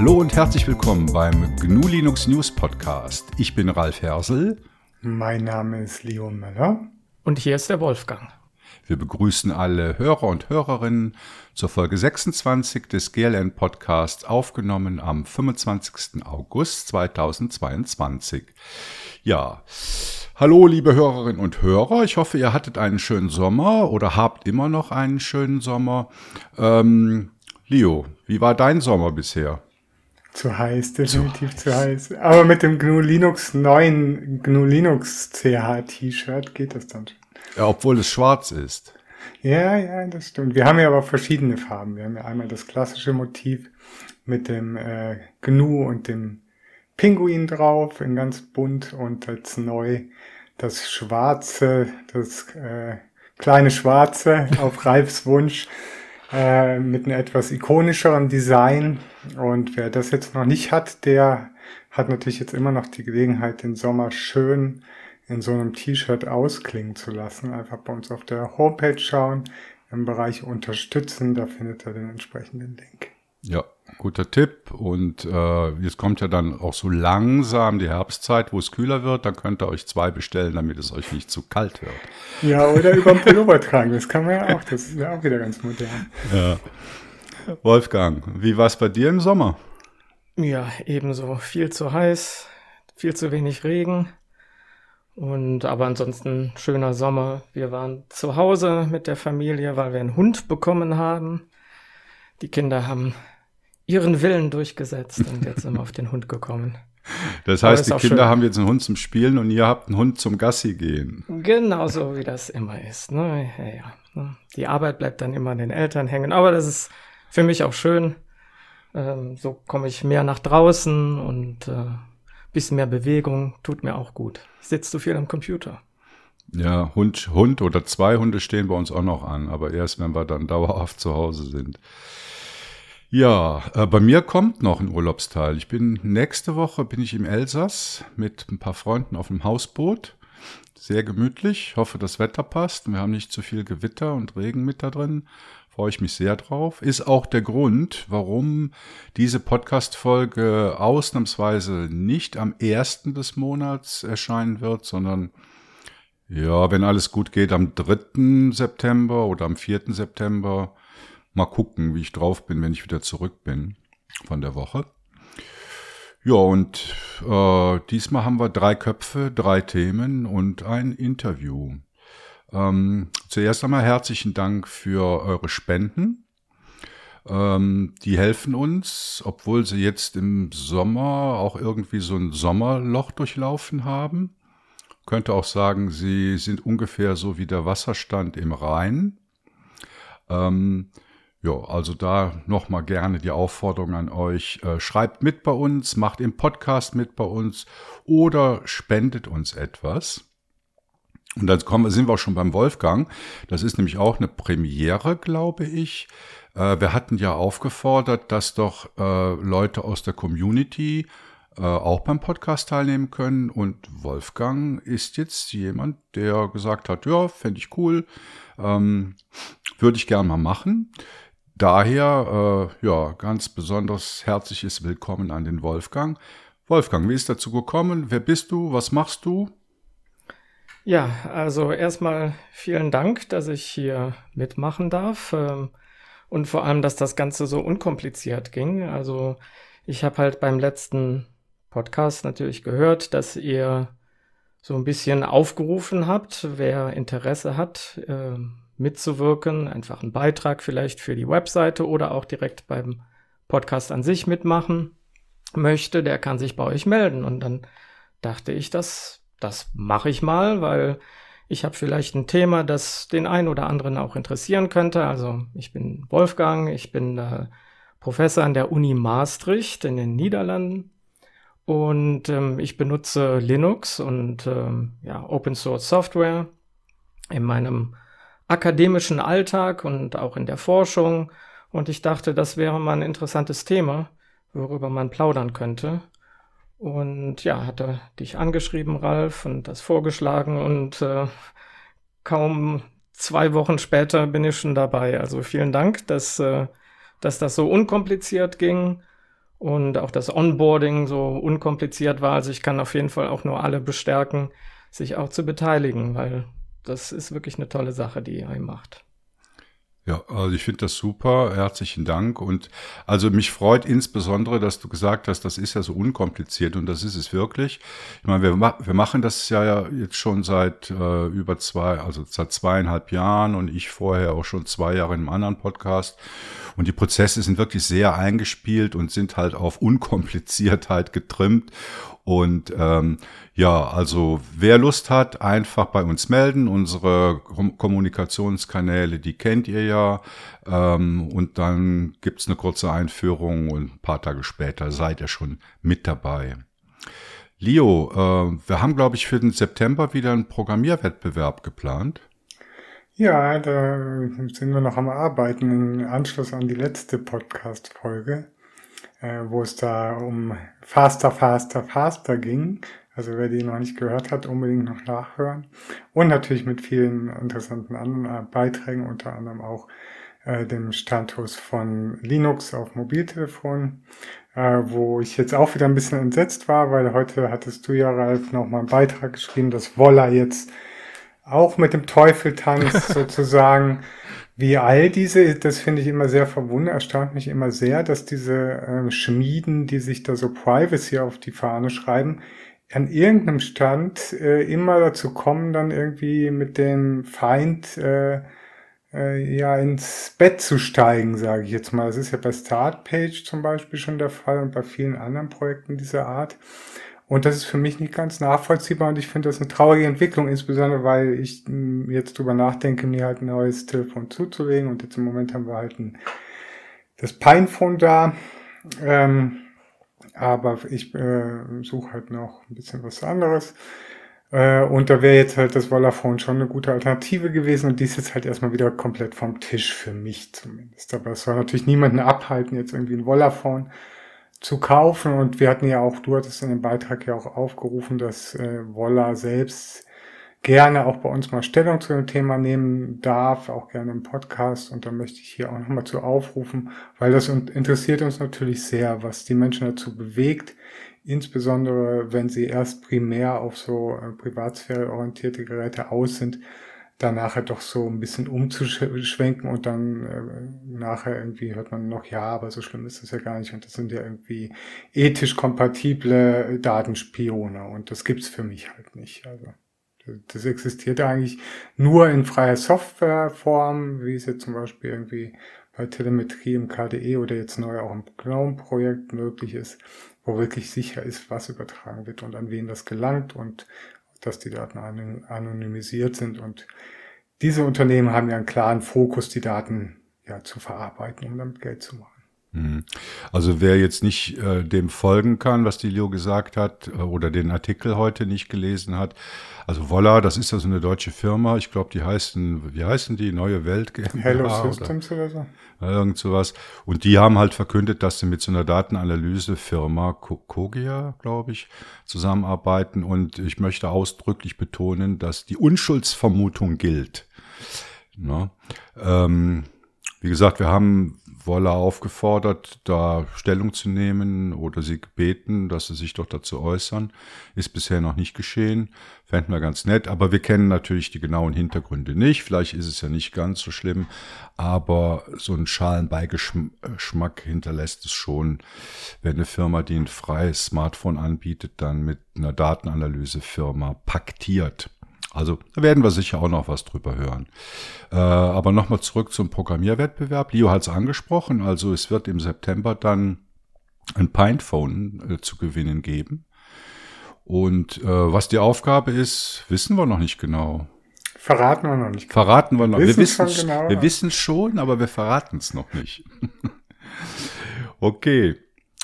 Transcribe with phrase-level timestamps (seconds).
[0.00, 3.26] Hallo und herzlich willkommen beim GNU Linux News Podcast.
[3.36, 4.56] Ich bin Ralf Hersel.
[5.02, 6.88] Mein Name ist Leo Möller.
[7.22, 8.32] Und hier ist der Wolfgang.
[8.86, 11.18] Wir begrüßen alle Hörer und Hörerinnen
[11.52, 16.24] zur Folge 26 des GLN Podcasts, aufgenommen am 25.
[16.24, 18.44] August 2022.
[19.22, 19.62] Ja,
[20.34, 22.04] hallo liebe Hörerinnen und Hörer.
[22.04, 26.08] Ich hoffe, ihr hattet einen schönen Sommer oder habt immer noch einen schönen Sommer.
[26.56, 27.32] Ähm,
[27.66, 29.62] Leo, wie war dein Sommer bisher?
[30.32, 32.12] Zu heiß, definitiv zu, zu heiß.
[32.12, 37.16] Aber mit dem GNU Linux neuen GNU Linux CH T-Shirt geht das dann schon.
[37.56, 38.94] Ja, obwohl es schwarz ist.
[39.42, 40.54] Ja, ja, das stimmt.
[40.54, 41.96] Wir haben ja aber verschiedene Farben.
[41.96, 43.70] Wir haben ja einmal das klassische Motiv
[44.24, 46.42] mit dem äh, Gnu und dem
[46.96, 50.02] Pinguin drauf in ganz bunt und jetzt neu
[50.58, 52.98] das schwarze, das äh,
[53.38, 55.66] kleine schwarze auf Ralfs Wunsch
[56.32, 58.98] äh, mit einem etwas ikonischeren Design.
[59.36, 61.50] Und wer das jetzt noch nicht hat, der
[61.90, 64.82] hat natürlich jetzt immer noch die Gelegenheit, den Sommer schön
[65.26, 67.52] in so einem T-Shirt ausklingen zu lassen.
[67.52, 69.44] Einfach bei uns auf der Homepage schauen,
[69.90, 73.08] im Bereich Unterstützen, da findet er den entsprechenden Link.
[73.42, 73.64] Ja,
[74.00, 74.72] guter Tipp.
[74.72, 79.24] Und äh, jetzt kommt ja dann auch so langsam die Herbstzeit, wo es kühler wird.
[79.26, 81.92] Dann könnt ihr euch zwei bestellen, damit es euch nicht zu kalt wird.
[82.42, 83.92] Ja, oder über den Pullover tragen.
[83.92, 84.64] Das kann man ja auch.
[84.64, 86.10] Das ist ja auch wieder ganz modern.
[86.32, 86.58] Ja.
[87.62, 89.58] Wolfgang, wie war es bei dir im Sommer?
[90.36, 91.36] Ja, ebenso.
[91.36, 92.48] Viel zu heiß,
[92.96, 94.08] viel zu wenig Regen.
[95.14, 97.42] Und aber ansonsten schöner Sommer.
[97.52, 101.42] Wir waren zu Hause mit der Familie, weil wir einen Hund bekommen haben.
[102.40, 103.14] Die Kinder haben
[103.90, 106.76] ihren Willen durchgesetzt und jetzt sind wir auf den Hund gekommen.
[107.44, 108.24] Das heißt, die Kinder schön.
[108.24, 111.24] haben jetzt einen Hund zum Spielen und ihr habt einen Hund zum Gassi gehen.
[111.42, 113.10] Genauso wie das immer ist.
[113.10, 113.50] Ne?
[113.58, 113.92] Ja, ja.
[114.14, 114.36] Ne?
[114.54, 116.32] Die Arbeit bleibt dann immer an den Eltern hängen.
[116.32, 116.90] Aber das ist
[117.30, 118.16] für mich auch schön.
[118.94, 121.86] Ähm, so komme ich mehr nach draußen und äh,
[122.52, 124.40] bisschen mehr Bewegung tut mir auch gut.
[124.60, 125.80] Sitzt du viel am Computer?
[126.52, 130.14] Ja, Hund, Hund oder zwei Hunde stehen bei uns auch noch an, aber erst wenn
[130.14, 131.78] wir dann dauerhaft zu Hause sind.
[133.12, 135.56] Ja, äh, bei mir kommt noch ein Urlaubsteil.
[135.56, 140.14] Ich bin nächste Woche bin ich im Elsass mit ein paar Freunden auf dem Hausboot.
[140.76, 141.74] Sehr gemütlich.
[141.74, 142.88] Hoffe, das Wetter passt.
[142.88, 145.26] Wir haben nicht zu viel Gewitter und Regen mit da drin.
[145.70, 146.82] Freue ich mich sehr drauf.
[146.82, 148.70] Ist auch der Grund, warum
[149.16, 155.32] diese Podcast-Folge ausnahmsweise nicht am ersten des Monats erscheinen wird, sondern
[156.28, 158.52] ja, wenn alles gut geht, am 3.
[158.52, 159.80] September oder am 4.
[159.88, 160.76] September.
[161.32, 163.76] Mal gucken, wie ich drauf bin, wenn ich wieder zurück bin
[164.26, 164.86] von der Woche.
[166.22, 166.94] Ja, und
[167.26, 171.76] äh, diesmal haben wir drei Köpfe, drei Themen und ein Interview.
[172.52, 176.24] Ähm, zuerst einmal herzlichen Dank für eure Spenden.
[177.26, 183.84] Ähm, die helfen uns, obwohl sie jetzt im Sommer auch irgendwie so ein Sommerloch durchlaufen
[183.84, 184.36] haben.
[185.06, 189.18] Könnte auch sagen, sie sind ungefähr so wie der Wasserstand im Rhein.
[190.28, 190.90] Ähm,
[191.42, 194.60] ja, also da nochmal gerne die Aufforderung an euch.
[194.62, 197.64] Äh, schreibt mit bei uns, macht im Podcast mit bei uns
[198.04, 200.24] oder spendet uns etwas.
[201.36, 203.08] Und dann kommen, sind wir auch schon beim Wolfgang.
[203.48, 206.08] Das ist nämlich auch eine Premiere, glaube ich.
[206.54, 211.06] Äh, wir hatten ja aufgefordert, dass doch äh, Leute aus der Community
[211.56, 213.50] auch beim Podcast teilnehmen können.
[213.50, 218.06] Und Wolfgang ist jetzt jemand, der gesagt hat, ja, fände ich cool,
[218.56, 219.16] ähm,
[219.78, 220.92] würde ich gern mal machen.
[221.60, 226.18] Daher, äh, ja, ganz besonders herzliches Willkommen an den Wolfgang.
[226.66, 228.06] Wolfgang, wie ist dazu gekommen?
[228.08, 228.72] Wer bist du?
[228.72, 229.50] Was machst du?
[230.84, 235.68] Ja, also erstmal vielen Dank, dass ich hier mitmachen darf ähm,
[236.30, 238.84] und vor allem, dass das Ganze so unkompliziert ging.
[238.84, 239.36] Also
[239.84, 241.26] ich habe halt beim letzten
[241.68, 243.88] Podcast natürlich gehört, dass ihr
[244.62, 248.38] so ein bisschen aufgerufen habt, wer Interesse hat, äh,
[248.80, 253.02] mitzuwirken, einfach einen Beitrag vielleicht für die Webseite oder auch direkt beim
[253.48, 254.96] Podcast an sich mitmachen
[255.54, 257.24] möchte, der kann sich bei euch melden.
[257.24, 257.66] Und dann
[258.20, 261.00] dachte ich, das das mache ich mal, weil
[261.48, 265.04] ich habe vielleicht ein Thema, das den einen oder anderen auch interessieren könnte.
[265.04, 267.46] Also ich bin Wolfgang, ich bin äh,
[267.98, 270.92] Professor an der Uni Maastricht in den Niederlanden
[271.64, 276.46] und ähm, ich benutze Linux und ähm, ja, Open Source Software
[277.30, 277.96] in meinem
[278.50, 281.32] akademischen Alltag und auch in der Forschung.
[281.70, 284.10] Und ich dachte, das wäre mal ein interessantes Thema,
[284.52, 286.00] worüber man plaudern könnte.
[286.78, 291.26] Und ja, hatte dich angeschrieben, Ralf, und das vorgeschlagen und äh,
[292.24, 292.82] kaum
[293.12, 295.20] zwei Wochen später bin ich schon dabei.
[295.20, 296.66] Also vielen Dank, dass, äh,
[297.20, 299.02] dass das so unkompliziert ging.
[299.58, 302.32] und auch das Onboarding so unkompliziert war.
[302.34, 304.50] Also ich kann auf jeden Fall auch nur alle bestärken,
[304.90, 306.46] sich auch zu beteiligen, weil
[306.84, 309.04] das ist wirklich eine tolle Sache, die ihr macht.
[310.06, 311.54] Ja, also ich finde das super.
[311.54, 312.40] Herzlichen Dank.
[312.40, 312.70] Und
[313.06, 317.04] also mich freut insbesondere, dass du gesagt hast, das ist ja so unkompliziert und das
[317.04, 317.80] ist es wirklich.
[318.20, 322.50] Ich meine, wir, wir machen das ja jetzt schon seit äh, über zwei, also seit
[322.50, 326.18] zweieinhalb Jahren und ich vorher auch schon zwei Jahre in einem anderen Podcast.
[326.76, 331.70] Und die Prozesse sind wirklich sehr eingespielt und sind halt auf Unkompliziertheit getrimmt.
[332.24, 333.18] Und ähm,
[333.54, 336.68] ja, also wer Lust hat, einfach bei uns melden.
[336.68, 340.20] Unsere Kommunikationskanäle, die kennt ihr ja.
[340.66, 345.58] Ähm, und dann gibt's eine kurze Einführung und ein paar Tage später seid ihr schon
[345.82, 346.56] mit dabei.
[347.58, 352.20] Leo, äh, wir haben, glaube ich, für den September wieder einen Programmierwettbewerb geplant.
[353.20, 353.98] Ja, da
[354.50, 355.70] sind wir noch am Arbeiten
[356.00, 358.46] im Anschluss an die letzte Podcast-Folge,
[359.20, 362.80] äh, wo es da um Faster, Faster, Faster ging.
[363.14, 365.66] Also wer die noch nicht gehört hat, unbedingt noch nachhören.
[366.14, 369.86] Und natürlich mit vielen interessanten anderen Beiträgen, unter anderem auch
[370.46, 374.02] äh, dem Status von Linux auf Mobiltelefon,
[374.54, 378.10] äh, wo ich jetzt auch wieder ein bisschen entsetzt war, weil heute hattest du ja,
[378.10, 380.70] Ralf, noch mal einen Beitrag geschrieben, dass Wolla jetzt
[381.50, 384.00] auch mit dem Teufel tanzt sozusagen.
[384.56, 389.06] Wie all diese, das finde ich immer sehr verwundert, erstaunt mich immer sehr, dass diese
[389.06, 392.40] äh, Schmieden, die sich da so Privacy auf die Fahne schreiben,
[392.92, 398.42] an irgendeinem Stand äh, immer dazu kommen, dann irgendwie mit dem Feind äh,
[399.12, 402.06] äh, ja ins Bett zu steigen, sage ich jetzt mal.
[402.06, 405.96] Das ist ja bei Startpage zum Beispiel schon der Fall und bei vielen anderen Projekten
[405.96, 406.56] dieser Art.
[407.30, 410.48] Und das ist für mich nicht ganz nachvollziehbar und ich finde das eine traurige Entwicklung,
[410.48, 415.16] insbesondere weil ich hm, jetzt drüber nachdenke, mir halt ein neues Telefon zuzulegen und jetzt
[415.16, 416.18] im Moment haben wir halt ein,
[417.18, 418.34] das Pinephone da.
[419.00, 419.58] Ähm,
[420.34, 423.74] aber ich äh, suche halt noch ein bisschen was anderes.
[424.50, 428.04] Äh, und da wäre jetzt halt das Vollaphone schon eine gute Alternative gewesen und die
[428.04, 431.14] ist jetzt halt erstmal wieder komplett vom Tisch für mich zumindest.
[431.14, 433.92] Aber es soll natürlich niemanden abhalten, jetzt irgendwie ein Vollaphone
[434.60, 435.34] zu kaufen.
[435.34, 438.80] Und wir hatten ja auch, du hattest in dem Beitrag ja auch aufgerufen, dass äh,
[438.94, 440.06] Wolla selbst
[440.62, 444.90] gerne auch bei uns mal Stellung zu dem Thema nehmen darf, auch gerne im Podcast.
[444.92, 449.22] Und da möchte ich hier auch nochmal zu aufrufen, weil das interessiert uns natürlich sehr,
[449.22, 450.74] was die Menschen dazu bewegt,
[451.24, 456.58] insbesondere wenn sie erst primär auf so äh, Privatsphäre orientierte Geräte aus sind,
[457.20, 462.24] da nachher doch so ein bisschen umzuschwenken und dann äh, nachher irgendwie hört man noch,
[462.24, 464.72] ja, aber so schlimm ist das ja gar nicht und das sind ja irgendwie
[465.12, 469.46] ethisch kompatible Datenspione und das gibt's für mich halt nicht.
[469.46, 469.66] Also
[470.48, 471.58] das existiert eigentlich
[471.96, 475.52] nur in freier Softwareform, wie es jetzt zum Beispiel irgendwie
[475.94, 479.98] bei Telemetrie im KDE oder jetzt neu auch im GNOME-Projekt möglich ist,
[480.44, 483.86] wo wirklich sicher ist, was übertragen wird und an wen das gelangt und
[484.40, 486.58] dass die Daten anonymisiert sind.
[486.58, 486.86] Und
[487.62, 490.16] diese Unternehmen haben ja einen klaren Fokus, die Daten
[490.46, 492.40] ja zu verarbeiten, um damit Geld zu machen.
[492.72, 493.04] Mhm.
[493.50, 497.50] Also wer jetzt nicht äh, dem folgen kann, was die Leo gesagt hat, äh, oder
[497.50, 499.34] den Artikel heute nicht gelesen hat,
[499.88, 503.36] also Volla, das ist ja so eine deutsche Firma, ich glaube, die heißen, wie heißen
[503.36, 504.38] die, Neue Welt GmbH?
[504.40, 505.66] Hello Systems oder, oder so.
[506.00, 506.72] Irgend sowas.
[507.04, 511.88] Und die haben halt verkündet, dass sie mit so einer Datenanalysefirma, Kogia, glaube ich,
[512.24, 513.22] zusammenarbeiten.
[513.22, 517.46] Und ich möchte ausdrücklich betonen, dass die Unschuldsvermutung gilt.
[518.36, 518.70] Na?
[519.20, 519.84] Ähm,
[520.40, 521.39] wie gesagt, wir haben
[521.70, 527.32] Wolle aufgefordert, da Stellung zu nehmen oder sie gebeten, dass sie sich doch dazu äußern.
[527.76, 529.10] Ist bisher noch nicht geschehen.
[529.44, 530.26] Fänden wir ganz nett.
[530.26, 532.64] Aber wir kennen natürlich die genauen Hintergründe nicht.
[532.64, 534.26] Vielleicht ist es ja nicht ganz so schlimm.
[534.76, 538.78] Aber so einen Schalenbeigeschmack hinterlässt es schon,
[539.40, 545.08] wenn eine Firma, die ein freies Smartphone anbietet, dann mit einer Datenanalysefirma paktiert.
[545.52, 547.66] Also da werden wir sicher auch noch was drüber hören.
[548.30, 550.72] Äh, aber nochmal zurück zum Programmierwettbewerb.
[550.72, 551.82] Leo hat es angesprochen.
[551.82, 553.58] Also es wird im September dann
[554.34, 556.66] ein Pinephone äh, zu gewinnen geben.
[557.64, 561.06] Und äh, was die Aufgabe ist, wissen wir noch nicht genau.
[561.56, 562.48] Verraten wir noch nicht.
[562.48, 562.64] Genau.
[562.64, 563.18] Verraten wir noch.
[563.18, 564.08] Wir wissen es genau.
[564.08, 566.44] wir wissen schon, aber wir verraten es noch nicht.
[568.20, 568.76] okay.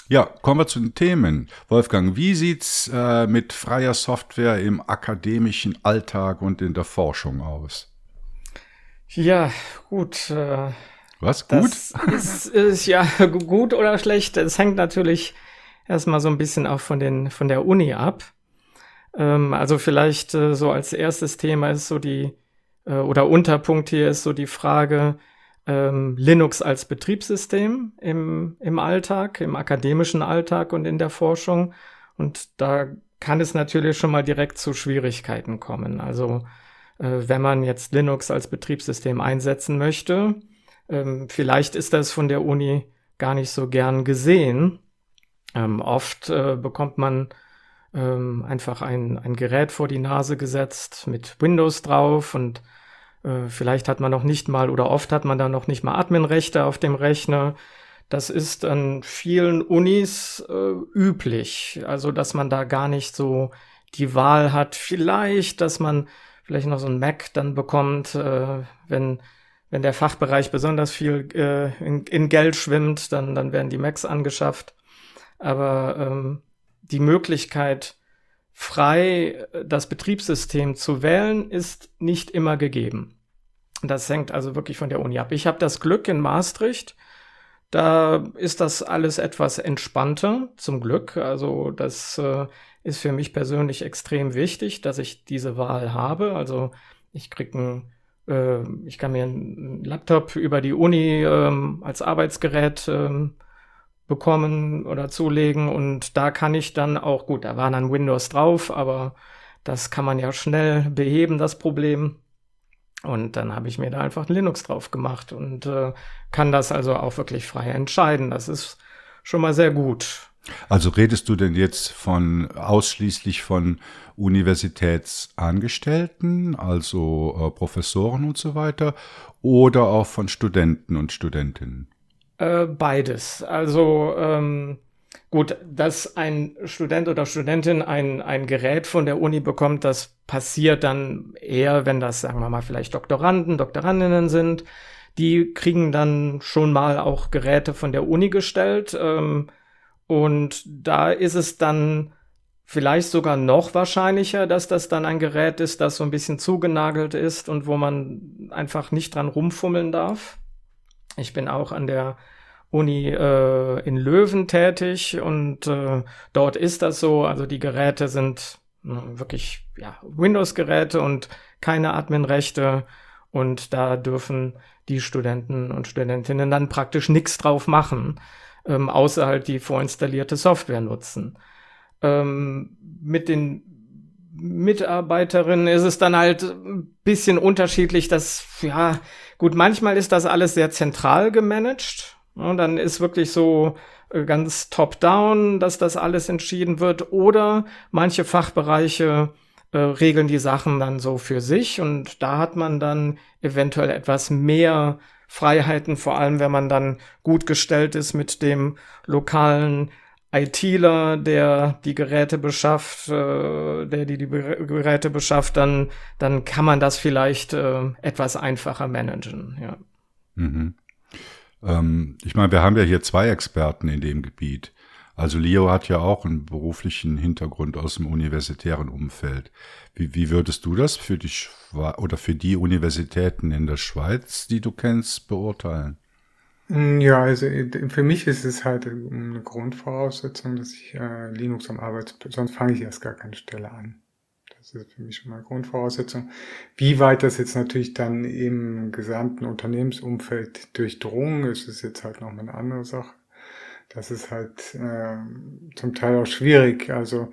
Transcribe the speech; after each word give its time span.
Ja, 0.09 0.25
kommen 0.43 0.61
wir 0.61 0.67
zu 0.69 0.79
den 0.79 0.95
Themen. 0.95 1.49
Wolfgang, 1.69 2.15
wie 2.17 2.35
sieht's 2.35 2.89
äh, 2.93 3.27
mit 3.27 3.53
freier 3.53 3.93
Software 3.93 4.61
im 4.61 4.81
akademischen 4.81 5.77
Alltag 5.83 6.43
und 6.43 6.63
in 6.63 6.75
der 6.75 6.85
Forschung 6.85 7.41
aus? 7.41 7.93
Ja, 9.09 9.51
gut. 9.89 10.31
Äh, 10.31 10.71
Was 11.21 11.49
gut? 11.49 11.73
ist, 12.13 12.47
ist 12.47 12.87
ja 12.87 13.05
gut 13.47 13.75
oder 13.75 13.99
schlecht. 13.99 14.37
Es 14.37 14.59
hängt 14.59 14.77
natürlich 14.77 15.35
erstmal 15.89 16.21
so 16.21 16.29
ein 16.29 16.39
bisschen 16.39 16.67
auch 16.69 16.81
von 16.81 17.01
den 17.01 17.31
von 17.31 17.49
der 17.49 17.67
Uni 17.67 17.93
ab. 17.93 18.23
Ähm, 19.17 19.55
also 19.55 19.79
vielleicht 19.79 20.35
äh, 20.35 20.55
so 20.55 20.71
als 20.71 20.93
erstes 20.93 21.37
Thema 21.37 21.71
ist 21.71 21.89
so 21.89 21.99
die 21.99 22.33
äh, 22.85 22.95
oder 22.95 23.27
Unterpunkt 23.27 23.89
hier 23.89 24.09
ist 24.09 24.23
so 24.23 24.33
die 24.33 24.47
Frage, 24.47 25.19
ähm, 25.67 26.17
Linux 26.17 26.63
als 26.63 26.85
Betriebssystem 26.85 27.93
im, 28.01 28.57
im 28.61 28.79
Alltag, 28.79 29.41
im 29.41 29.57
akademischen 29.57 30.23
Alltag 30.23 30.73
und 30.73 30.85
in 30.87 30.99
der 30.99 31.11
Forschung. 31.11 31.75
Und 32.17 32.61
da 32.61 32.87
kann 33.21 33.41
es 33.41 33.55
natürlich 33.55 33.99
schon 33.99 34.11
mal 34.11 34.23
direkt 34.23 34.59
zu 34.59 34.73
Schwierigkeiten 34.73 35.59
kommen. 35.61 36.01
Also 36.01 36.45
äh, 36.99 37.29
wenn 37.29 37.43
man 37.43 37.65
jetzt 37.65 37.93
Linux 37.93 38.31
als 38.31 38.49
Betriebssystem 38.49 39.21
einsetzen 39.21 39.79
möchte, 39.79 40.37
ähm, 40.89 41.29
vielleicht 41.29 41.75
ist 41.75 41.93
das 41.93 42.13
von 42.13 42.29
der 42.29 42.45
Uni 42.45 42.87
gar 43.19 43.35
nicht 43.35 43.51
so 43.51 43.69
gern 43.69 44.05
gesehen. 44.05 44.79
Ähm, 45.55 45.81
oft 45.81 46.31
äh, 46.31 46.57
bekommt 46.57 46.99
man 46.99 47.29
ähm, 47.95 48.45
einfach 48.45 48.83
ein, 48.83 49.19
ein 49.19 49.35
Gerät 49.37 49.73
vor 49.73 49.89
die 49.89 49.99
Nase 49.99 50.37
gesetzt 50.37 51.07
mit 51.07 51.37
Windows 51.41 51.83
drauf 51.83 52.35
und 52.35 52.63
äh, 53.27 53.49
vielleicht 53.49 53.89
hat 53.89 54.01
man 54.01 54.11
noch 54.11 54.23
nicht 54.23 54.49
mal 54.49 54.71
oder 54.71 54.91
oft 54.91 55.13
hat 55.13 55.25
man 55.25 55.39
da 55.39 55.49
noch 55.49 55.67
nicht 55.67 55.83
mal 55.85 55.97
Adminrechte 55.97 56.65
auf 56.65 56.79
dem 56.79 56.95
Rechner. 56.95 57.57
Das 58.09 58.31
ist 58.31 58.65
an 58.65 59.03
vielen 59.03 59.63
Unis 59.63 60.45
äh, 60.49 60.73
üblich, 60.95 61.83
also 61.87 62.13
dass 62.13 62.35
man 62.35 62.51
da 62.51 62.65
gar 62.65 62.89
nicht 62.89 63.17
so 63.17 63.51
die 63.95 64.15
Wahl 64.15 64.53
hat. 64.53 64.77
Vielleicht, 64.77 65.61
dass 65.61 65.81
man 65.81 66.09
vielleicht 66.45 66.69
noch 66.69 66.79
so 66.79 66.87
ein 66.87 67.01
Mac 67.01 67.33
dann 67.35 67.55
bekommt, 67.55 68.15
äh, 68.15 68.63
wenn 68.89 69.21
wenn 69.69 69.83
der 69.83 69.93
Fachbereich 69.93 70.53
besonders 70.53 70.93
viel 70.93 71.29
äh, 71.35 71.75
in, 71.85 72.05
in, 72.05 72.29
Geld 72.29 72.55
schwimmt, 72.55 73.11
dann 73.13 73.35
dann 73.35 73.53
werden 73.53 73.71
die 73.71 73.79
Macs 73.79 74.05
angeschafft. 74.05 74.75
Aber 75.41 75.97
ähm, 75.99 76.43
die 76.83 77.01
Möglichkeit 77.01 77.97
frei 78.53 79.47
das 79.65 79.89
Betriebssystem 79.89 80.77
zu 80.77 81.03
wählen 81.03 81.51
ist 81.51 81.91
nicht 81.99 82.31
immer 82.31 82.57
gegeben. 82.57 83.16
Das 83.83 84.09
hängt 84.09 84.33
also 84.33 84.55
wirklich 84.55 84.79
von 84.79 84.89
der 84.89 85.01
Uni 85.01 85.19
ab. 85.19 85.33
Ich 85.33 85.47
habe 85.47 85.59
das 85.59 85.81
Glück 85.81 86.09
in 86.09 86.21
Maastricht, 86.21 86.97
da 87.71 88.25
ist 88.37 88.61
das 88.61 88.83
alles 88.83 89.19
etwas 89.19 89.59
entspannter, 89.59 90.49
zum 90.57 90.81
Glück. 90.81 91.17
Also 91.17 91.71
das 91.73 92.19
äh, 92.19 92.47
ist 92.85 93.01
für 93.01 93.13
mich 93.13 93.33
persönlich 93.33 93.83
extrem 93.83 94.35
wichtig, 94.35 94.81
dass 94.81 94.99
ich 94.99 95.25
diese 95.25 95.57
Wahl 95.57 95.93
habe. 95.93 96.35
Also 96.37 96.71
ich 97.13 97.31
krieg 97.31 97.55
ein, 97.55 97.93
äh, 98.29 98.63
ich 98.87 98.99
kann 98.99 99.13
mir 99.13 99.25
einen 99.25 99.85
Laptop 99.85 100.37
über 100.37 100.61
die 100.61 100.73
Uni 100.73 101.25
ähm, 101.25 101.83
als 101.85 102.03
Arbeitsgerät 102.03 102.89
ähm, 102.89 103.35
bekommen 104.07 104.87
oder 104.87 105.09
zulegen 105.09 105.69
und 105.69 106.17
da 106.17 106.31
kann 106.31 106.55
ich 106.55 106.73
dann 106.75 106.97
auch, 106.97 107.27
gut, 107.27 107.45
da 107.45 107.57
war 107.57 107.71
dann 107.71 107.91
Windows 107.91 108.29
drauf, 108.29 108.71
aber 108.71 109.15
das 109.65 109.91
kann 109.91 110.05
man 110.05 110.19
ja 110.19 110.33
schnell 110.33 110.91
beheben, 110.91 111.39
das 111.39 111.59
Problem. 111.59 112.17
Und 113.03 113.37
dann 113.37 113.55
habe 113.55 113.69
ich 113.69 113.79
mir 113.79 113.91
da 113.91 114.01
einfach 114.01 114.29
Linux 114.29 114.65
drauf 114.65 114.91
gemacht 114.91 115.33
und 115.33 115.67
äh, 115.67 115.93
kann 116.33 116.51
das 116.51 116.73
also 116.73 116.97
auch 116.97 117.17
wirklich 117.19 117.47
frei 117.47 117.71
entscheiden. 117.71 118.31
Das 118.31 118.49
ist 118.49 118.79
schon 119.23 119.41
mal 119.41 119.55
sehr 119.55 119.71
gut. 119.71 120.31
Also 120.69 120.91
redest 120.91 121.29
du 121.29 121.37
denn 121.37 121.55
jetzt 121.55 121.93
von 121.93 122.51
ausschließlich 122.53 123.43
von 123.43 123.79
Universitätsangestellten, 124.17 126.57
also 126.57 127.37
äh, 127.39 127.51
Professoren 127.51 128.25
und 128.25 128.39
so 128.39 128.55
weiter, 128.55 128.95
oder 129.43 129.83
auch 129.83 130.07
von 130.07 130.29
Studenten 130.29 130.97
und 130.97 131.13
Studentinnen? 131.13 131.89
Äh, 132.39 132.65
beides. 132.67 133.43
Also 133.43 134.15
ähm, 134.17 134.79
Gut, 135.31 135.57
dass 135.69 136.17
ein 136.17 136.57
Student 136.65 137.09
oder 137.09 137.27
Studentin 137.27 137.83
ein, 137.83 138.23
ein 138.23 138.47
Gerät 138.47 138.87
von 138.87 139.07
der 139.07 139.21
Uni 139.21 139.41
bekommt, 139.41 139.85
das 139.85 140.17
passiert 140.27 140.85
dann 140.85 141.35
eher, 141.41 141.85
wenn 141.85 141.99
das, 141.99 142.21
sagen 142.21 142.41
wir 142.41 142.49
mal, 142.49 142.63
vielleicht 142.63 142.95
Doktoranden, 142.95 143.59
Doktorandinnen 143.59 144.29
sind. 144.29 144.65
Die 145.19 145.53
kriegen 145.53 145.91
dann 145.91 146.41
schon 146.43 146.73
mal 146.73 146.99
auch 146.99 147.31
Geräte 147.31 147.75
von 147.75 147.91
der 147.91 148.07
Uni 148.07 148.31
gestellt. 148.31 148.97
Ähm, 148.99 149.49
und 150.07 150.63
da 150.67 151.11
ist 151.11 151.35
es 151.35 151.59
dann 151.59 152.13
vielleicht 152.65 153.09
sogar 153.11 153.37
noch 153.37 153.75
wahrscheinlicher, 153.75 154.47
dass 154.47 154.69
das 154.69 154.89
dann 154.89 155.05
ein 155.05 155.19
Gerät 155.19 155.61
ist, 155.61 155.81
das 155.81 155.97
so 155.97 156.05
ein 156.05 156.11
bisschen 156.11 156.39
zugenagelt 156.39 157.15
ist 157.15 157.49
und 157.49 157.67
wo 157.67 157.77
man 157.77 158.51
einfach 158.51 158.93
nicht 158.93 159.15
dran 159.15 159.29
rumfummeln 159.29 159.91
darf. 159.91 160.39
Ich 161.17 161.33
bin 161.33 161.49
auch 161.49 161.73
an 161.73 161.87
der 161.87 162.17
Uni 162.77 163.09
äh, 163.09 163.81
in 163.81 163.97
Löwen 163.97 164.47
tätig 164.49 165.19
und 165.21 165.67
äh, 165.67 166.03
dort 166.33 166.57
ist 166.57 166.83
das 166.83 167.01
so. 167.01 167.25
Also 167.25 167.47
die 167.47 167.59
Geräte 167.59 168.09
sind 168.09 168.59
äh, 168.85 168.89
wirklich 169.19 169.67
ja, 169.79 169.97
Windows-Geräte 170.03 171.01
und 171.01 171.29
keine 171.61 171.95
Admin-Rechte 171.95 172.85
und 173.31 173.73
da 173.73 173.97
dürfen 173.97 174.55
die 174.89 175.01
Studenten 175.01 175.71
und 175.71 175.89
Studentinnen 175.89 176.51
dann 176.51 176.69
praktisch 176.69 177.09
nichts 177.09 177.39
drauf 177.39 177.67
machen, 177.67 178.21
ähm, 178.67 178.89
außer 178.91 179.27
halt 179.27 179.49
die 179.49 179.59
vorinstallierte 179.59 180.37
Software 180.37 180.83
nutzen. 180.83 181.39
Ähm, 182.03 182.77
mit 183.03 183.29
den 183.29 183.63
Mitarbeiterinnen 184.39 185.67
ist 185.67 185.83
es 185.83 185.97
dann 185.97 186.15
halt 186.15 186.43
ein 186.43 186.95
bisschen 187.05 187.39
unterschiedlich, 187.39 188.09
dass, 188.09 188.47
ja, 188.61 189.01
gut, 189.39 189.55
manchmal 189.55 189.97
ist 189.97 190.13
das 190.13 190.27
alles 190.27 190.53
sehr 190.53 190.71
zentral 190.71 191.33
gemanagt 191.33 192.16
und 192.37 192.59
dann 192.59 192.79
ist 192.79 193.01
wirklich 193.01 193.33
so 193.33 193.77
äh, 194.11 194.25
ganz 194.25 194.71
top-down, 194.71 195.59
dass 195.59 195.79
das 195.79 195.97
alles 195.97 196.29
entschieden 196.29 196.79
wird. 196.81 197.13
Oder 197.13 197.65
manche 197.91 198.25
Fachbereiche 198.25 199.31
äh, 199.73 199.79
regeln 199.79 200.29
die 200.29 200.39
Sachen 200.39 200.79
dann 200.79 201.01
so 201.01 201.19
für 201.19 201.41
sich 201.41 201.81
und 201.81 202.23
da 202.23 202.39
hat 202.39 202.55
man 202.55 202.79
dann 202.79 203.19
eventuell 203.41 203.91
etwas 203.91 204.31
mehr 204.31 204.99
Freiheiten, 205.29 205.97
vor 205.97 206.19
allem 206.19 206.39
wenn 206.39 206.53
man 206.53 206.69
dann 206.69 206.99
gut 207.25 207.47
gestellt 207.47 207.97
ist 207.97 208.15
mit 208.15 208.43
dem 208.43 208.77
lokalen 209.07 209.91
ITler, 210.33 211.17
der 211.17 211.81
die 211.85 211.95
Geräte 211.95 212.39
beschafft, 212.39 213.09
äh, 213.09 213.87
der 213.87 214.05
die, 214.05 214.19
die 214.19 214.29
Geräte 214.29 215.11
beschafft, 215.11 215.57
dann, 215.57 215.91
dann 216.19 216.45
kann 216.45 216.65
man 216.65 216.81
das 216.81 216.99
vielleicht 216.99 217.55
äh, 217.55 217.91
etwas 218.03 218.37
einfacher 218.37 218.89
managen, 218.89 219.59
ja. 219.61 219.77
Mhm. 220.35 220.75
Ähm, 221.63 222.19
ich 222.25 222.35
meine, 222.35 222.53
wir 222.53 222.63
haben 222.63 222.77
ja 222.77 222.83
hier 222.83 223.03
zwei 223.03 223.29
Experten 223.29 223.89
in 223.89 224.01
dem 224.01 224.23
Gebiet. 224.23 224.73
Also 225.17 225.39
Leo 225.39 225.71
hat 225.71 225.89
ja 225.89 225.99
auch 225.99 226.27
einen 226.27 226.45
beruflichen 226.45 227.17
Hintergrund 227.17 227.79
aus 227.79 227.95
dem 227.95 228.07
universitären 228.07 228.91
Umfeld. 228.91 229.51
Wie, 229.95 230.15
wie 230.15 230.29
würdest 230.31 230.67
du 230.67 230.77
das 230.77 230.97
für 230.97 231.17
die 231.17 231.31
oder 231.73 232.19
für 232.19 232.35
die 232.35 232.57
Universitäten 232.57 233.51
in 233.51 233.67
der 233.67 233.79
Schweiz, 233.79 234.47
die 234.47 234.61
du 234.61 234.73
kennst, 234.73 235.27
beurteilen? 235.27 235.97
Mm, 236.69 237.01
ja, 237.01 237.23
also 237.23 237.47
äh, 237.47 237.89
für 237.89 238.03
mich 238.03 238.27
ist 238.27 238.45
es 238.45 238.65
halt 238.65 238.87
eine 238.87 239.41
Grundvoraussetzung, 239.43 240.57
dass 240.57 240.73
ich 240.73 240.95
äh, 240.95 241.31
Linux 241.33 241.71
am 241.71 241.81
Arbeitsplatz, 241.81 242.35
sonst 242.35 242.55
fange 242.55 242.75
ich 242.75 242.83
erst 242.83 243.01
gar 243.01 243.15
keine 243.15 243.37
Stelle 243.37 243.71
an. 243.71 244.03
Das 244.73 244.83
ist 244.83 244.95
für 244.95 245.03
mich 245.03 245.17
schon 245.17 245.31
mal 245.31 245.43
Grundvoraussetzung. 245.43 246.31
Wie 246.77 246.99
weit 246.99 247.23
das 247.23 247.39
jetzt 247.39 247.55
natürlich 247.55 247.95
dann 247.95 248.25
im 248.25 248.91
gesamten 248.91 249.45
Unternehmensumfeld 249.45 250.77
durchdrungen 250.77 251.45
ist, 251.45 251.69
ist 251.69 251.83
jetzt 251.83 252.03
halt 252.03 252.21
nochmal 252.21 252.41
eine 252.41 252.55
andere 252.55 252.85
Sache. 252.85 253.15
Das 253.91 254.11
ist 254.11 254.33
halt 254.33 254.75
äh, 254.75 255.19
zum 255.77 255.95
Teil 255.95 256.17
auch 256.17 256.27
schwierig. 256.27 256.91
Also 256.91 257.29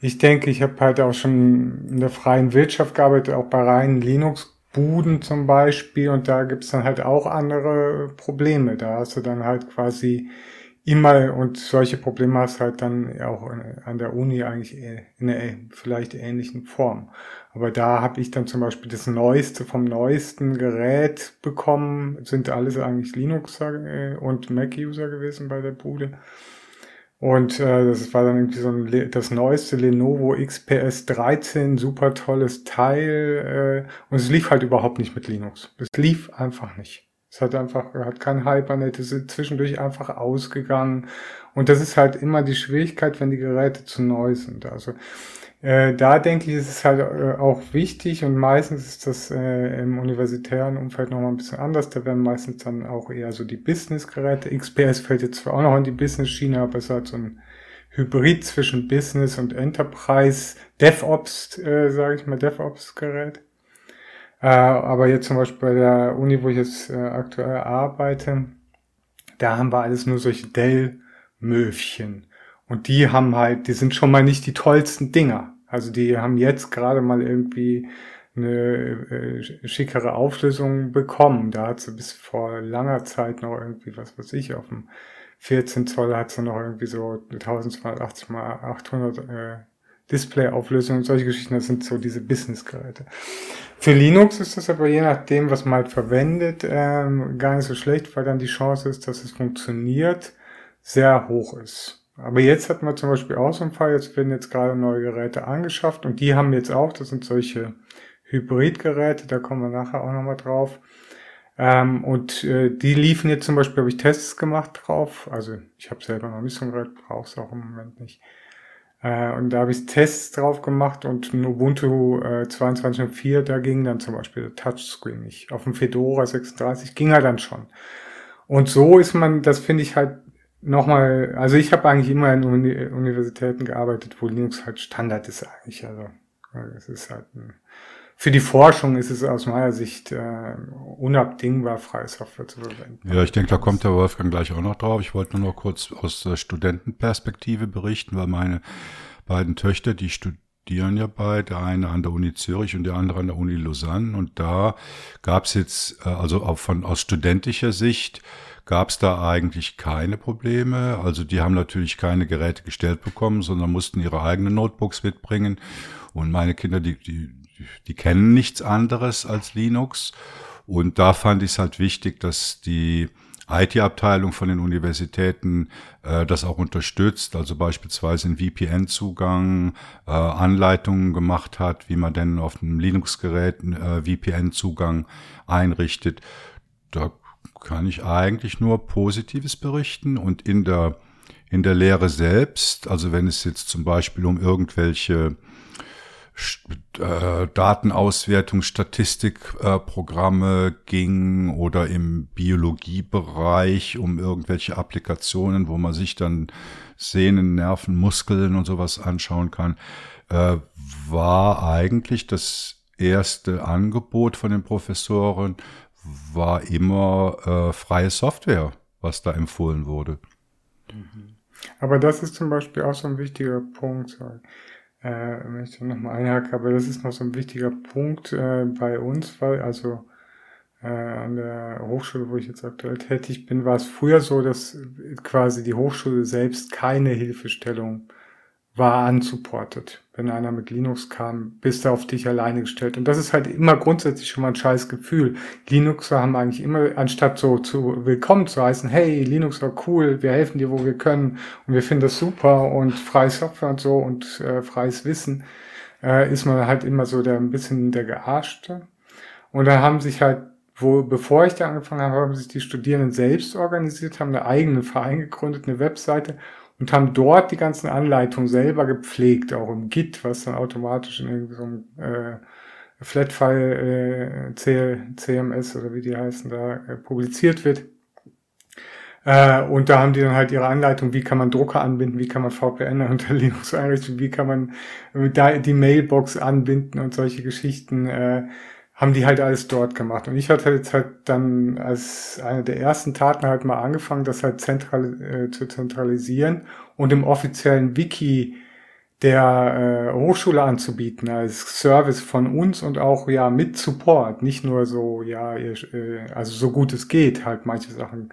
ich 0.00 0.18
denke, 0.18 0.50
ich 0.50 0.60
habe 0.60 0.80
halt 0.80 0.98
auch 0.98 1.14
schon 1.14 1.86
in 1.88 2.00
der 2.00 2.10
freien 2.10 2.52
Wirtschaft 2.52 2.96
gearbeitet, 2.96 3.34
auch 3.34 3.46
bei 3.48 3.62
reinen 3.62 4.00
Linux-Buden 4.00 5.22
zum 5.22 5.46
Beispiel. 5.46 6.08
Und 6.08 6.26
da 6.26 6.42
gibt's 6.42 6.72
dann 6.72 6.82
halt 6.82 7.00
auch 7.00 7.26
andere 7.26 8.12
Probleme. 8.16 8.76
Da 8.76 8.98
hast 8.98 9.16
du 9.16 9.20
dann 9.20 9.44
halt 9.44 9.70
quasi 9.70 10.30
immer 10.86 11.34
und 11.34 11.58
solche 11.58 11.96
Probleme 11.96 12.38
hast 12.38 12.60
halt 12.60 12.80
dann 12.80 13.20
auch 13.20 13.50
an 13.84 13.98
der 13.98 14.14
Uni 14.14 14.44
eigentlich 14.44 14.78
in 14.78 15.28
einer 15.28 15.56
vielleicht 15.70 16.14
ähnlichen 16.14 16.64
Form. 16.64 17.10
Aber 17.52 17.72
da 17.72 18.00
habe 18.00 18.20
ich 18.20 18.30
dann 18.30 18.46
zum 18.46 18.60
Beispiel 18.60 18.90
das 18.90 19.08
Neueste 19.08 19.64
vom 19.64 19.84
neuesten 19.84 20.56
Gerät 20.58 21.34
bekommen, 21.42 22.24
sind 22.24 22.48
alles 22.50 22.78
eigentlich 22.78 23.16
Linuxer 23.16 24.14
äh, 24.14 24.16
und 24.16 24.50
Mac-User 24.50 25.08
gewesen 25.08 25.48
bei 25.48 25.60
der 25.60 25.72
Bude. 25.72 26.18
Und 27.18 27.58
äh, 27.58 27.86
das 27.86 28.12
war 28.14 28.24
dann 28.24 28.36
irgendwie 28.36 28.58
so 28.60 28.68
ein, 28.68 29.10
das 29.10 29.30
neueste 29.30 29.76
Lenovo 29.76 30.36
XPS 30.36 31.06
13, 31.06 31.78
super 31.78 32.14
tolles 32.14 32.62
Teil. 32.64 33.86
Äh, 33.88 34.12
und 34.12 34.18
es 34.18 34.30
lief 34.30 34.50
halt 34.50 34.62
überhaupt 34.62 34.98
nicht 34.98 35.14
mit 35.16 35.26
Linux. 35.26 35.74
Es 35.78 35.88
lief 35.96 36.30
einfach 36.30 36.76
nicht. 36.76 37.05
Es 37.36 37.42
hat 37.42 37.54
einfach, 37.54 37.92
hat 37.92 38.18
kein 38.18 38.46
Hypernet, 38.46 38.98
es 38.98 39.12
ist 39.12 39.30
zwischendurch 39.30 39.78
einfach 39.78 40.08
ausgegangen. 40.08 41.06
Und 41.54 41.68
das 41.68 41.82
ist 41.82 41.98
halt 41.98 42.16
immer 42.16 42.42
die 42.42 42.54
Schwierigkeit, 42.54 43.20
wenn 43.20 43.30
die 43.30 43.36
Geräte 43.36 43.84
zu 43.84 44.02
neu 44.02 44.34
sind. 44.34 44.64
Also 44.64 44.94
äh, 45.60 45.92
da 45.94 46.18
denke 46.18 46.50
ich, 46.50 46.56
ist 46.56 46.70
es 46.70 46.84
halt 46.86 47.00
äh, 47.00 47.38
auch 47.38 47.60
wichtig 47.72 48.24
und 48.24 48.38
meistens 48.38 48.86
ist 48.86 49.06
das 49.06 49.30
äh, 49.30 49.82
im 49.82 49.98
universitären 49.98 50.78
Umfeld 50.78 51.10
nochmal 51.10 51.32
ein 51.32 51.36
bisschen 51.36 51.58
anders. 51.58 51.90
Da 51.90 52.06
werden 52.06 52.22
meistens 52.22 52.64
dann 52.64 52.86
auch 52.86 53.10
eher 53.10 53.32
so 53.32 53.44
die 53.44 53.58
Business-Geräte. 53.58 54.56
XPS 54.56 55.00
fällt 55.00 55.20
jetzt 55.20 55.42
zwar 55.42 55.52
auch 55.52 55.62
noch 55.62 55.76
in 55.76 55.84
die 55.84 55.90
Business-Schiene, 55.90 56.58
aber 56.58 56.78
es 56.78 56.88
hat 56.88 57.08
so 57.08 57.18
ein 57.18 57.42
Hybrid 57.90 58.44
zwischen 58.46 58.88
Business 58.88 59.38
und 59.38 59.52
Enterprise, 59.52 60.56
DevOps, 60.80 61.58
äh, 61.58 61.90
sage 61.90 62.14
ich 62.14 62.26
mal, 62.26 62.38
DevOps-Gerät. 62.38 63.45
Äh, 64.40 64.48
aber 64.48 65.08
jetzt 65.08 65.26
zum 65.26 65.36
Beispiel 65.36 65.68
bei 65.68 65.74
der 65.74 66.16
Uni, 66.18 66.42
wo 66.42 66.48
ich 66.48 66.56
jetzt 66.56 66.90
äh, 66.90 66.96
aktuell 66.96 67.58
arbeite, 67.58 68.46
da 69.38 69.56
haben 69.56 69.72
wir 69.72 69.82
alles 69.82 70.06
nur 70.06 70.18
solche 70.18 70.46
Dell-Möwchen. 70.48 72.26
Und 72.68 72.88
die 72.88 73.08
haben 73.08 73.36
halt, 73.36 73.68
die 73.68 73.72
sind 73.72 73.94
schon 73.94 74.10
mal 74.10 74.22
nicht 74.22 74.46
die 74.46 74.54
tollsten 74.54 75.12
Dinger. 75.12 75.54
Also 75.66 75.92
die 75.92 76.18
haben 76.18 76.36
jetzt 76.38 76.70
gerade 76.70 77.00
mal 77.00 77.22
irgendwie 77.22 77.88
eine 78.36 78.90
äh, 79.10 79.68
schickere 79.68 80.12
Auflösung 80.14 80.92
bekommen. 80.92 81.50
Da 81.50 81.68
hat 81.68 81.80
sie 81.80 81.92
bis 81.92 82.12
vor 82.12 82.60
langer 82.60 83.04
Zeit 83.04 83.42
noch 83.42 83.58
irgendwie, 83.58 83.96
was 83.96 84.18
weiß 84.18 84.32
ich, 84.34 84.54
auf 84.54 84.68
dem 84.68 84.88
14 85.38 85.86
Zoll 85.86 86.14
hat 86.16 86.30
sie 86.30 86.42
noch 86.42 86.56
irgendwie 86.56 86.86
so 86.86 87.24
1280 87.30 88.28
mal 88.30 88.52
800 88.62 89.18
äh, 89.18 89.56
Display-Auflösung 90.10 90.98
und 90.98 91.04
solche 91.04 91.24
Geschichten. 91.24 91.54
Das 91.54 91.66
sind 91.66 91.84
so 91.84 91.98
diese 91.98 92.20
Business-Geräte. 92.20 93.06
Für 93.78 93.92
Linux 93.92 94.40
ist 94.40 94.56
das 94.56 94.70
aber 94.70 94.86
je 94.86 95.00
nachdem, 95.00 95.50
was 95.50 95.64
man 95.64 95.82
halt 95.82 95.88
verwendet, 95.88 96.66
ähm, 96.68 97.38
gar 97.38 97.56
nicht 97.56 97.66
so 97.66 97.74
schlecht, 97.74 98.14
weil 98.16 98.24
dann 98.24 98.38
die 98.38 98.46
Chance 98.46 98.88
ist, 98.88 99.06
dass 99.08 99.24
es 99.24 99.32
funktioniert, 99.32 100.32
sehr 100.80 101.28
hoch 101.28 101.58
ist. 101.58 102.06
Aber 102.16 102.40
jetzt 102.40 102.70
hatten 102.70 102.86
wir 102.86 102.96
zum 102.96 103.10
Beispiel 103.10 103.36
auch 103.36 103.52
so 103.52 103.64
einen 103.64 103.72
Fall, 103.72 103.92
jetzt 103.92 104.16
werden 104.16 104.32
jetzt 104.32 104.50
gerade 104.50 104.74
neue 104.74 105.02
Geräte 105.02 105.46
angeschafft 105.46 106.06
und 106.06 106.20
die 106.20 106.34
haben 106.34 106.52
jetzt 106.52 106.70
auch, 106.70 106.92
das 106.92 107.08
sind 107.08 107.24
solche 107.24 107.74
Hybridgeräte, 108.24 109.26
da 109.26 109.38
kommen 109.38 109.62
wir 109.62 109.76
nachher 109.76 110.02
auch 110.02 110.12
nochmal 110.12 110.36
drauf. 110.36 110.80
Ähm, 111.58 112.04
und 112.04 112.44
äh, 112.44 112.70
die 112.70 112.94
liefen 112.94 113.30
jetzt 113.30 113.46
zum 113.46 113.54
Beispiel, 113.54 113.78
habe 113.78 113.88
ich 113.88 113.96
Tests 113.96 114.36
gemacht 114.36 114.80
drauf. 114.82 115.28
Also 115.30 115.58
ich 115.78 115.90
habe 115.90 116.04
selber 116.04 116.28
noch 116.28 116.42
nicht 116.42 116.54
so 116.54 116.64
ein 116.64 116.72
Gerät, 116.72 116.94
brauche 117.06 117.26
es 117.26 117.38
auch 117.38 117.52
im 117.52 117.60
Moment 117.60 118.00
nicht. 118.00 118.20
Äh, 119.06 119.32
und 119.36 119.50
da 119.50 119.60
habe 119.60 119.70
ich 119.70 119.86
Tests 119.86 120.32
drauf 120.32 120.62
gemacht 120.62 121.04
und 121.04 121.32
in 121.32 121.44
Ubuntu 121.46 122.18
äh, 122.20 122.42
22.04, 122.42 123.42
da 123.42 123.58
ging 123.60 123.84
dann 123.84 124.00
zum 124.00 124.14
Beispiel 124.14 124.44
der 124.44 124.56
Touchscreen 124.56 125.20
nicht. 125.20 125.52
Auf 125.52 125.62
dem 125.62 125.74
Fedora 125.74 126.26
36 126.26 126.96
ging 126.96 127.12
er 127.12 127.20
dann 127.20 127.38
schon. 127.38 127.66
Und 128.48 128.68
so 128.68 128.98
ist 128.98 129.14
man, 129.14 129.42
das 129.42 129.60
finde 129.60 129.84
ich 129.84 129.94
halt 129.94 130.18
nochmal, 130.60 131.36
also 131.36 131.56
ich 131.56 131.72
habe 131.72 131.88
eigentlich 131.88 132.10
immer 132.10 132.32
in 132.34 132.44
Uni 132.44 132.74
Universitäten 132.86 133.64
gearbeitet, 133.64 134.16
wo 134.20 134.26
Linux 134.26 134.66
halt 134.66 134.80
Standard 134.80 135.28
ist 135.28 135.44
eigentlich. 135.44 135.86
Also 135.86 136.06
es 136.76 136.88
ist 136.88 137.10
halt 137.10 137.26
ein 137.36 137.54
für 138.18 138.30
die 138.30 138.40
Forschung 138.40 138.96
ist 138.96 139.10
es 139.10 139.22
aus 139.22 139.44
meiner 139.44 139.72
Sicht 139.72 140.10
äh, 140.10 140.54
unabdingbar, 140.96 141.76
freie 141.76 142.08
Software 142.08 142.48
zu 142.48 142.60
verwenden. 142.60 142.98
Ja, 143.04 143.22
ich 143.22 143.30
denke, 143.30 143.50
da 143.50 143.58
kommt 143.58 143.84
der 143.84 143.92
Wolfgang 143.92 144.30
gleich 144.30 144.52
auch 144.52 144.62
noch 144.62 144.76
drauf. 144.76 145.02
Ich 145.02 145.14
wollte 145.14 145.36
nur 145.36 145.48
noch 145.48 145.56
kurz 145.56 145.92
aus 145.92 146.22
der 146.22 146.36
Studentenperspektive 146.36 147.66
berichten, 147.66 148.16
weil 148.16 148.26
meine 148.26 148.62
beiden 149.26 149.54
Töchter, 149.54 149.92
die 149.92 150.08
studieren 150.08 150.96
ja 150.96 151.06
bei, 151.06 151.42
der 151.42 151.58
eine 151.58 151.90
an 151.90 152.02
der 152.02 152.10
Uni 152.10 152.32
Zürich 152.32 152.74
und 152.74 152.84
der 152.84 152.94
andere 152.94 153.20
an 153.20 153.26
der 153.26 153.36
Uni 153.36 153.54
Lausanne. 153.54 154.16
Und 154.16 154.38
da 154.38 154.76
gab 155.20 155.44
es 155.44 155.52
jetzt, 155.52 155.98
äh, 156.06 156.08
also 156.08 156.42
auch 156.42 156.58
von 156.58 156.86
aus 156.86 157.02
studentischer 157.02 157.72
Sicht, 157.72 158.22
gab 158.64 158.88
es 158.88 158.98
da 158.98 159.28
eigentlich 159.28 159.76
keine 159.76 160.16
Probleme. 160.16 160.98
Also 161.04 161.22
die 161.22 161.42
haben 161.42 161.54
natürlich 161.54 161.98
keine 161.98 162.26
Geräte 162.26 162.62
gestellt 162.62 163.02
bekommen, 163.02 163.42
sondern 163.42 163.70
mussten 163.70 164.00
ihre 164.00 164.22
eigenen 164.22 164.54
Notebooks 164.54 165.02
mitbringen. 165.02 165.60
Und 166.16 166.30
meine 166.30 166.54
Kinder, 166.54 166.80
die, 166.80 166.98
die, 166.98 167.28
die 167.86 167.94
kennen 167.94 168.34
nichts 168.34 168.62
anderes 168.62 169.26
als 169.26 169.54
Linux. 169.54 170.12
Und 170.66 170.98
da 170.98 171.12
fand 171.12 171.42
ich 171.42 171.52
es 171.52 171.58
halt 171.58 171.78
wichtig, 171.78 172.20
dass 172.20 172.60
die 172.60 173.08
IT-Abteilung 173.48 174.32
von 174.32 174.48
den 174.48 174.58
Universitäten 174.58 175.68
äh, 176.02 176.26
das 176.26 176.42
auch 176.42 176.58
unterstützt, 176.58 177.36
also 177.36 177.54
beispielsweise 177.54 178.26
einen 178.26 178.38
VPN-Zugang, 178.38 179.74
äh, 180.06 180.10
Anleitungen 180.10 181.12
gemacht 181.12 181.60
hat, 181.60 181.88
wie 181.88 181.96
man 181.96 182.12
denn 182.12 182.38
auf 182.40 182.60
einem 182.60 182.80
Linux-Gerät 182.80 183.62
äh, 183.62 184.02
VPN-Zugang 184.02 185.06
einrichtet. 185.46 186.20
Da 186.90 187.12
kann 187.60 187.86
ich 187.86 188.04
eigentlich 188.04 188.58
nur 188.58 188.86
Positives 188.86 189.56
berichten 189.56 190.18
und 190.18 190.42
in 190.42 190.64
der 190.64 190.96
in 191.48 191.62
der 191.62 191.76
Lehre 191.76 192.08
selbst, 192.08 192.88
also 192.88 193.12
wenn 193.12 193.28
es 193.28 193.44
jetzt 193.44 193.68
zum 193.68 193.84
Beispiel 193.84 194.26
um 194.26 194.40
irgendwelche 194.40 195.36
äh, 196.98 197.46
Datenauswertung, 197.52 198.62
Statistikprogramme 198.62 200.66
äh, 200.66 200.72
ging 200.86 201.50
oder 201.50 201.86
im 201.86 202.26
Biologiebereich 202.34 203.98
um 203.98 204.18
irgendwelche 204.18 204.76
Applikationen, 204.76 205.68
wo 205.68 205.78
man 205.78 205.94
sich 205.94 206.14
dann 206.14 206.48
Sehnen, 206.96 207.54
Nerven, 207.54 207.96
Muskeln 207.96 208.56
und 208.56 208.66
sowas 208.66 208.98
anschauen 208.98 209.50
kann, 209.50 209.76
äh, 210.28 210.56
war 211.08 211.62
eigentlich 211.62 212.26
das 212.26 212.82
erste 212.98 213.64
Angebot 213.64 214.36
von 214.36 214.50
den 214.50 214.62
Professoren, 214.62 215.56
war 216.32 216.62
immer 216.62 217.36
äh, 217.44 217.72
freie 217.72 218.10
Software, 218.10 218.72
was 219.00 219.22
da 219.22 219.32
empfohlen 219.32 219.86
wurde. 219.86 220.18
Aber 221.80 221.98
das 221.98 222.22
ist 222.22 222.34
zum 222.34 222.50
Beispiel 222.50 222.82
auch 222.82 222.94
so 222.94 223.08
ein 223.08 223.18
wichtiger 223.18 223.60
Punkt 223.60 224.18
äh, 225.02 225.38
wenn 225.44 225.64
ich 225.64 225.78
da 225.78 225.84
nochmal 225.84 226.16
einhake, 226.16 226.54
aber 226.54 226.72
das 226.72 226.86
ist 226.88 227.04
noch 227.04 227.12
so 227.12 227.24
ein 227.24 227.34
wichtiger 227.34 227.70
Punkt 227.70 228.32
äh, 228.32 228.64
bei 228.64 228.98
uns, 228.98 229.40
weil 229.40 229.60
also 229.60 230.04
äh, 230.82 230.88
an 230.88 231.36
der 231.36 231.80
Hochschule, 231.86 232.28
wo 232.28 232.36
ich 232.36 232.46
jetzt 232.46 232.64
aktuell 232.64 232.98
tätig 232.98 233.46
bin, 233.46 233.64
war 233.64 233.76
es 233.76 233.86
früher 233.86 234.20
so, 234.20 234.42
dass 234.42 234.78
quasi 235.22 235.62
die 235.62 235.74
Hochschule 235.74 236.24
selbst 236.24 236.72
keine 236.72 237.10
Hilfestellung 237.10 238.08
war 238.76 239.08
unsupported. 239.08 240.02
Wenn 240.14 240.30
einer 240.30 240.52
mit 240.52 240.70
Linux 240.70 241.08
kam, 241.08 241.58
bist 241.60 241.84
du 241.84 241.90
auf 241.90 242.06
dich 242.06 242.28
alleine 242.28 242.60
gestellt. 242.60 242.96
Und 242.96 243.04
das 243.04 243.18
ist 243.18 243.32
halt 243.32 243.46
immer 243.46 243.76
grundsätzlich 243.76 244.28
schon 244.28 244.42
mal 244.42 244.48
ein 244.48 244.54
scheiß 244.54 244.88
Gefühl. 244.88 245.36
Linuxer 245.68 246.20
haben 246.20 246.36
eigentlich 246.36 246.62
immer, 246.62 246.96
anstatt 246.96 247.38
so 247.38 247.58
zu 247.58 248.06
willkommen 248.06 248.46
zu 248.46 248.62
heißen, 248.62 248.88
hey, 248.88 249.22
Linux 249.24 249.60
war 249.62 249.72
cool, 249.86 250.22
wir 250.22 250.32
helfen 250.32 250.58
dir, 250.58 250.70
wo 250.70 250.84
wir 250.84 250.94
können 250.94 251.38
und 251.66 251.74
wir 251.74 251.82
finden 251.82 252.02
das 252.02 252.18
super 252.18 252.70
und 252.70 252.92
freie 252.92 253.30
Software 253.30 253.70
und 253.70 253.80
so 253.80 253.96
und 253.96 254.40
äh, 254.40 254.62
freies 254.62 255.04
Wissen, 255.04 255.44
äh, 256.02 256.30
ist 256.30 256.44
man 256.44 256.66
halt 256.66 256.84
immer 256.84 257.06
so 257.06 257.22
der 257.22 257.36
ein 257.36 257.50
bisschen 257.50 257.92
der 257.92 258.04
Gearschte. 258.04 258.82
Und 259.52 259.66
dann 259.66 259.80
haben 259.80 260.00
sich 260.00 260.22
halt 260.22 260.42
wo, 260.78 261.02
bevor 261.02 261.46
ich 261.46 261.54
da 261.54 261.68
angefangen 261.68 262.02
habe, 262.02 262.16
haben 262.16 262.34
sich 262.34 262.48
die 262.48 262.60
Studierenden 262.60 263.10
selbst 263.10 263.56
organisiert, 263.56 264.20
haben 264.20 264.34
einen 264.34 264.44
eigenen 264.44 264.82
Verein 264.82 265.20
gegründet, 265.20 265.66
eine 265.66 265.78
Webseite 265.78 266.36
und 266.78 266.92
haben 266.92 267.14
dort 267.14 267.50
die 267.52 267.56
ganzen 267.56 267.88
Anleitungen 267.88 268.48
selber 268.48 268.86
gepflegt, 268.86 269.52
auch 269.52 269.70
im 269.70 269.88
Git, 269.88 270.24
was 270.24 270.44
dann 270.44 270.54
automatisch 270.54 271.20
in 271.20 271.28
irgendeinem 271.28 271.84
äh, 271.96 272.36
Flatfile 273.00 274.50
äh, 274.50 274.54
CMS 275.16 275.76
oder 275.76 275.94
wie 275.94 276.00
die 276.02 276.16
heißen, 276.16 276.50
da 276.50 276.74
äh, 276.74 276.96
publiziert 276.96 277.64
wird. 277.64 277.84
Äh, 279.24 279.62
und 279.62 279.88
da 279.88 279.98
haben 279.98 280.12
die 280.12 280.20
dann 280.20 280.34
halt 280.34 280.52
ihre 280.52 280.66
Anleitung, 280.66 281.12
wie 281.12 281.22
kann 281.22 281.38
man 281.38 281.50
Drucker 281.50 281.80
anbinden, 281.80 282.18
wie 282.18 282.28
kann 282.28 282.42
man 282.42 282.50
VPN 282.50 283.00
unter 283.10 283.34
Linux 283.34 283.74
einrichten, 283.74 284.18
wie 284.18 284.30
kann 284.30 284.46
man 284.46 284.72
da 285.34 285.58
die 285.58 285.74
Mailbox 285.74 286.36
anbinden 286.36 287.00
und 287.00 287.14
solche 287.14 287.42
Geschichten. 287.42 288.06
Äh, 288.06 288.44
haben 288.96 289.12
die 289.12 289.26
halt 289.26 289.40
alles 289.40 289.68
dort 289.68 289.94
gemacht. 289.94 290.26
Und 290.26 290.36
ich 290.36 290.50
hatte 290.50 290.70
jetzt 290.70 290.94
halt 290.94 291.06
dann 291.26 291.78
als 291.78 292.40
eine 292.42 292.64
der 292.64 292.78
ersten 292.80 293.14
Taten 293.14 293.46
halt 293.46 293.64
mal 293.64 293.80
angefangen, 293.80 294.24
das 294.24 294.42
halt 294.42 294.60
zentral, 294.60 295.20
äh, 295.22 295.50
zu 295.50 295.66
zentralisieren 295.66 296.62
und 296.96 297.12
im 297.12 297.24
offiziellen 297.24 297.96
Wiki 297.96 298.56
der 299.22 300.10
äh, 300.10 300.14
Hochschule 300.14 300.62
anzubieten 300.62 301.28
als 301.30 301.80
Service 301.80 302.20
von 302.20 302.58
uns 302.58 302.82
und 302.82 302.98
auch 302.98 303.28
ja 303.28 303.50
mit 303.50 303.76
Support, 303.78 304.42
nicht 304.42 304.64
nur 304.64 304.86
so 304.86 305.22
ja 305.22 305.56
ihr, 305.56 305.74
äh, 305.94 306.30
also 306.34 306.52
so 306.52 306.70
gut 306.72 306.92
es 306.92 307.08
geht 307.08 307.44
halt 307.46 307.66
manche 307.66 307.92
Sachen 307.92 308.32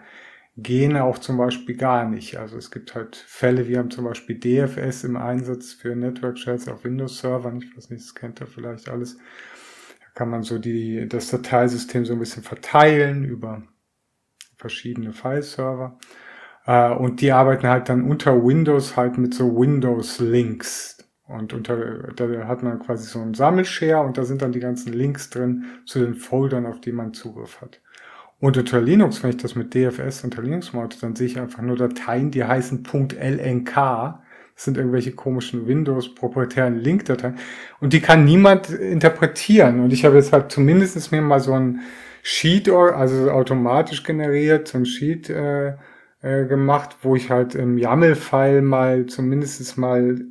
gehen 0.58 0.98
auch 0.98 1.18
zum 1.18 1.38
Beispiel 1.38 1.76
gar 1.76 2.08
nicht. 2.08 2.38
Also 2.38 2.58
es 2.58 2.70
gibt 2.72 2.96
halt 2.96 3.16
Fälle, 3.16 3.68
wir 3.68 3.80
haben 3.80 3.92
zum 3.92 4.06
Beispiel 4.06 4.38
DFS 4.38 5.04
im 5.04 5.18
Einsatz 5.18 5.74
für 5.74 5.96
Network 5.96 6.38
Shares 6.38 6.68
auf 6.68 6.84
Windows 6.84 7.20
Servern, 7.20 7.58
ich 7.58 7.76
weiß 7.76 7.90
nicht, 7.90 8.04
das 8.04 8.16
kennt 8.16 8.42
ihr 8.42 8.48
vielleicht 8.48 8.90
alles 8.90 9.18
kann 10.14 10.30
man 10.30 10.44
so 10.44 10.60
die, 10.60 11.08
das 11.08 11.32
Dateisystem 11.32 12.06
so 12.06 12.14
ein 12.14 12.20
bisschen 12.20 12.44
verteilen 12.44 13.24
über 13.24 13.64
verschiedene 14.58 15.14
File-Server. 15.14 15.98
Äh, 16.66 16.92
und 16.92 17.22
die 17.22 17.32
arbeiten 17.32 17.68
halt 17.68 17.90
dann 17.90 18.04
unter 18.04 18.44
Windows 18.44 18.96
halt 18.96 19.18
mit 19.18 19.34
so 19.34 19.56
Windows-Links. 19.56 20.98
Und 21.26 21.54
unter, 21.54 22.12
da 22.14 22.48
hat 22.48 22.64
man 22.64 22.80
quasi 22.80 23.08
so 23.08 23.20
einen 23.20 23.34
Sammelshare 23.34 24.06
und 24.06 24.18
da 24.18 24.24
sind 24.26 24.42
dann 24.42 24.52
die 24.52 24.60
ganzen 24.60 24.94
Links 24.94 25.30
drin 25.30 25.66
zu 25.86 26.00
den 26.00 26.16
Foldern, 26.16 26.66
auf 26.66 26.82
die 26.82 26.92
man 26.92 27.14
Zugriff 27.14 27.62
hat. 27.62 27.82
Und 28.40 28.58
unter 28.58 28.82
Linux, 28.82 29.24
wenn 29.24 29.30
ich 29.30 29.38
das 29.38 29.56
mit 29.56 29.74
DFS 29.74 30.24
unter 30.26 30.42
Linux 30.42 30.74
mache, 30.74 30.90
dann 31.00 31.16
sehe 31.16 31.28
ich 31.28 31.40
einfach 31.40 31.62
nur 31.62 31.78
Dateien, 31.78 32.30
die 32.30 32.44
heißen 32.44 32.84
.lnk 32.84 33.78
das 34.56 34.66
sind 34.66 34.78
irgendwelche 34.78 35.12
komischen 35.14 35.68
Windows-proprietären 35.68 36.80
Link-Dateien. 36.80 37.38
Und 37.80 37.94
die 37.94 38.02
kann 38.02 38.26
niemand 38.26 38.70
interpretieren. 38.70 39.80
Und 39.80 39.92
ich 39.94 40.06
habe 40.06 40.16
jetzt 40.16 40.32
halt 40.32 40.52
zumindest 40.52 41.12
mir 41.12 41.22
mal 41.22 41.40
so 41.40 41.54
ein 41.54 41.82
Sheet, 42.22 42.70
also 42.70 43.32
automatisch 43.32 44.04
generiert, 44.04 44.68
so 44.68 44.78
ein 44.78 44.86
Sheet 44.86 45.30
äh, 45.30 45.74
äh, 46.22 46.46
gemacht, 46.46 46.98
wo 47.02 47.16
ich 47.16 47.30
halt 47.30 47.56
im 47.56 47.78
YAML-File 47.78 48.62
mal 48.62 49.08
zumindest 49.08 49.78
mal 49.78 50.22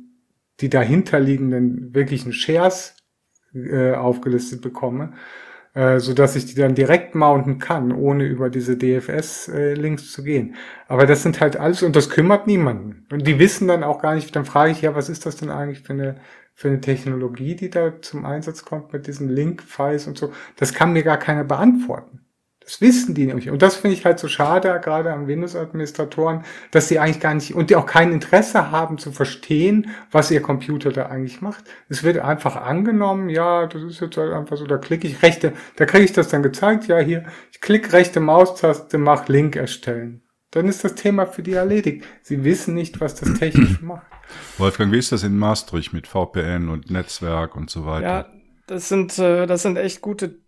die 0.59 0.69
dahinterliegenden 0.69 1.93
wirklichen 1.93 2.33
Shares 2.33 2.95
äh, 3.53 3.93
aufgelistet 3.93 4.61
bekomme. 4.61 5.13
Äh, 5.73 5.99
so 5.99 6.13
dass 6.13 6.35
ich 6.35 6.45
die 6.45 6.55
dann 6.55 6.75
direkt 6.75 7.15
mounten 7.15 7.59
kann, 7.59 7.91
ohne 7.91 8.25
über 8.25 8.49
diese 8.49 8.77
DFS-Links 8.77 10.03
äh, 10.03 10.07
zu 10.07 10.23
gehen. 10.23 10.55
Aber 10.87 11.05
das 11.05 11.23
sind 11.23 11.41
halt 11.41 11.57
alles, 11.57 11.83
und 11.83 11.95
das 11.95 12.09
kümmert 12.09 12.47
niemanden. 12.47 13.07
Und 13.11 13.25
die 13.27 13.39
wissen 13.39 13.67
dann 13.67 13.83
auch 13.83 14.01
gar 14.01 14.15
nicht, 14.15 14.35
dann 14.35 14.45
frage 14.45 14.71
ich, 14.71 14.81
ja, 14.81 14.95
was 14.95 15.09
ist 15.09 15.25
das 15.25 15.35
denn 15.37 15.49
eigentlich 15.49 15.81
für 15.81 15.93
eine, 15.93 16.15
für 16.53 16.67
eine 16.67 16.81
Technologie, 16.81 17.55
die 17.55 17.69
da 17.69 18.01
zum 18.01 18.25
Einsatz 18.25 18.65
kommt 18.65 18.93
mit 18.93 19.07
diesen 19.07 19.29
Link-Files 19.29 20.07
und 20.07 20.17
so. 20.17 20.31
Das 20.57 20.73
kann 20.73 20.93
mir 20.93 21.03
gar 21.03 21.17
keiner 21.17 21.43
beantworten. 21.43 22.22
Das 22.65 22.81
wissen 22.81 23.13
die 23.13 23.25
nämlich. 23.25 23.49
Und 23.49 23.61
das 23.61 23.75
finde 23.75 23.97
ich 23.97 24.05
halt 24.05 24.19
so 24.19 24.27
schade, 24.27 24.79
gerade 24.83 25.13
an 25.13 25.27
Windows-Administratoren, 25.27 26.43
dass 26.71 26.87
sie 26.87 26.99
eigentlich 26.99 27.19
gar 27.19 27.33
nicht 27.33 27.53
und 27.53 27.69
die 27.69 27.75
auch 27.75 27.85
kein 27.85 28.11
Interesse 28.11 28.71
haben 28.71 28.97
zu 28.97 29.11
verstehen, 29.11 29.89
was 30.11 30.31
ihr 30.31 30.41
Computer 30.41 30.91
da 30.91 31.07
eigentlich 31.07 31.41
macht. 31.41 31.65
Es 31.89 32.03
wird 32.03 32.19
einfach 32.19 32.55
angenommen, 32.55 33.29
ja, 33.29 33.67
das 33.67 33.83
ist 33.83 33.99
jetzt 33.99 34.17
halt 34.17 34.33
einfach 34.33 34.57
so, 34.57 34.65
da 34.65 34.77
klicke 34.77 35.07
ich 35.07 35.21
rechte, 35.21 35.53
da 35.75 35.85
kriege 35.85 36.05
ich 36.05 36.13
das 36.13 36.29
dann 36.29 36.43
gezeigt, 36.43 36.87
ja, 36.87 36.99
hier, 36.99 37.25
ich 37.51 37.59
klicke 37.59 37.93
rechte 37.93 38.19
Maustaste, 38.19 38.97
mach 38.97 39.27
Link 39.27 39.55
erstellen. 39.55 40.21
Dann 40.51 40.67
ist 40.67 40.83
das 40.83 40.93
Thema 40.93 41.25
für 41.25 41.41
die 41.41 41.53
erledigt. 41.53 42.05
Sie 42.21 42.43
wissen 42.43 42.75
nicht, 42.75 43.01
was 43.01 43.15
das 43.15 43.33
technisch 43.39 43.81
macht. 43.81 44.05
Wolfgang, 44.57 44.91
wie 44.91 44.99
ist 44.99 45.11
das 45.11 45.23
in 45.23 45.37
Maastricht 45.37 45.93
mit 45.93 46.07
VPN 46.07 46.69
und 46.69 46.91
Netzwerk 46.91 47.55
und 47.55 47.69
so 47.69 47.85
weiter? 47.85 48.07
Ja, 48.07 48.25
das 48.67 48.87
sind, 48.87 49.17
äh, 49.17 49.47
das 49.47 49.63
sind 49.63 49.77
echt 49.77 50.01
gute 50.01 50.42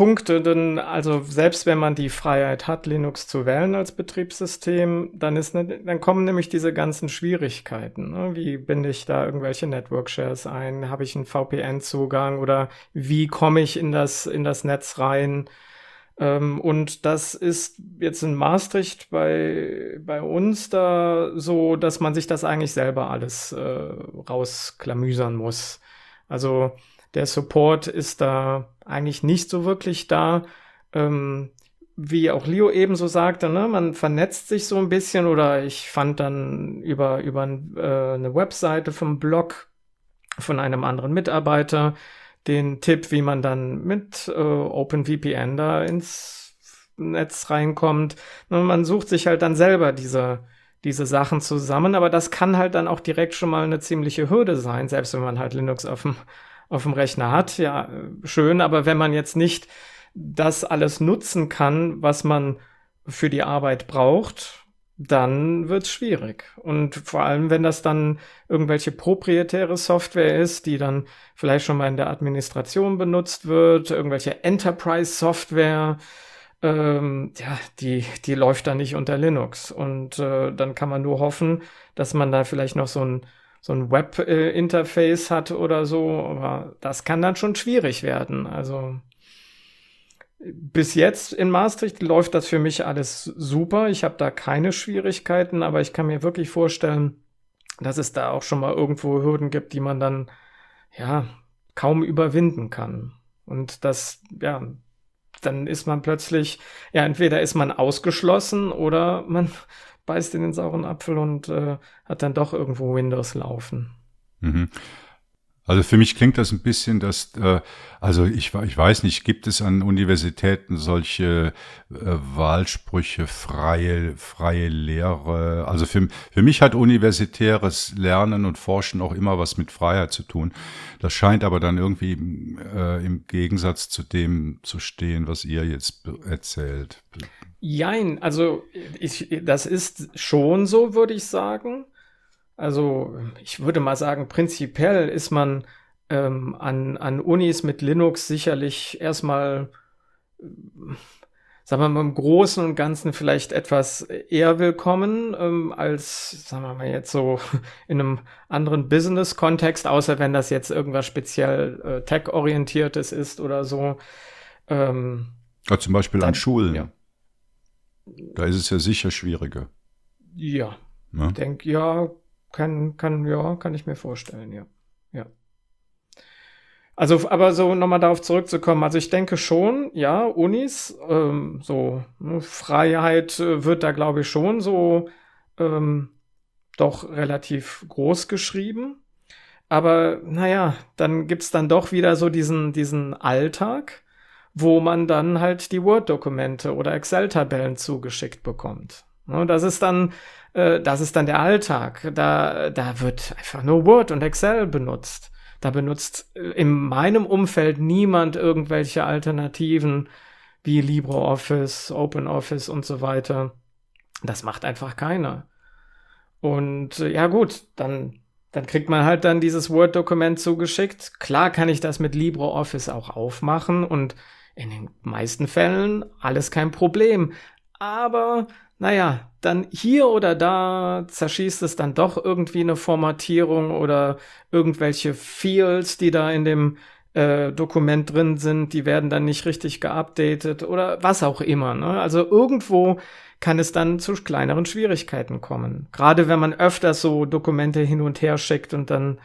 Punkte, 0.00 0.40
denn 0.40 0.78
also 0.78 1.20
selbst 1.20 1.66
wenn 1.66 1.76
man 1.76 1.94
die 1.94 2.08
Freiheit 2.08 2.66
hat, 2.66 2.86
Linux 2.86 3.26
zu 3.26 3.44
wählen 3.44 3.74
als 3.74 3.92
Betriebssystem, 3.92 5.10
dann 5.12 5.36
ist 5.36 5.54
ne, 5.54 5.78
dann 5.84 6.00
kommen 6.00 6.24
nämlich 6.24 6.48
diese 6.48 6.72
ganzen 6.72 7.10
Schwierigkeiten. 7.10 8.12
Ne? 8.12 8.34
Wie 8.34 8.56
binde 8.56 8.88
ich 8.88 9.04
da 9.04 9.26
irgendwelche 9.26 9.66
Network 9.66 10.08
Shares 10.08 10.46
ein? 10.46 10.88
Habe 10.88 11.04
ich 11.04 11.16
einen 11.16 11.26
VPN-Zugang 11.26 12.38
oder 12.38 12.70
wie 12.94 13.26
komme 13.26 13.60
ich 13.60 13.78
in 13.78 13.92
das 13.92 14.24
in 14.24 14.42
das 14.42 14.64
Netz 14.64 14.98
rein? 14.98 15.50
Ähm, 16.18 16.62
und 16.62 17.04
das 17.04 17.34
ist 17.34 17.82
jetzt 17.98 18.22
in 18.22 18.34
Maastricht 18.34 19.10
bei 19.10 19.98
bei 20.00 20.22
uns 20.22 20.70
da 20.70 21.32
so, 21.34 21.76
dass 21.76 22.00
man 22.00 22.14
sich 22.14 22.26
das 22.26 22.42
eigentlich 22.42 22.72
selber 22.72 23.10
alles 23.10 23.52
äh, 23.52 23.60
rausklamüsern 23.60 25.34
muss. 25.34 25.78
Also 26.26 26.72
der 27.12 27.26
Support 27.26 27.86
ist 27.86 28.22
da 28.22 28.68
eigentlich 28.90 29.22
nicht 29.22 29.50
so 29.50 29.64
wirklich 29.64 30.06
da. 30.08 30.44
Ähm, 30.92 31.50
wie 31.96 32.30
auch 32.30 32.46
Leo 32.46 32.70
ebenso 32.70 33.06
sagte, 33.08 33.48
ne, 33.48 33.68
man 33.68 33.94
vernetzt 33.94 34.48
sich 34.48 34.66
so 34.66 34.78
ein 34.78 34.88
bisschen 34.88 35.26
oder 35.26 35.62
ich 35.64 35.90
fand 35.90 36.18
dann 36.20 36.82
über, 36.82 37.22
über 37.22 37.44
äh, 37.44 38.14
eine 38.14 38.34
Webseite 38.34 38.92
vom 38.92 39.18
Blog 39.18 39.68
von 40.38 40.58
einem 40.58 40.84
anderen 40.84 41.12
Mitarbeiter 41.12 41.94
den 42.46 42.80
Tipp, 42.80 43.10
wie 43.10 43.22
man 43.22 43.42
dann 43.42 43.84
mit 43.84 44.28
äh, 44.28 44.40
OpenVPN 44.40 45.56
da 45.56 45.84
ins 45.84 46.56
Netz 46.96 47.50
reinkommt. 47.50 48.16
Und 48.48 48.64
man 48.64 48.84
sucht 48.84 49.08
sich 49.08 49.26
halt 49.26 49.42
dann 49.42 49.56
selber 49.56 49.92
diese, 49.92 50.44
diese 50.84 51.06
Sachen 51.06 51.40
zusammen, 51.40 51.94
aber 51.94 52.08
das 52.10 52.30
kann 52.30 52.56
halt 52.56 52.74
dann 52.74 52.88
auch 52.88 53.00
direkt 53.00 53.34
schon 53.34 53.50
mal 53.50 53.64
eine 53.64 53.80
ziemliche 53.80 54.30
Hürde 54.30 54.56
sein, 54.56 54.88
selbst 54.88 55.12
wenn 55.14 55.20
man 55.20 55.38
halt 55.38 55.54
Linux 55.54 55.84
auf 55.84 56.02
dem 56.02 56.16
auf 56.70 56.84
dem 56.84 56.94
Rechner 56.94 57.30
hat, 57.30 57.58
ja, 57.58 57.90
schön, 58.24 58.62
aber 58.62 58.86
wenn 58.86 58.96
man 58.96 59.12
jetzt 59.12 59.36
nicht 59.36 59.68
das 60.14 60.64
alles 60.64 61.00
nutzen 61.00 61.48
kann, 61.50 62.00
was 62.00 62.24
man 62.24 62.56
für 63.06 63.28
die 63.28 63.42
Arbeit 63.42 63.86
braucht, 63.86 64.64
dann 64.96 65.68
wird 65.68 65.84
es 65.84 65.90
schwierig. 65.90 66.44
Und 66.56 66.94
vor 66.94 67.22
allem, 67.22 67.48
wenn 67.50 67.62
das 67.62 67.82
dann 67.82 68.18
irgendwelche 68.48 68.92
proprietäre 68.92 69.76
Software 69.76 70.38
ist, 70.38 70.66
die 70.66 70.78
dann 70.78 71.06
vielleicht 71.34 71.64
schon 71.64 71.78
mal 71.78 71.88
in 71.88 71.96
der 71.96 72.10
Administration 72.10 72.98
benutzt 72.98 73.46
wird, 73.48 73.90
irgendwelche 73.90 74.44
Enterprise-Software, 74.44 75.96
ähm, 76.62 77.32
ja, 77.38 77.58
die, 77.80 78.04
die 78.26 78.34
läuft 78.34 78.66
dann 78.66 78.76
nicht 78.76 78.94
unter 78.94 79.16
Linux. 79.16 79.72
Und 79.72 80.18
äh, 80.18 80.52
dann 80.52 80.74
kann 80.74 80.90
man 80.90 81.02
nur 81.02 81.18
hoffen, 81.18 81.62
dass 81.94 82.12
man 82.12 82.30
da 82.30 82.44
vielleicht 82.44 82.76
noch 82.76 82.88
so 82.88 83.02
ein 83.04 83.26
so 83.60 83.72
ein 83.72 83.90
Web-Interface 83.90 85.30
hat 85.30 85.50
oder 85.50 85.84
so, 85.86 86.10
aber 86.10 86.76
das 86.80 87.04
kann 87.04 87.22
dann 87.22 87.36
schon 87.36 87.54
schwierig 87.54 88.02
werden. 88.02 88.46
Also 88.46 89.00
bis 90.38 90.94
jetzt 90.94 91.34
in 91.34 91.50
Maastricht 91.50 92.02
läuft 92.02 92.34
das 92.34 92.46
für 92.46 92.58
mich 92.58 92.86
alles 92.86 93.24
super. 93.24 93.88
Ich 93.90 94.04
habe 94.04 94.14
da 94.16 94.30
keine 94.30 94.72
Schwierigkeiten, 94.72 95.62
aber 95.62 95.82
ich 95.82 95.92
kann 95.92 96.06
mir 96.06 96.22
wirklich 96.22 96.48
vorstellen, 96.48 97.22
dass 97.78 97.98
es 97.98 98.12
da 98.12 98.30
auch 98.30 98.42
schon 98.42 98.60
mal 98.60 98.72
irgendwo 98.72 99.22
Hürden 99.22 99.50
gibt, 99.50 99.74
die 99.74 99.80
man 99.80 100.00
dann 100.00 100.30
ja 100.96 101.26
kaum 101.74 102.02
überwinden 102.02 102.70
kann. 102.70 103.12
Und 103.44 103.84
das, 103.84 104.22
ja, 104.40 104.62
dann 105.42 105.66
ist 105.66 105.86
man 105.86 106.02
plötzlich, 106.02 106.58
ja, 106.92 107.04
entweder 107.04 107.40
ist 107.40 107.54
man 107.54 107.72
ausgeschlossen 107.72 108.72
oder 108.72 109.22
man 109.22 109.50
beißt 110.10 110.34
in 110.34 110.42
den 110.42 110.52
sauren 110.52 110.84
Apfel 110.84 111.18
und 111.18 111.48
äh, 111.48 111.78
hat 112.04 112.22
dann 112.22 112.34
doch 112.34 112.52
irgendwo 112.52 112.96
Windows 112.96 113.34
laufen. 113.34 113.92
Mhm. 114.40 114.68
Also 115.66 115.84
für 115.84 115.96
mich 115.98 116.16
klingt 116.16 116.36
das 116.36 116.50
ein 116.50 116.62
bisschen, 116.62 116.98
dass, 116.98 117.32
äh, 117.36 117.60
also 118.00 118.24
ich, 118.24 118.52
ich 118.54 118.76
weiß 118.76 119.04
nicht, 119.04 119.22
gibt 119.22 119.46
es 119.46 119.62
an 119.62 119.82
Universitäten 119.82 120.76
solche 120.76 121.52
äh, 121.90 121.94
Wahlsprüche, 121.94 123.28
freie, 123.28 124.16
freie 124.16 124.66
Lehre? 124.66 125.68
Also 125.68 125.86
für, 125.86 126.08
für 126.32 126.42
mich 126.42 126.60
hat 126.60 126.74
universitäres 126.74 127.94
Lernen 127.96 128.46
und 128.46 128.58
Forschen 128.58 129.00
auch 129.00 129.12
immer 129.12 129.38
was 129.38 129.58
mit 129.58 129.70
Freiheit 129.70 130.12
zu 130.12 130.24
tun. 130.24 130.52
Das 130.98 131.12
scheint 131.12 131.44
aber 131.44 131.60
dann 131.60 131.78
irgendwie 131.78 132.14
äh, 132.74 133.06
im 133.06 133.28
Gegensatz 133.28 133.88
zu 133.88 134.02
dem 134.02 134.58
zu 134.64 134.80
stehen, 134.80 135.28
was 135.28 135.44
ihr 135.44 135.64
jetzt 135.64 136.08
erzählt. 136.28 137.00
Jein, 137.60 138.22
also 138.22 138.64
ich, 138.98 139.28
das 139.42 139.66
ist 139.66 140.08
schon 140.18 140.66
so, 140.66 140.94
würde 140.94 141.14
ich 141.14 141.24
sagen. 141.24 141.84
Also 142.56 143.18
ich 143.42 143.60
würde 143.60 143.80
mal 143.80 143.96
sagen, 143.96 144.28
prinzipiell 144.28 145.08
ist 145.08 145.30
man 145.30 145.64
ähm, 146.10 146.56
an, 146.58 146.96
an 146.96 147.20
Unis 147.20 147.62
mit 147.62 147.82
Linux 147.82 148.26
sicherlich 148.26 149.00
erstmal, 149.00 149.70
äh, 150.38 150.44
sagen 151.64 151.82
wir 151.82 151.88
mal, 151.88 152.00
im 152.00 152.14
Großen 152.14 152.64
und 152.64 152.74
Ganzen 152.74 153.12
vielleicht 153.12 153.52
etwas 153.52 154.02
eher 154.02 154.58
willkommen 154.58 155.36
ähm, 155.38 155.72
als, 155.72 156.48
sagen 156.48 156.64
wir 156.64 156.74
mal, 156.74 156.88
jetzt 156.88 157.12
so 157.12 157.38
in 157.88 158.00
einem 158.00 158.18
anderen 158.48 158.88
Business-Kontext, 158.88 159.86
außer 159.86 160.18
wenn 160.18 160.32
das 160.32 160.50
jetzt 160.50 160.70
irgendwas 160.70 161.06
speziell 161.06 161.80
äh, 161.82 162.04
tech-orientiertes 162.04 163.12
ist 163.12 163.40
oder 163.40 163.64
so. 163.64 163.98
Ähm, 164.68 165.28
ja, 165.68 165.78
zum 165.78 165.92
Beispiel 165.92 166.20
dann, 166.20 166.28
an 166.28 166.34
Schulen. 166.34 166.74
Ja. 166.74 166.88
Da 168.34 168.44
ist 168.44 168.56
es 168.56 168.70
ja 168.70 168.78
sicher 168.78 169.10
schwieriger. 169.10 169.68
Ja. 170.34 170.76
ja? 171.12 171.26
Ich 171.28 171.34
denke, 171.34 171.70
ja, 171.70 172.10
kann, 172.52 172.96
kann, 172.96 173.24
ja, 173.26 173.56
kann 173.56 173.74
ich 173.74 173.86
mir 173.86 173.96
vorstellen, 173.96 174.52
ja. 174.52 174.66
Ja. 175.12 175.26
Also, 176.96 177.30
aber 177.30 177.52
so 177.52 177.74
nochmal 177.74 178.00
darauf 178.00 178.20
zurückzukommen, 178.20 178.82
also 178.84 178.98
ich 178.98 179.10
denke 179.10 179.36
schon, 179.36 179.90
ja, 179.94 180.24
Unis, 180.24 180.98
ähm, 181.08 181.60
so 181.62 182.04
ne, 182.18 182.40
Freiheit 182.40 183.40
äh, 183.40 183.64
wird 183.64 183.82
da, 183.82 183.92
glaube 183.92 184.20
ich, 184.20 184.28
schon 184.28 184.60
so 184.60 185.08
ähm, 185.58 186.10
doch 186.76 187.08
relativ 187.10 187.84
groß 187.88 188.28
geschrieben. 188.28 189.02
Aber 189.68 190.20
naja, 190.24 190.74
dann 190.96 191.26
gibt's 191.26 191.50
dann 191.50 191.68
doch 191.68 191.92
wieder 191.92 192.16
so 192.16 192.28
diesen, 192.28 192.72
diesen 192.72 193.14
Alltag, 193.14 194.02
wo 194.54 194.80
man 194.80 195.06
dann 195.06 195.40
halt 195.40 195.72
die 195.72 195.82
Word-Dokumente 195.82 196.74
oder 196.74 196.94
Excel-Tabellen 196.94 197.76
zugeschickt 197.76 198.42
bekommt. 198.42 199.04
Und 199.26 199.48
das 199.48 199.62
ist 199.62 199.82
dann, 199.82 200.12
äh, 200.54 200.80
das 200.80 201.00
ist 201.00 201.16
dann 201.16 201.26
der 201.26 201.40
Alltag. 201.40 202.10
Da, 202.14 202.70
da 202.70 203.00
wird 203.00 203.34
einfach 203.38 203.62
nur 203.62 203.86
Word 203.86 204.10
und 204.10 204.22
Excel 204.22 204.66
benutzt. 204.66 205.30
Da 205.60 205.70
benutzt 205.70 206.30
äh, 206.34 206.50
in 206.50 206.70
meinem 206.70 207.26
Umfeld 207.26 207.78
niemand 207.78 208.36
irgendwelche 208.36 209.04
Alternativen 209.04 210.08
wie 210.64 210.80
LibreOffice, 210.80 211.92
OpenOffice 211.92 212.68
und 212.68 212.84
so 212.84 213.00
weiter. 213.00 213.54
Das 214.22 214.42
macht 214.42 214.64
einfach 214.64 214.96
keiner. 214.96 215.46
Und 216.40 216.98
äh, 216.98 217.08
ja 217.08 217.28
gut, 217.28 217.62
dann 217.76 218.20
dann 218.52 218.66
kriegt 218.66 218.88
man 218.88 219.04
halt 219.04 219.24
dann 219.24 219.40
dieses 219.40 219.70
Word-Dokument 219.70 220.40
zugeschickt. 220.40 221.20
Klar 221.20 221.50
kann 221.50 221.68
ich 221.68 221.80
das 221.80 222.00
mit 222.00 222.14
LibreOffice 222.14 222.88
auch 222.88 223.10
aufmachen 223.10 223.84
und 223.84 224.16
in 224.60 224.70
den 224.70 224.90
meisten 225.02 225.46
Fällen 225.46 226.04
alles 226.20 226.50
kein 226.50 226.70
Problem. 226.70 227.32
Aber 227.78 228.46
naja, 228.78 229.30
dann 229.40 229.66
hier 229.70 230.08
oder 230.08 230.34
da 230.34 231.04
zerschießt 231.08 231.62
es 231.62 231.76
dann 231.76 231.94
doch 231.94 232.22
irgendwie 232.22 232.60
eine 232.60 232.76
Formatierung 232.76 233.70
oder 233.70 234.18
irgendwelche 234.50 235.14
Fields, 235.14 235.96
die 235.96 236.10
da 236.10 236.30
in 236.30 236.44
dem 236.44 236.76
äh, 237.14 237.52
Dokument 237.52 238.12
drin 238.12 238.36
sind, 238.36 238.72
die 238.72 238.84
werden 238.84 239.10
dann 239.10 239.24
nicht 239.24 239.46
richtig 239.46 239.80
geupdatet 239.80 240.62
oder 240.62 241.02
was 241.02 241.22
auch 241.22 241.40
immer. 241.40 241.74
Ne? 241.74 242.00
Also 242.00 242.20
irgendwo 242.20 243.00
kann 243.40 243.58
es 243.58 243.72
dann 243.72 243.98
zu 243.98 244.12
kleineren 244.14 244.66
Schwierigkeiten 244.66 245.40
kommen. 245.40 245.88
Gerade 245.92 246.28
wenn 246.28 246.38
man 246.38 246.54
öfters 246.54 247.00
so 247.00 247.24
Dokumente 247.24 247.80
hin 247.80 248.02
und 248.02 248.20
her 248.22 248.36
schickt 248.38 248.74
und 248.74 248.90
dann 248.90 249.18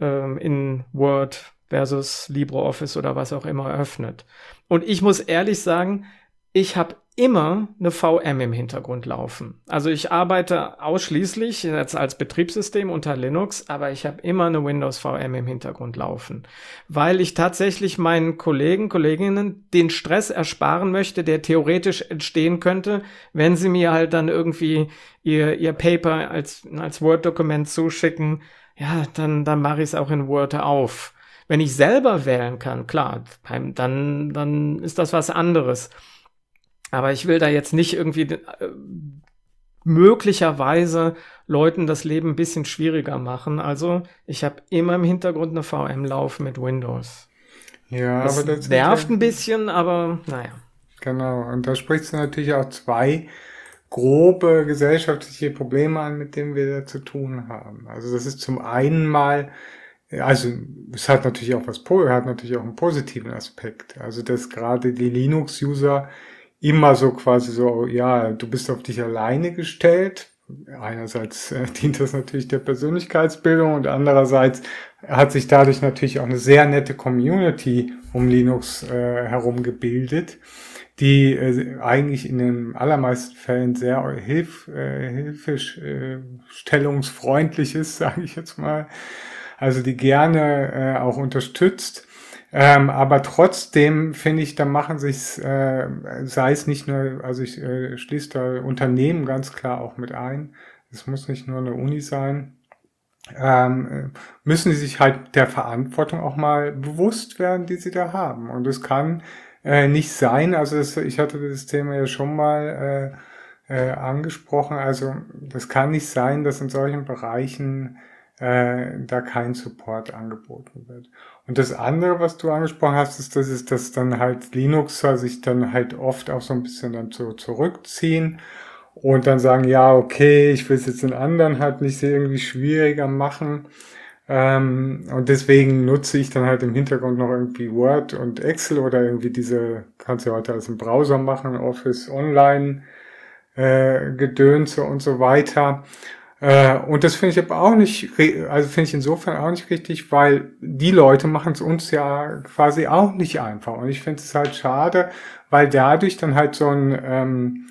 ähm, 0.00 0.38
in 0.38 0.84
Word 0.92 1.52
versus 1.72 2.28
LibreOffice 2.28 2.98
oder 2.98 3.16
was 3.16 3.32
auch 3.32 3.46
immer 3.46 3.72
öffnet. 3.72 4.26
Und 4.68 4.84
ich 4.84 5.02
muss 5.02 5.20
ehrlich 5.20 5.60
sagen, 5.60 6.06
ich 6.52 6.76
habe 6.76 6.96
immer 7.14 7.68
eine 7.78 7.90
VM 7.90 8.40
im 8.40 8.52
Hintergrund 8.54 9.04
laufen. 9.04 9.60
Also 9.68 9.90
ich 9.90 10.10
arbeite 10.10 10.82
ausschließlich 10.82 11.62
jetzt 11.62 11.94
als 11.94 12.16
Betriebssystem 12.16 12.88
unter 12.88 13.16
Linux, 13.16 13.68
aber 13.68 13.90
ich 13.90 14.06
habe 14.06 14.22
immer 14.22 14.46
eine 14.46 14.64
Windows 14.64 14.98
VM 14.98 15.34
im 15.34 15.46
Hintergrund 15.46 15.96
laufen, 15.96 16.44
weil 16.88 17.20
ich 17.20 17.34
tatsächlich 17.34 17.98
meinen 17.98 18.38
Kollegen, 18.38 18.88
Kolleginnen 18.88 19.68
den 19.74 19.90
Stress 19.90 20.30
ersparen 20.30 20.90
möchte, 20.90 21.22
der 21.22 21.42
theoretisch 21.42 22.02
entstehen 22.08 22.60
könnte, 22.60 23.02
wenn 23.34 23.56
sie 23.56 23.68
mir 23.68 23.92
halt 23.92 24.14
dann 24.14 24.28
irgendwie 24.28 24.88
ihr, 25.22 25.58
ihr 25.58 25.74
Paper 25.74 26.30
als, 26.30 26.66
als 26.78 27.02
Word-Dokument 27.02 27.68
zuschicken. 27.68 28.40
Ja, 28.74 29.04
dann, 29.12 29.44
dann 29.44 29.60
mache 29.60 29.82
ich 29.82 29.90
es 29.90 29.94
auch 29.94 30.10
in 30.10 30.28
Word 30.28 30.54
auf. 30.54 31.12
Wenn 31.52 31.60
ich 31.60 31.76
selber 31.76 32.24
wählen 32.24 32.58
kann, 32.58 32.86
klar, 32.86 33.24
dann, 33.74 34.32
dann 34.32 34.78
ist 34.78 34.98
das 34.98 35.12
was 35.12 35.28
anderes. 35.28 35.90
Aber 36.90 37.12
ich 37.12 37.26
will 37.26 37.38
da 37.38 37.46
jetzt 37.46 37.74
nicht 37.74 37.92
irgendwie 37.92 38.22
äh, 38.22 38.38
möglicherweise 39.84 41.14
Leuten 41.46 41.86
das 41.86 42.04
Leben 42.04 42.30
ein 42.30 42.36
bisschen 42.36 42.64
schwieriger 42.64 43.18
machen. 43.18 43.60
Also 43.60 44.02
ich 44.24 44.44
habe 44.44 44.62
immer 44.70 44.94
im 44.94 45.04
Hintergrund 45.04 45.50
eine 45.50 45.62
VM 45.62 46.06
laufen 46.06 46.44
mit 46.44 46.56
Windows. 46.56 47.28
Ja, 47.90 48.22
das 48.22 48.38
aber 48.38 48.56
das 48.56 48.70
nervt 48.70 49.10
ein 49.10 49.18
bisschen, 49.18 49.68
aber 49.68 50.20
naja. 50.24 50.52
Genau, 51.02 51.42
und 51.50 51.66
da 51.66 51.74
sprichst 51.74 52.14
du 52.14 52.16
natürlich 52.16 52.54
auch 52.54 52.70
zwei 52.70 53.28
grobe 53.90 54.64
gesellschaftliche 54.64 55.50
Probleme 55.50 56.00
an, 56.00 56.16
mit 56.16 56.34
denen 56.34 56.54
wir 56.54 56.80
da 56.80 56.86
zu 56.86 57.00
tun 57.00 57.50
haben. 57.50 57.88
Also 57.88 58.10
das 58.10 58.24
ist 58.24 58.40
zum 58.40 58.58
einen 58.58 59.06
mal, 59.06 59.52
also 60.20 60.48
es 60.94 61.08
hat 61.08 61.24
natürlich 61.24 61.54
auch 61.54 61.66
was, 61.66 61.82
hat 62.10 62.26
natürlich 62.26 62.56
auch 62.56 62.62
einen 62.62 62.76
positiven 62.76 63.30
Aspekt. 63.30 63.98
Also 64.00 64.22
dass 64.22 64.50
gerade 64.50 64.92
die 64.92 65.10
Linux-User 65.10 66.08
immer 66.60 66.94
so 66.94 67.12
quasi 67.12 67.50
so, 67.50 67.86
ja, 67.86 68.30
du 68.32 68.48
bist 68.48 68.70
auf 68.70 68.82
dich 68.82 69.02
alleine 69.02 69.52
gestellt. 69.52 70.28
Einerseits 70.80 71.52
äh, 71.52 71.64
dient 71.80 72.00
das 72.00 72.12
natürlich 72.12 72.48
der 72.48 72.58
Persönlichkeitsbildung 72.58 73.74
und 73.74 73.86
andererseits 73.86 74.62
hat 75.06 75.32
sich 75.32 75.48
dadurch 75.48 75.82
natürlich 75.82 76.20
auch 76.20 76.26
eine 76.26 76.38
sehr 76.38 76.66
nette 76.66 76.94
Community 76.94 77.92
um 78.12 78.28
Linux 78.28 78.82
äh, 78.84 79.26
herum 79.26 79.62
gebildet, 79.62 80.38
die 81.00 81.34
äh, 81.34 81.78
eigentlich 81.80 82.28
in 82.28 82.38
den 82.38 82.76
allermeisten 82.76 83.34
Fällen 83.34 83.74
sehr 83.74 84.08
hilf, 84.12 84.68
äh, 84.68 85.10
hilfestellungsfreundlich 85.10 87.74
ist, 87.74 87.96
sage 87.98 88.22
ich 88.22 88.36
jetzt 88.36 88.58
mal. 88.58 88.86
Also 89.62 89.82
die 89.82 89.96
gerne 89.96 90.96
äh, 90.96 91.00
auch 91.00 91.16
unterstützt 91.16 92.06
ähm, 92.52 92.90
aber 92.90 93.22
trotzdem 93.22 94.12
finde 94.12 94.42
ich, 94.42 94.54
da 94.54 94.66
machen 94.66 94.98
sich, 94.98 95.42
äh, 95.42 95.88
sei 96.24 96.52
es 96.52 96.66
nicht 96.66 96.86
nur, 96.86 97.24
also 97.24 97.42
ich 97.42 97.58
äh, 97.58 97.96
schließe 97.96 98.28
da 98.28 98.60
Unternehmen 98.60 99.24
ganz 99.24 99.52
klar 99.54 99.80
auch 99.80 99.96
mit 99.96 100.12
ein. 100.12 100.54
Es 100.90 101.06
muss 101.06 101.28
nicht 101.28 101.48
nur 101.48 101.58
eine 101.58 101.72
Uni 101.72 102.00
sein. 102.02 102.58
Ähm, 103.36 104.12
müssen 104.44 104.72
sie 104.72 104.78
sich 104.78 105.00
halt 105.00 105.34
der 105.36 105.46
Verantwortung 105.46 106.20
auch 106.20 106.36
mal 106.36 106.72
bewusst 106.72 107.38
werden, 107.38 107.66
die 107.66 107.76
sie 107.76 107.90
da 107.90 108.12
haben. 108.12 108.50
Und 108.50 108.66
es 108.66 108.82
kann 108.82 109.22
äh, 109.64 109.88
nicht 109.88 110.12
sein, 110.12 110.54
also 110.54 110.76
es, 110.76 110.96
ich 110.96 111.18
hatte 111.18 111.48
das 111.48 111.66
Thema 111.66 111.94
ja 111.96 112.06
schon 112.06 112.36
mal 112.36 113.14
äh, 113.68 113.88
äh, 113.88 113.92
angesprochen, 113.92 114.76
also 114.76 115.14
das 115.32 115.68
kann 115.68 115.92
nicht 115.92 116.08
sein, 116.08 116.44
dass 116.44 116.60
in 116.60 116.68
solchen 116.68 117.04
Bereichen 117.04 117.98
äh, 118.38 118.92
da 119.06 119.20
kein 119.20 119.54
Support 119.54 120.14
angeboten 120.14 120.86
wird. 120.88 121.08
Und 121.46 121.58
das 121.58 121.72
andere, 121.72 122.20
was 122.20 122.38
du 122.38 122.50
angesprochen 122.50 122.94
hast, 122.96 123.20
ist, 123.20 123.36
dass 123.36 123.48
es, 123.48 123.64
dass 123.64 123.92
dann 123.92 124.18
halt 124.18 124.54
Linuxer 124.54 125.18
sich 125.18 125.40
dann 125.40 125.72
halt 125.72 125.94
oft 125.94 126.30
auch 126.30 126.40
so 126.40 126.54
ein 126.54 126.62
bisschen 126.62 126.92
dann 126.92 127.12
so 127.12 127.32
zurückziehen 127.32 128.40
und 128.94 129.26
dann 129.26 129.38
sagen, 129.38 129.64
ja, 129.64 129.94
okay, 129.94 130.52
ich 130.52 130.68
will 130.68 130.76
es 130.76 130.86
jetzt 130.86 131.02
den 131.02 131.12
anderen 131.12 131.58
halt 131.58 131.80
nicht 131.80 132.02
irgendwie 132.02 132.38
schwieriger 132.38 133.06
machen. 133.08 133.66
Ähm, 134.28 135.06
und 135.12 135.28
deswegen 135.28 135.84
nutze 135.84 136.18
ich 136.18 136.30
dann 136.30 136.46
halt 136.46 136.62
im 136.62 136.74
Hintergrund 136.74 137.18
noch 137.18 137.30
irgendwie 137.30 137.70
Word 137.72 138.14
und 138.14 138.40
Excel 138.40 138.78
oder 138.78 139.02
irgendwie 139.02 139.30
diese, 139.30 139.84
kannst 139.98 140.26
du 140.26 140.30
ja 140.30 140.36
heute 140.36 140.52
alles 140.52 140.68
im 140.68 140.78
Browser 140.78 141.18
machen, 141.18 141.56
Office 141.56 142.08
Online, 142.10 142.82
äh, 143.56 144.12
Gedönse 144.12 144.84
und 144.84 145.02
so 145.02 145.18
weiter. 145.18 145.84
Äh, 146.42 146.76
und 146.76 147.04
das 147.04 147.14
finde 147.14 147.38
ich 147.38 147.38
aber 147.38 147.60
auch 147.60 147.76
nicht, 147.76 148.10
also 148.50 148.68
finde 148.68 148.88
ich 148.88 148.94
insofern 148.94 149.36
auch 149.36 149.50
nicht 149.52 149.70
richtig, 149.70 150.10
weil 150.10 150.50
die 150.60 150.90
Leute 150.90 151.28
machen 151.28 151.52
es 151.52 151.60
uns 151.60 151.92
ja 151.92 152.38
quasi 152.38 152.88
auch 152.88 153.12
nicht 153.14 153.40
einfach. 153.40 153.74
Und 153.74 153.88
ich 153.88 154.02
finde 154.02 154.20
es 154.20 154.34
halt 154.34 154.56
schade, 154.56 155.10
weil 155.50 155.68
dadurch 155.68 156.16
dann 156.16 156.34
halt 156.34 156.56
so 156.56 156.68
ein, 156.68 157.00
ähm, 157.04 157.66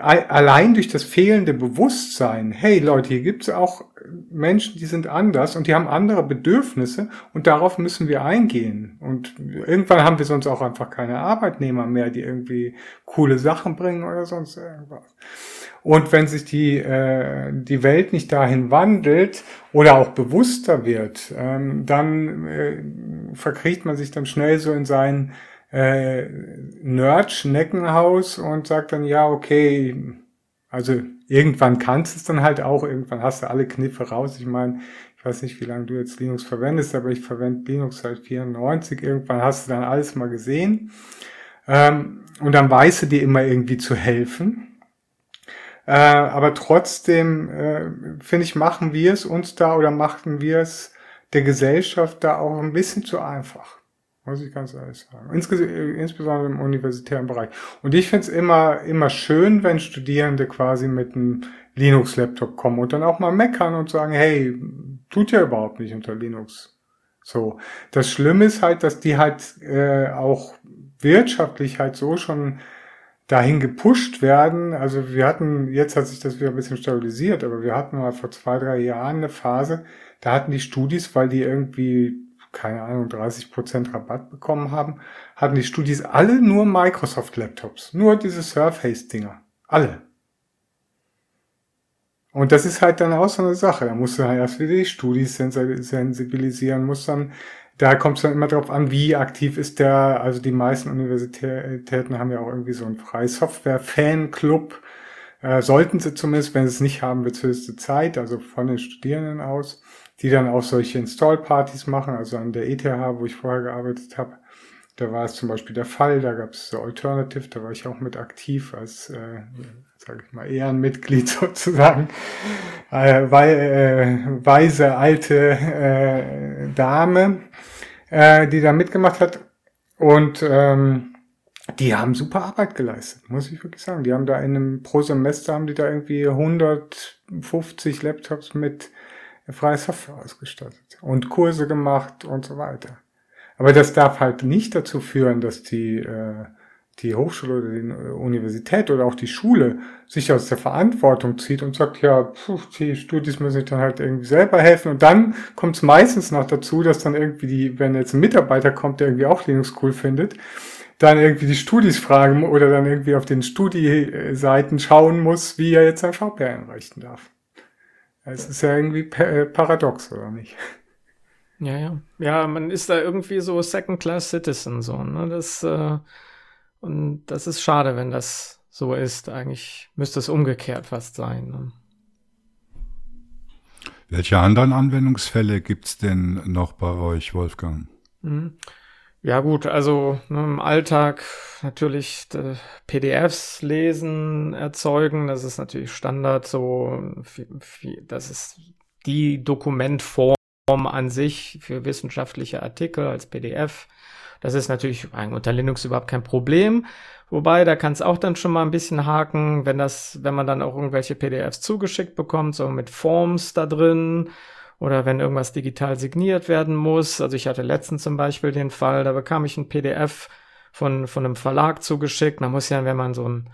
allein 0.00 0.74
durch 0.74 0.86
das 0.86 1.02
fehlende 1.02 1.52
Bewusstsein, 1.52 2.52
hey 2.52 2.78
Leute, 2.78 3.08
hier 3.08 3.22
gibt 3.22 3.42
es 3.42 3.50
auch 3.50 3.84
Menschen, 4.30 4.78
die 4.78 4.86
sind 4.86 5.08
anders 5.08 5.56
und 5.56 5.66
die 5.66 5.74
haben 5.74 5.88
andere 5.88 6.22
Bedürfnisse 6.22 7.08
und 7.34 7.48
darauf 7.48 7.76
müssen 7.78 8.06
wir 8.06 8.24
eingehen. 8.24 8.98
Und 9.00 9.34
irgendwann 9.38 10.04
haben 10.04 10.18
wir 10.18 10.26
sonst 10.26 10.46
auch 10.46 10.62
einfach 10.62 10.90
keine 10.90 11.18
Arbeitnehmer 11.18 11.86
mehr, 11.86 12.10
die 12.10 12.20
irgendwie 12.20 12.76
coole 13.04 13.38
Sachen 13.40 13.74
bringen 13.74 14.04
oder 14.04 14.26
sonst 14.26 14.56
irgendwas. 14.56 15.04
Und 15.82 16.12
wenn 16.12 16.26
sich 16.26 16.44
die, 16.44 16.78
äh, 16.78 17.52
die 17.52 17.82
Welt 17.82 18.12
nicht 18.12 18.32
dahin 18.32 18.70
wandelt 18.70 19.44
oder 19.72 19.96
auch 19.96 20.08
bewusster 20.08 20.84
wird, 20.84 21.32
ähm, 21.36 21.86
dann 21.86 22.46
äh, 22.46 22.82
verkriecht 23.34 23.84
man 23.84 23.96
sich 23.96 24.10
dann 24.10 24.26
schnell 24.26 24.58
so 24.58 24.72
in 24.72 24.84
sein 24.84 25.32
äh, 25.72 26.26
Nerd-Schneckenhaus 26.82 28.38
und 28.38 28.66
sagt 28.66 28.92
dann, 28.92 29.04
ja, 29.04 29.26
okay, 29.26 30.14
also 30.68 31.00
irgendwann 31.28 31.78
kannst 31.78 32.14
du 32.14 32.18
es 32.18 32.24
dann 32.24 32.42
halt 32.42 32.60
auch, 32.60 32.84
irgendwann 32.84 33.22
hast 33.22 33.42
du 33.42 33.50
alle 33.50 33.66
Kniffe 33.66 34.08
raus. 34.08 34.38
Ich 34.38 34.46
meine, 34.46 34.80
ich 35.16 35.24
weiß 35.24 35.42
nicht, 35.42 35.60
wie 35.60 35.66
lange 35.66 35.86
du 35.86 35.94
jetzt 35.94 36.18
Linux 36.20 36.44
verwendest, 36.44 36.94
aber 36.94 37.10
ich 37.10 37.20
verwende 37.20 37.70
Linux 37.70 37.98
seit 37.98 38.20
94. 38.20 39.02
Irgendwann 39.02 39.42
hast 39.42 39.66
du 39.66 39.72
dann 39.72 39.84
alles 39.84 40.14
mal 40.14 40.28
gesehen. 40.28 40.90
Ähm, 41.68 42.22
und 42.40 42.52
dann 42.52 42.70
weißt 42.70 43.02
du 43.02 43.06
dir 43.06 43.22
immer 43.22 43.44
irgendwie 43.44 43.76
zu 43.76 43.94
helfen. 43.94 44.69
Äh, 45.90 45.94
aber 45.94 46.54
trotzdem, 46.54 47.48
äh, 47.48 47.90
finde 48.20 48.44
ich, 48.44 48.54
machen 48.54 48.92
wir 48.92 49.12
es 49.12 49.26
uns 49.26 49.56
da 49.56 49.74
oder 49.74 49.90
machten 49.90 50.40
wir 50.40 50.60
es 50.60 50.94
der 51.32 51.42
Gesellschaft 51.42 52.22
da 52.22 52.38
auch 52.38 52.60
ein 52.60 52.72
bisschen 52.72 53.02
zu 53.02 53.18
einfach. 53.18 53.78
Muss 54.24 54.40
ich 54.40 54.54
ganz 54.54 54.72
ehrlich 54.72 55.00
sagen. 55.00 55.34
Insges 55.34 55.58
äh, 55.58 55.90
insbesondere 55.94 56.46
im 56.46 56.60
universitären 56.60 57.26
Bereich. 57.26 57.48
Und 57.82 57.96
ich 57.96 58.08
finde 58.08 58.22
es 58.24 58.28
immer, 58.28 58.82
immer 58.82 59.10
schön, 59.10 59.64
wenn 59.64 59.80
Studierende 59.80 60.46
quasi 60.46 60.86
mit 60.86 61.16
einem 61.16 61.40
Linux-Laptop 61.74 62.56
kommen 62.56 62.78
und 62.78 62.92
dann 62.92 63.02
auch 63.02 63.18
mal 63.18 63.32
meckern 63.32 63.74
und 63.74 63.90
sagen, 63.90 64.12
hey, 64.12 64.62
tut 65.08 65.32
ja 65.32 65.42
überhaupt 65.42 65.80
nicht 65.80 65.92
unter 65.92 66.14
Linux. 66.14 66.78
So. 67.24 67.58
Das 67.90 68.08
Schlimme 68.08 68.44
ist 68.44 68.62
halt, 68.62 68.84
dass 68.84 69.00
die 69.00 69.16
halt 69.16 69.60
äh, 69.60 70.10
auch 70.10 70.54
wirtschaftlich 71.00 71.80
halt 71.80 71.96
so 71.96 72.16
schon 72.16 72.60
dahin 73.30 73.60
gepusht 73.60 74.22
werden. 74.22 74.74
Also 74.74 75.12
wir 75.12 75.24
hatten, 75.24 75.68
jetzt 75.68 75.94
hat 75.94 76.08
sich 76.08 76.18
das 76.18 76.40
wieder 76.40 76.50
ein 76.50 76.56
bisschen 76.56 76.76
stabilisiert, 76.76 77.44
aber 77.44 77.62
wir 77.62 77.76
hatten 77.76 77.98
mal 77.98 78.10
vor 78.12 78.32
zwei, 78.32 78.58
drei 78.58 78.78
Jahren 78.78 79.18
eine 79.18 79.28
Phase, 79.28 79.84
da 80.20 80.32
hatten 80.32 80.50
die 80.50 80.58
Studis, 80.58 81.14
weil 81.14 81.28
die 81.28 81.40
irgendwie, 81.40 82.16
keine 82.50 82.82
Ahnung, 82.82 83.08
30 83.08 83.52
Prozent 83.52 83.94
Rabatt 83.94 84.30
bekommen 84.30 84.72
haben, 84.72 85.00
hatten 85.36 85.54
die 85.54 85.62
Studis 85.62 86.02
alle 86.02 86.42
nur 86.42 86.66
Microsoft-Laptops. 86.66 87.94
Nur 87.94 88.16
diese 88.16 88.42
Surface-Dinger. 88.42 89.40
Alle. 89.68 90.02
Und 92.32 92.50
das 92.50 92.66
ist 92.66 92.82
halt 92.82 93.00
dann 93.00 93.12
auch 93.12 93.28
so 93.28 93.44
eine 93.44 93.54
Sache. 93.54 93.86
Da 93.86 93.94
musst 93.94 94.18
du 94.18 94.24
halt 94.24 94.38
erst 94.38 94.58
wieder 94.58 94.74
die 94.74 94.84
Studis 94.84 95.36
sensibilisieren, 95.36 96.84
musst 96.84 97.08
dann 97.08 97.32
da 97.80 97.94
kommt 97.94 98.18
es 98.18 98.22
dann 98.22 98.32
immer 98.32 98.46
darauf 98.46 98.68
an, 98.70 98.90
wie 98.90 99.16
aktiv 99.16 99.56
ist 99.56 99.78
der, 99.78 100.20
also 100.22 100.38
die 100.38 100.52
meisten 100.52 100.90
Universitäten 100.90 102.18
haben 102.18 102.30
ja 102.30 102.40
auch 102.40 102.48
irgendwie 102.48 102.74
so 102.74 102.84
einen 102.84 102.96
freie 102.96 103.26
Software-Fanclub. 103.26 104.82
Äh, 105.40 105.62
sollten 105.62 105.98
sie 105.98 106.12
zumindest, 106.12 106.54
wenn 106.54 106.68
sie 106.68 106.74
es 106.74 106.80
nicht 106.82 107.00
haben, 107.00 107.24
wird 107.24 107.36
es 107.36 107.42
höchste 107.42 107.76
Zeit, 107.76 108.18
also 108.18 108.38
von 108.38 108.66
den 108.66 108.76
Studierenden 108.76 109.40
aus, 109.40 109.82
die 110.20 110.28
dann 110.28 110.46
auch 110.46 110.62
solche 110.62 110.98
Install-Partys 110.98 111.86
machen, 111.86 112.14
also 112.14 112.36
an 112.36 112.52
der 112.52 112.68
ETH, 112.68 112.84
wo 112.84 113.24
ich 113.24 113.34
vorher 113.34 113.62
gearbeitet 113.62 114.18
habe. 114.18 114.36
Da 114.96 115.10
war 115.10 115.24
es 115.24 115.32
zum 115.32 115.48
Beispiel 115.48 115.74
der 115.74 115.86
Fall, 115.86 116.20
da 116.20 116.34
gab 116.34 116.52
es 116.52 116.68
so 116.68 116.82
Alternative, 116.82 117.48
da 117.48 117.62
war 117.62 117.70
ich 117.70 117.86
auch 117.86 118.00
mit 118.00 118.18
aktiv 118.18 118.74
als, 118.74 119.08
äh, 119.08 119.40
sage 119.96 120.22
ich 120.26 120.34
mal, 120.34 120.50
Ehrenmitglied 120.50 121.28
sozusagen, 121.40 122.08
äh, 122.90 123.22
weil, 123.30 123.58
äh, 123.58 124.44
weise 124.44 124.98
alte 124.98 125.52
äh, 125.52 126.68
Dame, 126.74 127.38
äh, 128.10 128.46
die 128.46 128.60
da 128.60 128.72
mitgemacht 128.72 129.20
hat. 129.20 129.40
Und 129.98 130.42
ähm, 130.42 131.16
die 131.78 131.94
haben 131.94 132.14
super 132.14 132.44
Arbeit 132.44 132.74
geleistet, 132.74 133.28
muss 133.28 133.50
ich 133.52 133.62
wirklich 133.62 133.82
sagen. 133.82 134.02
Die 134.02 134.12
haben 134.12 134.26
da 134.26 134.38
in 134.38 134.56
einem 134.56 134.82
pro 134.82 135.02
Semester 135.02 135.54
haben 135.54 135.66
die 135.66 135.74
da 135.74 135.88
irgendwie 135.88 136.26
150 136.26 138.02
Laptops 138.02 138.54
mit 138.54 138.90
freier 139.48 139.78
Software 139.78 140.16
ausgestattet 140.16 140.98
und 141.00 141.28
Kurse 141.28 141.66
gemacht 141.66 142.24
und 142.24 142.44
so 142.44 142.56
weiter. 142.56 142.98
Aber 143.56 143.72
das 143.72 143.92
darf 143.92 144.20
halt 144.20 144.42
nicht 144.42 144.74
dazu 144.74 145.00
führen, 145.00 145.40
dass 145.40 145.62
die, 145.62 145.98
äh, 145.98 146.46
die 146.98 147.14
Hochschule 147.14 147.58
oder 147.58 147.70
die 147.70 148.10
Universität 148.10 148.90
oder 148.90 149.06
auch 149.06 149.14
die 149.14 149.26
Schule 149.26 149.78
sich 150.06 150.32
aus 150.32 150.48
der 150.48 150.58
Verantwortung 150.58 151.38
zieht 151.38 151.62
und 151.62 151.74
sagt, 151.76 152.02
ja, 152.02 152.24
pfuh, 152.24 152.60
die 152.78 152.96
Studis 152.96 153.40
müssen 153.40 153.60
sich 153.60 153.64
dann 153.64 153.78
halt 153.78 154.00
irgendwie 154.00 154.26
selber 154.26 154.60
helfen. 154.60 154.92
Und 154.92 155.02
dann 155.02 155.34
kommt 155.56 155.76
es 155.76 155.82
meistens 155.82 156.30
noch 156.30 156.46
dazu, 156.46 156.82
dass 156.82 156.98
dann 156.98 157.14
irgendwie 157.14 157.46
die, 157.46 157.78
wenn 157.78 157.94
jetzt 157.94 158.12
ein 158.12 158.20
Mitarbeiter 158.20 158.70
kommt, 158.70 159.00
der 159.00 159.08
irgendwie 159.08 159.26
auch 159.26 159.46
Linux 159.46 159.74
cool 159.82 159.92
findet, 159.92 160.34
dann 160.98 161.18
irgendwie 161.18 161.46
die 161.46 161.54
Studis 161.54 161.98
fragen 161.98 162.44
oder 162.44 162.68
dann 162.68 162.84
irgendwie 162.84 163.14
auf 163.14 163.24
den 163.24 163.42
Studi-Seiten 163.42 164.78
schauen 164.78 165.20
muss, 165.20 165.56
wie 165.56 165.72
er 165.72 165.84
jetzt 165.84 166.00
sein 166.00 166.12
VP 166.12 166.44
einrichten 166.44 167.02
darf. 167.02 167.30
Es 168.24 168.46
ist 168.46 168.60
ja 168.62 168.76
irgendwie 168.76 169.08
äh, 169.10 169.46
paradox, 169.46 170.12
oder 170.12 170.30
nicht? 170.30 170.54
Ja, 171.58 171.76
ja. 171.78 172.00
Ja, 172.18 172.46
man 172.46 172.70
ist 172.70 172.90
da 172.90 173.00
irgendwie 173.00 173.40
so 173.40 173.60
Second-Class-Citizen, 173.62 174.82
so, 174.82 175.02
ne? 175.02 175.28
Das, 175.28 175.62
äh, 175.62 175.98
und 176.80 177.26
das 177.26 177.46
ist 177.46 177.62
schade, 177.62 177.96
wenn 177.96 178.10
das 178.10 178.60
so 178.70 178.94
ist. 178.94 179.28
Eigentlich 179.28 179.90
müsste 179.96 180.18
es 180.18 180.28
umgekehrt 180.28 180.86
fast 180.86 181.14
sein. 181.14 181.48
Ne? 181.48 181.72
Welche 184.08 184.38
anderen 184.38 184.72
Anwendungsfälle 184.72 185.60
gibt's 185.60 185.98
denn 185.98 186.42
noch 186.46 186.72
bei 186.72 186.92
euch, 186.92 187.34
Wolfgang? 187.34 187.88
Mhm. 188.22 188.58
Ja 189.22 189.40
gut, 189.40 189.66
also 189.66 190.18
ne, 190.30 190.42
im 190.42 190.60
Alltag 190.60 191.22
natürlich 191.62 192.26
äh, 192.32 192.54
PDFs 192.86 193.60
lesen, 193.60 194.54
erzeugen, 194.54 195.26
das 195.26 195.44
ist 195.44 195.58
natürlich 195.58 195.92
Standard, 195.92 196.46
so 196.46 197.12
das 198.02 198.30
ist 198.30 198.58
die 199.04 199.44
Dokumentform 199.44 200.34
an 200.68 201.10
sich 201.10 201.58
für 201.60 201.84
wissenschaftliche 201.84 202.62
Artikel 202.62 203.06
als 203.06 203.26
PDF. 203.26 203.88
Das 204.40 204.54
ist 204.54 204.68
natürlich 204.68 205.08
unter 205.12 205.52
Linux 205.52 205.84
überhaupt 205.84 206.08
kein 206.08 206.22
Problem. 206.22 206.86
Wobei, 207.30 207.64
da 207.64 207.76
kann 207.76 207.92
es 207.92 208.02
auch 208.02 208.18
dann 208.18 208.36
schon 208.36 208.50
mal 208.50 208.62
ein 208.62 208.72
bisschen 208.72 209.06
haken, 209.06 209.64
wenn 209.64 209.78
das, 209.78 210.18
wenn 210.22 210.34
man 210.34 210.46
dann 210.46 210.62
auch 210.62 210.74
irgendwelche 210.74 211.14
PDFs 211.14 211.60
zugeschickt 211.60 212.16
bekommt, 212.16 212.56
so 212.56 212.68
mit 212.68 212.90
Forms 212.90 213.52
da 213.52 213.66
drin 213.66 214.30
oder 214.80 215.04
wenn 215.04 215.20
irgendwas 215.20 215.52
digital 215.52 215.96
signiert 215.98 216.48
werden 216.48 216.74
muss. 216.74 217.20
Also 217.20 217.36
ich 217.36 217.46
hatte 217.46 217.62
letztens 217.62 218.02
zum 218.02 218.16
Beispiel 218.16 218.50
den 218.50 218.70
Fall, 218.70 219.04
da 219.04 219.12
bekam 219.12 219.44
ich 219.44 219.56
ein 219.56 219.68
PDF 219.68 220.28
von, 220.72 221.06
von 221.06 221.24
einem 221.24 221.36
Verlag 221.36 221.82
zugeschickt. 221.82 222.40
Man 222.40 222.50
muss 222.50 222.68
ja, 222.68 222.84
wenn 222.84 222.96
man 222.96 223.14
so 223.14 223.28
ein, 223.28 223.50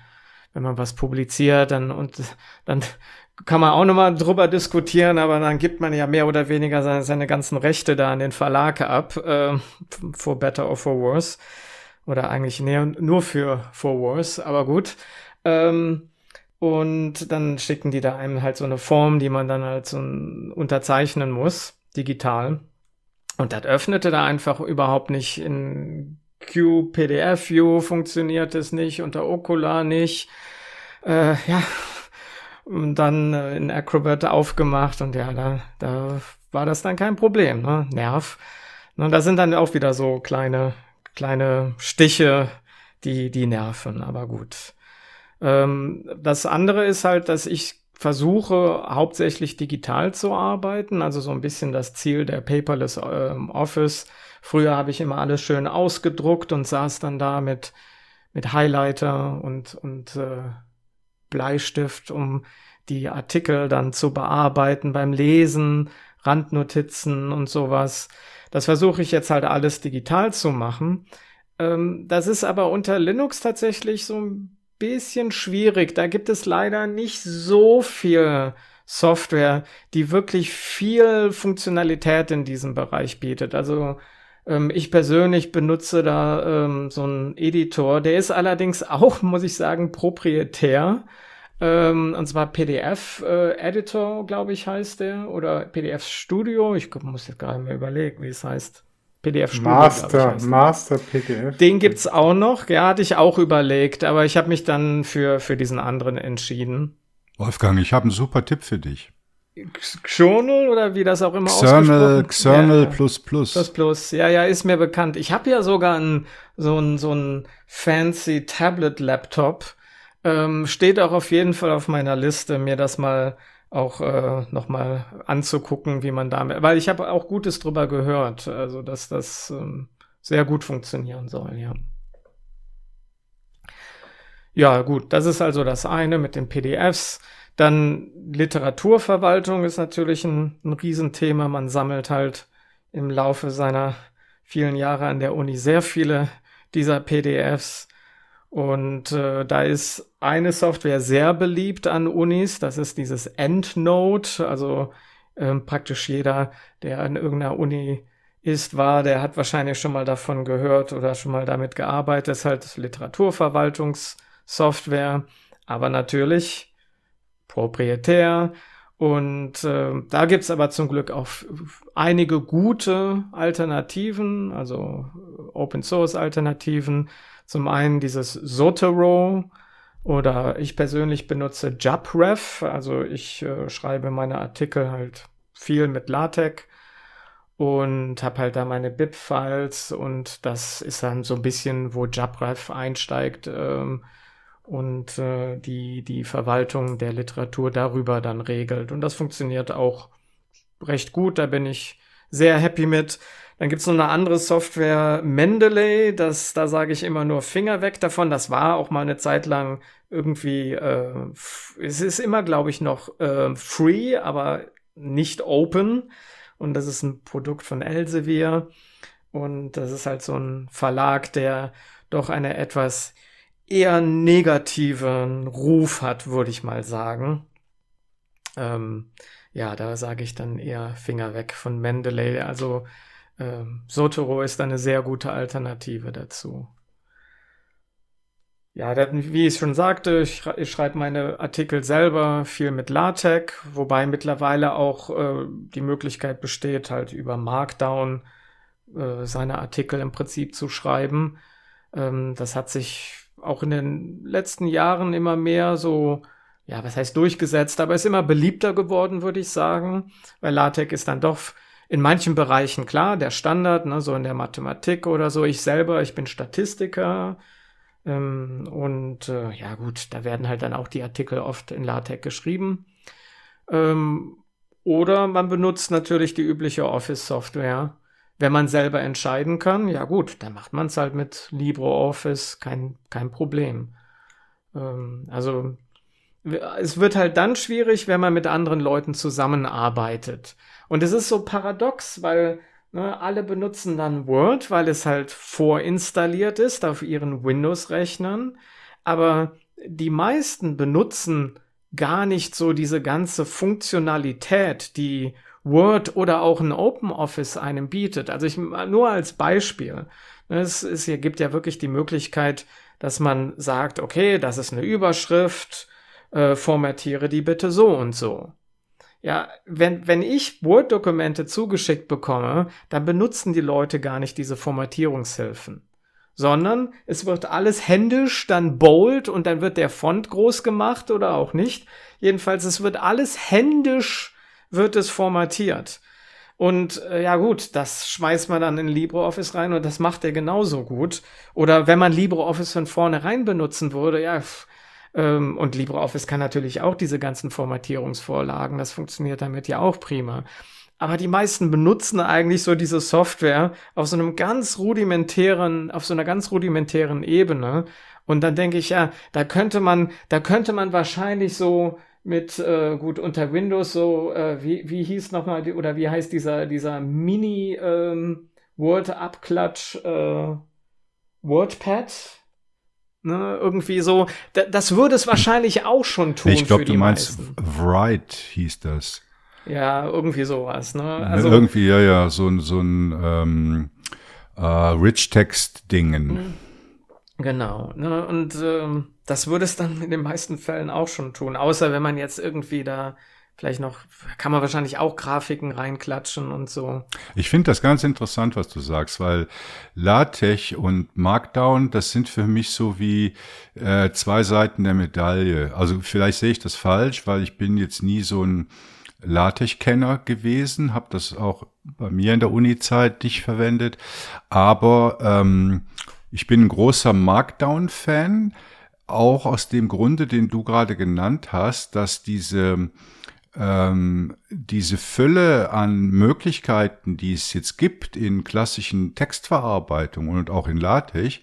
wenn 0.54 0.62
man 0.62 0.78
was 0.78 0.94
publiziert, 0.94 1.70
dann, 1.70 1.90
und 1.90 2.22
dann 2.64 2.82
kann 3.44 3.60
man 3.60 3.72
auch 3.72 3.84
nochmal 3.84 4.14
drüber 4.14 4.48
diskutieren, 4.48 5.18
aber 5.18 5.38
dann 5.40 5.58
gibt 5.58 5.80
man 5.80 5.92
ja 5.92 6.06
mehr 6.06 6.26
oder 6.26 6.48
weniger 6.48 6.82
seine, 6.82 7.02
seine 7.02 7.26
ganzen 7.26 7.58
Rechte 7.58 7.94
da 7.94 8.12
an 8.12 8.18
den 8.18 8.32
Verlag 8.32 8.80
ab, 8.80 9.16
äh, 9.18 9.58
for 10.16 10.38
better 10.38 10.68
or 10.68 10.76
for 10.76 10.98
worse. 10.98 11.38
Oder 12.06 12.30
eigentlich 12.30 12.60
nee, 12.60 12.78
nur 12.78 13.20
für 13.20 13.64
for 13.72 13.98
worse, 13.98 14.44
aber 14.44 14.64
gut. 14.64 14.96
Ähm, 15.44 16.10
und 16.58 17.30
dann 17.30 17.58
schicken 17.58 17.90
die 17.90 18.00
da 18.00 18.16
einem 18.16 18.42
halt 18.42 18.56
so 18.56 18.64
eine 18.64 18.78
Form, 18.78 19.18
die 19.18 19.28
man 19.28 19.48
dann 19.48 19.62
halt 19.62 19.86
so 19.86 19.98
unterzeichnen 19.98 21.30
muss, 21.30 21.74
digital. 21.96 22.60
Und 23.36 23.52
das 23.52 23.64
öffnete 23.64 24.10
da 24.10 24.24
einfach 24.24 24.60
überhaupt 24.60 25.10
nicht 25.10 25.38
in 25.38 26.18
QPDF-View 26.40 27.80
funktioniert 27.80 28.54
es 28.54 28.72
nicht, 28.72 29.02
unter 29.02 29.26
Okular 29.26 29.84
nicht. 29.84 30.28
Äh, 31.04 31.34
ja, 31.46 31.62
dann 32.68 33.32
äh, 33.32 33.56
in 33.56 33.70
Acrobat 33.70 34.24
aufgemacht 34.24 35.00
und 35.00 35.14
ja, 35.14 35.32
da, 35.32 35.60
da 35.78 36.20
war 36.52 36.66
das 36.66 36.82
dann 36.82 36.96
kein 36.96 37.16
Problem, 37.16 37.62
ne? 37.62 37.86
Nerv. 37.92 38.38
Und 38.96 39.10
da 39.12 39.20
sind 39.20 39.36
dann 39.36 39.54
auch 39.54 39.74
wieder 39.74 39.94
so 39.94 40.20
kleine, 40.20 40.72
kleine 41.14 41.74
Stiche, 41.78 42.48
die, 43.04 43.30
die 43.30 43.46
nerven, 43.46 44.02
aber 44.02 44.26
gut. 44.26 44.74
Ähm, 45.40 46.10
das 46.16 46.46
andere 46.46 46.86
ist 46.86 47.04
halt, 47.04 47.28
dass 47.28 47.46
ich 47.46 47.82
versuche 47.92 48.86
hauptsächlich 48.88 49.56
digital 49.56 50.12
zu 50.12 50.34
arbeiten, 50.34 51.02
also 51.02 51.20
so 51.20 51.30
ein 51.30 51.40
bisschen 51.40 51.72
das 51.72 51.94
Ziel 51.94 52.26
der 52.26 52.40
Paperless 52.40 52.96
äh, 52.96 53.34
Office. 53.48 54.06
Früher 54.42 54.76
habe 54.76 54.90
ich 54.90 55.00
immer 55.00 55.18
alles 55.18 55.40
schön 55.40 55.66
ausgedruckt 55.66 56.52
und 56.52 56.66
saß 56.66 56.98
dann 56.98 57.18
da 57.18 57.40
mit, 57.40 57.72
mit 58.32 58.52
Highlighter 58.52 59.42
und, 59.42 59.74
und 59.74 60.16
äh, 60.16 60.42
Bleistift, 61.30 62.10
um 62.10 62.44
die 62.88 63.08
Artikel 63.08 63.68
dann 63.68 63.92
zu 63.92 64.12
bearbeiten 64.12 64.92
beim 64.92 65.12
Lesen, 65.12 65.90
Randnotizen 66.22 67.32
und 67.32 67.48
sowas. 67.48 68.08
Das 68.50 68.66
versuche 68.66 69.02
ich 69.02 69.12
jetzt 69.12 69.30
halt 69.30 69.44
alles 69.44 69.80
digital 69.80 70.32
zu 70.32 70.50
machen. 70.50 71.06
Ähm, 71.58 72.06
das 72.08 72.26
ist 72.26 72.44
aber 72.44 72.70
unter 72.70 72.98
Linux 72.98 73.40
tatsächlich 73.40 74.06
so 74.06 74.20
ein 74.20 74.56
bisschen 74.78 75.32
schwierig. 75.32 75.94
Da 75.94 76.06
gibt 76.06 76.28
es 76.28 76.46
leider 76.46 76.86
nicht 76.86 77.22
so 77.22 77.82
viel 77.82 78.54
Software, 78.84 79.64
die 79.94 80.10
wirklich 80.10 80.52
viel 80.52 81.32
Funktionalität 81.32 82.30
in 82.30 82.44
diesem 82.44 82.74
Bereich 82.74 83.18
bietet. 83.20 83.54
Also 83.54 83.96
ähm, 84.46 84.70
ich 84.72 84.90
persönlich 84.90 85.52
benutze 85.52 86.02
da 86.02 86.64
ähm, 86.64 86.90
so 86.90 87.02
einen 87.02 87.36
Editor. 87.36 88.00
Der 88.00 88.16
ist 88.16 88.30
allerdings 88.30 88.82
auch, 88.88 89.22
muss 89.22 89.42
ich 89.42 89.56
sagen, 89.56 89.92
proprietär. 89.92 91.04
Ähm, 91.58 92.14
und 92.16 92.26
zwar 92.26 92.52
PDF 92.52 93.24
äh, 93.26 93.58
Editor, 93.58 94.26
glaube 94.26 94.52
ich, 94.52 94.66
heißt 94.66 95.00
der. 95.00 95.30
Oder 95.30 95.64
PDF 95.64 96.04
Studio. 96.04 96.74
Ich 96.74 96.94
muss 97.02 97.26
jetzt 97.28 97.38
gerade 97.38 97.58
mal 97.58 97.74
überlegen, 97.74 98.22
wie 98.22 98.28
es 98.28 98.44
heißt. 98.44 98.84
PDF 99.22 99.54
Studio. 99.54 99.70
Master, 99.70 100.36
Master 100.42 100.98
PDF. 100.98 101.56
Den 101.56 101.80
gibt's 101.80 102.06
auch 102.06 102.34
noch. 102.34 102.68
Ja, 102.68 102.88
hatte 102.88 103.02
ich 103.02 103.16
auch 103.16 103.38
überlegt, 103.38 104.04
aber 104.04 104.24
ich 104.24 104.36
habe 104.36 104.48
mich 104.48 104.62
dann 104.62 105.02
für, 105.02 105.40
für 105.40 105.56
diesen 105.56 105.80
anderen 105.80 106.16
entschieden. 106.16 106.96
Wolfgang, 107.36 107.80
ich 107.80 107.92
habe 107.92 108.04
einen 108.04 108.12
super 108.12 108.44
Tipp 108.44 108.62
für 108.62 108.78
dich. 108.78 109.10
Xonal 110.02 110.68
oder 110.68 110.94
wie 110.94 111.04
das 111.04 111.22
auch 111.22 111.34
immer 111.34 111.48
Xernal, 111.48 112.24
Xernal 112.24 112.84
ja, 112.84 112.90
plus 112.90 113.18
plus. 113.18 113.52
Plus 113.54 113.72
plus. 113.72 114.10
Ja, 114.10 114.28
ja, 114.28 114.44
ist 114.44 114.64
mir 114.64 114.76
bekannt. 114.76 115.16
Ich 115.16 115.32
habe 115.32 115.48
ja 115.48 115.62
sogar 115.62 115.98
ein, 115.98 116.26
so 116.56 116.78
ein 116.78 116.98
so 116.98 117.14
ein 117.14 117.48
fancy 117.66 118.44
Tablet 118.44 119.00
Laptop. 119.00 119.74
Ähm, 120.24 120.66
steht 120.66 121.00
auch 121.00 121.12
auf 121.12 121.30
jeden 121.30 121.54
Fall 121.54 121.70
auf 121.70 121.88
meiner 121.88 122.16
Liste, 122.16 122.58
mir 122.58 122.76
das 122.76 122.98
mal 122.98 123.36
auch 123.70 124.00
äh, 124.00 124.46
nochmal 124.50 125.04
anzugucken, 125.26 126.02
wie 126.02 126.10
man 126.10 126.30
damit, 126.30 126.62
weil 126.62 126.78
ich 126.78 126.88
habe 126.88 127.10
auch 127.10 127.28
Gutes 127.28 127.58
drüber 127.58 127.86
gehört, 127.86 128.48
also 128.48 128.82
dass 128.82 129.08
das 129.08 129.50
ähm, 129.50 129.88
sehr 130.20 130.44
gut 130.44 130.64
funktionieren 130.64 131.28
soll, 131.28 131.56
ja. 131.56 131.72
Ja, 134.54 134.80
gut, 134.82 135.12
das 135.12 135.26
ist 135.26 135.42
also 135.42 135.64
das 135.64 135.84
eine 135.84 136.18
mit 136.18 136.34
den 136.34 136.48
PDFs. 136.48 137.20
Dann 137.56 138.10
Literaturverwaltung 138.32 139.64
ist 139.64 139.78
natürlich 139.78 140.24
ein, 140.24 140.58
ein 140.64 140.74
Riesenthema. 140.74 141.48
Man 141.48 141.68
sammelt 141.68 142.10
halt 142.10 142.48
im 142.92 143.10
Laufe 143.10 143.50
seiner 143.50 143.94
vielen 144.42 144.76
Jahre 144.76 145.06
an 145.06 145.20
der 145.20 145.34
Uni 145.34 145.56
sehr 145.56 145.82
viele 145.82 146.28
dieser 146.74 147.00
PDFs 147.00 147.88
und 148.56 149.12
äh, 149.12 149.44
da 149.44 149.62
ist 149.62 150.10
eine 150.20 150.52
Software 150.52 151.00
sehr 151.00 151.34
beliebt 151.34 151.86
an 151.86 152.06
Unis, 152.06 152.58
das 152.58 152.78
ist 152.78 152.96
dieses 152.96 153.26
EndNote, 153.26 154.48
also 154.48 154.94
ähm, 155.36 155.66
praktisch 155.66 156.08
jeder, 156.08 156.52
der 156.82 157.00
an 157.00 157.16
irgendeiner 157.16 157.58
Uni 157.58 158.06
ist, 158.42 158.76
war, 158.76 159.02
der 159.02 159.20
hat 159.20 159.36
wahrscheinlich 159.36 159.78
schon 159.78 159.92
mal 159.92 160.04
davon 160.04 160.44
gehört 160.44 160.92
oder 160.92 161.14
schon 161.14 161.32
mal 161.32 161.44
damit 161.44 161.76
gearbeitet, 161.76 162.28
das 162.28 162.38
ist 162.38 162.44
halt 162.46 162.76
Literaturverwaltungssoftware, 162.76 165.24
aber 165.66 165.88
natürlich 165.90 166.74
proprietär. 167.48 168.52
Und 168.98 169.62
äh, 169.64 169.92
da 170.08 170.24
gibt's 170.24 170.50
aber 170.50 170.70
zum 170.70 170.88
Glück 170.88 171.10
auch 171.10 171.28
einige 171.94 172.40
gute 172.40 173.24
Alternativen, 173.32 174.52
also 174.52 175.06
Open 175.52 175.82
Source 175.82 176.14
Alternativen. 176.14 177.10
Zum 177.44 177.68
einen 177.68 178.00
dieses 178.00 178.32
Zotero 178.32 179.50
oder 180.02 180.58
ich 180.58 180.76
persönlich 180.76 181.26
benutze 181.26 181.76
JabRef, 181.78 182.62
also 182.62 183.02
ich 183.02 183.42
äh, 183.42 183.68
schreibe 183.68 184.10
meine 184.10 184.38
Artikel 184.38 184.90
halt 184.90 185.28
viel 185.52 185.88
mit 185.88 186.08
LaTeX 186.08 186.64
und 187.56 188.22
habe 188.22 188.38
halt 188.38 188.56
da 188.56 188.64
meine 188.64 188.90
BIP-Files 188.90 189.92
und 189.92 190.44
das 190.46 190.82
ist 190.82 191.02
dann 191.02 191.24
so 191.24 191.34
ein 191.34 191.42
bisschen, 191.42 191.94
wo 191.94 192.06
JabRef 192.06 192.70
einsteigt 192.70 193.46
ähm, 193.46 194.04
und 194.66 195.18
äh, 195.18 195.56
die, 195.58 196.02
die 196.02 196.24
Verwaltung 196.24 196.98
der 196.98 197.12
Literatur 197.12 197.70
darüber 197.70 198.20
dann 198.20 198.40
regelt. 198.40 198.92
Und 198.92 199.00
das 199.00 199.14
funktioniert 199.14 199.70
auch 199.70 200.10
recht 200.82 201.12
gut, 201.12 201.38
da 201.38 201.46
bin 201.46 201.66
ich 201.66 202.00
sehr 202.30 202.58
happy 202.58 202.86
mit. 202.86 203.18
Dann 203.58 203.70
gibt's 203.70 203.86
noch 203.86 203.94
eine 203.94 204.08
andere 204.08 204.38
Software, 204.38 205.22
Mendeley, 205.24 206.14
das, 206.14 206.52
da 206.52 206.66
sage 206.68 206.92
ich 206.92 207.04
immer 207.04 207.24
nur 207.24 207.40
Finger 207.42 207.80
weg 207.80 208.00
davon. 208.00 208.28
Das 208.28 208.50
war 208.50 208.76
auch 208.76 208.90
mal 208.90 209.00
eine 209.00 209.16
Zeit 209.16 209.46
lang 209.46 209.80
irgendwie, 210.10 210.72
äh, 210.72 211.14
es 211.80 212.00
ist 212.00 212.18
immer, 212.18 212.42
glaube 212.42 212.70
ich, 212.70 212.80
noch 212.80 213.18
äh, 213.20 213.54
free, 213.56 214.16
aber 214.16 214.66
nicht 214.94 215.42
open. 215.42 216.10
Und 216.58 216.74
das 216.74 216.86
ist 216.86 217.02
ein 217.02 217.22
Produkt 217.22 217.62
von 217.62 217.82
Elsevier. 217.82 218.68
Und 219.32 219.72
das 219.72 219.92
ist 219.92 220.06
halt 220.06 220.22
so 220.22 220.34
ein 220.34 220.68
Verlag, 220.70 221.32
der 221.32 221.72
doch 222.10 222.30
eine 222.30 222.56
etwas 222.56 223.14
eher 223.66 224.00
negativen 224.00 225.46
Ruf 225.46 226.02
hat, 226.02 226.26
würde 226.26 226.50
ich 226.50 226.62
mal 226.62 226.82
sagen. 226.84 227.46
Ähm, 228.56 229.12
ja, 229.52 229.76
da 229.76 229.96
sage 229.96 230.22
ich 230.24 230.34
dann 230.34 230.58
eher 230.58 230.90
Finger 230.94 231.34
weg 231.34 231.52
von 231.52 231.78
Mendeley. 231.80 232.40
Also 232.40 232.86
ähm, 233.38 233.84
Sotoro 233.88 234.42
ist 234.42 234.60
eine 234.60 234.78
sehr 234.78 235.02
gute 235.02 235.32
Alternative 235.32 236.12
dazu. 236.12 236.68
Ja, 238.74 238.94
wie 239.10 239.46
ich 239.46 239.56
schon 239.56 239.72
sagte, 239.72 240.18
ich, 240.20 240.44
ich 240.58 240.70
schreibe 240.70 240.98
meine 240.98 241.40
Artikel 241.40 241.82
selber 241.82 242.44
viel 242.44 242.70
mit 242.70 242.90
LaTeX, 242.90 243.54
wobei 243.72 244.06
mittlerweile 244.06 244.74
auch 244.74 245.08
äh, 245.08 245.46
die 245.48 245.80
Möglichkeit 245.80 246.42
besteht, 246.42 246.90
halt 246.90 247.14
über 247.14 247.38
Markdown 247.38 248.22
äh, 248.94 249.24
seine 249.24 249.58
Artikel 249.58 250.00
im 250.00 250.12
Prinzip 250.12 250.54
zu 250.54 250.68
schreiben. 250.68 251.38
Ähm, 251.94 252.34
das 252.34 252.54
hat 252.54 252.68
sich 252.68 253.25
auch 253.40 253.62
in 253.62 253.70
den 253.70 254.24
letzten 254.24 254.66
Jahren 254.66 255.14
immer 255.14 255.36
mehr 255.36 255.76
so, 255.76 256.22
ja, 256.66 256.82
was 256.84 256.96
heißt 256.96 257.16
durchgesetzt, 257.16 257.80
aber 257.80 257.94
ist 257.94 258.06
immer 258.06 258.22
beliebter 258.22 258.72
geworden, 258.74 259.22
würde 259.22 259.40
ich 259.40 259.50
sagen, 259.50 260.12
weil 260.40 260.54
LaTeX 260.54 260.92
ist 260.92 261.08
dann 261.08 261.20
doch 261.20 261.38
in 261.88 262.00
manchen 262.00 262.34
Bereichen 262.34 262.86
klar, 262.86 263.16
der 263.16 263.30
Standard, 263.30 263.86
ne, 263.86 264.00
so 264.00 264.14
in 264.14 264.24
der 264.24 264.34
Mathematik 264.34 265.06
oder 265.06 265.30
so. 265.30 265.44
Ich 265.44 265.60
selber, 265.60 266.02
ich 266.02 266.14
bin 266.14 266.26
Statistiker, 266.26 267.38
ähm, 268.06 268.68
und 268.70 269.28
äh, 269.28 269.50
ja 269.52 269.74
gut, 269.74 270.14
da 270.14 270.24
werden 270.24 270.48
halt 270.48 270.62
dann 270.62 270.72
auch 270.72 270.88
die 270.88 271.02
Artikel 271.02 271.40
oft 271.40 271.72
in 271.72 271.84
LaTeX 271.84 272.22
geschrieben. 272.22 272.86
Ähm, 273.70 274.38
oder 274.84 275.26
man 275.26 275.48
benutzt 275.48 275.90
natürlich 275.90 276.34
die 276.34 276.42
übliche 276.42 276.88
Office-Software. 276.88 277.96
Wenn 278.38 278.52
man 278.52 278.68
selber 278.68 279.00
entscheiden 279.00 279.58
kann, 279.58 279.88
ja 279.88 280.04
gut, 280.04 280.42
dann 280.42 280.52
macht 280.52 280.72
man 280.72 280.86
es 280.86 280.96
halt 280.96 281.14
mit 281.14 281.48
LibreOffice, 281.52 282.60
kein, 282.60 282.96
kein 283.08 283.30
Problem. 283.30 283.94
Ähm, 284.74 285.24
also 285.30 285.76
es 286.44 287.00
wird 287.00 287.16
halt 287.16 287.36
dann 287.36 287.56
schwierig, 287.56 288.08
wenn 288.08 288.20
man 288.20 288.34
mit 288.34 288.46
anderen 288.46 288.80
Leuten 288.80 289.14
zusammenarbeitet. 289.14 290.56
Und 290.88 291.02
es 291.02 291.12
ist 291.12 291.28
so 291.28 291.44
paradox, 291.44 292.22
weil 292.22 292.60
Ne, 292.96 293.20
alle 293.20 293.42
benutzen 293.42 293.98
dann 293.98 294.26
Word, 294.26 294.70
weil 294.70 294.88
es 294.88 295.04
halt 295.04 295.30
vorinstalliert 295.30 296.58
ist 296.58 296.82
auf 296.84 297.02
ihren 297.02 297.44
Windows-Rechnern. 297.44 298.56
Aber 299.04 299.52
die 299.84 300.08
meisten 300.08 300.78
benutzen 300.78 301.58
gar 301.94 302.24
nicht 302.24 302.54
so 302.54 302.72
diese 302.72 303.02
ganze 303.02 303.44
Funktionalität, 303.44 304.96
die 304.96 305.34
Word 305.66 306.16
oder 306.16 306.42
auch 306.42 306.60
ein 306.60 306.72
OpenOffice 306.72 307.56
einem 307.56 307.88
bietet. 307.88 308.30
Also 308.30 308.46
ich 308.46 308.56
nur 308.56 309.10
als 309.10 309.32
Beispiel. 309.32 310.06
Ne, 310.48 310.60
es, 310.60 310.82
es 310.84 311.06
gibt 311.06 311.40
ja 311.40 311.52
wirklich 311.52 311.78
die 311.78 311.88
Möglichkeit, 311.88 312.66
dass 312.98 313.20
man 313.20 313.52
sagt, 313.56 313.98
okay, 314.00 314.38
das 314.38 314.58
ist 314.58 314.72
eine 314.72 314.82
Überschrift, 314.82 315.88
äh, 316.30 316.54
formatiere 316.54 317.28
die 317.28 317.42
bitte 317.42 317.70
so 317.70 317.88
und 317.88 318.14
so. 318.14 318.52
Ja, 319.22 319.48
wenn, 319.64 320.06
wenn 320.06 320.22
ich 320.22 320.62
Word-Dokumente 320.62 321.46
zugeschickt 321.46 322.06
bekomme, 322.06 322.68
dann 322.88 323.04
benutzen 323.04 323.52
die 323.52 323.60
Leute 323.60 323.98
gar 323.98 324.20
nicht 324.20 324.38
diese 324.38 324.56
Formatierungshilfen. 324.56 325.82
Sondern 326.34 326.92
es 327.06 327.26
wird 327.26 327.46
alles 327.46 327.88
händisch, 327.88 328.46
dann 328.46 328.78
bold 328.78 329.28
und 329.28 329.46
dann 329.46 329.62
wird 329.62 329.78
der 329.78 329.88
Font 329.88 330.30
groß 330.30 330.62
gemacht 330.62 331.10
oder 331.10 331.34
auch 331.34 331.54
nicht. 331.54 331.88
Jedenfalls, 332.20 332.64
es 332.64 332.82
wird 332.82 332.98
alles 332.98 333.50
händisch, 333.50 334.35
wird 334.70 334.96
es 334.96 335.10
formatiert. 335.10 336.00
Und 336.56 337.02
äh, 337.10 337.22
ja 337.22 337.36
gut, 337.36 337.76
das 337.76 338.08
schmeißt 338.08 338.48
man 338.48 338.62
dann 338.62 338.78
in 338.78 338.88
LibreOffice 338.88 339.54
rein 339.54 339.72
und 339.72 339.84
das 339.84 339.98
macht 339.98 340.24
er 340.24 340.32
genauso 340.32 340.84
gut. 340.84 341.22
Oder 341.54 341.86
wenn 341.86 341.98
man 341.98 342.12
LibreOffice 342.12 342.72
von 342.72 342.86
vornherein 342.86 343.44
benutzen 343.44 343.92
würde, 343.92 344.22
ja, 344.22 344.42
ähm, 345.14 345.58
und 345.58 345.74
LibreOffice 345.74 346.26
kann 346.26 346.40
natürlich 346.40 346.80
auch 346.80 346.94
diese 346.94 347.18
ganzen 347.18 347.50
Formatierungsvorlagen. 347.50 348.78
Das 348.78 348.92
funktioniert 348.92 349.42
damit 349.42 349.68
ja 349.68 349.80
auch 349.80 350.00
prima. 350.00 350.44
Aber 350.98 351.18
die 351.18 351.28
meisten 351.28 351.70
benutzen 351.70 352.20
eigentlich 352.20 352.62
so 352.62 352.74
diese 352.74 353.00
Software 353.00 353.72
auf 353.94 354.06
so 354.06 354.16
einem 354.16 354.34
ganz 354.34 354.78
rudimentären, 354.78 355.90
auf 355.90 356.06
so 356.06 356.14
einer 356.14 356.24
ganz 356.24 356.50
rudimentären 356.50 357.22
Ebene. 357.22 357.84
Und 358.24 358.40
dann 358.40 358.54
denke 358.54 358.78
ich, 358.78 358.90
ja, 358.90 359.12
da 359.32 359.44
könnte 359.44 359.80
man, 359.80 360.10
da 360.30 360.40
könnte 360.40 360.72
man 360.72 360.92
wahrscheinlich 360.92 361.56
so 361.56 361.98
mit 362.26 362.58
äh, 362.58 362.96
gut 362.96 363.18
unter 363.20 363.52
Windows 363.52 363.92
so 363.92 364.32
äh, 364.32 364.62
wie 364.62 364.90
wie 364.90 365.04
hieß 365.04 365.30
nochmal 365.30 365.70
oder 365.72 365.94
wie 365.96 366.08
heißt 366.08 366.32
dieser 366.32 366.66
dieser 366.66 367.00
Mini 367.00 367.78
ähm, 367.80 368.50
Word 368.76 369.10
Abklatsch 369.10 369.96
äh, 370.04 370.56
WordPad 371.42 372.12
Ne, 373.22 373.58
irgendwie 373.60 374.02
so, 374.02 374.28
das 374.52 374.94
würde 374.94 375.16
es 375.16 375.26
wahrscheinlich 375.26 375.84
auch 375.84 376.04
schon 376.04 376.36
tun. 376.36 376.52
Ich 376.52 376.64
glaube, 376.64 376.84
du 376.84 376.94
meinst 376.94 377.40
Wright 377.56 378.32
hieß 378.32 378.78
das. 378.78 379.20
Ja, 379.64 380.06
irgendwie 380.06 380.44
sowas. 380.44 380.94
Ne? 380.94 381.02
Also, 381.02 381.48
irgendwie, 381.48 381.88
ja, 381.88 381.98
ja, 381.98 382.30
so, 382.30 382.46
ein 382.46 382.60
so 382.60 382.78
ein 382.78 383.12
ähm, 383.20 383.90
äh, 384.54 384.64
Rich-Text-Dingen. 384.64 386.26
Mhm. 386.28 386.54
Genau. 387.38 387.92
Ne? 387.96 388.24
Und 388.28 388.54
ähm, 388.62 389.08
das 389.26 389.46
würde 389.46 389.64
es 389.64 389.76
dann 389.76 390.00
in 390.02 390.10
den 390.10 390.22
meisten 390.22 390.58
Fällen 390.58 390.90
auch 390.90 391.08
schon 391.08 391.34
tun, 391.34 391.56
außer 391.56 391.92
wenn 391.92 392.02
man 392.02 392.16
jetzt 392.16 392.38
irgendwie 392.38 392.84
da 392.84 393.16
Vielleicht 393.58 393.80
noch, 393.80 394.00
kann 394.36 394.52
man 394.52 394.60
wahrscheinlich 394.60 394.98
auch 394.98 395.16
Grafiken 395.16 395.72
reinklatschen 395.72 396.52
und 396.52 396.68
so. 396.68 397.04
Ich 397.34 397.48
finde 397.48 397.70
das 397.70 397.80
ganz 397.80 398.04
interessant, 398.04 398.54
was 398.54 398.68
du 398.68 398.80
sagst, 398.80 399.18
weil 399.18 399.48
LaTeX 399.94 400.72
und 400.72 401.16
Markdown, 401.16 401.90
das 401.90 402.10
sind 402.10 402.28
für 402.28 402.46
mich 402.46 402.68
so 402.68 402.98
wie 402.98 403.32
äh, 403.74 404.10
zwei 404.10 404.42
Seiten 404.42 404.84
der 404.84 404.92
Medaille. 404.92 405.74
Also 405.74 406.00
vielleicht 406.02 406.38
sehe 406.38 406.50
ich 406.50 406.58
das 406.58 406.74
falsch, 406.74 407.26
weil 407.26 407.42
ich 407.42 407.56
bin 407.56 407.78
jetzt 407.78 408.02
nie 408.02 408.20
so 408.20 408.44
ein 408.44 408.68
LaTeX-Kenner 409.22 410.18
gewesen, 410.18 410.92
habe 410.92 411.06
das 411.08 411.34
auch 411.34 411.66
bei 411.82 412.10
mir 412.10 412.34
in 412.34 412.40
der 412.40 412.52
Uni-Zeit 412.52 413.24
nicht 413.24 413.40
verwendet. 413.40 413.96
Aber 414.50 415.16
ähm, 415.22 415.86
ich 416.30 416.46
bin 416.46 416.64
ein 416.64 416.68
großer 416.68 417.14
Markdown-Fan, 417.14 418.52
auch 419.06 419.46
aus 419.46 419.68
dem 419.68 419.88
Grunde, 419.88 420.26
den 420.26 420.48
du 420.48 420.64
gerade 420.64 420.96
genannt 420.96 421.52
hast, 421.52 421.94
dass 421.94 422.22
diese 422.22 422.90
ähm, 423.58 424.36
diese 424.50 424.98
Fülle 424.98 425.70
an 425.70 426.10
Möglichkeiten, 426.10 427.16
die 427.16 427.32
es 427.32 427.52
jetzt 427.52 427.78
gibt 427.78 428.16
in 428.16 428.44
klassischen 428.44 429.14
Textverarbeitungen 429.14 430.36
und 430.36 430.50
auch 430.50 430.68
in 430.68 430.76
LaTeX, 430.76 431.38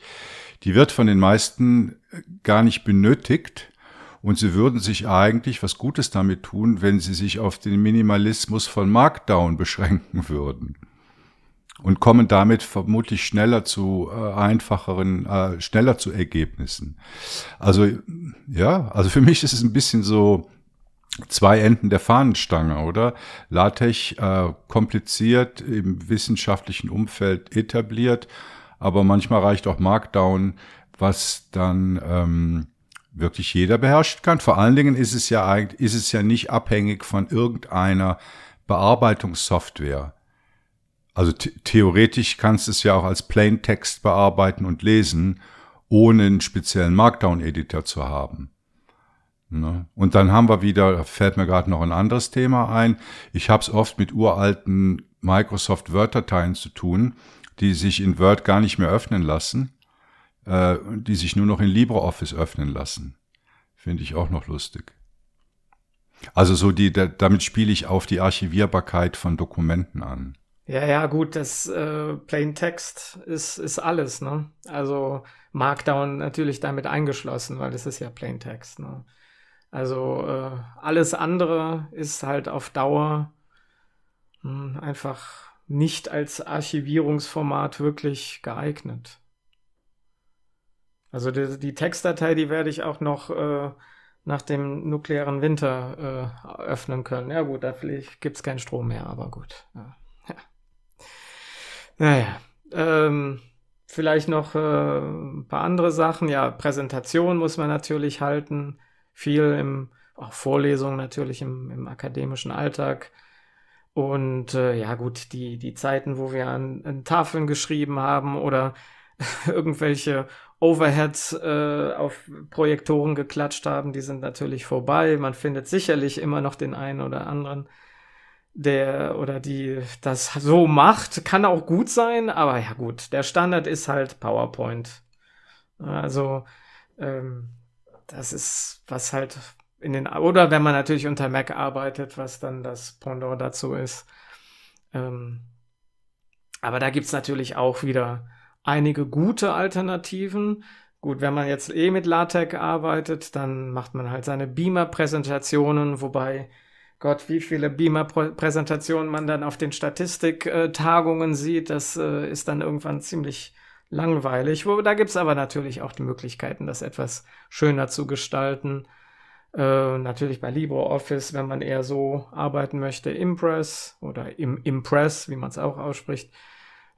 die 0.63 0.75
wird 0.75 0.91
von 0.91 1.07
den 1.07 1.19
meisten 1.19 1.95
gar 2.43 2.63
nicht 2.63 2.83
benötigt. 2.83 3.69
Und 4.21 4.37
sie 4.37 4.53
würden 4.53 4.79
sich 4.79 5.05
eigentlich 5.05 5.61
was 5.63 5.77
Gutes 5.77 6.09
damit 6.09 6.43
tun, 6.43 6.81
wenn 6.81 7.01
sie 7.01 7.13
sich 7.13 7.39
auf 7.39 7.59
den 7.59 7.81
Minimalismus 7.81 8.67
von 8.67 8.89
Markdown 8.89 9.57
beschränken 9.57 10.29
würden. 10.29 10.77
Und 11.83 11.99
kommen 11.99 12.29
damit 12.29 12.63
vermutlich 12.63 13.25
schneller 13.25 13.65
zu 13.65 14.09
äh, 14.09 14.33
einfacheren, 14.33 15.25
äh, 15.25 15.59
schneller 15.61 15.97
zu 15.97 16.11
Ergebnissen. 16.11 16.97
Also 17.59 17.87
ja, 18.47 18.87
also 18.87 19.09
für 19.09 19.21
mich 19.21 19.43
ist 19.43 19.51
es 19.51 19.61
ein 19.61 19.73
bisschen 19.73 20.01
so, 20.01 20.49
zwei 21.27 21.59
Enden 21.59 21.89
der 21.89 21.99
Fahnenstange, 21.99 22.79
oder? 22.79 23.13
LaTeX 23.49 24.13
äh, 24.13 24.53
kompliziert 24.67 25.61
im 25.61 26.09
wissenschaftlichen 26.09 26.89
Umfeld 26.89 27.55
etabliert, 27.55 28.27
aber 28.79 29.03
manchmal 29.03 29.41
reicht 29.41 29.67
auch 29.67 29.79
Markdown, 29.79 30.55
was 30.97 31.49
dann 31.51 32.01
ähm, 32.03 32.67
wirklich 33.11 33.53
jeder 33.53 33.77
beherrschen 33.77 34.21
kann. 34.21 34.39
Vor 34.39 34.57
allen 34.57 34.75
Dingen 34.75 34.95
ist 34.95 35.13
es 35.13 35.29
ja 35.29 35.47
eigentlich, 35.47 35.79
ist 35.79 35.93
es 35.93 36.11
ja 36.11 36.23
nicht 36.23 36.49
abhängig 36.49 37.05
von 37.05 37.27
irgendeiner 37.27 38.17
Bearbeitungssoftware. 38.67 40.13
Also 41.13 41.31
theoretisch 41.31 42.37
kannst 42.37 42.67
du 42.67 42.71
es 42.71 42.83
ja 42.83 42.95
auch 42.95 43.03
als 43.03 43.27
Plaintext 43.27 44.01
bearbeiten 44.01 44.65
und 44.65 44.81
lesen, 44.81 45.39
ohne 45.89 46.25
einen 46.25 46.41
speziellen 46.41 46.95
Markdown-Editor 46.95 47.85
zu 47.85 48.03
haben. 48.03 48.49
Ne? 49.49 49.85
Und 49.93 50.15
dann 50.15 50.31
haben 50.31 50.49
wir 50.49 50.63
wieder, 50.63 51.03
fällt 51.03 51.37
mir 51.37 51.45
gerade 51.45 51.69
noch 51.69 51.81
ein 51.81 51.91
anderes 51.91 52.31
Thema 52.31 52.73
ein. 52.75 52.97
Ich 53.31 53.51
habe 53.51 53.61
es 53.61 53.69
oft 53.69 53.99
mit 53.99 54.11
uralten 54.11 55.03
Microsoft 55.21 55.93
Word-Dateien 55.93 56.55
zu 56.55 56.69
tun, 56.69 57.13
die 57.59 57.75
sich 57.75 58.01
in 58.01 58.17
Word 58.17 58.43
gar 58.43 58.59
nicht 58.59 58.79
mehr 58.79 58.89
öffnen 58.89 59.21
lassen, 59.21 59.71
äh, 60.45 60.77
die 60.95 61.15
sich 61.15 61.35
nur 61.35 61.45
noch 61.45 61.61
in 61.61 61.67
LibreOffice 61.67 62.33
öffnen 62.33 62.69
lassen. 62.69 63.15
Finde 63.75 64.01
ich 64.01 64.15
auch 64.15 64.31
noch 64.31 64.47
lustig. 64.47 64.93
Also 66.33 66.55
so 66.55 66.71
die, 66.71 66.91
da, 66.91 67.05
damit 67.05 67.43
spiele 67.43 67.71
ich 67.71 67.85
auf 67.85 68.07
die 68.07 68.21
Archivierbarkeit 68.21 69.17
von 69.17 69.37
Dokumenten 69.37 70.01
an. 70.01 70.37
Ja, 70.65 70.85
ja, 70.85 71.05
gut, 71.07 71.35
das 71.35 71.67
äh, 71.67 72.13
Plain 72.15 72.55
Text 72.55 73.17
ist, 73.25 73.57
ist 73.57 73.79
alles, 73.79 74.21
ne? 74.21 74.49
Also 74.65 75.23
Markdown 75.51 76.17
natürlich 76.17 76.61
damit 76.61 76.87
eingeschlossen, 76.87 77.59
weil 77.59 77.71
das 77.71 77.85
ist 77.85 77.99
ja 77.99 78.09
Plain 78.09 78.39
Text, 78.39 78.79
ne? 78.79 79.03
Also 79.71 80.25
äh, 80.27 80.51
alles 80.81 81.13
andere 81.13 81.87
ist 81.91 82.23
halt 82.23 82.47
auf 82.47 82.69
Dauer 82.69 83.33
mh, 84.43 84.75
hm, 84.75 84.79
einfach 84.79 85.51
nicht 85.67 86.09
als 86.09 86.41
Archivierungsformat 86.41 87.79
wirklich 87.79 88.41
geeignet. 88.43 89.19
Also 91.11 91.31
die, 91.31 91.59
die 91.59 91.75
Textdatei, 91.75 92.35
die 92.35 92.49
werde 92.49 92.69
ich 92.69 92.83
auch 92.83 92.99
noch 92.99 93.29
äh, 93.29 93.71
nach 94.25 94.41
dem 94.41 94.89
nuklearen 94.89 95.41
Winter 95.41 96.33
äh, 96.57 96.61
öffnen 96.61 97.03
können. 97.03 97.31
Ja 97.31 97.41
gut, 97.41 97.63
da 97.63 97.73
gibt 98.19 98.37
es 98.37 98.43
keinen 98.43 98.59
Strom 98.59 98.87
mehr, 98.87 99.07
aber 99.07 99.29
gut. 99.29 99.67
Ja. 99.75 99.95
Ja. 101.99 102.05
Naja, 102.05 102.39
ähm, 102.71 103.39
vielleicht 103.85 104.27
noch 104.27 104.55
äh, 104.55 104.59
ein 104.99 105.45
paar 105.47 105.61
andere 105.61 105.91
Sachen. 105.91 106.27
Ja, 106.29 106.51
Präsentation 106.51 107.37
muss 107.37 107.57
man 107.57 107.67
natürlich 107.67 108.21
halten. 108.21 108.79
Viel 109.13 109.55
im, 109.59 109.89
auch 110.15 110.33
Vorlesungen 110.33 110.97
natürlich 110.97 111.41
im, 111.41 111.71
im 111.71 111.87
akademischen 111.87 112.51
Alltag. 112.51 113.11
Und 113.93 114.55
äh, 114.55 114.75
ja 114.75 114.95
gut, 114.95 115.33
die, 115.33 115.57
die 115.57 115.75
Zeiten, 115.75 116.17
wo 116.17 116.31
wir 116.31 116.47
an, 116.47 116.81
an 116.83 117.03
Tafeln 117.03 117.45
geschrieben 117.45 117.99
haben 117.99 118.37
oder 118.37 118.73
irgendwelche 119.47 120.27
Overheads 120.59 121.33
äh, 121.33 121.93
auf 121.95 122.29
Projektoren 122.49 123.15
geklatscht 123.15 123.65
haben, 123.65 123.93
die 123.93 124.01
sind 124.01 124.21
natürlich 124.21 124.65
vorbei. 124.65 125.17
Man 125.17 125.33
findet 125.33 125.67
sicherlich 125.67 126.19
immer 126.19 126.41
noch 126.41 126.55
den 126.55 126.73
einen 126.73 127.01
oder 127.01 127.27
anderen, 127.27 127.67
der 128.53 129.17
oder 129.17 129.39
die 129.39 129.81
das 130.01 130.33
so 130.33 130.67
macht. 130.67 131.25
Kann 131.25 131.45
auch 131.45 131.65
gut 131.65 131.89
sein, 131.89 132.29
aber 132.29 132.59
ja 132.59 132.73
gut, 132.73 133.11
der 133.13 133.23
Standard 133.23 133.67
ist 133.67 133.87
halt 133.87 134.19
PowerPoint. 134.19 135.01
Also 135.79 136.45
ähm, 136.97 137.49
das 138.07 138.33
ist 138.33 138.83
was 138.87 139.13
halt 139.13 139.37
in 139.79 139.93
den, 139.93 140.07
oder 140.07 140.49
wenn 140.51 140.61
man 140.61 140.73
natürlich 140.73 141.07
unter 141.07 141.29
Mac 141.29 141.51
arbeitet, 141.51 142.17
was 142.17 142.39
dann 142.39 142.63
das 142.63 142.93
Pendant 142.99 143.41
dazu 143.41 143.73
ist. 143.73 144.05
Ähm, 144.93 145.41
aber 146.61 146.79
da 146.79 146.89
gibt's 146.89 147.11
natürlich 147.11 147.57
auch 147.57 147.83
wieder 147.83 148.27
einige 148.63 149.05
gute 149.05 149.53
Alternativen. 149.53 150.63
Gut, 151.01 151.19
wenn 151.19 151.33
man 151.33 151.47
jetzt 151.47 151.73
eh 151.75 151.91
mit 151.91 152.05
LaTeX 152.05 152.55
arbeitet, 152.55 153.35
dann 153.35 153.71
macht 153.71 153.93
man 153.93 154.09
halt 154.09 154.23
seine 154.23 154.47
Beamer-Präsentationen, 154.47 155.99
wobei 155.99 156.49
Gott, 157.03 157.27
wie 157.27 157.41
viele 157.41 157.69
Beamer-Präsentationen 157.69 159.11
man 159.11 159.27
dann 159.27 159.43
auf 159.43 159.57
den 159.57 159.73
Statistiktagungen 159.73 161.35
sieht, 161.35 161.69
das 161.69 161.97
äh, 161.97 162.29
ist 162.29 162.47
dann 162.47 162.61
irgendwann 162.61 163.01
ziemlich 163.01 163.53
langweilig. 163.89 164.65
Da 164.85 164.93
gibt's 164.93 165.17
aber 165.17 165.35
natürlich 165.35 165.81
auch 165.81 165.91
die 165.91 166.03
Möglichkeiten, 166.03 166.65
das 166.65 166.81
etwas 166.81 167.25
schöner 167.49 167.89
zu 167.89 168.07
gestalten. 168.07 168.87
Äh, 169.53 169.97
natürlich 169.97 170.39
bei 170.39 170.49
LibreOffice, 170.49 171.33
wenn 171.33 171.45
man 171.45 171.61
eher 171.61 171.83
so 171.83 172.29
arbeiten 172.31 172.79
möchte, 172.79 173.11
Impress 173.11 173.97
oder 173.99 174.39
im 174.39 174.63
Impress, 174.63 175.27
wie 175.27 175.35
man 175.35 175.49
es 175.49 175.57
auch 175.57 175.77
ausspricht. 175.77 176.33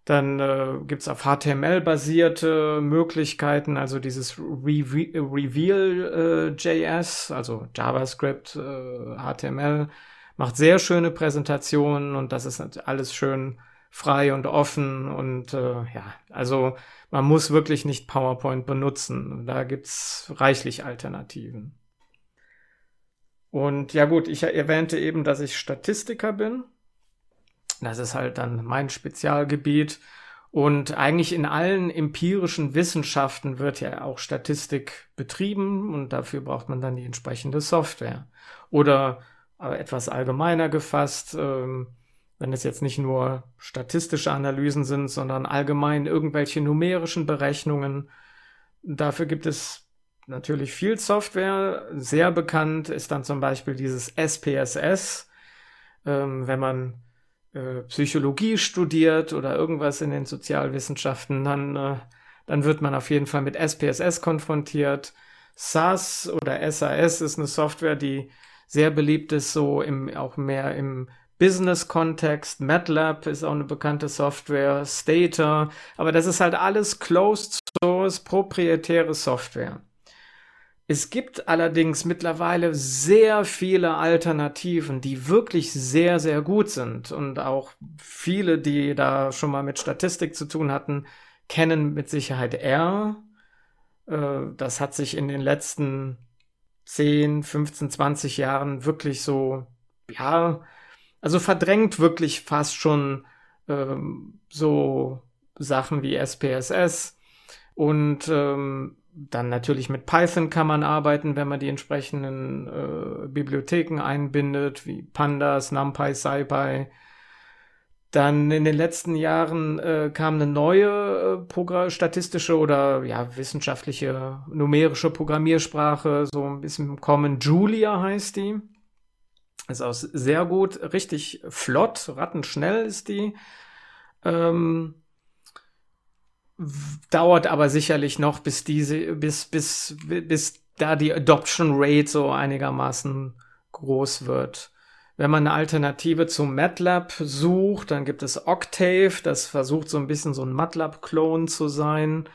Dann 0.06 0.40
äh, 0.40 0.78
gibt 0.86 1.02
es 1.02 1.08
auf 1.08 1.24
HTML-basierte 1.24 2.80
Möglichkeiten, 2.82 3.76
also 3.76 4.00
dieses 4.00 4.38
Reveal.js, 4.38 5.40
äh, 7.30 7.34
also 7.34 7.68
JavaScript, 7.76 8.56
äh, 8.56 9.18
HTML, 9.18 9.88
macht 10.38 10.58
sehr 10.58 10.78
schöne 10.80 11.10
Präsentationen 11.12 12.16
und 12.16 12.32
das 12.32 12.46
ist 12.46 12.88
alles 12.88 13.16
schön 13.16 13.60
frei 13.90 14.34
und 14.34 14.46
offen 14.46 15.10
und 15.12 15.54
äh, 15.54 15.86
ja, 15.94 16.14
also 16.30 16.76
man 17.12 17.24
muss 17.24 17.52
wirklich 17.52 17.86
nicht 17.86 18.08
PowerPoint 18.08 18.66
benutzen. 18.66 19.46
Da 19.48 19.64
gibt's 19.64 20.32
reichlich 20.36 20.84
Alternativen. 20.84 21.80
Und 23.52 23.94
ja 23.94 24.04
gut, 24.04 24.28
ich 24.28 24.44
erwähnte 24.44 25.00
eben, 25.00 25.24
dass 25.24 25.40
ich 25.40 25.58
Statistiker 25.58 26.34
bin. 26.34 26.66
Das 27.86 28.00
ist 28.00 28.16
halt 28.16 28.38
dann 28.38 28.64
mein 28.66 28.90
Spezialgebiet. 28.90 30.00
Und 30.52 30.98
eigentlich 30.98 31.34
in 31.34 31.46
allen 31.46 31.90
empirischen 31.90 32.76
Wissenschaften 32.76 33.60
wird 33.60 33.82
ja 33.82 34.02
auch 34.02 34.20
Statistik 34.20 35.10
betrieben 35.18 35.94
und 35.94 36.14
dafür 36.14 36.40
braucht 36.40 36.70
man 36.70 36.80
dann 36.80 36.96
die 36.96 37.04
entsprechende 37.04 37.60
Software. 37.60 38.28
Oder 38.70 39.20
äh, 39.60 39.76
etwas 39.78 40.08
allgemeiner 40.08 40.70
gefasst, 40.70 41.36
ähm, 41.38 41.88
wenn 42.40 42.54
es 42.54 42.64
jetzt 42.64 42.82
nicht 42.82 42.98
nur 42.98 43.44
statistische 43.58 44.32
Analysen 44.32 44.86
sind, 44.86 45.10
sondern 45.10 45.46
allgemein 45.46 46.06
irgendwelche 46.06 46.62
numerischen 46.62 47.26
Berechnungen. 47.26 48.10
Dafür 48.82 49.26
gibt 49.26 49.46
es 49.46 49.90
natürlich 50.28 50.74
viel 50.74 50.98
Software. 50.98 51.88
Sehr 51.96 52.32
bekannt 52.32 52.90
ist 52.90 53.12
dann 53.12 53.24
zum 53.24 53.40
Beispiel 53.40 53.76
dieses 53.76 54.10
SPSS. 54.10 55.30
Ähm, 56.06 56.48
wenn 56.48 56.60
man 56.60 57.05
äh, 57.56 57.84
Psychologie 57.84 58.58
studiert 58.58 59.34
oder 59.34 59.56
irgendwas 59.56 60.02
in 60.02 60.12
den 60.12 60.26
Sozialwissenschaften, 60.26 61.44
dann, 61.46 61.76
äh, 61.76 61.96
dann 62.48 62.66
wird 62.66 62.82
man 62.82 62.94
auf 62.94 63.10
jeden 63.10 63.28
Fall 63.28 63.42
mit 63.42 63.56
SPSS 63.56 64.22
konfrontiert. 64.22 65.14
SAS 65.56 66.30
oder 66.30 66.70
SAS 66.72 67.22
ist 67.22 67.38
eine 67.38 67.48
Software, 67.48 67.96
die 67.96 68.30
sehr 68.68 68.92
beliebt 68.92 69.32
ist, 69.32 69.54
so 69.54 69.82
im, 69.82 70.14
auch 70.16 70.36
mehr 70.38 70.76
im 70.76 71.10
Business-Kontext. 71.40 72.60
MATLAB 72.62 73.28
ist 73.28 73.44
auch 73.44 73.52
eine 73.52 73.64
bekannte 73.64 74.10
Software, 74.10 74.86
Stator, 74.86 75.72
aber 75.98 76.12
das 76.12 76.26
ist 76.26 76.42
halt 76.42 76.56
alles 76.56 77.00
closed 77.00 77.60
source, 77.82 78.20
proprietäre 78.20 79.14
Software. 79.14 79.82
Es 80.88 81.10
gibt 81.10 81.48
allerdings 81.48 82.06
mittlerweile 82.06 82.76
sehr 82.76 83.44
viele 83.44 83.96
Alternativen, 83.96 85.02
die 85.02 85.28
wirklich 85.28 85.72
sehr, 85.74 86.20
sehr 86.20 86.42
gut 86.44 86.70
sind. 86.70 87.12
Und 87.12 87.40
auch 87.40 87.72
viele, 87.98 88.60
die 88.60 88.94
da 88.94 89.32
schon 89.32 89.50
mal 89.50 89.64
mit 89.64 89.80
Statistik 89.80 90.36
zu 90.36 90.46
tun 90.46 90.72
hatten, 90.72 91.08
kennen 91.50 91.94
mit 91.94 92.10
Sicherheit 92.10 92.54
R. 92.54 93.16
Äh, 94.08 94.42
das 94.58 94.80
hat 94.80 94.94
sich 94.94 95.18
in 95.18 95.28
den 95.28 95.42
letzten 95.42 96.20
10, 96.86 97.42
15, 97.44 97.90
20 97.90 98.38
Jahren 98.38 98.86
wirklich 98.86 99.24
so, 99.24 99.66
ja, 100.10 100.62
also 101.20 101.40
verdrängt 101.40 102.00
wirklich 102.00 102.42
fast 102.42 102.76
schon 102.76 103.26
ähm, 103.68 104.40
so 104.50 105.24
Sachen 105.58 106.04
wie 106.04 106.16
SPSS. 106.16 107.18
Und 107.74 108.28
ähm, 108.30 108.98
dann 109.18 109.48
natürlich 109.48 109.90
mit 109.90 110.06
Python 110.06 110.50
kann 110.50 110.68
man 110.68 110.84
arbeiten, 110.84 111.38
wenn 111.38 111.48
man 111.48 111.60
die 111.60 111.70
entsprechenden 111.70 112.68
äh, 112.68 113.28
Bibliotheken 113.28 114.02
einbindet, 114.02 114.86
wie 114.86 115.04
Pandas, 115.04 115.72
NumPy, 115.72 116.14
SciPy. 116.14 116.88
Dann 118.12 118.52
in 118.52 118.66
den 118.66 118.76
letzten 118.76 119.16
Jahren 119.16 119.80
äh, 119.80 120.12
kam 120.14 120.36
eine 120.36 120.48
neue 120.48 121.48
äh, 121.50 121.90
statistische 121.90 122.58
oder 122.58 123.04
ja 123.04 123.36
wissenschaftliche 123.38 124.44
numerische 124.52 125.10
Programmiersprache, 125.10 126.26
so 126.32 126.44
ein 126.46 126.60
bisschen 126.60 127.00
Kommen. 127.00 127.40
Julia 127.40 128.02
heißt 128.02 128.36
die. 128.36 128.60
Ist 129.70 129.82
auch 129.82 129.94
sehr 129.94 130.46
gut, 130.46 130.94
richtig 130.94 131.42
flott, 131.48 132.12
rattenschnell 132.16 132.86
ist 132.86 133.08
die. 133.08 133.36
Ähm, 134.24 135.05
dauert 137.10 137.48
aber 137.48 137.70
sicherlich 137.70 138.20
noch, 138.20 138.40
bis 138.40 138.64
diese, 138.64 139.16
bis, 139.16 139.46
bis, 139.46 139.98
bis 140.08 140.62
da 140.78 140.96
die 140.96 141.14
Adoption 141.14 141.74
Rate 141.76 142.08
so 142.08 142.32
einigermaßen 142.32 143.34
groß 143.72 144.26
wird. 144.26 144.72
Wenn 145.18 145.32
man 145.32 145.48
eine 145.48 145.56
Alternative 145.56 146.28
zu 146.28 146.44
MATLAB 146.44 147.14
sucht, 147.14 147.92
dann 147.92 148.04
gibt 148.04 148.22
es 148.22 148.48
Octave, 148.48 149.14
das 149.24 149.46
versucht 149.46 149.90
so 149.90 149.98
ein 149.98 150.08
bisschen 150.08 150.34
so 150.34 150.44
ein 150.44 150.52
MATLAB-Klon 150.52 151.48
zu 151.48 151.70
sein. 151.70 152.28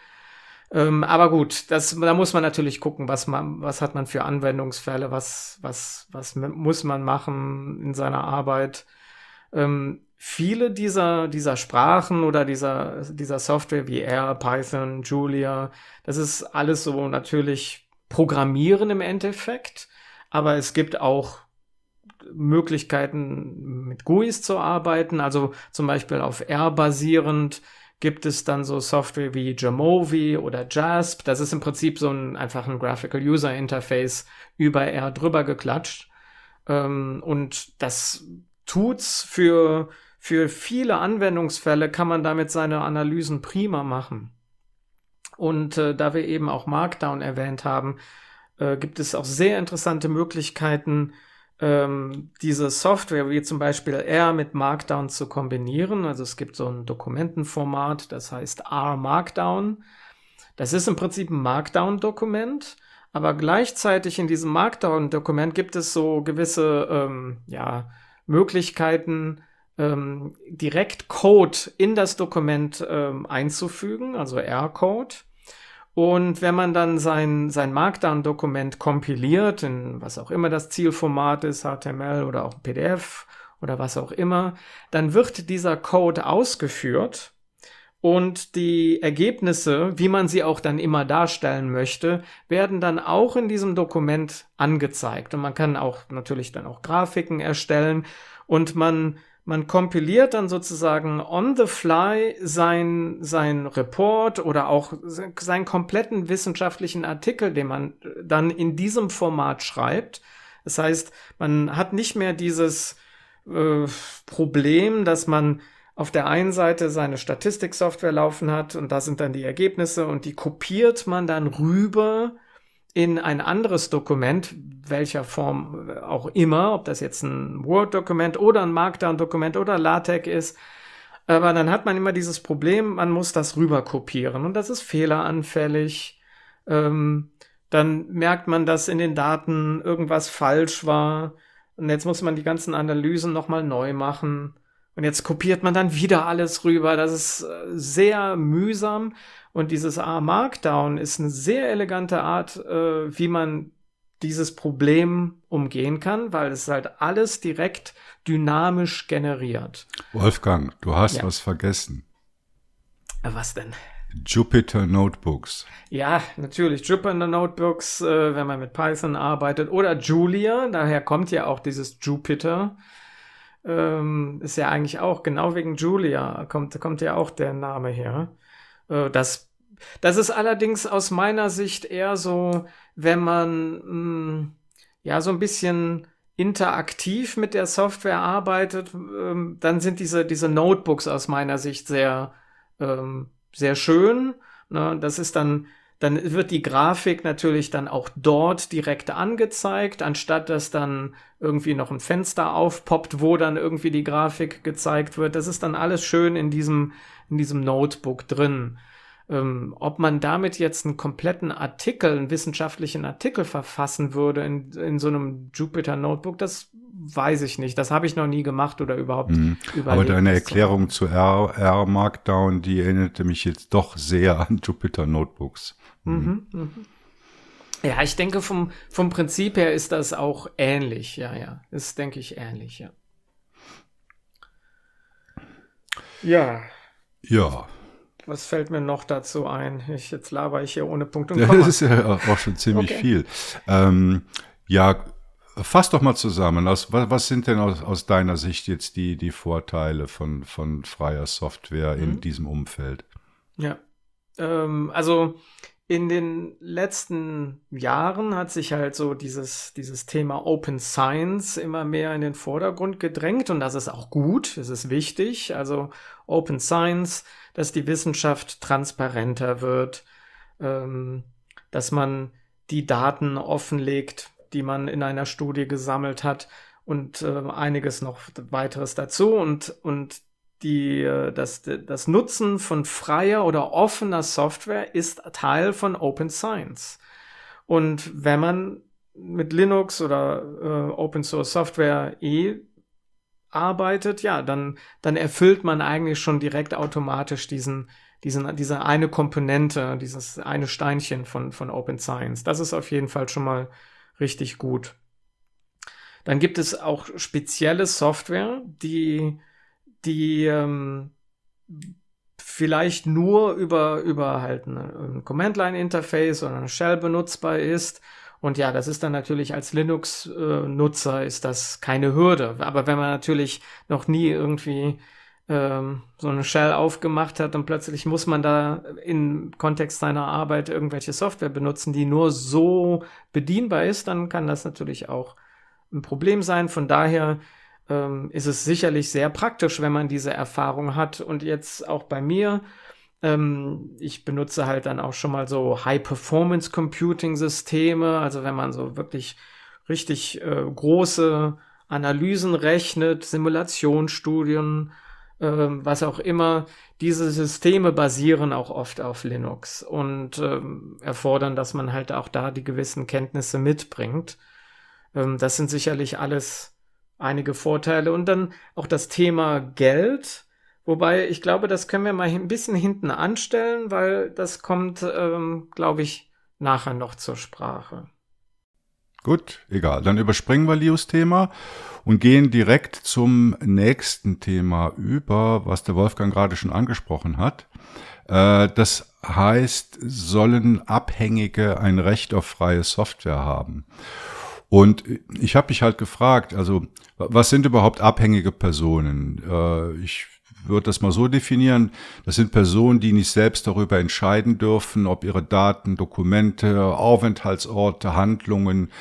Ähm, 0.72 1.04
aber 1.04 1.30
gut, 1.30 1.70
das, 1.70 1.98
da 1.98 2.14
muss 2.14 2.32
man 2.32 2.42
natürlich 2.42 2.80
gucken, 2.80 3.08
was 3.08 3.26
man, 3.26 3.60
was 3.60 3.82
hat 3.82 3.94
man 3.94 4.06
für 4.06 4.24
Anwendungsfälle, 4.24 5.10
was, 5.10 5.58
was, 5.62 6.06
was 6.12 6.36
muss 6.36 6.84
man 6.84 7.02
machen 7.02 7.82
in 7.82 7.92
seiner 7.92 8.24
Arbeit. 8.24 8.86
Ähm, 9.52 10.06
viele 10.22 10.70
dieser, 10.70 11.28
dieser 11.28 11.56
Sprachen 11.56 12.24
oder 12.24 12.44
dieser, 12.44 13.04
dieser 13.10 13.38
Software 13.38 13.88
wie 13.88 14.02
R, 14.02 14.34
Python, 14.34 15.02
Julia, 15.02 15.70
das 16.02 16.18
ist 16.18 16.42
alles 16.42 16.84
so 16.84 17.08
natürlich 17.08 17.88
Programmieren 18.10 18.90
im 18.90 19.00
Endeffekt, 19.00 19.88
aber 20.28 20.56
es 20.56 20.74
gibt 20.74 21.00
auch 21.00 21.38
Möglichkeiten 22.34 23.86
mit 23.86 24.04
GUIs 24.04 24.42
zu 24.42 24.58
arbeiten, 24.58 25.20
also 25.20 25.54
zum 25.72 25.86
Beispiel 25.86 26.20
auf 26.20 26.46
R 26.46 26.70
basierend 26.70 27.62
gibt 27.98 28.26
es 28.26 28.44
dann 28.44 28.62
so 28.64 28.78
Software 28.78 29.32
wie 29.32 29.56
Jamovi 29.58 30.36
oder 30.36 30.66
JASP. 30.70 31.24
Das 31.24 31.40
ist 31.40 31.54
im 31.54 31.60
Prinzip 31.60 31.98
so 31.98 32.10
ein 32.10 32.36
einfach 32.36 32.68
ein 32.68 32.78
Graphical 32.78 33.22
User 33.22 33.54
Interface 33.54 34.26
über 34.58 34.84
R 34.84 35.10
drüber 35.12 35.44
geklatscht. 35.44 36.10
Ähm, 36.66 37.22
und 37.24 37.80
das 37.80 38.26
tut's 38.66 39.22
für 39.22 39.88
für 40.22 40.50
viele 40.50 40.98
Anwendungsfälle 40.98 41.90
kann 41.90 42.06
man 42.06 42.22
damit 42.22 42.50
seine 42.50 42.82
Analysen 42.82 43.40
prima 43.40 43.82
machen. 43.82 44.30
Und 45.38 45.78
äh, 45.78 45.94
da 45.96 46.12
wir 46.12 46.28
eben 46.28 46.50
auch 46.50 46.66
Markdown 46.66 47.22
erwähnt 47.22 47.64
haben, 47.64 47.96
äh, 48.58 48.76
gibt 48.76 49.00
es 49.00 49.14
auch 49.14 49.24
sehr 49.24 49.58
interessante 49.58 50.10
Möglichkeiten, 50.10 51.14
ähm, 51.58 52.32
diese 52.42 52.68
Software 52.68 53.30
wie 53.30 53.40
zum 53.40 53.58
Beispiel 53.58 53.94
R 53.94 54.34
mit 54.34 54.52
Markdown 54.52 55.08
zu 55.08 55.26
kombinieren. 55.26 56.04
Also 56.04 56.22
es 56.22 56.36
gibt 56.36 56.54
so 56.54 56.68
ein 56.68 56.84
Dokumentenformat, 56.84 58.12
das 58.12 58.30
heißt 58.30 58.64
R 58.70 58.98
Markdown. 58.98 59.82
Das 60.56 60.74
ist 60.74 60.86
im 60.86 60.96
Prinzip 60.96 61.30
ein 61.30 61.40
Markdown-Dokument, 61.40 62.76
aber 63.14 63.32
gleichzeitig 63.32 64.18
in 64.18 64.26
diesem 64.26 64.50
Markdown-Dokument 64.50 65.54
gibt 65.54 65.76
es 65.76 65.94
so 65.94 66.22
gewisse 66.22 66.86
ähm, 66.90 67.38
ja, 67.46 67.88
Möglichkeiten, 68.26 69.40
ähm, 69.80 70.34
direkt 70.46 71.08
Code 71.08 71.58
in 71.78 71.94
das 71.94 72.16
Dokument 72.16 72.86
ähm, 72.88 73.24
einzufügen, 73.26 74.14
also 74.14 74.38
R-Code. 74.38 75.14
Und 75.94 76.42
wenn 76.42 76.54
man 76.54 76.74
dann 76.74 76.98
sein, 76.98 77.50
sein 77.50 77.72
Markdown-Dokument 77.72 78.78
kompiliert, 78.78 79.62
in 79.62 80.00
was 80.02 80.18
auch 80.18 80.30
immer 80.30 80.50
das 80.50 80.68
Zielformat 80.68 81.44
ist, 81.44 81.62
HTML 81.64 82.24
oder 82.24 82.44
auch 82.44 82.62
PDF 82.62 83.26
oder 83.60 83.78
was 83.78 83.96
auch 83.96 84.12
immer, 84.12 84.54
dann 84.90 85.14
wird 85.14 85.48
dieser 85.48 85.76
Code 85.76 86.26
ausgeführt 86.26 87.32
und 88.02 88.54
die 88.54 89.02
Ergebnisse, 89.02 89.98
wie 89.98 90.08
man 90.08 90.28
sie 90.28 90.44
auch 90.44 90.60
dann 90.60 90.78
immer 90.78 91.04
darstellen 91.04 91.70
möchte, 91.70 92.22
werden 92.48 92.80
dann 92.80 92.98
auch 92.98 93.36
in 93.36 93.48
diesem 93.48 93.74
Dokument 93.74 94.46
angezeigt. 94.56 95.34
Und 95.34 95.40
man 95.40 95.54
kann 95.54 95.76
auch 95.76 96.08
natürlich 96.10 96.52
dann 96.52 96.66
auch 96.66 96.82
Grafiken 96.82 97.40
erstellen 97.40 98.06
und 98.46 98.74
man 98.74 99.18
man 99.50 99.66
kompiliert 99.66 100.34
dann 100.34 100.48
sozusagen 100.48 101.20
on 101.20 101.56
the 101.56 101.66
fly 101.66 102.36
sein, 102.40 103.18
sein 103.20 103.66
Report 103.66 104.38
oder 104.38 104.68
auch 104.68 104.92
seinen 105.02 105.64
kompletten 105.64 106.28
wissenschaftlichen 106.28 107.04
Artikel, 107.04 107.52
den 107.52 107.66
man 107.66 107.94
dann 108.22 108.50
in 108.50 108.76
diesem 108.76 109.10
Format 109.10 109.64
schreibt. 109.64 110.22
Das 110.62 110.78
heißt, 110.78 111.12
man 111.40 111.76
hat 111.76 111.92
nicht 111.92 112.14
mehr 112.14 112.32
dieses 112.32 112.94
äh, 113.44 113.86
Problem, 114.24 115.04
dass 115.04 115.26
man 115.26 115.62
auf 115.96 116.12
der 116.12 116.28
einen 116.28 116.52
Seite 116.52 116.88
seine 116.88 117.18
Statistiksoftware 117.18 118.12
laufen 118.12 118.52
hat 118.52 118.76
und 118.76 118.92
da 118.92 119.00
sind 119.00 119.18
dann 119.18 119.32
die 119.32 119.42
Ergebnisse 119.42 120.06
und 120.06 120.26
die 120.26 120.34
kopiert 120.34 121.08
man 121.08 121.26
dann 121.26 121.48
rüber 121.48 122.36
in 122.94 123.18
ein 123.18 123.40
anderes 123.40 123.90
Dokument, 123.90 124.54
welcher 124.86 125.24
Form 125.24 125.90
auch 126.02 126.26
immer, 126.34 126.74
ob 126.74 126.84
das 126.84 127.00
jetzt 127.00 127.22
ein 127.22 127.64
Word-Dokument 127.64 128.38
oder 128.38 128.62
ein 128.62 128.72
Markdown-Dokument 128.72 129.56
oder 129.56 129.78
LaTeX 129.78 130.26
ist. 130.26 130.58
Aber 131.26 131.52
dann 131.52 131.70
hat 131.70 131.86
man 131.86 131.96
immer 131.96 132.12
dieses 132.12 132.40
Problem, 132.40 132.94
man 132.94 133.10
muss 133.10 133.32
das 133.32 133.56
rüber 133.56 133.82
kopieren 133.82 134.44
und 134.44 134.54
das 134.54 134.68
ist 134.68 134.80
fehleranfällig. 134.80 136.20
Ähm, 136.66 137.30
dann 137.70 138.08
merkt 138.08 138.48
man, 138.48 138.66
dass 138.66 138.88
in 138.88 138.98
den 138.98 139.14
Daten 139.14 139.80
irgendwas 139.82 140.28
falsch 140.28 140.84
war. 140.84 141.34
Und 141.76 141.88
jetzt 141.88 142.04
muss 142.04 142.20
man 142.20 142.34
die 142.34 142.42
ganzen 142.42 142.74
Analysen 142.74 143.32
nochmal 143.32 143.62
neu 143.62 143.92
machen. 143.92 144.54
Und 144.96 145.04
jetzt 145.04 145.22
kopiert 145.22 145.62
man 145.62 145.72
dann 145.72 145.94
wieder 145.94 146.26
alles 146.26 146.64
rüber. 146.64 146.96
Das 146.96 147.12
ist 147.12 147.42
äh, 147.42 147.66
sehr 147.72 148.36
mühsam. 148.36 149.14
Und 149.52 149.70
dieses 149.72 149.98
A 149.98 150.20
Markdown 150.20 150.98
ist 150.98 151.18
eine 151.18 151.30
sehr 151.30 151.70
elegante 151.70 152.22
Art, 152.22 152.56
äh, 152.56 153.18
wie 153.18 153.28
man 153.28 153.72
dieses 154.22 154.54
Problem 154.54 155.42
umgehen 155.48 155.98
kann, 155.98 156.32
weil 156.32 156.52
es 156.52 156.68
halt 156.68 157.00
alles 157.00 157.40
direkt 157.40 157.94
dynamisch 158.28 159.06
generiert. 159.08 159.86
Wolfgang, 160.12 160.78
du 160.82 160.94
hast 160.94 161.18
ja. 161.18 161.24
was 161.24 161.38
vergessen. 161.38 162.04
Was 163.22 163.54
denn? 163.54 163.72
Jupyter 164.26 164.86
Notebooks. 164.86 165.66
Ja, 165.88 166.22
natürlich. 166.36 166.86
Jupyter 166.86 167.14
Notebooks, 167.14 168.00
äh, 168.00 168.34
wenn 168.34 168.46
man 168.46 168.60
mit 168.60 168.72
Python 168.72 169.16
arbeitet. 169.16 169.70
Oder 169.70 169.98
Julia, 169.98 170.68
daher 170.68 171.00
kommt 171.00 171.30
ja 171.30 171.46
auch 171.46 171.60
dieses 171.60 171.98
Jupyter. 172.00 172.76
Ähm, 173.64 174.40
ist 174.42 174.56
ja 174.56 174.68
eigentlich 174.68 174.98
auch, 175.00 175.22
genau 175.22 175.54
wegen 175.54 175.76
Julia 175.76 176.46
kommt, 176.46 176.78
kommt 176.80 177.00
ja 177.02 177.14
auch 177.14 177.30
der 177.30 177.52
Name 177.52 177.90
her. 177.90 178.28
Äh, 178.90 179.10
das, 179.10 179.50
das 180.02 180.16
ist 180.16 180.30
allerdings 180.30 180.86
aus 180.86 181.10
meiner 181.10 181.48
Sicht 181.48 181.86
eher 181.86 182.16
so, 182.16 182.66
wenn 182.96 183.20
man 183.20 183.72
mh, 183.72 183.80
hm, 183.82 184.54
ja 185.02 185.20
so 185.22 185.30
ein 185.30 185.38
bisschen 185.38 186.06
interaktiv 186.36 187.36
mit 187.36 187.54
der 187.54 187.66
Software 187.66 188.18
arbeitet, 188.18 188.94
ähm, 188.94 189.58
dann 189.60 189.80
sind 189.80 190.00
diese, 190.00 190.24
diese 190.24 190.48
Notebooks 190.48 191.06
aus 191.06 191.28
meiner 191.28 191.58
Sicht 191.58 191.86
sehr, 191.86 192.32
ähm, 192.80 193.28
sehr 193.54 193.74
schön. 193.74 194.34
Ne? 194.70 194.98
Das 195.00 195.18
ist 195.18 195.36
dann, 195.36 195.66
dann 195.98 196.32
wird 196.32 196.50
die 196.50 196.62
Grafik 196.62 197.24
natürlich 197.24 197.68
dann 197.68 197.88
auch 197.88 198.08
dort 198.16 198.72
direkt 198.72 199.10
angezeigt, 199.10 200.02
anstatt 200.02 200.48
dass 200.48 200.70
dann 200.70 201.14
irgendwie 201.40 201.74
noch 201.74 201.90
ein 201.90 202.00
Fenster 202.00 202.54
aufpoppt, 202.54 203.20
wo 203.20 203.36
dann 203.36 203.58
irgendwie 203.58 203.90
die 203.90 204.04
Grafik 204.04 204.64
gezeigt 204.64 205.18
wird. 205.18 205.34
Das 205.34 205.46
ist 205.46 205.62
dann 205.62 205.74
alles 205.74 206.02
schön 206.02 206.36
in 206.36 206.50
diesem, 206.50 206.92
in 207.30 207.38
diesem 207.38 207.60
Notebook 207.60 208.28
drin. 208.28 208.78
Ähm, 209.28 209.76
ob 209.78 209.98
man 210.00 210.18
damit 210.18 210.58
jetzt 210.58 210.84
einen 210.84 210.96
kompletten 210.96 211.52
Artikel, 211.52 212.18
einen 212.18 212.30
wissenschaftlichen 212.30 213.04
Artikel 213.04 213.44
verfassen 213.44 214.12
würde 214.12 214.44
in, 214.44 214.72
in 214.72 214.98
so 214.98 215.08
einem 215.08 215.50
Jupyter 215.54 215.96
Notebook, 215.96 216.36
das 216.38 216.70
weiß 216.92 217.42
ich 217.42 217.58
nicht. 217.58 217.78
Das 217.78 217.90
habe 217.90 218.06
ich 218.06 218.16
noch 218.16 218.26
nie 218.26 218.42
gemacht 218.42 218.80
oder 218.80 218.96
überhaupt 218.96 219.30
mhm. 219.30 219.56
Aber 219.86 220.04
deine 220.04 220.32
Erklärung 220.32 220.90
zu 220.90 221.06
R, 221.06 221.54
R 221.56 221.86
Markdown, 221.86 222.60
die 222.60 222.80
erinnerte 222.80 223.24
mich 223.24 223.44
jetzt 223.44 223.72
doch 223.72 223.96
sehr 223.96 224.40
an 224.40 224.60
Jupyter 224.62 225.06
Notebooks. 225.06 225.76
Mhm. 226.04 226.46
Mhm, 226.52 226.60
mh. 226.60 226.68
Ja, 227.82 228.02
ich 228.02 228.14
denke, 228.16 228.42
vom, 228.42 228.72
vom 228.90 229.08
Prinzip 229.08 229.56
her 229.56 229.72
ist 229.72 229.92
das 229.92 230.12
auch 230.12 230.48
ähnlich. 230.58 231.16
Ja, 231.16 231.34
ja. 231.34 231.62
Ist, 231.70 231.96
denke 231.98 232.20
ich, 232.20 232.36
ähnlich, 232.36 232.78
ja. 232.78 232.90
Ja. 236.22 236.62
Ja. 237.22 237.66
Was 238.26 238.46
fällt 238.46 238.70
mir 238.70 238.80
noch 238.80 239.04
dazu 239.04 239.46
ein? 239.46 239.82
Ich, 239.94 240.10
jetzt 240.10 240.30
laber 240.30 240.62
ich 240.62 240.74
hier 240.74 240.86
ohne 240.86 241.06
Punkt 241.06 241.32
und 241.32 241.40
Komma. 241.40 241.54
Das 241.58 241.68
ist 241.68 241.80
ja 241.80 242.06
auch 242.06 242.38
schon 242.38 242.56
ziemlich 242.56 242.90
okay. 242.90 243.00
viel. 243.00 243.26
Ähm, 243.66 244.22
ja, 244.68 245.04
fass 245.56 245.90
doch 245.90 246.00
mal 246.00 246.14
zusammen. 246.14 246.66
Was, 246.66 246.92
was, 246.92 247.26
sind 247.26 247.46
denn 247.46 247.58
aus, 247.58 247.82
aus, 247.82 248.06
deiner 248.06 248.36
Sicht 248.36 248.68
jetzt 248.68 248.96
die, 248.96 249.16
die 249.16 249.30
Vorteile 249.30 250.06
von, 250.06 250.44
von 250.44 250.84
freier 250.84 251.26
Software 251.26 251.96
mhm. 251.96 252.02
in 252.02 252.20
diesem 252.20 252.46
Umfeld? 252.46 253.04
Ja, 253.56 253.78
ähm, 254.38 254.90
also 254.94 255.40
in 255.90 256.08
den 256.08 256.54
letzten 256.60 257.62
Jahren 257.72 258.36
hat 258.36 258.52
sich 258.52 258.72
halt 258.72 258.94
so 258.94 259.12
dieses, 259.12 259.74
dieses 259.74 260.06
Thema 260.06 260.46
Open 260.46 260.78
Science 260.78 261.56
immer 261.56 261.84
mehr 261.84 262.14
in 262.14 262.20
den 262.20 262.34
Vordergrund 262.34 263.00
gedrängt 263.00 263.50
und 263.50 263.58
das 263.58 263.74
ist 263.74 263.88
auch 263.88 264.08
gut, 264.08 264.56
das 264.56 264.68
ist 264.68 264.88
wichtig. 264.88 265.56
Also 265.56 265.90
Open 266.28 266.60
Science, 266.60 267.24
dass 267.54 267.72
die 267.72 267.88
Wissenschaft 267.88 268.60
transparenter 268.60 269.62
wird, 269.62 270.04
ähm, 270.60 271.24
dass 271.72 271.90
man 271.90 272.30
die 272.70 272.86
Daten 272.86 273.36
offenlegt, 273.36 274.30
die 274.52 274.62
man 274.62 274.86
in 274.86 275.02
einer 275.02 275.26
Studie 275.26 275.66
gesammelt 275.66 276.22
hat 276.22 276.46
und 276.84 277.22
äh, 277.22 277.50
einiges 277.50 278.00
noch 278.00 278.20
weiteres 278.52 278.94
dazu 278.94 279.34
und, 279.34 279.74
und 279.82 280.20
die, 280.62 281.02
äh, 281.02 281.32
das, 281.32 281.62
das 281.62 282.08
Nutzen 282.08 282.58
von 282.58 282.84
freier 282.84 283.44
oder 283.44 283.72
offener 283.72 284.22
Software 284.22 284.94
ist 284.94 285.22
Teil 285.32 285.72
von 285.72 285.96
Open 285.96 286.30
Science. 286.30 286.98
Und 287.66 288.10
wenn 288.14 288.40
man 288.40 288.82
mit 289.14 289.52
Linux 289.52 290.00
oder 290.00 290.42
äh, 290.42 290.92
Open 290.92 291.22
Source 291.22 291.52
Software 291.52 292.16
eh 292.20 292.60
arbeitet, 293.50 294.22
ja, 294.22 294.42
dann, 294.42 294.78
dann 295.02 295.16
erfüllt 295.16 295.64
man 295.64 295.82
eigentlich 295.82 296.18
schon 296.18 296.40
direkt 296.40 296.74
automatisch 296.74 297.46
diesen, 297.46 297.90
diesen, 298.24 298.54
diese 298.56 298.84
eine 298.84 299.08
Komponente, 299.08 299.96
dieses 299.98 300.38
eine 300.38 300.66
Steinchen 300.66 301.24
von, 301.24 301.52
von 301.52 301.70
Open 301.70 301.98
Science. 301.98 302.44
Das 302.44 302.60
ist 302.60 302.72
auf 302.72 302.90
jeden 302.90 303.08
Fall 303.08 303.28
schon 303.28 303.44
mal 303.44 303.70
richtig 304.20 304.58
gut. 304.58 304.94
Dann 306.24 306.38
gibt 306.38 306.58
es 306.58 306.78
auch 306.78 307.08
spezielle 307.16 307.86
Software, 307.86 308.62
die 308.64 309.40
die 310.04 310.46
ähm, 310.46 311.10
vielleicht 312.38 313.06
nur 313.06 313.52
über, 313.54 314.00
über 314.00 314.42
halt 314.42 314.66
ein 314.66 315.24
Command-Line-Interface 315.24 316.42
oder 316.42 316.56
eine 316.56 316.68
Shell 316.68 316.96
benutzbar 316.96 317.58
ist. 317.58 318.00
Und 318.40 318.58
ja, 318.58 318.72
das 318.72 318.88
ist 318.88 319.02
dann 319.02 319.12
natürlich 319.12 319.54
als 319.54 319.72
Linux-Nutzer 319.72 321.24
ist 321.24 321.44
das 321.44 321.80
keine 321.80 322.14
Hürde. 322.14 322.56
Aber 322.60 322.86
wenn 322.86 322.98
man 322.98 323.10
natürlich 323.10 323.60
noch 323.88 324.08
nie 324.08 324.28
irgendwie 324.28 324.98
ähm, 325.48 326.02
so 326.18 326.28
eine 326.28 326.44
Shell 326.44 326.72
aufgemacht 326.72 327.40
hat 327.40 327.54
und 327.54 327.66
plötzlich 327.66 328.06
muss 328.06 328.26
man 328.26 328.42
da 328.42 328.82
im 329.04 329.52
Kontext 329.58 329.98
seiner 329.98 330.26
Arbeit 330.26 330.68
irgendwelche 330.68 331.12
Software 331.12 331.48
benutzen, 331.50 331.92
die 331.92 332.06
nur 332.06 332.30
so 332.30 333.04
bedienbar 333.32 333.84
ist, 333.84 334.08
dann 334.08 334.28
kann 334.28 334.46
das 334.46 334.64
natürlich 334.64 335.08
auch 335.08 335.36
ein 335.92 336.02
Problem 336.02 336.42
sein. 336.42 336.68
Von 336.68 336.88
daher 336.88 337.40
ähm, 337.90 338.30
ist 338.32 338.46
es 338.46 338.64
sicherlich 338.64 339.10
sehr 339.10 339.28
praktisch, 339.28 339.80
wenn 339.80 339.92
man 339.92 340.08
diese 340.08 340.32
Erfahrung 340.32 340.94
hat. 340.94 341.20
Und 341.20 341.42
jetzt 341.42 341.86
auch 341.88 342.04
bei 342.04 342.22
mir, 342.22 342.62
ähm, 343.22 343.96
ich 343.98 344.24
benutze 344.24 344.66
halt 344.66 344.86
dann 344.86 345.00
auch 345.00 345.12
schon 345.12 345.32
mal 345.32 345.48
so 345.48 345.84
High-Performance-Computing-Systeme, 345.84 348.20
also 348.20 348.44
wenn 348.44 348.54
man 348.54 348.72
so 348.72 348.96
wirklich 348.96 349.36
richtig 349.88 350.40
äh, 350.40 350.64
große 350.74 351.58
Analysen 351.88 352.54
rechnet, 352.54 353.24
Simulationsstudien, 353.24 354.92
äh, 355.40 355.46
was 355.48 356.02
auch 356.02 356.18
immer. 356.20 356.66
Diese 357.00 357.30
Systeme 357.30 357.92
basieren 357.92 358.52
auch 358.52 358.70
oft 358.70 359.00
auf 359.00 359.24
Linux 359.24 359.82
und 359.82 360.38
ähm, 360.38 360.98
erfordern, 361.02 361.56
dass 361.56 361.74
man 361.74 361.92
halt 361.92 362.12
auch 362.12 362.28
da 362.28 362.50
die 362.52 362.64
gewissen 362.64 363.06
Kenntnisse 363.06 363.58
mitbringt. 363.58 364.38
Ähm, 365.14 365.38
das 365.38 365.56
sind 365.56 365.70
sicherlich 365.70 366.18
alles 366.18 366.69
einige 367.20 367.54
Vorteile. 367.54 368.12
Und 368.12 368.26
dann 368.26 368.52
auch 368.74 368.86
das 368.86 369.08
Thema 369.08 369.60
Geld. 369.60 370.44
Wobei 370.84 371.28
ich 371.28 371.42
glaube, 371.42 371.68
das 371.68 371.88
können 371.88 372.04
wir 372.04 372.12
mal 372.12 372.28
ein 372.28 372.48
bisschen 372.48 372.74
hinten 372.74 373.10
anstellen, 373.10 373.90
weil 373.90 374.30
das 374.30 374.62
kommt, 374.62 375.02
ähm, 375.02 375.68
glaube 375.74 376.02
ich, 376.02 376.32
nachher 376.58 376.94
noch 376.94 377.14
zur 377.14 377.36
Sprache. 377.36 378.08
Gut, 379.22 379.60
egal. 379.68 380.02
Dann 380.02 380.16
überspringen 380.16 380.66
wir 380.66 380.76
Lios 380.76 381.06
Thema 381.06 381.50
und 382.04 382.20
gehen 382.20 382.50
direkt 382.50 382.96
zum 382.96 383.54
nächsten 383.60 384.40
Thema 384.40 384.92
über, 384.96 385.66
was 385.66 385.82
der 385.82 385.94
Wolfgang 385.94 386.32
gerade 386.32 386.56
schon 386.56 386.72
angesprochen 386.72 387.36
hat. 387.36 387.66
Äh, 388.28 388.68
das 388.74 389.14
heißt, 389.26 389.98
sollen 390.00 390.86
Abhängige 390.88 391.78
ein 391.78 391.98
Recht 391.98 392.32
auf 392.32 392.46
freie 392.46 392.82
Software 392.82 393.40
haben? 393.40 393.84
Und 394.70 395.04
ich 395.40 395.56
habe 395.56 395.66
mich 395.68 395.82
halt 395.82 395.98
gefragt, 395.98 396.54
also 396.54 396.86
was 397.18 397.50
sind 397.50 397.66
überhaupt 397.66 398.00
abhängige 398.00 398.52
Personen? 398.52 399.42
Äh, 399.46 399.96
ich 400.04 400.26
würde 400.64 400.84
das 400.84 401.00
mal 401.00 401.10
so 401.10 401.26
definieren, 401.26 401.90
das 402.24 402.36
sind 402.36 402.52
Personen, 402.52 403.00
die 403.00 403.12
nicht 403.12 403.30
selbst 403.30 403.66
darüber 403.66 403.98
entscheiden 403.98 404.58
dürfen, 404.58 405.06
ob 405.06 405.24
ihre 405.24 405.42
Daten, 405.42 405.96
Dokumente, 405.96 406.84
Aufenthaltsorte, 406.84 408.14
Handlungen, 408.14 408.92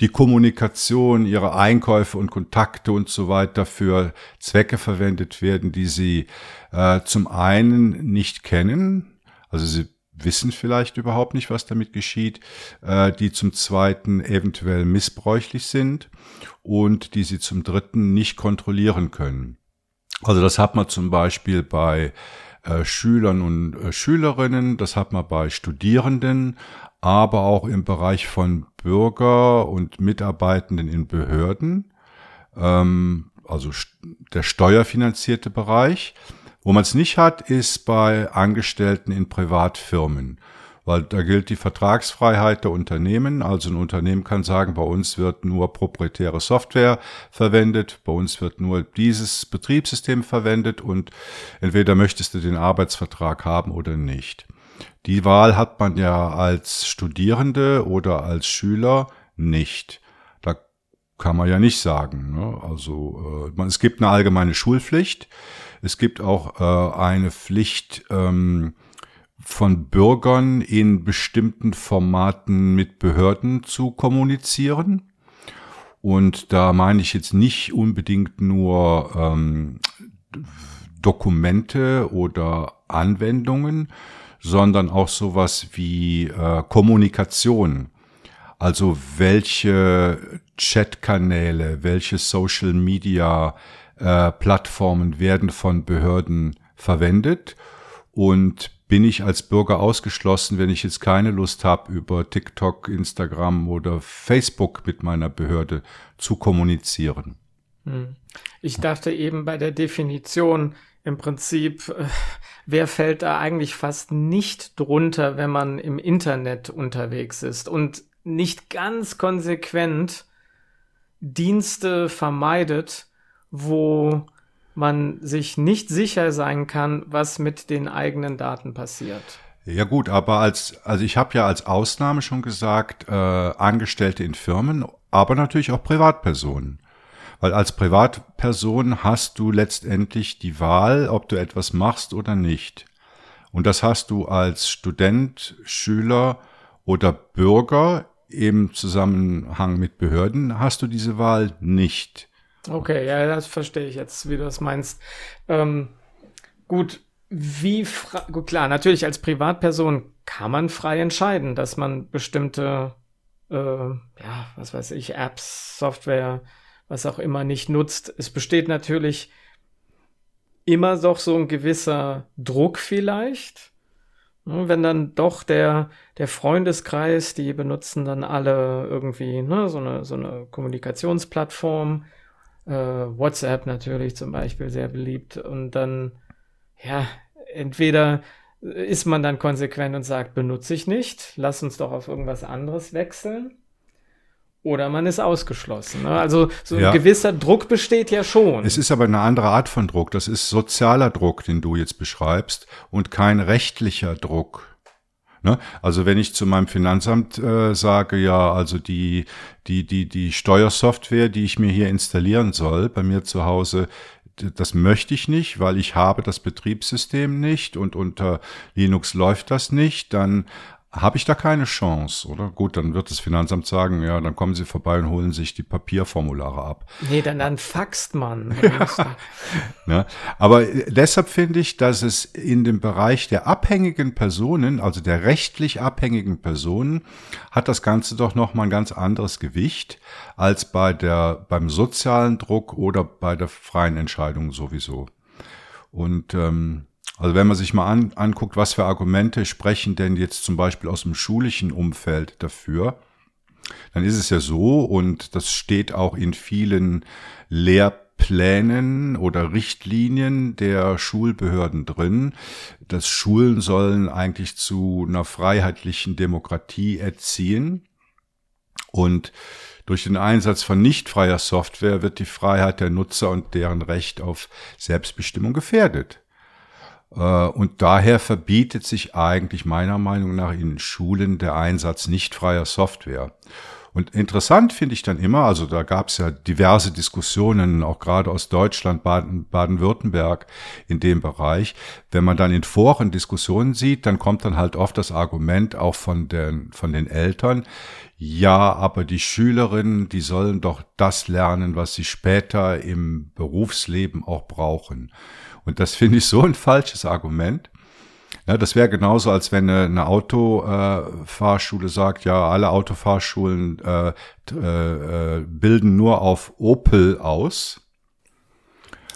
die 0.00 0.08
Kommunikation, 0.08 1.26
ihre 1.26 1.54
Einkäufe 1.54 2.16
und 2.16 2.30
Kontakte 2.30 2.92
und 2.92 3.10
so 3.10 3.28
weiter 3.28 3.66
für 3.66 4.14
Zwecke 4.38 4.78
verwendet 4.78 5.42
werden, 5.42 5.70
die 5.70 5.86
sie 5.86 6.26
äh, 6.72 7.00
zum 7.04 7.26
einen 7.26 8.10
nicht 8.10 8.42
kennen, 8.42 9.20
also 9.50 9.66
sie 9.66 9.88
wissen 10.24 10.52
vielleicht 10.52 10.96
überhaupt 10.96 11.34
nicht, 11.34 11.50
was 11.50 11.66
damit 11.66 11.92
geschieht, 11.92 12.40
äh, 12.82 13.12
die 13.12 13.32
zum 13.32 13.52
Zweiten 13.52 14.20
eventuell 14.20 14.84
missbräuchlich 14.84 15.66
sind 15.66 16.10
und 16.62 17.14
die 17.14 17.24
sie 17.24 17.38
zum 17.38 17.62
Dritten 17.62 18.14
nicht 18.14 18.36
kontrollieren 18.36 19.10
können. 19.10 19.56
Also 20.22 20.40
das 20.40 20.58
hat 20.58 20.74
man 20.74 20.88
zum 20.88 21.10
Beispiel 21.10 21.62
bei 21.62 22.12
äh, 22.62 22.84
Schülern 22.84 23.40
und 23.40 23.74
äh, 23.74 23.92
Schülerinnen, 23.92 24.76
das 24.76 24.96
hat 24.96 25.12
man 25.12 25.26
bei 25.26 25.48
Studierenden, 25.48 26.58
aber 27.00 27.40
auch 27.40 27.64
im 27.64 27.84
Bereich 27.84 28.26
von 28.26 28.66
Bürger 28.82 29.68
und 29.68 30.00
Mitarbeitenden 30.00 30.88
in 30.88 31.06
Behörden, 31.06 31.92
ähm, 32.56 33.30
also 33.46 33.70
der 34.34 34.42
steuerfinanzierte 34.42 35.50
Bereich. 35.50 36.14
Wo 36.62 36.72
man 36.72 36.82
es 36.82 36.94
nicht 36.94 37.16
hat, 37.16 37.48
ist 37.48 37.86
bei 37.86 38.30
Angestellten 38.32 39.12
in 39.12 39.30
Privatfirmen, 39.30 40.38
weil 40.84 41.02
da 41.02 41.22
gilt 41.22 41.48
die 41.48 41.56
Vertragsfreiheit 41.56 42.64
der 42.64 42.70
Unternehmen. 42.70 43.40
Also 43.42 43.70
ein 43.70 43.76
Unternehmen 43.76 44.24
kann 44.24 44.44
sagen, 44.44 44.74
bei 44.74 44.82
uns 44.82 45.16
wird 45.16 45.44
nur 45.44 45.72
proprietäre 45.72 46.40
Software 46.40 46.98
verwendet, 47.30 48.00
bei 48.04 48.12
uns 48.12 48.42
wird 48.42 48.60
nur 48.60 48.82
dieses 48.82 49.46
Betriebssystem 49.46 50.22
verwendet 50.22 50.82
und 50.82 51.10
entweder 51.62 51.94
möchtest 51.94 52.34
du 52.34 52.40
den 52.40 52.56
Arbeitsvertrag 52.56 53.46
haben 53.46 53.70
oder 53.70 53.96
nicht. 53.96 54.46
Die 55.06 55.24
Wahl 55.24 55.56
hat 55.56 55.80
man 55.80 55.96
ja 55.96 56.28
als 56.28 56.86
Studierende 56.86 57.86
oder 57.86 58.22
als 58.22 58.46
Schüler 58.46 59.06
nicht. 59.36 60.02
Da 60.42 60.56
kann 61.16 61.36
man 61.36 61.48
ja 61.48 61.58
nicht 61.58 61.80
sagen. 61.80 62.34
Ne? 62.34 62.60
Also 62.62 63.52
äh, 63.56 63.62
es 63.62 63.78
gibt 63.78 64.02
eine 64.02 64.10
allgemeine 64.10 64.52
Schulpflicht. 64.52 65.28
Es 65.82 65.98
gibt 65.98 66.20
auch 66.20 66.60
äh, 66.60 66.98
eine 66.98 67.30
Pflicht 67.30 68.04
ähm, 68.10 68.74
von 69.38 69.86
Bürgern 69.86 70.60
in 70.60 71.04
bestimmten 71.04 71.72
Formaten 71.72 72.74
mit 72.74 72.98
Behörden 72.98 73.62
zu 73.62 73.90
kommunizieren. 73.90 75.12
Und 76.02 76.52
da 76.52 76.72
meine 76.72 77.00
ich 77.00 77.12
jetzt 77.14 77.34
nicht 77.34 77.72
unbedingt 77.72 78.40
nur 78.40 79.10
ähm, 79.16 79.80
Dokumente 81.00 82.12
oder 82.12 82.74
Anwendungen, 82.88 83.88
sondern 84.40 84.88
auch 84.88 85.08
sowas 85.08 85.68
wie 85.72 86.24
äh, 86.26 86.62
Kommunikation. 86.68 87.90
Also 88.58 88.96
welche 89.16 90.40
Chatkanäle, 90.58 91.82
welche 91.82 92.18
Social 92.18 92.74
Media 92.74 93.54
äh, 94.00 94.32
Plattformen 94.32 95.20
werden 95.20 95.50
von 95.50 95.84
Behörden 95.84 96.56
verwendet 96.74 97.56
und 98.12 98.70
bin 98.88 99.04
ich 99.04 99.22
als 99.22 99.42
Bürger 99.42 99.78
ausgeschlossen, 99.78 100.58
wenn 100.58 100.68
ich 100.68 100.82
jetzt 100.82 101.00
keine 101.00 101.30
Lust 101.30 101.64
habe, 101.64 101.92
über 101.92 102.28
TikTok, 102.28 102.88
Instagram 102.88 103.68
oder 103.68 104.00
Facebook 104.00 104.84
mit 104.84 105.02
meiner 105.04 105.28
Behörde 105.28 105.82
zu 106.18 106.36
kommunizieren. 106.36 107.36
Hm. 107.84 108.16
Ich 108.60 108.78
dachte 108.78 109.12
eben 109.12 109.44
bei 109.44 109.58
der 109.58 109.70
Definition 109.70 110.74
im 111.04 111.18
Prinzip, 111.18 111.88
äh, 111.88 112.06
wer 112.66 112.86
fällt 112.86 113.22
da 113.22 113.38
eigentlich 113.38 113.74
fast 113.74 114.12
nicht 114.12 114.78
drunter, 114.78 115.36
wenn 115.36 115.50
man 115.50 115.78
im 115.78 115.98
Internet 115.98 116.68
unterwegs 116.68 117.42
ist 117.42 117.68
und 117.68 118.02
nicht 118.24 118.70
ganz 118.70 119.18
konsequent 119.18 120.26
Dienste 121.20 122.08
vermeidet, 122.08 123.09
wo 123.50 124.26
man 124.74 125.18
sich 125.20 125.58
nicht 125.58 125.88
sicher 125.88 126.32
sein 126.32 126.66
kann, 126.66 127.04
was 127.06 127.38
mit 127.38 127.70
den 127.70 127.88
eigenen 127.88 128.36
Daten 128.36 128.74
passiert. 128.74 129.22
Ja 129.66 129.84
gut, 129.84 130.08
aber 130.08 130.38
als 130.38 130.80
also 130.84 131.04
ich 131.04 131.16
habe 131.16 131.36
ja 131.36 131.46
als 131.46 131.66
Ausnahme 131.66 132.22
schon 132.22 132.42
gesagt, 132.42 133.08
äh, 133.08 133.12
Angestellte 133.12 134.24
in 134.24 134.34
Firmen, 134.34 134.84
aber 135.10 135.34
natürlich 135.34 135.70
auch 135.70 135.82
Privatpersonen. 135.82 136.78
Weil 137.40 137.54
als 137.54 137.72
Privatperson 137.72 139.02
hast 139.02 139.38
du 139.38 139.50
letztendlich 139.50 140.38
die 140.38 140.60
Wahl, 140.60 141.08
ob 141.08 141.28
du 141.28 141.36
etwas 141.36 141.72
machst 141.72 142.14
oder 142.14 142.36
nicht. 142.36 142.84
Und 143.52 143.66
das 143.66 143.82
hast 143.82 144.10
du 144.10 144.26
als 144.26 144.68
Student, 144.68 145.56
Schüler 145.64 146.38
oder 146.84 147.12
Bürger 147.12 148.06
im 148.28 148.72
Zusammenhang 148.72 149.78
mit 149.78 149.98
Behörden 149.98 150.58
hast 150.58 150.82
du 150.82 150.86
diese 150.86 151.18
Wahl 151.18 151.52
nicht. 151.60 152.29
Okay, 152.68 153.06
ja, 153.06 153.26
das 153.26 153.46
verstehe 153.46 153.86
ich 153.86 153.94
jetzt, 153.94 154.28
wie 154.28 154.36
du 154.36 154.44
das 154.44 154.60
meinst. 154.60 155.00
Ähm, 155.48 155.88
gut, 156.68 157.00
wie 157.30 157.86
gut, 158.32 158.48
klar, 158.48 158.68
natürlich 158.68 159.04
als 159.04 159.18
Privatperson 159.18 160.12
kann 160.26 160.50
man 160.50 160.68
frei 160.68 161.00
entscheiden, 161.00 161.54
dass 161.54 161.76
man 161.76 162.10
bestimmte, 162.10 162.94
äh, 163.50 163.56
ja, 163.56 164.46
was 164.56 164.74
weiß 164.74 164.90
ich, 164.92 165.14
Apps, 165.14 165.78
Software, 165.78 166.42
was 166.88 167.06
auch 167.06 167.18
immer 167.18 167.44
nicht 167.44 167.68
nutzt. 167.68 168.12
Es 168.18 168.30
besteht 168.30 168.68
natürlich 168.68 169.30
immer 170.64 170.96
doch 170.96 171.18
so 171.18 171.36
ein 171.36 171.48
gewisser 171.48 172.28
Druck 172.36 172.78
vielleicht. 172.78 173.72
Ne, 174.44 174.68
wenn 174.68 174.82
dann 174.82 175.14
doch 175.14 175.42
der, 175.42 175.90
der 176.18 176.28
Freundeskreis, 176.28 177.34
die 177.34 177.52
benutzen 177.52 178.04
dann 178.04 178.24
alle 178.24 178.86
irgendwie 178.88 179.42
ne, 179.42 179.68
so, 179.68 179.78
eine, 179.78 180.04
so 180.04 180.14
eine 180.14 180.46
Kommunikationsplattform, 180.50 182.04
äh, 182.70 183.18
WhatsApp 183.18 183.66
natürlich 183.66 184.16
zum 184.16 184.32
Beispiel 184.32 184.70
sehr 184.70 184.88
beliebt. 184.88 185.36
Und 185.36 185.72
dann, 185.72 186.12
ja, 186.82 187.06
entweder 187.52 188.22
ist 188.60 189.06
man 189.06 189.22
dann 189.22 189.38
konsequent 189.38 189.96
und 189.96 190.02
sagt, 190.02 190.34
benutze 190.34 190.74
ich 190.74 190.86
nicht, 190.86 191.32
lass 191.36 191.62
uns 191.62 191.78
doch 191.78 191.92
auf 191.92 192.08
irgendwas 192.08 192.44
anderes 192.44 192.92
wechseln. 192.92 193.56
Oder 194.62 194.90
man 194.90 195.06
ist 195.06 195.18
ausgeschlossen. 195.18 196.02
Ne? 196.02 196.10
Also 196.10 196.50
so 196.64 196.76
ein 196.76 196.82
ja. 196.82 196.92
gewisser 196.92 197.32
Druck 197.32 197.68
besteht 197.68 198.10
ja 198.10 198.22
schon. 198.22 198.66
Es 198.66 198.76
ist 198.76 198.90
aber 198.90 199.04
eine 199.04 199.20
andere 199.20 199.46
Art 199.46 199.70
von 199.70 199.88
Druck. 199.88 200.10
Das 200.10 200.28
ist 200.28 200.50
sozialer 200.50 201.08
Druck, 201.08 201.44
den 201.44 201.62
du 201.62 201.76
jetzt 201.76 201.98
beschreibst, 201.98 202.66
und 202.90 203.10
kein 203.10 203.40
rechtlicher 203.40 204.14
Druck. 204.16 204.69
Ne? 205.42 205.58
Also 205.80 206.06
wenn 206.06 206.18
ich 206.18 206.34
zu 206.34 206.46
meinem 206.46 206.66
Finanzamt 206.66 207.38
äh, 207.38 207.74
sage, 207.74 208.16
ja, 208.16 208.52
also 208.52 208.78
die, 208.78 209.24
die, 209.66 209.86
die, 209.86 210.08
die 210.08 210.32
Steuersoftware, 210.32 211.28
die 211.28 211.44
ich 211.44 211.58
mir 211.58 211.70
hier 211.70 211.88
installieren 211.88 212.52
soll, 212.52 212.88
bei 212.88 213.02
mir 213.02 213.24
zu 213.24 213.44
Hause, 213.44 213.88
das 214.36 214.74
möchte 214.74 215.14
ich 215.14 215.28
nicht, 215.28 215.60
weil 215.60 215.76
ich 215.76 215.94
habe 215.94 216.22
das 216.22 216.40
Betriebssystem 216.40 217.40
nicht 217.40 217.76
und 217.76 217.96
unter 217.96 218.40
Linux 218.74 219.14
läuft 219.14 219.50
das 219.50 219.72
nicht, 219.72 220.14
dann 220.14 220.46
habe 220.92 221.16
ich 221.16 221.24
da 221.24 221.36
keine 221.36 221.64
Chance, 221.64 222.26
oder? 222.26 222.50
Gut, 222.50 222.76
dann 222.76 222.94
wird 222.94 223.10
das 223.10 223.20
Finanzamt 223.20 223.64
sagen, 223.64 224.02
ja, 224.02 224.20
dann 224.20 224.34
kommen 224.34 224.56
Sie 224.56 224.64
vorbei 224.64 224.98
und 224.98 225.08
holen 225.08 225.32
sich 225.32 225.54
die 225.54 225.62
Papierformulare 225.62 226.64
ab. 226.64 226.84
Nee, 227.08 227.22
dann, 227.22 227.38
dann 227.38 227.58
faxt 227.58 228.16
man. 228.16 228.56
ja. 228.62 228.86
ne? 229.86 230.06
Aber 230.38 230.62
äh, 230.62 230.90
deshalb 230.90 231.28
finde 231.28 231.60
ich, 231.60 231.76
dass 231.76 232.02
es 232.02 232.24
in 232.24 232.64
dem 232.64 232.80
Bereich 232.80 233.28
der 233.28 233.46
abhängigen 233.46 234.16
Personen, 234.16 234.80
also 234.80 235.00
der 235.00 235.22
rechtlich 235.22 235.80
abhängigen 235.80 236.42
Personen, 236.42 237.02
hat 237.52 237.68
das 237.68 237.82
Ganze 237.82 238.16
doch 238.16 238.34
nochmal 238.34 238.66
ein 238.66 238.70
ganz 238.70 238.90
anderes 238.90 239.38
Gewicht 239.38 240.00
als 240.36 240.72
bei 240.72 240.92
der, 240.92 241.46
beim 241.48 241.70
sozialen 241.70 242.38
Druck 242.38 242.74
oder 242.74 243.04
bei 243.04 243.36
der 243.36 243.48
freien 243.48 243.96
Entscheidung 243.96 244.50
sowieso. 244.50 245.06
Und 245.92 246.34
ähm, 246.34 246.86
also 247.20 247.34
wenn 247.34 247.46
man 247.46 247.56
sich 247.56 247.74
mal 247.74 247.86
an, 247.86 248.12
anguckt, 248.14 248.56
was 248.56 248.72
für 248.72 248.84
Argumente 248.84 249.44
sprechen 249.44 249.94
denn 249.94 250.16
jetzt 250.16 250.42
zum 250.42 250.56
Beispiel 250.56 250.88
aus 250.88 251.02
dem 251.02 251.14
schulischen 251.14 251.70
Umfeld 251.70 252.42
dafür, 252.42 252.98
dann 253.92 254.04
ist 254.04 254.16
es 254.16 254.30
ja 254.30 254.40
so, 254.40 254.80
und 254.80 255.34
das 255.34 255.52
steht 255.52 255.92
auch 255.92 256.14
in 256.14 256.32
vielen 256.32 257.04
Lehrplänen 257.50 259.16
oder 259.16 259.52
Richtlinien 259.52 260.56
der 260.56 260.96
Schulbehörden 260.96 261.84
drin, 261.84 262.32
dass 262.88 263.06
Schulen 263.06 263.60
sollen 263.60 264.08
eigentlich 264.08 264.56
zu 264.56 265.04
einer 265.06 265.26
freiheitlichen 265.26 266.16
Demokratie 266.16 266.98
erziehen. 266.98 267.86
Und 268.92 269.30
durch 269.84 270.04
den 270.04 270.16
Einsatz 270.16 270.62
von 270.62 270.80
nicht 270.80 271.10
freier 271.10 271.38
Software 271.38 272.00
wird 272.00 272.18
die 272.18 272.24
Freiheit 272.24 272.80
der 272.80 272.88
Nutzer 272.88 273.28
und 273.28 273.52
deren 273.52 273.82
Recht 273.82 274.22
auf 274.22 274.48
Selbstbestimmung 274.78 275.52
gefährdet. 275.52 276.19
Äh, 277.14 277.20
und 277.20 277.82
daher 277.82 278.18
verbietet 278.18 278.86
sich 278.86 279.14
eigentlich 279.14 279.64
meiner 279.64 279.98
Meinung 279.98 280.34
nach 280.34 280.52
in 280.52 280.78
Schulen 280.78 281.38
der 281.38 281.54
Einsatz 281.54 282.08
nicht 282.08 282.34
freier 282.34 282.64
Software. 282.64 283.32
Und 283.92 284.14
interessant 284.14 284.72
finde 284.72 284.92
ich 284.92 285.02
dann 285.02 285.18
immer, 285.18 285.40
also 285.40 285.66
da 285.66 285.82
gab 285.82 286.08
es 286.08 286.18
ja 286.18 286.30
diverse 286.30 286.92
Diskussionen, 286.92 287.82
auch 287.82 287.98
gerade 287.98 288.30
aus 288.30 288.48
Deutschland, 288.48 289.02
Baden-Württemberg 289.02 290.46
in 290.86 291.00
dem 291.00 291.20
Bereich. 291.20 291.74
Wenn 292.12 292.22
man 292.22 292.36
dann 292.36 292.52
in 292.52 292.62
Foren 292.62 293.10
Diskussionen 293.10 293.74
sieht, 293.74 294.06
dann 294.06 294.20
kommt 294.20 294.44
dann 294.44 294.56
halt 294.56 294.76
oft 294.76 294.96
das 294.96 295.10
Argument 295.10 295.74
auch 295.74 295.96
von 295.96 296.28
den, 296.28 296.70
von 296.72 296.92
den 296.92 297.08
Eltern, 297.08 297.64
ja, 298.22 298.74
aber 298.74 299.04
die 299.04 299.18
Schülerinnen, 299.18 300.10
die 300.10 300.20
sollen 300.20 300.60
doch 300.60 300.82
das 300.98 301.26
lernen, 301.26 301.74
was 301.74 301.94
sie 301.94 302.04
später 302.04 302.82
im 302.82 303.32
Berufsleben 303.34 304.22
auch 304.24 304.46
brauchen. 304.46 305.10
Und 305.64 305.80
das 305.80 305.94
finde 305.94 306.18
ich 306.18 306.26
so 306.26 306.42
ein 306.42 306.54
falsches 306.54 307.04
Argument. 307.04 307.70
Ja, 308.46 308.56
das 308.56 308.74
wäre 308.74 308.88
genauso, 308.88 309.30
als 309.30 309.52
wenn 309.52 309.68
eine, 309.68 309.84
eine 309.84 310.06
Autofahrschule 310.06 311.86
äh, 311.86 311.88
sagt, 311.88 312.24
ja, 312.24 312.48
alle 312.48 312.70
Autofahrschulen 312.70 313.78
äh, 313.84 314.08
äh, 314.08 315.44
bilden 315.46 315.96
nur 315.96 316.20
auf 316.20 316.52
Opel 316.58 317.18
aus. 317.18 317.80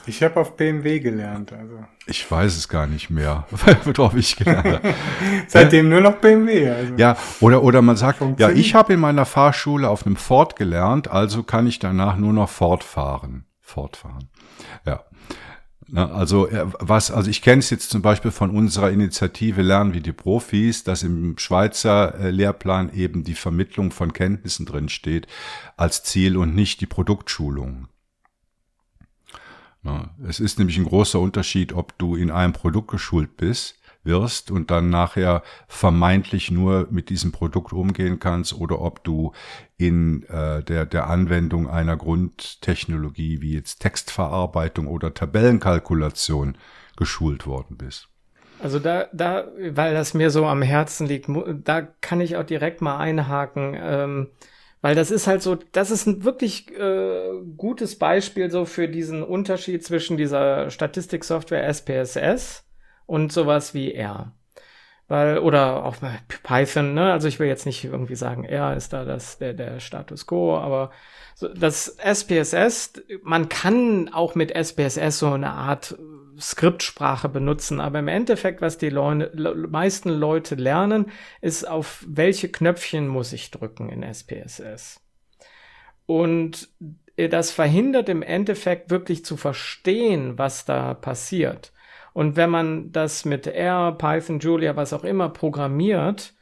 Ich 0.07 0.23
habe 0.23 0.39
auf 0.39 0.57
BMW 0.57 1.01
gelernt, 1.01 1.53
also. 1.53 1.85
Ich 2.07 2.31
weiß 2.31 2.57
es 2.57 2.69
gar 2.69 2.87
nicht 2.87 3.09
mehr, 3.09 3.47
worauf 3.85 4.15
ich 4.15 4.37
gelernt 4.37 4.67
habe. 4.67 4.95
Seitdem 5.49 5.89
nur 5.89 6.03
noch 6.03 6.17
BMW. 6.17 6.71
Also. 6.71 6.95
Ja, 6.97 7.17
oder, 7.41 7.63
oder 7.63 7.81
man 7.81 7.97
sagt, 7.97 8.21
ja, 8.39 8.51
ich 8.51 8.75
habe 8.75 8.93
in 8.93 9.01
meiner 9.01 9.25
Fahrschule 9.25 9.89
auf 9.89 10.05
einem 10.05 10.17
Ford 10.17 10.57
gelernt, 10.57 11.09
also 11.09 11.43
kann 11.43 11.67
ich 11.67 11.79
danach 11.79 12.17
nur 12.17 12.35
noch 12.35 12.51
fortfahren. 12.51 13.47
Fortfahren. 13.61 14.29
Ja. 14.34 14.34
Also 15.93 16.49
äh, 16.49 16.65
was, 16.79 17.11
also 17.11 17.29
ich 17.29 17.43
kenne 17.43 17.59
es 17.59 17.71
jetzt 17.71 17.91
zum 17.91 18.01
Beispiel 18.01 18.31
von 18.31 18.51
unserer 18.51 18.91
Initiative 18.91 19.63
Lernen 19.63 19.93
wie 19.93 20.01
die 20.01 20.13
Profis, 20.13 20.83
dass 20.83 21.03
im 21.03 21.37
Schweizer 21.37 22.19
äh, 22.19 22.31
Lehrplan 22.31 22.93
eben 22.95 23.25
die 23.25 23.35
Vermittlung 23.35 23.91
von 23.91 24.13
Kenntnissen 24.13 24.67
drin 24.67 24.89
steht 24.89 25.27
als 25.77 26.03
Ziel 26.03 26.37
und 26.37 26.55
nicht 26.55 26.81
die 26.81 26.87
Produktschulung. 26.87 27.89
Es 30.27 30.41
ist 30.41 30.59
nämlich 30.59 30.79
ein 30.79 30.87
großer 30.87 31.21
Unterschied, 31.21 31.75
ob 31.75 31.99
du 31.99 32.17
in 32.17 32.31
einem 32.31 32.55
Produkt 32.55 32.91
geschult 32.91 33.37
bist 33.37 33.79
wirst 34.05 34.51
und 34.51 34.71
dann 34.71 34.91
nachher 34.91 35.43
vermeintlich 35.67 36.51
nur 36.51 36.87
mit 36.91 37.09
diesem 37.11 37.33
Produkt 37.33 37.73
umgehen 37.73 38.19
kannst 38.19 38.53
oder 38.53 38.81
ob 38.81 39.05
du 39.05 39.33
in 39.77 40.25
äh, 40.25 40.63
der, 40.63 40.87
der 40.87 41.09
Anwendung 41.09 41.69
einer 41.69 41.97
Grundtechnologie 41.97 43.41
wie 43.41 43.55
jetzt 43.55 43.81
Textverarbeitung 43.81 44.87
oder 44.87 45.15
Tabellenkalkulation 45.15 46.57
geschult 46.97 47.47
worden 47.47 47.77
bist. 47.77 48.09
Also 48.63 48.79
da, 48.79 49.09
da, 49.13 49.49
weil 49.71 49.95
das 49.95 50.15
mir 50.15 50.31
so 50.31 50.47
am 50.47 50.63
Herzen 50.63 51.07
liegt, 51.07 51.29
da 51.65 51.83
kann 51.83 52.21
ich 52.21 52.37
auch 52.37 52.45
direkt 52.45 52.81
mal 52.81 52.99
einhaken. 52.99 53.77
Ähm, 53.79 54.29
weil 54.81 54.95
das 54.95 55.11
ist 55.11 55.27
halt 55.27 55.43
so, 55.43 55.57
das 55.73 55.91
ist 55.91 56.07
ein 56.07 56.25
wirklich 56.25 56.71
äh, 56.79 57.31
gutes 57.57 57.99
Beispiel 57.99 58.51
so 58.51 58.67
für 58.67 58.87
diesen 58.87 59.23
Unterschied 59.23 59.83
zwischen 59.83 60.19
dieser 60.19 60.69
Statistiksoftware 60.69 61.67
SPSS 61.67 62.65
und 63.07 63.33
sowas 63.33 63.75
wie 63.75 63.95
R. 63.95 64.33
Weil, 65.07 65.39
oder 65.39 65.85
auch 65.85 65.97
Python, 66.43 66.95
ne? 66.95 67.13
Also 67.13 67.29
ich 67.29 67.39
will 67.39 67.47
jetzt 67.47 67.67
nicht 67.67 67.85
irgendwie 67.85 68.17
sagen, 68.17 68.45
R 68.45 68.75
ist 68.75 68.95
da 68.95 69.05
das, 69.05 69.39
der, 69.39 69.53
der 69.53 69.79
Status 69.81 70.27
quo, 70.27 70.57
aber 70.57 70.91
so, 71.35 71.49
das 71.49 71.99
SPSS, 71.99 72.95
man 73.23 73.49
kann 73.51 74.09
auch 74.09 74.35
mit 74.35 74.51
SPSS 74.55 75.19
so 75.19 75.33
eine 75.33 75.51
Art 75.51 75.99
Skriptsprache 76.41 77.29
benutzen, 77.29 77.81
aber 77.81 77.99
im 77.99 78.09
Endeffekt, 78.09 78.61
was 78.61 78.79
die 78.79 78.89
Leute, 78.89 79.31
le 79.35 79.55
meisten 79.69 80.09
Leute 80.09 80.55
lernen, 80.55 81.11
ist, 81.41 81.69
auf 81.69 82.05
welche 82.09 82.49
Knöpfchen 82.49 83.07
muss 83.07 83.33
ich 83.33 83.51
drücken 83.51 83.91
in 83.91 84.03
SPSS. 84.03 85.01
Und 86.07 86.71
das 87.17 87.51
verhindert 87.51 88.09
im 88.09 88.23
Endeffekt 88.23 88.91
wirklich 88.91 89.25
zu 89.25 89.37
verstehen, 89.37 90.39
was 90.39 90.65
da 90.65 90.95
passiert. 90.95 91.73
Und 92.15 92.37
wenn 92.37 92.49
man 92.49 92.93
das 92.93 93.27
mit 93.27 93.47
R, 93.47 93.93
Python, 93.93 94.39
Julia, 94.39 94.77
was 94.77 94.95
auch 94.95 95.05
immer 95.05 95.29
programmiert, 95.29 96.33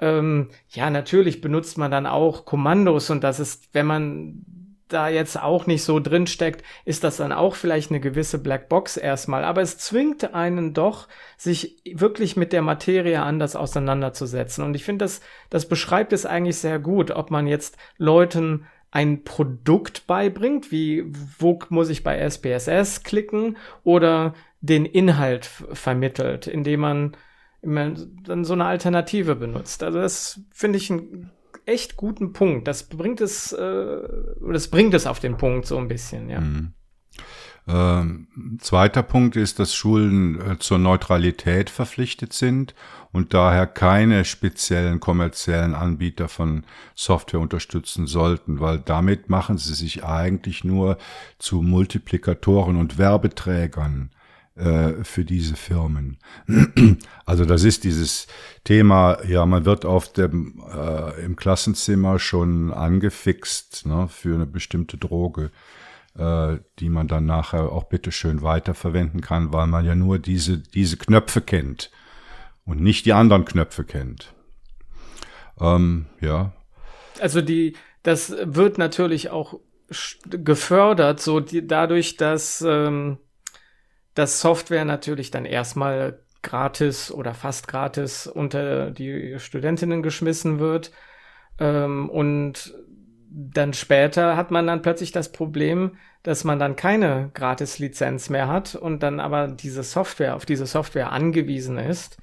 ähm, 0.00 0.48
ja, 0.70 0.90
natürlich 0.90 1.40
benutzt 1.40 1.78
man 1.78 1.90
dann 1.90 2.06
auch 2.06 2.46
Kommandos 2.46 3.10
und 3.10 3.22
das 3.22 3.38
ist, 3.38 3.68
wenn 3.72 3.86
man 3.86 4.44
da 4.88 5.08
jetzt 5.08 5.40
auch 5.40 5.66
nicht 5.66 5.84
so 5.84 6.00
drin 6.00 6.26
steckt, 6.26 6.64
ist 6.84 7.04
das 7.04 7.18
dann 7.18 7.32
auch 7.32 7.54
vielleicht 7.54 7.90
eine 7.90 8.00
gewisse 8.00 8.38
Blackbox 8.38 8.96
erstmal. 8.96 9.44
Aber 9.44 9.62
es 9.62 9.78
zwingt 9.78 10.34
einen 10.34 10.74
doch, 10.74 11.06
sich 11.36 11.80
wirklich 11.94 12.36
mit 12.36 12.52
der 12.52 12.62
Materie 12.62 13.22
anders 13.22 13.54
auseinanderzusetzen. 13.54 14.64
Und 14.64 14.74
ich 14.74 14.84
finde, 14.84 15.04
das, 15.04 15.20
das 15.48 15.68
beschreibt 15.68 16.12
es 16.12 16.26
eigentlich 16.26 16.58
sehr 16.58 16.80
gut, 16.80 17.10
ob 17.12 17.30
man 17.30 17.46
jetzt 17.46 17.76
Leuten 17.98 18.66
ein 18.90 19.22
Produkt 19.22 20.08
beibringt, 20.08 20.72
wie 20.72 21.04
wo 21.38 21.60
muss 21.68 21.90
ich 21.90 22.02
bei 22.02 22.18
SPSS 22.18 23.04
klicken 23.04 23.56
oder 23.84 24.34
den 24.60 24.84
Inhalt 24.84 25.46
vermittelt, 25.46 26.46
indem 26.46 26.80
man 26.80 27.16
dann 27.62 28.44
so 28.44 28.52
eine 28.54 28.66
Alternative 28.66 29.36
benutzt. 29.36 29.82
Also 29.82 30.00
das 30.00 30.40
finde 30.52 30.78
ich 30.78 30.90
einen 30.90 31.30
echt 31.66 31.96
guten 31.96 32.32
Punkt. 32.32 32.68
Das 32.68 32.88
bringt 32.88 33.20
es, 33.20 33.52
äh, 33.52 33.98
das 34.52 34.68
bringt 34.68 34.94
es 34.94 35.06
auf 35.06 35.20
den 35.20 35.36
Punkt 35.36 35.66
so 35.66 35.78
ein 35.78 35.88
bisschen, 35.88 36.30
ja. 36.30 36.40
Mhm. 36.40 36.72
Ähm, 37.68 38.58
zweiter 38.60 39.02
Punkt 39.02 39.36
ist, 39.36 39.58
dass 39.58 39.74
Schulen 39.74 40.40
äh, 40.40 40.58
zur 40.58 40.78
Neutralität 40.78 41.68
verpflichtet 41.68 42.32
sind 42.32 42.74
und 43.12 43.34
daher 43.34 43.66
keine 43.66 44.24
speziellen 44.24 44.98
kommerziellen 44.98 45.74
Anbieter 45.74 46.28
von 46.28 46.64
Software 46.94 47.40
unterstützen 47.40 48.06
sollten, 48.06 48.60
weil 48.60 48.78
damit 48.78 49.28
machen 49.28 49.58
sie 49.58 49.74
sich 49.74 50.04
eigentlich 50.04 50.64
nur 50.64 50.96
zu 51.38 51.60
Multiplikatoren 51.62 52.76
und 52.76 52.98
Werbeträgern 52.98 54.10
äh, 54.60 55.04
für 55.04 55.24
diese 55.24 55.56
Firmen. 55.56 56.18
Also 57.24 57.44
das 57.44 57.62
ist 57.62 57.84
dieses 57.84 58.26
Thema, 58.64 59.24
ja, 59.24 59.46
man 59.46 59.64
wird 59.64 59.84
auf 59.84 60.12
dem 60.12 60.60
äh, 60.68 61.24
im 61.24 61.36
Klassenzimmer 61.36 62.18
schon 62.18 62.72
angefixt 62.72 63.86
ne, 63.86 64.08
für 64.08 64.34
eine 64.34 64.46
bestimmte 64.46 64.98
Droge, 64.98 65.52
äh, 66.18 66.58
die 66.80 66.88
man 66.88 67.06
dann 67.06 67.26
nachher 67.26 67.70
auch 67.70 67.84
bitteschön 67.84 68.42
weiterverwenden 68.42 69.20
kann, 69.20 69.52
weil 69.52 69.68
man 69.68 69.84
ja 69.84 69.94
nur 69.94 70.18
diese, 70.18 70.58
diese 70.58 70.96
Knöpfe 70.96 71.40
kennt 71.40 71.92
und 72.64 72.80
nicht 72.80 73.06
die 73.06 73.12
anderen 73.12 73.44
Knöpfe 73.44 73.84
kennt. 73.84 74.34
Ähm, 75.60 76.06
ja. 76.20 76.52
Also 77.20 77.42
die, 77.42 77.76
das 78.02 78.34
wird 78.42 78.76
natürlich 78.76 79.30
auch 79.30 79.54
gefördert, 80.26 81.20
so 81.20 81.38
die, 81.38 81.64
dadurch, 81.66 82.16
dass 82.16 82.62
ähm 82.66 83.18
dass 84.20 84.40
Software 84.40 84.84
natürlich 84.84 85.30
dann 85.30 85.44
erstmal 85.44 86.20
gratis 86.42 87.10
oder 87.10 87.34
fast 87.34 87.68
gratis 87.68 88.26
unter 88.26 88.90
die 88.90 89.38
Studentinnen 89.38 90.02
geschmissen 90.02 90.58
wird. 90.58 90.92
Ähm, 91.58 92.08
und 92.08 92.74
dann 93.30 93.72
später 93.72 94.36
hat 94.36 94.50
man 94.50 94.66
dann 94.66 94.82
plötzlich 94.82 95.12
das 95.12 95.32
Problem, 95.32 95.96
dass 96.22 96.44
man 96.44 96.58
dann 96.58 96.76
keine 96.76 97.30
Gratis-Lizenz 97.34 98.28
mehr 98.30 98.48
hat 98.48 98.74
und 98.74 99.02
dann 99.02 99.20
aber 99.20 99.48
diese 99.48 99.82
Software, 99.82 100.36
auf 100.36 100.46
diese 100.46 100.66
Software 100.66 101.12
angewiesen 101.12 101.78
ist. 101.78 102.18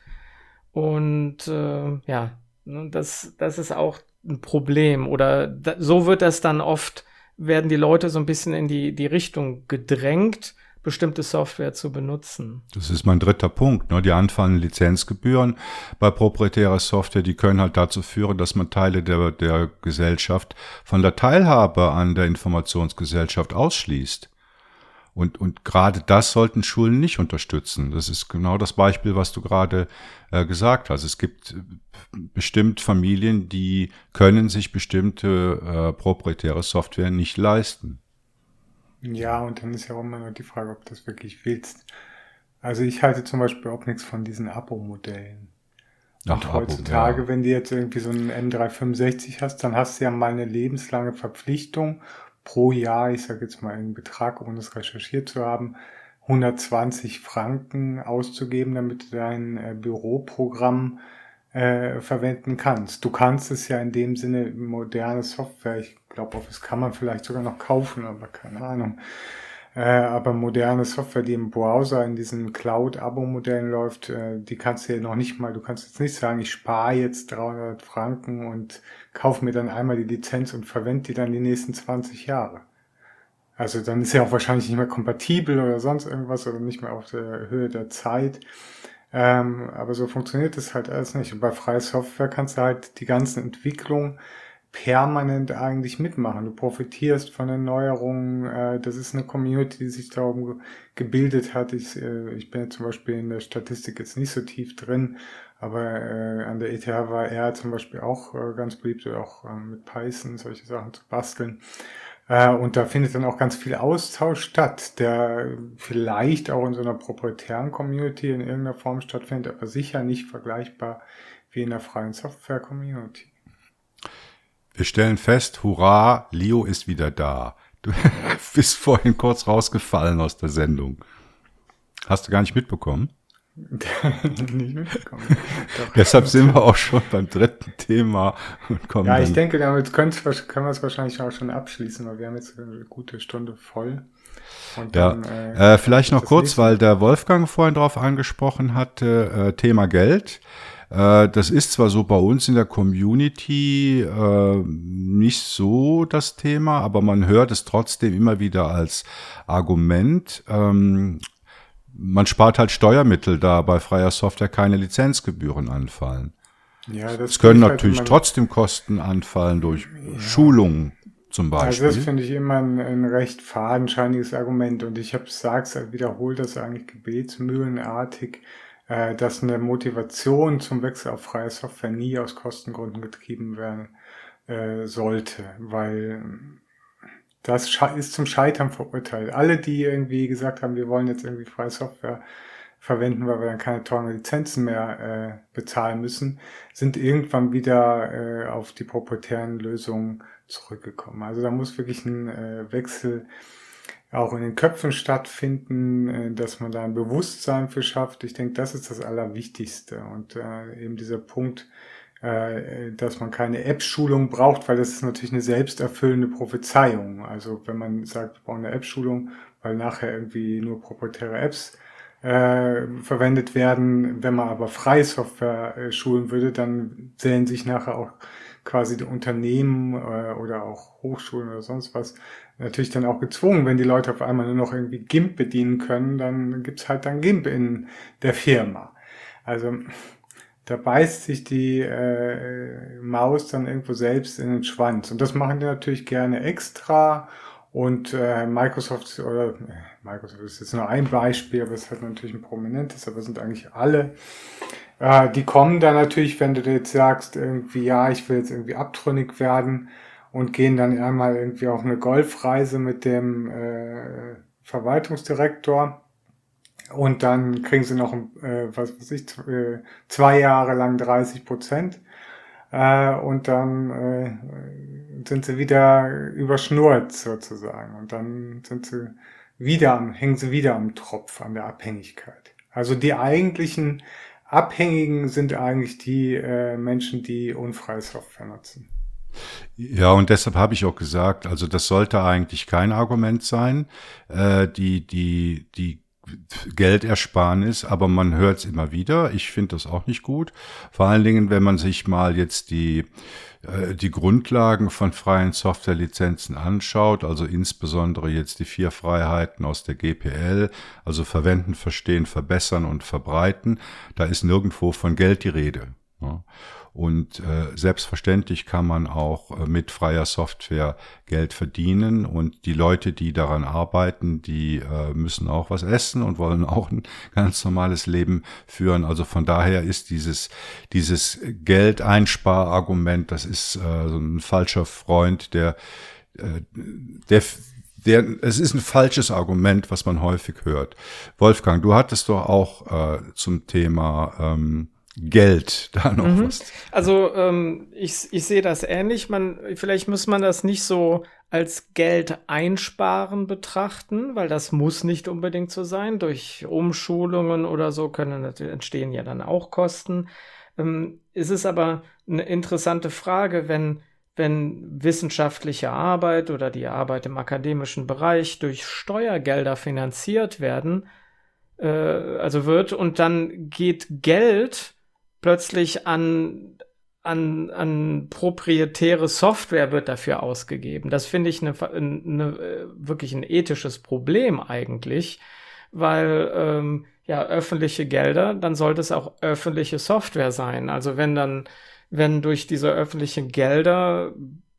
Und 0.72 1.48
äh, 1.48 2.00
ja, 2.06 2.38
Ne, 2.68 2.89
das, 2.91 3.34
das 3.38 3.58
ist 3.58 3.72
auch 3.72 4.00
ein 4.28 4.41
Problem. 4.41 5.08
Oder 5.08 5.48
da, 5.48 5.76
so 5.80 6.06
wird 6.06 6.22
das 6.22 6.41
dann 6.41 6.60
oft, 6.60 7.06
werden 7.38 7.70
die 7.70 7.78
Leute 7.78 8.10
so 8.10 8.20
ein 8.20 8.26
bisschen 8.26 8.54
in 8.54 8.68
die, 8.68 8.93
die 8.93 9.06
Richtung 9.06 9.66
gedrängt, 9.68 10.54
bestimmte 10.84 11.24
Software 11.24 11.74
zu 11.74 11.92
benutzen. 11.92 12.62
Das 12.74 12.90
ist 12.90 13.06
mein 13.06 13.20
dritter 13.20 13.50
Punkt. 13.50 13.92
Ne? 13.92 14.02
Die 14.02 14.12
anfallenden 14.12 14.62
Lizenzgebühren 14.62 15.58
bei 16.00 16.12
proprietärer 16.12 16.80
Software, 16.80 17.24
die 17.24 17.36
können 17.36 17.62
halt 17.62 17.78
dazu 17.78 18.02
führen, 18.02 18.38
dass 18.38 18.56
man 18.56 18.70
Teile 18.70 19.04
der, 19.04 19.32
der 19.32 19.70
Gesellschaft 19.82 20.56
von 20.84 21.02
der 21.02 21.16
Teilhabe 21.16 21.92
an 21.92 22.16
der 22.16 22.26
Informationsgesellschaft 22.26 23.54
ausschließt. 23.54 24.30
Und, 25.18 25.42
und 25.42 25.66
gerade 25.66 26.04
das 26.06 26.32
sollten 26.32 26.62
Schulen 26.62 27.00
nicht 27.00 27.18
unterstützen. 27.18 27.90
Das 27.90 28.08
ist 28.08 28.28
genau 28.28 28.60
das 28.60 28.74
Beispiel, 28.74 29.16
was 29.16 29.32
du 29.32 29.42
gerade 29.42 29.88
äh, 30.30 30.46
gesagt 30.46 30.92
hast. 30.92 31.04
Es 31.04 31.18
gibt 31.18 31.54
äh, 31.54 31.56
bestimmt 32.36 32.82
Familien, 32.82 33.50
die 33.50 33.90
können 34.14 34.48
sich 34.48 34.72
bestimmte 34.72 35.60
äh, 35.66 35.94
proprietäre 35.94 36.62
Software 36.62 37.10
nicht 37.10 37.36
leisten. 37.38 37.98
Ja, 39.02 39.41
und 39.41 39.62
dann 39.62 39.74
ist 39.74 39.88
ja 39.88 39.95
auch 39.95 40.02
immer 40.02 40.20
noch 40.20 40.34
die 40.34 40.43
Frage, 40.43 40.72
ob 40.72 40.86
du 40.86 40.89
das 40.89 41.06
wirklich 41.08 41.45
willst. 41.45 41.86
Also 42.62 42.84
ich 42.84 43.04
halte 43.04 43.24
zum 43.24 43.39
Beispiel 43.39 43.72
auch 43.72 43.86
nichts 43.86 44.04
von 44.04 44.24
diesen 44.24 44.50
Abo-Modellen. 44.50 45.50
Und 46.28 46.45
Ach, 46.45 46.54
heutzutage, 46.54 47.22
ja. 47.22 47.28
wenn 47.28 47.43
du 47.43 47.50
jetzt 47.50 47.72
irgendwie 47.72 48.00
so 48.00 48.10
einen 48.10 48.32
M365 48.32 49.41
hast, 49.41 49.64
dann 49.64 49.76
hast 49.76 50.00
du 50.00 50.06
ja 50.06 50.12
mal 50.12 50.32
eine 50.32 50.45
lebenslange 50.45 51.14
Verpflichtung 51.14 52.02
pro 52.43 52.72
Jahr, 52.72 53.12
ich 53.12 53.24
sage 53.24 53.41
jetzt 53.41 53.62
mal 53.62 53.74
einen 53.74 53.93
Betrag, 53.93 54.41
ohne 54.41 54.60
es 54.60 54.76
recherchiert 54.76 55.30
zu 55.30 55.45
haben, 55.45 55.76
120 56.24 57.22
Franken 57.22 58.00
auszugeben, 58.00 58.76
damit 58.76 59.12
du 59.12 59.18
dein 59.18 59.58
äh, 59.58 59.74
Büroprogramm 59.74 61.00
äh, 61.58 62.01
verwenden 62.01 62.55
kannst. 62.55 63.03
Du 63.03 63.10
kannst 63.10 63.49
es 63.49 63.68
ja 63.68 63.80
in 63.80 63.91
dem 63.91 64.16
Sinne 64.16 64.51
moderne 64.51 65.24
Software, 65.24 65.80
ich 65.80 65.97
glaube 66.10 66.38
Office 66.38 66.62
kann 66.62 66.80
man 66.80 66.93
vielleicht 66.93 67.26
sogar 67.26 67.41
noch 67.41 67.58
kaufen, 67.58 68.05
aber 68.05 68.28
keine 68.28 68.62
Ahnung. 68.62 68.99
Äh, 69.76 69.82
aber 69.82 70.34
moderne 70.34 70.86
Software, 70.86 71.24
die 71.24 71.34
im 71.34 71.49
Browser 71.49 72.05
in 72.05 72.16
diesen 72.16 72.53
Cloud-Abo-Modellen 72.53 73.72
läuft, 73.72 74.10
äh, 74.10 74.39
die 74.39 74.55
kannst 74.55 74.88
du 74.88 74.93
ja 74.93 74.99
noch 74.99 75.16
nicht 75.16 75.39
mal, 75.39 75.51
du 75.51 75.60
kannst 75.60 75.88
jetzt 75.88 75.99
nicht 75.99 76.16
sagen, 76.16 76.39
ich 76.39 76.51
spare 76.51 76.93
jetzt 76.93 77.32
300 77.32 77.82
Franken 77.82 78.47
und 78.47 78.82
kaufe 79.14 79.43
mir 79.43 79.51
dann 79.51 79.70
einmal 79.70 79.97
die 79.97 80.03
Lizenz 80.03 80.53
und 80.53 80.66
verwende 80.66 81.03
die 81.03 81.14
dann 81.16 81.32
die 81.32 81.39
nächsten 81.39 81.74
20 81.74 82.28
Jahre. 82.28 82.62
Also 83.55 83.82
dann 83.82 84.03
ist 84.03 84.14
ja 84.14 84.22
auch 84.22 84.32
wahrscheinlich 84.32 84.68
nicht 84.68 84.78
mehr 84.78 84.86
kompatibel 84.86 85.60
oder 85.60 85.80
sonst 85.80 86.05
irgendwas 86.05 86.45
oder 86.45 86.60
nicht 86.60 86.84
mehr 86.84 86.93
auf 86.93 87.10
der 87.10 87.49
Höhe 87.49 87.70
der 87.70 87.89
Zeit. 87.89 88.39
Ähm, 89.20 89.72
aber 89.72 89.95
so 89.95 90.05
funktioniert 90.05 90.57
das 90.57 90.76
halt 90.76 90.89
alles 90.89 91.15
nicht. 91.15 91.34
Und 91.34 91.39
bei 91.39 91.51
freier 91.51 91.80
Software 91.82 92.28
kannst 92.28 92.57
du 92.57 92.61
halt 92.61 92.99
die 92.99 93.05
ganzen 93.07 93.41
Entwicklungen 93.43 94.20
permanent 94.72 95.51
eigentlich 95.51 95.97
mitmachen. 95.97 96.45
Du 96.45 96.51
profitierst 96.51 97.32
von 97.32 97.47
den 97.47 97.63
Neuerungen. 97.63 98.45
Äh, 98.45 98.80
das 98.80 98.95
ist 98.95 99.15
eine 99.15 99.24
Community, 99.26 99.80
die 99.80 99.89
sich 99.89 100.09
darum 100.09 100.61
gebildet 100.93 101.55
hat. 101.55 101.74
Ich, 101.74 101.99
äh, 101.99 102.34
ich 102.36 102.51
bin 102.51 102.61
jetzt 102.63 102.76
zum 102.78 102.86
Beispiel 102.86 103.15
in 103.15 103.30
der 103.30 103.39
Statistik 103.39 103.97
jetzt 103.97 104.18
nicht 104.18 104.30
so 104.30 104.41
tief 104.41 104.76
drin, 104.76 105.18
aber 105.59 105.82
äh, 105.82 106.43
an 106.43 106.59
der 106.59 106.72
ETH 106.72 106.88
war 106.88 107.28
er 107.28 107.55
zum 107.55 107.72
Beispiel 107.72 108.01
auch 108.01 108.36
äh, 108.36 108.53
ganz 108.55 108.76
beliebt, 108.76 109.07
auch 109.07 109.45
äh, 109.45 109.55
mit 109.55 109.86
Python 109.86 110.38
solche 110.38 110.68
Sachen 110.68 110.93
zu 110.93 111.01
basteln. 111.09 111.59
Äh, 112.28 112.50
und 112.50 112.76
da 112.76 112.86
findet 112.86 113.16
dann 113.16 113.26
auch 113.26 113.38
ganz 113.38 113.56
viel 113.56 113.76
Austausch 113.76 114.42
statt, 114.42 115.00
der 115.00 115.58
vielleicht 115.78 116.52
auch 116.52 116.66
in 116.66 116.74
so 116.74 116.82
einer 116.82 116.94
proprietären 116.94 117.72
Community 117.72 118.32
in 118.32 118.42
irgendeiner 118.42 118.74
Form 118.74 119.02
stattfindet, 119.02 119.56
aber 119.56 119.68
sicher 119.68 120.04
nicht 120.04 120.28
vergleichbar 120.28 121.02
wie 121.52 121.62
in 121.64 121.70
der 121.70 121.80
freien 121.80 122.14
Software-Community. 122.14 123.26
Wir 124.74 124.86
stellen 124.86 125.18
fest, 125.18 125.64
hurra, 125.64 126.28
Leo 126.32 126.66
ist 126.66 126.88
wieder 126.88 127.10
da. 127.10 127.56
Du 127.82 127.92
bist 128.54 128.76
vorhin 128.76 129.18
kurz 129.18 129.48
rausgefallen 129.48 130.22
aus 130.22 130.38
der 130.38 130.50
Sendung. 130.50 131.04
Hast 132.08 132.28
du 132.28 132.32
gar 132.32 132.42
nicht 132.42 132.56
mitbekommen? 132.56 133.10
nicht 134.53 134.76
mitbekommen. 134.76 135.24
Deshalb 135.95 136.28
sind 136.28 136.53
wir 136.53 136.62
auch 136.62 136.76
schon 136.76 137.01
beim 137.12 137.28
dritten 137.28 137.74
Thema. 137.78 138.36
Und 138.70 138.88
kommen 138.88 139.08
ja, 139.08 139.20
ich 139.20 139.34
denke, 139.34 139.58
damit 139.58 139.91
können 139.91 140.14
wir 140.14 140.70
es 140.70 140.84
wahrscheinlich 140.84 141.20
auch 141.20 141.32
schon 141.32 141.49
abschließen, 141.49 142.05
weil 142.05 142.20
wir 142.20 142.28
haben 142.28 142.36
jetzt 142.36 142.60
eine 142.60 142.86
gute 142.86 143.20
Stunde 143.20 143.55
voll. 143.55 144.03
ja, 144.78 144.86
dann, 144.91 145.24
äh, 145.24 145.74
äh, 145.74 145.78
vielleicht 145.80 146.12
noch 146.12 146.24
kurz, 146.24 146.43
nächste. 146.43 146.62
weil 146.62 146.78
der 146.78 146.99
Wolfgang 146.99 147.49
vorhin 147.49 147.74
drauf 147.74 147.97
angesprochen 147.97 148.76
hatte, 148.76 149.32
äh, 149.49 149.53
Thema 149.53 149.88
Geld. 149.88 150.39
Äh, 150.89 151.28
das 151.30 151.49
ist 151.49 151.72
zwar 151.72 151.89
so 151.89 152.03
bei 152.03 152.16
uns 152.16 152.47
in 152.47 152.55
der 152.55 152.66
Community 152.66 154.01
äh, 154.01 154.64
nicht 154.66 155.41
so 155.41 156.05
das 156.05 156.36
Thema, 156.36 156.80
aber 156.82 157.01
man 157.01 157.26
hört 157.26 157.51
es 157.51 157.66
trotzdem 157.66 158.14
immer 158.14 158.39
wieder 158.39 158.68
als 158.68 159.03
Argument. 159.47 160.43
Ähm, 160.47 161.20
man 161.98 162.26
spart 162.26 162.60
halt 162.60 162.72
Steuermittel, 162.72 163.39
da 163.39 163.62
bei 163.62 163.80
freier 163.80 164.12
Software 164.12 164.50
keine 164.50 164.78
Lizenzgebühren 164.78 165.70
anfallen. 165.70 166.34
Ja, 166.88 167.18
das 167.18 167.32
es 167.32 167.39
können 167.39 167.64
halt 167.64 167.74
natürlich 167.74 168.00
halt 168.00 168.08
trotzdem 168.08 168.48
Kosten 168.48 169.00
anfallen 169.00 169.62
durch 169.62 169.88
ja. 170.14 170.20
Schulungen 170.20 170.93
zum 171.30 171.50
Beispiel. 171.50 171.86
Also 171.86 171.98
das 171.98 172.06
finde 172.06 172.24
ich 172.24 172.32
immer 172.32 172.58
ein, 172.58 172.80
ein, 172.80 173.06
recht 173.06 173.41
fadenscheiniges 173.41 174.34
Argument 174.34 174.84
und 174.84 174.98
ich 174.98 175.14
habe 175.14 175.26
sag's 175.28 175.76
halt 175.76 175.91
wiederholt, 175.91 176.39
das 176.39 176.58
eigentlich 176.58 176.88
gebetsmühlenartig 176.88 178.41
äh, 178.88 179.16
dass 179.16 179.43
eine 179.43 179.58
Motivation 179.58 180.60
zum 180.60 180.82
Wechsel 180.82 181.12
auf 181.12 181.24
freie 181.24 181.50
Software 181.50 181.91
nie 181.91 182.18
aus 182.20 182.36
Kostengründen 182.36 183.02
getrieben 183.02 183.58
werden 183.58 183.89
äh, 184.48 184.88
sollte, 184.88 185.43
weil 185.60 186.24
das 187.48 187.80
ist 187.95 188.14
zum 188.14 188.26
Scheitern 188.26 188.70
verurteilt. 188.70 189.34
Alle, 189.34 189.58
die 189.58 189.84
irgendwie 189.84 190.28
gesagt 190.28 190.62
haben, 190.62 190.76
wir 190.76 190.88
wollen 190.88 191.08
jetzt 191.08 191.24
irgendwie 191.24 191.45
freie 191.45 191.70
Software 191.70 192.22
verwenden, 192.80 193.26
weil 193.26 193.39
wir 193.39 193.48
dann 193.48 193.58
keine 193.58 193.84
teuren 193.84 194.12
Lizenzen 194.12 194.66
mehr 194.66 195.00
äh, 195.34 195.56
bezahlen 195.56 196.02
müssen, 196.02 196.39
sind 196.74 196.98
irgendwann 196.98 197.52
wieder 197.52 198.45
äh, 198.45 198.48
auf 198.48 198.74
die 198.74 198.84
proprietären 198.84 199.60
Lösungen 199.60 200.24
zurückgekommen. 200.48 201.24
Also 201.24 201.41
da 201.41 201.50
muss 201.50 201.78
wirklich 201.78 202.06
ein 202.06 202.28
äh, 202.28 202.72
Wechsel 202.72 203.26
auch 204.12 204.34
in 204.34 204.41
den 204.41 204.56
Köpfen 204.56 204.91
stattfinden, 204.91 206.08
äh, 206.08 206.32
dass 206.32 206.60
man 206.60 206.72
da 206.72 206.84
ein 206.84 206.93
Bewusstsein 206.93 207.70
für 207.70 207.82
schafft. 207.82 208.24
Ich 208.24 208.34
denke, 208.34 208.54
das 208.54 208.76
ist 208.76 208.89
das 208.89 209.02
Allerwichtigste. 209.02 210.04
Und 210.04 210.36
äh, 210.36 210.84
eben 210.84 210.95
dieser 210.95 211.18
Punkt, 211.18 211.68
dass 212.20 213.20
man 213.20 213.30
keine 213.30 213.63
App-Schulung 213.63 214.30
braucht, 214.30 214.68
weil 214.68 214.76
das 214.78 214.89
ist 214.89 215.03
natürlich 215.03 215.32
eine 215.32 215.41
selbsterfüllende 215.41 216.28
Prophezeiung. 216.28 217.24
Also 217.24 217.61
wenn 217.68 217.78
man 217.78 218.05
sagt, 218.05 218.38
wir 218.38 218.41
brauchen 218.43 218.65
eine 218.65 218.74
App-Schulung, 218.74 219.30
weil 219.61 219.76
nachher 219.76 220.11
irgendwie 220.13 220.59
nur 220.61 220.82
proprietäre 220.82 221.38
Apps 221.38 221.78
äh, 222.22 222.88
verwendet 223.03 223.55
werden. 223.55 224.24
Wenn 224.24 224.36
man 224.36 224.49
aber 224.49 224.68
freie 224.68 225.03
Software 225.03 225.78
äh, 225.78 225.91
schulen 225.91 226.32
würde, 226.32 226.51
dann 226.51 227.13
sehen 227.18 227.45
sich 227.45 227.65
nachher 227.65 227.97
auch 227.97 228.11
quasi 228.63 228.97
die 228.97 229.03
Unternehmen 229.03 229.93
äh, 229.93 230.34
oder 230.34 230.63
auch 230.63 231.01
Hochschulen 231.03 231.49
oder 231.49 231.61
sonst 231.61 231.93
was 231.95 232.15
natürlich 232.57 232.89
dann 232.89 233.05
auch 233.05 233.20
gezwungen, 233.20 233.65
wenn 233.65 233.78
die 233.78 233.84
Leute 233.84 234.11
auf 234.11 234.22
einmal 234.22 234.47
nur 234.47 234.55
noch 234.55 234.74
irgendwie 234.74 234.99
GIMP 234.99 235.36
bedienen 235.36 235.78
können, 235.78 236.18
dann 236.18 236.63
gibt's 236.63 236.89
halt 236.89 237.05
dann 237.05 237.22
GIMP 237.22 237.47
in 237.47 237.88
der 238.24 238.34
Firma. 238.34 238.93
Also 239.43 239.74
da 240.68 240.78
beißt 240.78 241.24
sich 241.24 241.43
die 241.43 241.82
äh, 241.82 242.99
Maus 243.01 243.47
dann 243.47 243.68
irgendwo 243.68 243.93
selbst 243.93 244.39
in 244.39 244.51
den 244.51 244.63
Schwanz. 244.63 245.11
Und 245.11 245.20
das 245.20 245.34
machen 245.34 245.59
die 245.59 245.65
natürlich 245.65 246.05
gerne 246.05 246.43
extra. 246.43 247.28
Und 247.72 248.13
äh, 248.13 248.45
Microsoft 248.45 249.20
oder 249.20 249.49
äh, 249.49 249.53
Microsoft 250.03 250.41
ist 250.41 250.59
jetzt 250.59 250.74
nur 250.74 250.88
ein 250.88 251.05
Beispiel, 251.05 251.63
aber 251.63 251.74
es 251.74 251.89
hat 251.89 252.01
natürlich 252.01 252.36
ein 252.36 252.41
prominentes, 252.41 253.07
aber 253.07 253.18
es 253.18 253.26
sind 253.26 253.39
eigentlich 253.39 253.74
alle. 253.74 254.11
Äh, 254.99 255.30
die 255.32 255.43
kommen 255.43 255.80
dann 255.80 255.95
natürlich, 255.95 256.39
wenn 256.39 256.53
du 256.53 256.61
jetzt 256.70 256.91
sagst, 256.91 257.36
irgendwie, 257.36 257.84
ja, 257.84 258.09
ich 258.09 258.28
will 258.30 258.38
jetzt 258.38 258.51
irgendwie 258.51 258.76
abtrünnig 258.76 259.39
werden, 259.39 259.89
und 260.32 260.53
gehen 260.53 260.78
dann 260.78 261.01
einmal 261.01 261.36
irgendwie 261.36 261.68
auf 261.68 261.84
eine 261.84 261.97
Golfreise 261.97 262.80
mit 262.80 263.05
dem 263.05 263.49
äh, 263.49 264.36
Verwaltungsdirektor 264.61 266.03
und 266.94 267.24
dann 267.24 267.62
kriegen 267.64 267.84
sie 267.84 267.96
noch, 267.96 268.14
äh, 268.14 268.76
was 268.76 269.00
weiß 269.00 269.12
ich, 269.12 269.38
äh, 269.48 269.80
zwei 270.08 270.40
Jahre 270.40 270.74
lang 270.74 270.98
30 270.98 271.46
Prozent 271.46 272.00
äh, 272.72 273.14
und 273.14 273.48
dann 273.48 273.92
äh, 273.92 275.28
sind 275.28 275.46
sie 275.46 275.58
wieder 275.58 276.10
überschnurrt 276.10 277.12
sozusagen 277.12 277.96
und 277.96 278.12
dann 278.12 278.64
sind 278.66 278.86
sie 278.86 279.10
wieder 279.58 279.96
am, 279.98 280.14
hängen 280.14 280.38
sie 280.38 280.52
wieder 280.52 280.76
am 280.76 280.96
Tropf 280.96 281.42
an 281.42 281.56
der 281.56 281.66
Abhängigkeit. 281.66 282.54
Also 282.72 282.96
die 282.96 283.14
eigentlichen 283.14 284.04
Abhängigen 284.46 285.30
sind 285.30 285.54
eigentlich 285.54 285.98
die 285.98 286.36
äh, 286.36 286.78
Menschen, 286.78 287.24
die 287.24 287.54
unfreie 287.54 288.02
Software 288.02 288.46
nutzen. 288.46 288.88
Ja, 289.76 290.12
und 290.12 290.30
deshalb 290.30 290.56
habe 290.56 290.74
ich 290.74 290.86
auch 290.86 290.96
gesagt, 290.96 291.46
also 291.46 291.68
das 291.68 291.88
sollte 291.88 292.24
eigentlich 292.24 292.66
kein 292.66 292.92
Argument 292.92 293.44
sein. 293.44 293.88
Äh, 294.30 294.68
die, 294.68 295.06
die, 295.06 295.68
die 295.76 296.04
Geldersparnis, 296.76 297.86
aber 297.86 298.08
man 298.08 298.36
hört 298.36 298.60
es 298.60 298.66
immer 298.66 298.92
wieder. 298.92 299.34
Ich 299.34 299.52
finde 299.52 299.76
das 299.76 299.88
auch 299.88 300.08
nicht 300.08 300.24
gut. 300.24 300.52
Vor 300.92 301.08
allen 301.08 301.24
Dingen, 301.24 301.50
wenn 301.50 301.64
man 301.64 301.78
sich 301.78 302.08
mal 302.08 302.38
jetzt 302.38 302.72
die 302.72 303.06
äh, 303.64 303.96
die 303.96 304.12
Grundlagen 304.12 304.90
von 304.90 305.12
freien 305.12 305.52
Softwarelizenzen 305.52 306.58
anschaut, 306.58 307.24
also 307.24 307.46
insbesondere 307.46 308.30
jetzt 308.30 308.60
die 308.60 308.66
vier 308.66 308.92
Freiheiten 308.92 309.66
aus 309.66 309.84
der 309.84 309.96
GPL, 309.96 310.70
also 311.06 311.24
verwenden, 311.24 311.76
verstehen, 311.76 312.26
verbessern 312.26 312.86
und 312.86 313.04
verbreiten, 313.04 313.80
da 314.16 314.26
ist 314.26 314.44
nirgendwo 314.44 314.92
von 314.92 315.16
Geld 315.16 315.44
die 315.44 315.50
Rede. 315.50 315.88
Und 316.98 317.41
äh, 317.41 317.78
selbstverständlich 317.78 318.66
kann 318.66 318.88
man 318.88 319.06
auch 319.06 319.52
äh, 319.52 319.68
mit 319.68 319.91
freier 319.91 320.26
Software 320.26 320.98
Geld 321.28 321.54
verdienen. 321.54 322.26
Und 322.26 322.66
die 322.66 322.74
Leute, 322.74 323.14
die 323.14 323.34
daran 323.34 323.64
arbeiten, 323.66 324.41
die 324.41 324.78
äh, 324.78 325.14
müssen 325.14 325.48
auch 325.48 325.70
was 325.70 325.84
essen 325.84 326.24
und 326.24 326.39
wollen 326.39 326.66
auch 326.66 326.89
ein 326.89 327.04
ganz 327.36 327.64
normales 327.64 328.08
Leben 328.08 328.41
führen. 328.66 329.06
Also 329.06 329.26
von 329.26 329.45
daher 329.45 329.84
ist 329.84 330.10
dieses, 330.10 330.50
dieses 330.91 331.39
Geldeinsparargument, 331.64 333.32
das 333.32 333.45
ist 333.45 333.76
äh, 333.76 334.10
so 334.10 334.18
ein 334.18 334.39
falscher 334.39 334.88
Freund, 334.88 335.54
der, 335.54 335.76
äh, 336.39 336.62
der 337.30 337.43
der, 338.08 338.26
es 338.41 338.58
ist 338.58 338.74
ein 338.74 338.80
falsches 338.80 339.32
Argument, 339.32 339.91
was 339.91 340.06
man 340.06 340.22
häufig 340.22 340.56
hört. 340.64 340.95
Wolfgang, 341.38 341.84
du 341.84 341.93
hattest 341.93 342.30
doch 342.30 342.48
auch 342.48 343.18
äh, 343.18 343.20
zum 343.34 343.68
Thema 343.68 344.34
ähm, 344.39 344.88
Geld 345.20 345.89
da 345.95 346.13
noch 346.13 346.28
mhm. 346.28 346.47
was. 346.47 346.72
Also 346.91 347.34
ähm, 347.34 347.88
ich, 347.91 348.28
ich 348.32 348.45
sehe 348.45 348.61
das 348.61 348.84
ähnlich. 348.84 349.30
Man, 349.30 349.59
vielleicht 349.76 350.07
muss 350.07 350.28
man 350.28 350.41
das 350.41 350.63
nicht 350.63 350.84
so 350.84 351.24
als 351.49 351.93
Geld 351.93 352.38
einsparen 352.47 353.47
betrachten, 353.47 354.36
weil 354.36 354.47
das 354.47 354.72
muss 354.72 355.03
nicht 355.03 355.28
unbedingt 355.28 355.72
so 355.72 355.84
sein. 355.84 356.20
Durch 356.20 356.65
Umschulungen 356.68 357.65
oder 357.65 357.91
so 357.91 358.09
können 358.09 358.43
entstehen 358.43 359.11
ja 359.11 359.24
dann 359.24 359.41
auch 359.41 359.72
Kosten. 359.72 360.30
Ähm, 360.78 361.22
es 361.34 361.49
ist 361.49 361.65
aber 361.65 362.03
eine 362.28 362.43
interessante 362.43 363.09
Frage, 363.09 363.68
wenn 363.68 364.01
wenn 364.38 365.03
wissenschaftliche 365.03 365.89
Arbeit 365.89 366.51
oder 366.51 366.70
die 366.70 366.86
Arbeit 366.86 367.26
im 367.26 367.39
akademischen 367.39 368.05
Bereich 368.05 368.59
durch 368.59 368.86
Steuergelder 368.86 369.76
finanziert 369.76 370.59
werden, 370.59 371.07
äh, 371.78 371.88
also 371.88 372.65
wird 372.65 372.93
und 372.93 373.18
dann 373.18 373.72
geht 373.72 374.05
Geld 374.22 374.93
plötzlich 375.48 376.06
an, 376.06 376.78
an, 377.24 377.70
an 377.70 378.28
proprietäre 378.30 379.30
Software 379.30 379.93
wird 379.93 380.10
dafür 380.10 380.43
ausgegeben. 380.43 381.10
Das 381.10 381.26
finde 381.26 381.50
ich 381.50 381.62
eine, 381.62 381.74
eine, 381.89 382.89
wirklich 382.98 383.32
ein 383.32 383.43
ethisches 383.43 384.00
Problem 384.00 384.60
eigentlich, 384.60 385.39
weil 385.93 386.52
ähm, 386.54 387.06
ja 387.24 387.45
öffentliche 387.45 388.06
Gelder, 388.06 388.56
dann 388.56 388.76
sollte 388.76 389.00
es 389.00 389.14
auch 389.14 389.36
öffentliche 389.39 390.00
Software 390.00 390.52
sein. 390.52 390.89
Also 390.89 391.16
wenn 391.16 391.34
dann, 391.34 391.64
wenn 392.10 392.41
durch 392.41 392.68
diese 392.68 392.91
öffentlichen 392.91 393.48
Gelder 393.48 394.34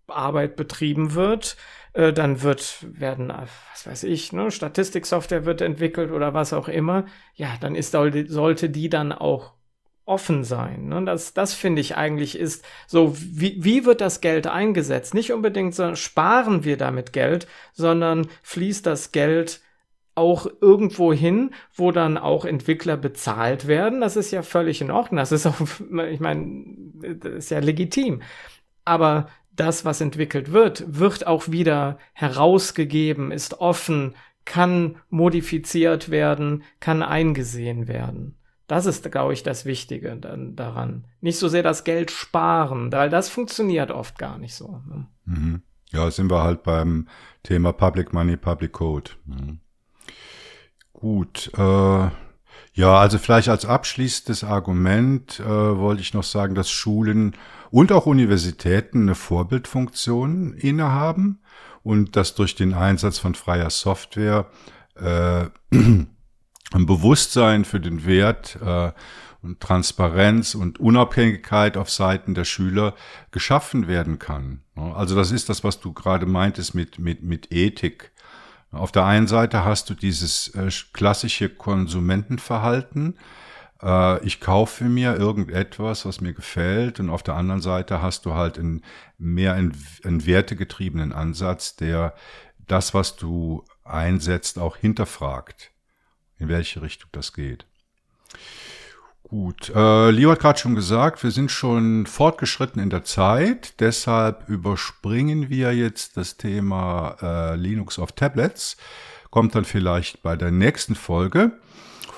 Arbeit 0.07 0.55
betrieben 0.55 1.15
wird, 1.15 1.57
äh, 1.95 2.13
dann 2.13 2.43
wird, 2.43 2.85
werden, 3.01 3.33
was 3.73 3.87
weiß 3.87 4.05
ich, 4.05 4.35
ne, 4.35 4.51
Statistiksoftware 4.51 5.47
wird 5.47 5.63
entwickelt 5.63 6.11
oder 6.11 6.35
was 6.35 6.53
auch 6.53 6.69
immer, 6.69 7.07
ja, 7.33 7.55
dann 7.59 7.75
ist, 7.75 7.93
sollte 7.93 8.69
die 8.69 8.91
dann 8.91 9.13
auch 9.13 9.57
offen 10.09 10.45
sein. 10.45 10.89
Ne? 10.89 11.05
Das, 11.05 11.35
das 11.35 11.55
finde 11.55 11.81
ich 11.81 11.97
eigentlich 11.97 12.39
ist 12.39 12.65
so, 12.87 13.15
wie, 13.17 13.57
wie 13.63 13.85
wird 13.85 14.01
das 14.01 14.21
Geld 14.21 14.47
eingesetzt? 14.47 15.15
Nicht 15.15 15.33
unbedingt 15.33 15.75
so, 15.75 15.95
sparen 15.95 16.65
wir 16.65 16.77
damit 16.77 17.13
Geld, 17.13 17.47
sondern 17.73 18.29
fließt 18.43 18.87
das 18.87 19.13
Geld 19.13 19.61
auch 20.15 20.49
irgendwo 20.61 21.13
hin, 21.13 21.51
wo 21.75 21.93
dann 21.93 22.19
auch 22.19 22.45
Entwickler 22.45 22.97
bezahlt 22.97 23.69
werden. 23.69 24.01
Das 24.01 24.17
ist 24.17 24.33
ja 24.33 24.43
völlig 24.43 24.81
in 24.81 24.91
Ordnung. 24.91 25.19
Das 25.19 25.31
ist 25.31 25.47
auch, 25.47 25.61
ich 26.11 26.21
meine, 26.21 26.65
das 27.21 27.35
ist 27.35 27.51
ja 27.51 27.61
legitim. 27.61 28.23
Aber 28.85 29.29
das, 29.53 29.85
was 29.85 30.01
entwickelt 30.01 30.53
wird, 30.53 30.85
wird 30.99 31.27
auch 31.27 31.49
wieder 31.49 31.99
herausgegeben, 32.15 33.31
ist 33.31 33.61
offen, 33.61 34.15
kann 34.45 34.97
modifiziert 35.11 36.11
werden, 36.11 36.65
kann 36.81 37.03
eingesehen 37.03 37.87
werden. 37.87 38.38
Das 38.69 38.87
ist, 38.87 39.11
glaube 39.11 39.33
ich, 39.33 39.43
das 39.43 39.65
Wichtige 39.65 40.15
dann 40.17 40.55
daran. 40.55 41.07
Nicht 41.21 41.39
so 41.39 41.49
sehr 41.49 41.63
das 41.63 41.85
Geld 41.85 42.11
sparen, 42.11 42.93
weil 42.93 43.11
das 43.11 43.29
funktioniert 43.31 43.91
oft 43.91 44.19
gar 44.19 44.39
nicht 44.39 44.55
so. 44.55 44.83
Ne? 44.87 45.07
Mhm. 45.25 45.63
Ja, 45.91 46.11
sind 46.11 46.31
wir 46.31 46.43
halt 46.43 46.63
beim 46.63 47.09
Thema 47.43 47.73
Public 47.73 48.13
Money, 48.13 48.37
Public 48.37 48.73
Code. 48.73 49.13
Mhm. 49.25 49.61
Gut. 50.93 51.51
Äh, 51.57 52.11
ja, 52.75 53.01
also 53.01 53.19
vielleicht 53.19 53.49
als 53.49 53.65
abschließendes 53.65 54.45
Argument 54.45 55.41
äh, 55.41 55.47
wollte 55.47 56.03
ich 56.03 56.13
noch 56.13 56.25
sagen, 56.25 56.55
dass 56.55 56.71
Schulen 56.71 57.35
und 57.71 57.91
auch 57.91 58.05
Universitäten 58.05 59.03
eine 59.03 59.15
Vorbildfunktion 59.15 60.53
innehaben 60.53 61.41
und 61.83 62.17
dass 62.17 62.35
durch 62.35 62.55
den 62.55 62.75
Einsatz 62.75 63.19
von 63.19 63.35
freier 63.35 63.71
Software 63.71 64.51
äh, 64.97 65.47
ein 66.73 66.87
Bewusstsein 66.87 67.65
für 67.65 67.81
den 67.81 68.05
Wert 68.05 68.59
äh, 68.63 68.93
und 69.41 69.61
Transparenz 69.61 70.55
und 70.55 70.81
Unabhängigkeit 70.81 71.77
auf 71.77 71.91
Seiten 71.91 72.35
der 72.35 72.45
Schüler 72.45 72.95
geschaffen 73.31 73.87
werden 73.87 74.19
kann. 74.19 74.63
Also 74.75 75.15
das 75.15 75.31
ist 75.31 75.49
das, 75.49 75.63
was 75.65 75.81
du 75.81 75.93
gerade 75.93 76.27
meintest 76.27 76.75
mit, 76.75 76.99
mit, 76.99 77.23
mit 77.23 77.53
Ethik. 77.53 78.13
Auf 78.73 78.93
der 78.93 79.05
einen 79.05 79.29
Seite 79.29 79.65
hast 79.65 79.89
du 79.89 79.95
dieses 79.95 80.49
äh, 80.49 80.71
klassische 80.93 81.49
Konsumentenverhalten. 81.49 83.17
Äh, 83.81 84.25
ich 84.27 84.41
kaufe 84.41 84.85
mir 84.85 85.17
irgendetwas, 85.17 86.05
was 86.05 86.21
mir 86.21 86.35
gefällt. 86.35 87.01
Und 87.01 87.09
auf 87.09 87.23
der 87.23 87.35
anderen 87.35 87.63
Seite 87.63 88.03
hast 88.03 88.27
du 88.27 88.35
halt 88.35 88.59
einen 88.59 88.83
mehr 89.17 89.55
einen, 89.55 89.73
einen 90.05 90.27
wertegetriebenen 90.27 91.13
Ansatz, 91.13 91.77
der 91.77 92.15
das, 92.59 92.93
was 92.93 93.17
du 93.17 93.65
einsetzt, 93.85 94.59
auch 94.59 94.77
hinterfragt 94.77 95.73
in 96.39 96.49
welche 96.49 96.83
Richtung 96.83 97.09
das 97.13 97.33
geht. 97.33 97.67
Gut, 99.25 99.71
äh, 99.75 100.11
Leo 100.11 100.31
hat 100.31 100.41
gerade 100.41 100.59
schon 100.59 100.75
gesagt, 100.75 101.23
wir 101.23 101.31
sind 101.31 101.51
schon 101.51 102.07
fortgeschritten 102.07 102.81
in 102.81 102.89
der 102.89 103.05
Zeit, 103.05 103.79
deshalb 103.79 104.49
überspringen 104.49 105.51
wir 105.51 105.75
jetzt 105.75 106.17
das 106.17 106.39
Thema 106.39 107.17
äh, 107.21 107.57
Linux 107.57 107.99
auf 107.99 108.13
Tablets, 108.13 108.79
kommt 109.31 109.55
dann 109.55 109.67
vielleicht 109.67 110.23
bei 110.23 110.35
der 110.35 110.51
nächsten 110.51 110.95
Folge. 110.95 111.53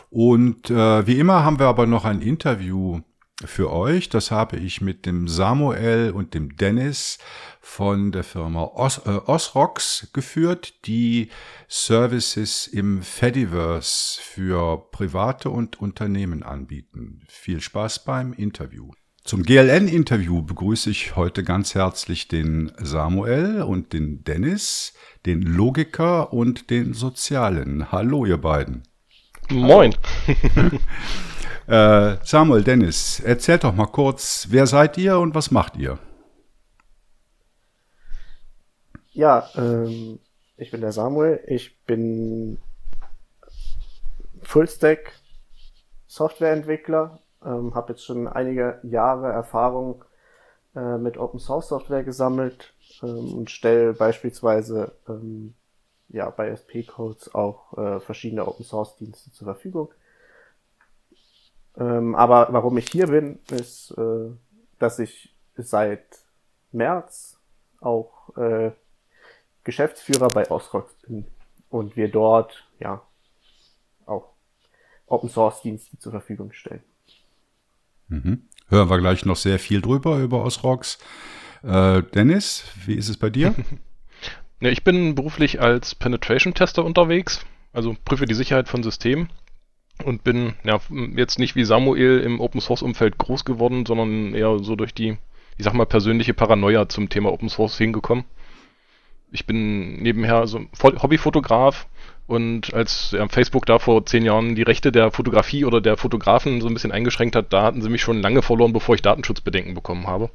Und 0.08 0.70
äh, 0.70 1.06
wie 1.06 1.18
immer 1.18 1.44
haben 1.44 1.58
wir 1.58 1.66
aber 1.66 1.86
noch 1.86 2.04
ein 2.04 2.20
Interview 2.20 3.00
für 3.45 3.70
euch. 3.70 4.09
Das 4.09 4.30
habe 4.30 4.57
ich 4.57 4.80
mit 4.80 5.07
dem 5.07 5.28
Samuel 5.28 6.12
und 6.12 6.34
dem 6.34 6.57
Dennis 6.57 7.18
von 7.61 8.12
der 8.12 8.24
Firma 8.24 8.64
Os, 8.74 8.99
äh, 9.07 9.11
Osrox 9.11 10.09
geführt, 10.12 10.86
die 10.86 11.30
Services 11.68 12.66
im 12.66 13.03
Fediverse 13.03 14.20
für 14.20 14.88
Private 14.91 15.51
und 15.51 15.80
Unternehmen 15.80 16.43
anbieten. 16.43 17.22
Viel 17.28 17.61
Spaß 17.61 18.05
beim 18.05 18.32
Interview. 18.32 18.91
Zum 19.22 19.43
GLN-Interview 19.43 20.43
begrüße 20.43 20.91
ich 20.91 21.14
heute 21.14 21.45
ganz 21.45 21.74
herzlich 21.74 22.26
den 22.28 22.72
Samuel 22.78 23.62
und 23.62 23.93
den 23.93 24.24
Dennis, 24.24 24.95
den 25.27 25.43
Logiker 25.43 26.32
und 26.32 26.70
den 26.70 26.94
Sozialen. 26.94 27.93
Hallo, 27.93 28.24
ihr 28.24 28.39
beiden. 28.39 28.82
Moin. 29.51 29.94
Äh, 31.70 32.18
Samuel, 32.24 32.64
Dennis, 32.64 33.20
erzählt 33.20 33.62
doch 33.62 33.72
mal 33.72 33.86
kurz, 33.86 34.48
wer 34.51 34.66
seid 34.66 34.98
ihr 34.98 35.20
und 35.20 35.36
was 35.36 35.52
macht 35.52 35.76
ihr? 35.76 36.01
Ja, 39.12 39.48
ähm, 39.55 40.18
ich 40.56 40.72
bin 40.72 40.80
der 40.80 40.90
Samuel. 40.90 41.38
Ich 41.47 41.80
bin 41.84 42.59
Fullstack 44.42 45.12
Softwareentwickler, 46.09 47.20
ähm, 47.47 47.72
habe 47.76 47.92
jetzt 47.92 48.05
schon 48.05 48.26
einige 48.26 48.80
Jahre 48.82 49.30
Erfahrung 49.30 50.05
äh, 50.74 50.98
mit 50.98 51.18
Open 51.18 51.38
Source 51.38 51.68
Software 51.68 52.02
gesammelt 52.02 52.74
ähm, 53.01 53.32
und 53.32 53.48
stelle 53.48 53.92
beispielsweise 53.92 54.90
ähm, 55.09 55.55
ja, 56.09 56.30
bei 56.30 56.48
SP 56.51 56.82
Codes 56.82 57.32
auch 57.32 57.78
äh, 57.78 58.01
verschiedene 58.01 58.48
Open 58.48 58.64
Source 58.64 58.97
Dienste 58.97 59.30
zur 59.30 59.44
Verfügung. 59.44 59.90
Ähm, 61.76 62.14
aber 62.14 62.48
warum 62.51 62.78
ich 62.78 62.88
hier 62.90 63.06
bin, 63.06 63.38
ist, 63.51 63.92
äh, 63.97 64.30
dass 64.78 64.98
ich 64.98 65.34
seit 65.56 66.05
März 66.72 67.38
auch 67.80 68.36
äh, 68.36 68.72
Geschäftsführer 69.64 70.28
bei 70.28 70.51
Osrox 70.51 70.94
bin 71.06 71.26
und 71.68 71.97
wir 71.97 72.09
dort 72.10 72.66
ja 72.78 73.02
auch 74.06 74.32
Open 75.06 75.28
Source 75.28 75.62
Dienste 75.62 75.98
zur 75.98 76.12
Verfügung 76.12 76.52
stellen. 76.52 76.82
Mhm. 78.09 78.42
Hören 78.68 78.90
wir 78.90 78.98
gleich 78.98 79.24
noch 79.24 79.36
sehr 79.36 79.59
viel 79.59 79.80
drüber 79.80 80.18
über 80.18 80.44
Osrox. 80.44 80.98
Äh, 81.62 82.02
Dennis, 82.02 82.64
wie 82.86 82.94
ist 82.94 83.09
es 83.09 83.16
bei 83.16 83.30
dir? 83.30 83.55
ja, 84.60 84.70
ich 84.70 84.84
bin 84.84 85.14
beruflich 85.14 85.60
als 85.60 85.94
Penetration 85.94 86.55
Tester 86.55 86.84
unterwegs 86.84 87.44
also 87.72 87.97
prüfe 88.05 88.26
die 88.26 88.34
Sicherheit 88.34 88.68
von 88.68 88.82
Systemen 88.82 89.28
und 90.05 90.24
bin 90.24 90.55
ja 90.64 90.81
jetzt 91.16 91.39
nicht 91.39 91.56
wie 91.56 91.64
Samuel 91.64 92.20
im 92.20 92.40
Open 92.40 92.60
Source 92.60 92.82
Umfeld 92.82 93.18
groß 93.18 93.44
geworden, 93.44 93.86
sondern 93.86 94.35
eher 94.35 94.59
so 94.60 94.77
durch 94.77 94.94
die, 94.94 95.16
ich 95.56 95.64
sag 95.64 95.74
mal, 95.74 95.86
persönliche 95.86 96.35
Paranoia 96.35 96.89
zum 96.89 97.09
Thema 97.09 97.32
Open 97.32 97.48
Source 97.48 97.78
hingekommen. 97.78 98.24
Ich 99.32 99.47
bin 99.47 100.02
nebenher 100.02 100.47
so 100.47 100.60
Hobbyfotograf 100.82 101.86
und 102.27 102.74
als 102.74 103.12
ja, 103.12 103.27
Facebook 103.28 103.66
da 103.66 103.78
vor 103.78 104.05
zehn 104.06 104.24
Jahren 104.24 104.55
die 104.55 104.62
Rechte 104.62 104.93
der 104.93 105.10
Fotografie 105.10 105.64
oder 105.64 105.81
der 105.81 105.97
Fotografen 105.97 106.60
so 106.60 106.68
ein 106.68 106.74
bisschen 106.74 106.93
eingeschränkt 106.93 107.36
hat, 107.36 107.52
da 107.52 107.62
hatten 107.62 107.82
sie 107.82 107.89
mich 107.89 108.02
schon 108.02 108.20
lange 108.20 108.43
verloren, 108.43 108.72
bevor 108.72 108.94
ich 108.94 109.02
Datenschutzbedenken 109.02 109.74
bekommen 109.74 110.06
habe. 110.06 110.31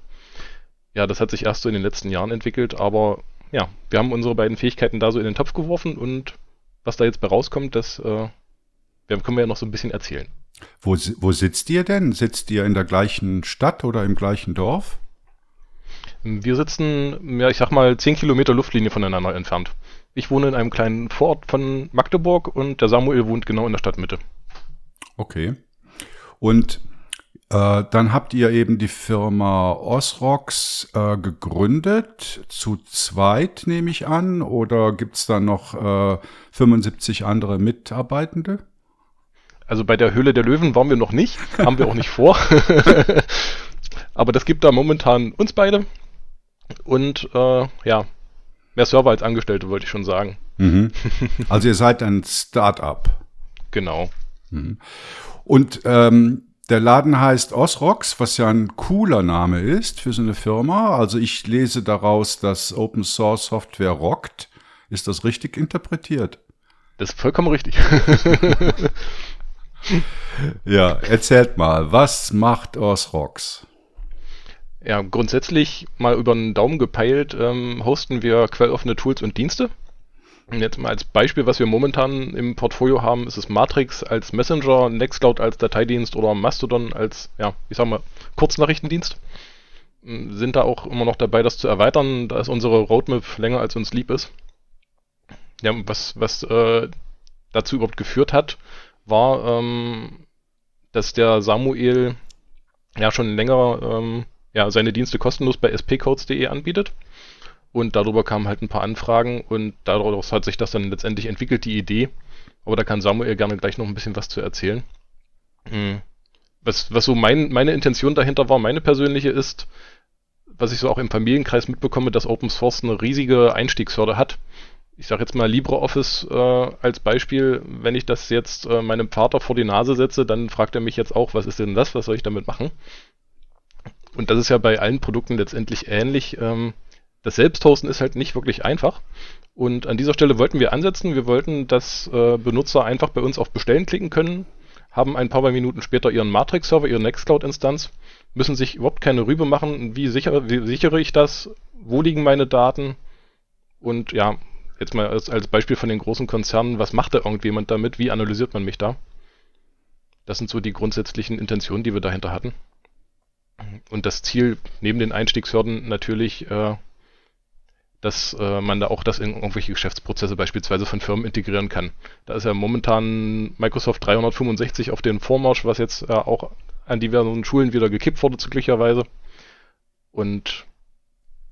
Ja, 0.93 1.07
das 1.07 1.19
hat 1.19 1.31
sich 1.31 1.45
erst 1.45 1.61
so 1.61 1.69
in 1.69 1.73
den 1.73 1.83
letzten 1.83 2.09
Jahren 2.09 2.31
entwickelt, 2.31 2.79
aber 2.79 3.19
ja, 3.51 3.67
wir 3.89 3.99
haben 3.99 4.13
unsere 4.13 4.35
beiden 4.35 4.57
Fähigkeiten 4.57 4.99
da 4.99 5.11
so 5.11 5.19
in 5.19 5.25
den 5.25 5.35
Topf 5.35 5.53
geworfen 5.53 5.97
und 5.97 6.35
was 6.83 6.97
da 6.97 7.05
jetzt 7.05 7.19
bei 7.19 7.27
rauskommt, 7.27 7.75
das 7.75 7.99
äh, 7.99 8.27
können 9.07 9.37
wir 9.37 9.41
ja 9.41 9.47
noch 9.47 9.57
so 9.57 9.65
ein 9.65 9.71
bisschen 9.71 9.91
erzählen. 9.91 10.27
Wo, 10.81 10.95
wo 11.17 11.31
sitzt 11.31 11.69
ihr 11.69 11.83
denn? 11.83 12.11
Sitzt 12.11 12.49
ihr 12.51 12.65
in 12.65 12.73
der 12.73 12.85
gleichen 12.85 13.43
Stadt 13.43 13.83
oder 13.83 14.03
im 14.03 14.15
gleichen 14.15 14.53
Dorf? 14.53 14.99
Wir 16.23 16.55
sitzen, 16.55 17.39
ja, 17.39 17.49
ich 17.49 17.57
sag 17.57 17.71
mal, 17.71 17.97
zehn 17.97 18.15
Kilometer 18.15 18.53
Luftlinie 18.53 18.89
voneinander 18.89 19.35
entfernt. 19.35 19.71
Ich 20.15 20.31
wohne 20.31 20.47
in 20.47 20.55
einem 20.55 20.69
kleinen 20.69 21.09
Vorort 21.09 21.49
von 21.49 21.89
Magdeburg 21.91 22.55
und 22.55 22.81
der 22.81 22.89
Samuel 22.89 23.27
wohnt 23.27 23.45
genau 23.45 23.65
in 23.65 23.73
der 23.73 23.79
Stadtmitte. 23.79 24.17
Okay. 25.17 25.55
Und 26.39 26.81
äh, 27.49 27.83
dann 27.91 28.11
habt 28.11 28.33
ihr 28.33 28.49
eben 28.49 28.77
die 28.77 28.87
Firma 28.87 29.73
Osrox 29.73 30.89
äh, 30.93 31.17
gegründet, 31.17 32.43
zu 32.47 32.77
zweit 32.77 33.63
nehme 33.67 33.91
ich 33.91 34.07
an, 34.07 34.41
oder 34.41 34.93
gibt 34.93 35.15
es 35.15 35.27
da 35.27 35.39
noch 35.39 35.75
äh, 36.15 36.17
75 36.51 37.25
andere 37.25 37.59
Mitarbeitende? 37.59 38.65
Also 39.67 39.83
bei 39.83 39.97
der 39.97 40.13
Höhle 40.13 40.33
der 40.33 40.43
Löwen 40.43 40.75
waren 40.75 40.89
wir 40.89 40.97
noch 40.97 41.11
nicht, 41.11 41.37
haben 41.57 41.77
wir 41.77 41.87
auch 41.87 41.95
nicht 41.95 42.09
vor. 42.09 42.37
Aber 44.13 44.31
das 44.31 44.45
gibt 44.45 44.63
da 44.63 44.71
momentan 44.71 45.31
uns 45.33 45.53
beide 45.53 45.85
und 46.83 47.29
äh, 47.33 47.67
ja, 47.83 48.05
mehr 48.75 48.85
Server 48.85 49.09
als 49.09 49.23
Angestellte, 49.23 49.69
wollte 49.69 49.85
ich 49.85 49.89
schon 49.89 50.05
sagen. 50.05 50.37
Mhm. 50.57 50.91
Also 51.49 51.67
ihr 51.67 51.75
seid 51.75 52.03
ein 52.03 52.23
Start-up. 52.23 53.09
Genau. 53.71 54.09
Mhm. 54.51 54.77
Und 55.43 55.81
ähm, 55.85 56.43
der 56.69 56.79
Laden 56.79 57.19
heißt 57.19 57.53
Osrox, 57.53 58.19
was 58.19 58.37
ja 58.37 58.49
ein 58.49 58.75
cooler 58.75 59.21
Name 59.21 59.59
ist 59.59 59.99
für 60.01 60.13
so 60.13 60.21
eine 60.21 60.33
Firma. 60.33 60.97
Also 60.97 61.19
ich 61.19 61.45
lese 61.45 61.83
daraus, 61.83 62.39
dass 62.39 62.73
Open 62.75 63.03
Source 63.03 63.47
Software 63.47 63.91
rockt. 63.91 64.49
Ist 64.89 65.07
das 65.07 65.23
richtig 65.23 65.57
interpretiert? 65.57 66.39
Das 66.97 67.09
ist 67.09 67.19
vollkommen 67.19 67.49
richtig. 67.49 67.75
ja, 70.65 70.91
erzählt 70.91 71.57
mal, 71.57 71.91
was 71.91 72.33
macht 72.33 72.77
Osrox? 72.77 73.67
Ja, 74.83 75.01
grundsätzlich 75.01 75.87
mal 75.97 76.15
über 76.15 76.33
den 76.33 76.53
Daumen 76.53 76.77
gepeilt 76.77 77.35
ähm, 77.39 77.83
hosten 77.83 78.21
wir 78.21 78.47
quelloffene 78.47 78.95
Tools 78.95 79.21
und 79.21 79.37
Dienste. 79.37 79.69
Und 80.47 80.59
jetzt 80.59 80.77
mal 80.77 80.89
als 80.89 81.03
Beispiel, 81.03 81.47
was 81.47 81.57
wir 81.57 81.65
momentan 81.65 82.35
im 82.35 82.55
Portfolio 82.55 83.01
haben, 83.01 83.25
ist 83.25 83.37
es 83.37 83.49
Matrix 83.49 84.03
als 84.03 84.31
Messenger, 84.31 84.89
Nextcloud 84.89 85.39
als 85.39 85.57
Dateidienst 85.57 86.15
oder 86.15 86.35
Mastodon 86.35 86.93
als, 86.93 87.31
ja, 87.39 87.55
ich 87.69 87.77
sag 87.77 87.87
mal, 87.87 88.01
Kurznachrichtendienst. 88.35 89.17
Hm, 90.03 90.37
sind 90.37 90.55
da 90.55 90.61
auch 90.61 90.85
immer 90.85 91.05
noch 91.05 91.15
dabei, 91.15 91.41
das 91.41 91.57
zu 91.57 91.67
erweitern, 91.67 92.27
da 92.27 92.39
ist 92.39 92.49
unsere 92.49 92.81
Roadmap 92.81 93.23
länger 93.39 93.59
als 93.59 93.75
uns 93.75 93.91
lieb 93.91 94.11
ist. 94.11 94.31
Ja, 95.63 95.73
was, 95.87 96.19
was 96.19 96.43
äh, 96.43 96.89
dazu 97.51 97.77
überhaupt 97.77 97.97
geführt 97.97 98.33
hat, 98.33 98.59
war, 99.05 99.59
ähm, 99.59 100.25
dass 100.91 101.13
der 101.13 101.41
Samuel 101.41 102.15
ja 102.97 103.11
schon 103.11 103.35
länger 103.35 103.79
ähm, 103.81 104.25
ja, 104.53 104.71
seine 104.71 104.93
Dienste 104.93 105.19
kostenlos 105.19 105.57
bei 105.57 105.75
spcodes.de 105.75 106.47
anbietet. 106.47 106.93
Und 107.71 107.97
darüber 107.97 108.23
kamen 108.23 108.47
halt 108.47 108.61
ein 108.61 108.69
paar 108.69 108.83
Anfragen 108.83 109.41
und 109.41 109.73
daraus 109.83 110.31
hat 110.31 110.45
sich 110.45 110.55
das 110.55 110.71
dann 110.71 110.89
letztendlich 110.89 111.25
entwickelt, 111.25 111.65
die 111.65 111.77
Idee. 111.77 112.09
Aber 112.63 112.77
da 112.77 112.85
kann 112.85 113.01
Samuel 113.01 113.35
gerne 113.35 113.57
gleich 113.57 113.77
noch 113.77 113.85
ein 113.85 113.93
bisschen 113.93 114.15
was 114.15 114.29
zu 114.29 114.39
erzählen. 114.39 114.81
Hm. 115.69 116.01
Was, 116.61 116.93
was 116.93 117.03
so 117.03 117.15
mein, 117.15 117.51
meine 117.51 117.73
Intention 117.73 118.15
dahinter 118.15 118.47
war, 118.47 118.59
meine 118.59 118.79
persönliche 118.79 119.29
ist, 119.29 119.67
was 120.45 120.71
ich 120.71 120.79
so 120.79 120.89
auch 120.89 120.97
im 120.97 121.09
Familienkreis 121.09 121.67
mitbekomme, 121.67 122.11
dass 122.11 122.25
Open 122.25 122.49
Source 122.49 122.81
eine 122.81 123.01
riesige 123.01 123.53
Einstiegshürde 123.53 124.17
hat. 124.17 124.37
Ich 124.97 125.07
sage 125.07 125.21
jetzt 125.21 125.35
mal 125.35 125.49
LibreOffice 125.49 126.27
äh, 126.29 126.35
als 126.81 127.01
Beispiel, 127.01 127.61
wenn 127.65 127.95
ich 127.95 128.05
das 128.05 128.29
jetzt 128.29 128.65
äh, 128.65 128.81
meinem 128.81 129.09
Vater 129.11 129.41
vor 129.41 129.55
die 129.55 129.65
Nase 129.65 129.95
setze, 129.95 130.25
dann 130.25 130.49
fragt 130.49 130.75
er 130.75 130.81
mich 130.81 130.95
jetzt 130.95 131.13
auch, 131.15 131.33
was 131.33 131.45
ist 131.45 131.59
denn 131.59 131.75
das, 131.75 131.95
was 131.95 132.05
soll 132.05 132.15
ich 132.15 132.23
damit 132.23 132.47
machen? 132.47 132.71
Und 134.15 134.29
das 134.29 134.39
ist 134.39 134.49
ja 134.49 134.57
bei 134.57 134.79
allen 134.79 135.01
Produkten 135.01 135.37
letztendlich 135.37 135.89
ähnlich. 135.89 136.37
Ähm, 136.39 136.73
das 137.23 137.35
Selbsthosten 137.35 137.89
ist 137.89 137.99
halt 137.99 138.15
nicht 138.15 138.35
wirklich 138.35 138.63
einfach. 138.63 139.01
Und 139.53 139.87
an 139.87 139.97
dieser 139.97 140.13
Stelle 140.13 140.37
wollten 140.37 140.59
wir 140.59 140.71
ansetzen. 140.71 141.15
Wir 141.15 141.25
wollten, 141.25 141.67
dass 141.67 142.07
äh, 142.07 142.37
Benutzer 142.37 142.85
einfach 142.85 143.09
bei 143.09 143.21
uns 143.21 143.37
auf 143.37 143.51
Bestellen 143.51 143.85
klicken 143.85 144.09
können, 144.09 144.45
haben 144.91 145.17
ein 145.17 145.27
paar 145.27 145.41
Minuten 145.51 145.81
später 145.81 146.09
ihren 146.09 146.29
Matrix-Server, 146.29 146.87
ihre 146.87 147.01
Nextcloud-Instanz, 147.01 147.91
müssen 148.33 148.55
sich 148.55 148.75
überhaupt 148.75 149.01
keine 149.01 149.27
Rübe 149.27 149.45
machen, 149.45 149.95
wie, 149.95 150.07
sicher, 150.07 150.49
wie 150.49 150.65
sichere 150.65 151.01
ich 151.01 151.11
das, 151.11 151.49
wo 151.73 152.01
liegen 152.01 152.23
meine 152.23 152.47
Daten 152.47 152.95
und 153.81 154.13
ja, 154.13 154.37
jetzt 154.79 154.93
mal 154.93 155.07
als, 155.07 155.29
als 155.29 155.47
Beispiel 155.47 155.75
von 155.75 155.89
den 155.89 155.99
großen 155.99 156.27
Konzernen, 156.27 156.79
was 156.79 156.93
macht 156.93 157.13
da 157.13 157.19
irgendjemand 157.19 157.71
damit, 157.71 157.99
wie 157.99 158.11
analysiert 158.11 158.53
man 158.53 158.63
mich 158.63 158.77
da? 158.77 158.95
Das 160.25 160.37
sind 160.37 160.49
so 160.49 160.59
die 160.59 160.73
grundsätzlichen 160.73 161.39
Intentionen, 161.39 161.83
die 161.83 161.93
wir 161.93 162.01
dahinter 162.01 162.31
hatten. 162.31 162.53
Und 163.89 164.05
das 164.05 164.21
Ziel 164.21 164.57
neben 164.81 164.99
den 164.99 165.11
Einstiegshürden 165.11 165.87
natürlich 165.87 166.49
äh, 166.49 166.75
dass 168.05 168.35
äh, 168.39 168.61
man 168.61 168.79
da 168.79 168.87
auch 168.87 169.03
das 169.03 169.17
in 169.17 169.33
irgendwelche 169.33 169.73
Geschäftsprozesse 169.73 170.35
beispielsweise 170.35 170.85
von 170.85 171.01
Firmen 171.01 171.25
integrieren 171.25 171.69
kann. 171.69 171.89
Da 172.27 172.35
ist 172.35 172.45
ja 172.45 172.53
momentan 172.53 173.55
Microsoft 173.57 174.05
365 174.05 174.91
auf 174.91 175.01
den 175.01 175.19
Vormarsch, 175.19 175.65
was 175.65 175.79
jetzt 175.79 176.03
äh, 176.03 176.13
auch 176.13 176.51
an 176.85 176.99
diversen 176.99 177.43
Schulen 177.43 177.73
wieder 177.73 177.89
gekippt 177.89 178.21
wurde, 178.21 178.37
glücklicherweise. 178.37 179.05
Und 180.11 180.67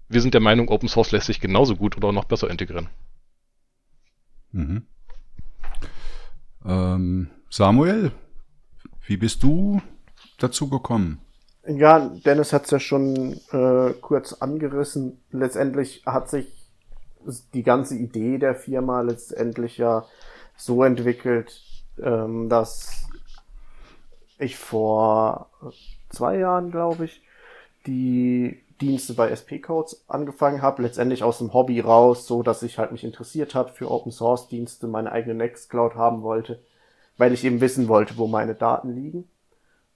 wir 0.09 0.21
sind 0.21 0.35
der 0.35 0.41
Meinung, 0.41 0.69
Open 0.69 0.87
Source 0.87 1.11
lässt 1.11 1.25
sich 1.25 1.39
genauso 1.39 1.75
gut 1.75 1.97
oder 1.97 2.11
noch 2.11 2.25
besser 2.25 2.51
integrieren. 2.51 2.87
Mhm. 4.53 4.87
Ähm, 6.65 7.29
Samuel, 7.49 8.11
wie 9.05 9.17
bist 9.17 9.43
du 9.43 9.81
dazu 10.39 10.69
gekommen? 10.69 11.19
Ja, 11.67 11.99
Dennis 12.25 12.53
hat 12.53 12.65
es 12.65 12.71
ja 12.71 12.79
schon 12.79 13.39
äh, 13.51 13.93
kurz 14.01 14.33
angerissen. 14.33 15.21
Letztendlich 15.31 16.03
hat 16.05 16.29
sich 16.29 16.47
die 17.53 17.63
ganze 17.63 17.95
Idee 17.95 18.37
der 18.37 18.55
Firma 18.55 19.01
letztendlich 19.01 19.77
ja 19.77 20.05
so 20.57 20.83
entwickelt, 20.83 21.61
ähm, 22.01 22.49
dass 22.49 23.07
ich 24.39 24.57
vor 24.57 25.49
zwei 26.09 26.37
Jahren, 26.37 26.69
glaube 26.69 27.05
ich, 27.05 27.21
die 27.87 28.61
Dienste 28.81 29.13
bei 29.13 29.29
SP 29.29 29.59
Codes 29.59 30.03
angefangen 30.07 30.61
habe, 30.61 30.81
letztendlich 30.81 31.23
aus 31.23 31.37
dem 31.37 31.53
Hobby 31.53 31.79
raus, 31.79 32.27
so 32.27 32.43
dass 32.43 32.63
ich 32.63 32.77
halt 32.77 32.91
mich 32.91 33.03
interessiert 33.03 33.55
habe 33.55 33.71
für 33.71 33.89
Open 33.89 34.11
Source 34.11 34.47
Dienste, 34.47 34.87
meine 34.87 35.11
eigene 35.11 35.35
Nextcloud 35.35 35.95
haben 35.95 36.21
wollte, 36.23 36.59
weil 37.17 37.33
ich 37.33 37.43
eben 37.43 37.61
wissen 37.61 37.87
wollte, 37.87 38.17
wo 38.17 38.27
meine 38.27 38.55
Daten 38.55 38.89
liegen. 38.89 39.29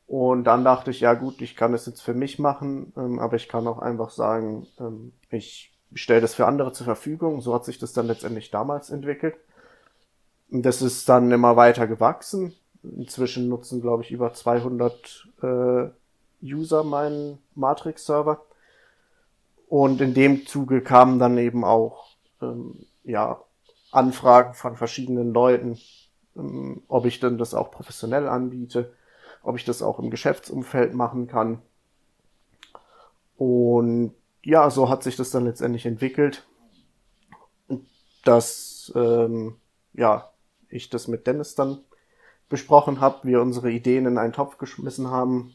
Und 0.07 0.45
dann 0.45 0.63
dachte 0.63 0.91
ich, 0.91 1.01
ja 1.01 1.13
gut, 1.13 1.41
ich 1.41 1.55
kann 1.57 1.73
das 1.73 1.85
jetzt 1.85 2.01
für 2.01 2.13
mich 2.13 2.39
machen, 2.39 2.93
ähm, 2.95 3.19
aber 3.19 3.35
ich 3.35 3.49
kann 3.49 3.67
auch 3.67 3.79
einfach 3.79 4.09
sagen, 4.09 4.65
ähm, 4.79 5.11
ich 5.29 5.73
stelle 5.93 6.21
das 6.21 6.35
für 6.35 6.45
andere 6.45 6.71
zur 6.71 6.85
Verfügung. 6.85 7.41
So 7.41 7.53
hat 7.53 7.65
sich 7.65 7.77
das 7.77 7.93
dann 7.93 8.07
letztendlich 8.07 8.49
damals 8.49 8.89
entwickelt. 8.89 9.35
Und 10.49 10.65
das 10.65 10.81
ist 10.81 11.07
dann 11.09 11.31
immer 11.31 11.57
weiter 11.57 11.87
gewachsen. 11.87 12.53
Inzwischen 12.83 13.49
nutzen, 13.49 13.81
glaube 13.81 14.03
ich, 14.03 14.11
über 14.11 14.33
200 14.33 15.27
äh, 15.41 15.89
User 16.41 16.83
meinen 16.83 17.39
Matrix-Server. 17.55 18.41
Und 19.67 20.01
in 20.01 20.13
dem 20.13 20.45
Zuge 20.47 20.81
kamen 20.81 21.19
dann 21.19 21.37
eben 21.37 21.63
auch 21.63 22.15
ähm, 22.41 22.85
ja, 23.03 23.41
Anfragen 23.91 24.53
von 24.53 24.77
verschiedenen 24.77 25.33
Leuten, 25.33 25.77
ähm, 26.35 26.83
ob 26.87 27.05
ich 27.05 27.19
denn 27.19 27.37
das 27.37 27.53
auch 27.53 27.71
professionell 27.71 28.27
anbiete 28.27 28.93
ob 29.47 29.55
ich 29.55 29.63
das 29.63 29.81
auch 29.81 29.97
im 29.99 30.09
Geschäftsumfeld 30.09 30.93
machen 30.93 31.27
kann. 31.27 31.61
Und 33.37 34.13
ja, 34.43 34.69
so 34.69 34.89
hat 34.89 35.03
sich 35.03 35.15
das 35.15 35.31
dann 35.31 35.45
letztendlich 35.45 35.85
entwickelt, 35.85 36.45
dass 38.25 38.91
ähm, 38.93 39.55
ja 39.93 40.31
ich 40.67 40.89
das 40.89 41.07
mit 41.07 41.27
Dennis 41.27 41.55
dann 41.55 41.79
besprochen 42.49 42.99
habe, 42.99 43.25
wir 43.25 43.41
unsere 43.41 43.71
Ideen 43.71 44.05
in 44.05 44.17
einen 44.17 44.33
Topf 44.33 44.57
geschmissen 44.57 45.09
haben 45.09 45.53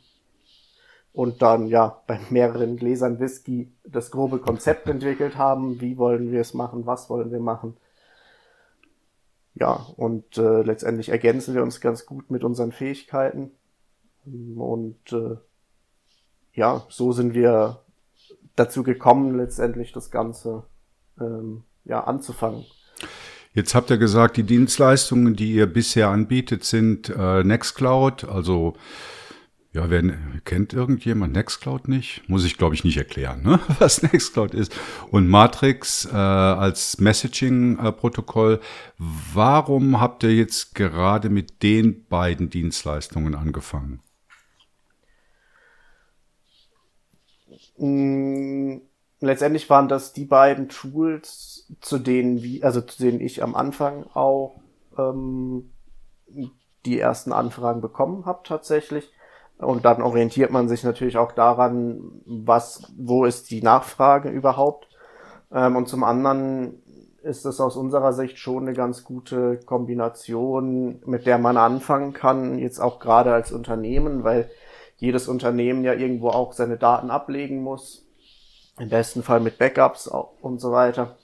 und 1.13 1.43
dann 1.43 1.67
ja 1.67 2.03
bei 2.07 2.19
mehreren 2.31 2.77
Gläsern 2.77 3.21
Whisky 3.21 3.71
das 3.85 4.11
grobe 4.11 4.39
Konzept 4.39 4.89
entwickelt 4.89 5.37
haben, 5.37 5.81
wie 5.81 5.99
wollen 5.99 6.33
wir 6.33 6.41
es 6.41 6.55
machen, 6.55 6.87
was 6.87 7.11
wollen 7.11 7.31
wir 7.31 7.41
machen. 7.41 7.77
ja, 9.55 9.87
und 9.97 10.39
äh, 10.39 10.63
letztendlich 10.63 11.11
ergänzen 11.11 11.55
wir 11.55 11.63
uns 11.63 11.81
ganz 11.81 12.07
gut 12.07 12.31
mit 12.31 12.43
unseren 12.43 12.73
Fähigkeiten. 12.73 13.51
Und 14.25 15.13
äh, 15.13 15.37
ja, 16.55 16.85
so 16.89 17.13
sind 17.13 17.35
wir 17.35 17.81
dazu 18.57 18.83
gekommen, 18.83 19.37
letztendlich 19.37 19.93
das 19.93 20.11
Ganze 20.11 20.65
ähm, 21.21 21.65
ja, 21.85 22.05
anzufangen. 22.05 22.65
Jetzt 23.55 23.75
habt 23.75 23.91
ihr 23.91 23.99
gesagt, 23.99 24.39
die 24.39 24.45
Dienstleistungen, 24.45 25.37
die 25.37 25.53
ihr 25.53 25.67
bisher 25.67 26.09
anbietet, 26.09 26.65
sind 26.65 27.11
äh, 27.11 27.45
Nextcloud, 27.45 28.25
also 28.25 28.75
ja, 29.75 29.89
wer 29.89 30.03
kennt 30.45 30.75
irgendjemand 30.75 31.33
Nextcloud 31.33 31.89
nicht? 31.89 32.29
Muss 32.29 32.45
ich, 32.45 32.59
glaube 32.59 32.75
ich, 32.75 32.85
nicht 32.85 32.99
erklären, 32.99 33.43
ne? 33.43 33.59
was 33.79 34.03
Nextcloud 34.03 34.53
ist. 34.53 34.75
Und 35.11 35.29
Matrix 35.29 36.05
äh, 36.05 36.15
als 36.15 36.99
Messaging-Protokoll. 36.99 38.61
Warum 38.99 39.99
habt 39.99 40.25
ihr 40.25 40.35
jetzt 40.35 40.75
gerade 40.75 41.31
mit 41.31 41.63
den 41.63 42.05
beiden 42.05 42.51
Dienstleistungen 42.51 43.35
angefangen? 43.35 44.03
Mm, 47.79 48.83
letztendlich 49.21 49.71
waren 49.71 49.89
das 49.89 50.13
die 50.13 50.27
beiden 50.27 50.69
Tools, 50.69 51.73
zu 51.81 51.99
denen 51.99 52.43
wie, 52.43 52.63
also 52.63 52.83
zu 52.83 53.03
denen 53.03 53.21
ich 53.21 53.43
am 53.43 53.55
Anfang 53.55 54.05
auch 54.13 54.61
ähm, 54.99 55.73
die 56.85 56.99
ersten 56.99 57.33
Anfragen 57.33 57.81
bekommen 57.81 58.27
habe 58.27 58.43
tatsächlich. 58.45 59.11
Und 59.63 59.85
dann 59.85 60.03
orientiert 60.03 60.51
man 60.51 60.69
sich 60.69 60.85
natürlich 60.85 61.17
auch 61.17 61.33
daran, 61.33 62.23
was, 62.27 62.93
wo 62.97 63.25
ist 63.25 63.51
die 63.51 63.63
Nachfrage 63.63 64.29
überhaupt. 64.29 64.89
Ähm, 65.53 65.77
und 65.77 65.89
zum 65.89 66.05
anderen 66.05 66.83
ist 67.23 67.45
es 67.47 67.61
aus 67.61 67.77
unserer 67.77 68.13
Sicht 68.13 68.39
schon 68.39 68.65
eine 68.65 68.77
ganz 68.77 69.05
gute 69.05 69.59
Kombination, 69.59 71.01
mit 71.07 71.27
der 71.27 71.39
man 71.39 71.57
anfangen 71.57 72.13
kann, 72.13 72.59
jetzt 72.59 72.81
auch 72.81 72.99
gerade 72.99 73.33
als 73.33 73.53
Unternehmen, 73.53 74.25
weil 74.25 74.51
jedes 74.97 75.29
Unternehmen 75.29 75.85
ja 75.85 75.95
irgendwo 75.95 76.31
auch 76.31 76.53
seine 76.53 76.77
Daten 76.77 77.11
ablegen 77.11 77.63
muss. 77.63 78.07
Im 78.79 78.89
besten 78.89 79.23
Fall 79.23 79.41
mit 79.41 79.59
Backups 79.59 80.09
und 80.09 80.61
so 80.61 80.73
weiter. 80.73 81.17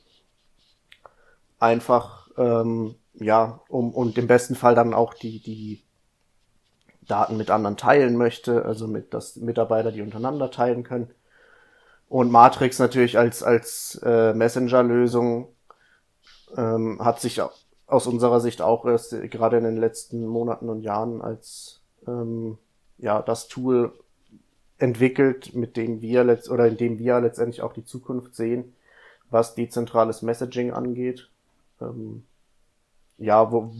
Einfach, 1.58 2.28
ähm, 2.36 2.96
ja, 3.14 3.60
um, 3.68 3.92
und 3.92 4.18
im 4.18 4.26
besten 4.26 4.54
Fall 4.54 4.74
dann 4.74 4.94
auch 4.94 5.14
die, 5.14 5.42
die 5.42 5.82
Daten 7.08 7.36
mit 7.36 7.50
anderen 7.50 7.76
teilen 7.76 8.16
möchte, 8.16 8.64
also 8.64 8.86
mit, 8.86 9.14
dass 9.14 9.36
Mitarbeiter 9.36 9.90
die 9.92 10.02
untereinander 10.02 10.50
teilen 10.50 10.84
können. 10.84 11.10
Und 12.08 12.30
Matrix 12.30 12.78
natürlich 12.78 13.18
als, 13.18 13.42
als 13.42 14.00
äh, 14.04 14.32
Messenger-Lösung 14.32 15.48
ähm, 16.56 16.98
hat 17.02 17.20
sich 17.20 17.40
aus 17.86 18.06
unserer 18.06 18.40
Sicht 18.40 18.62
auch 18.62 18.84
erst 18.84 19.10
gerade 19.30 19.58
in 19.58 19.64
den 19.64 19.76
letzten 19.76 20.26
Monaten 20.26 20.68
und 20.68 20.82
Jahren 20.82 21.20
als 21.22 21.80
ähm, 22.06 22.58
ja 22.98 23.22
das 23.22 23.48
Tool 23.48 23.92
entwickelt, 24.78 25.54
mit 25.54 25.76
dem 25.76 26.00
wir 26.00 26.24
letzt 26.24 26.50
oder 26.50 26.66
in 26.66 26.76
dem 26.76 26.98
wir 26.98 27.20
letztendlich 27.20 27.62
auch 27.62 27.72
die 27.72 27.84
Zukunft 27.84 28.34
sehen, 28.34 28.74
was 29.30 29.54
dezentrales 29.54 30.22
Messaging 30.22 30.72
angeht. 30.72 31.28
Ähm, 31.80 32.24
ja, 33.18 33.50
wo, 33.50 33.72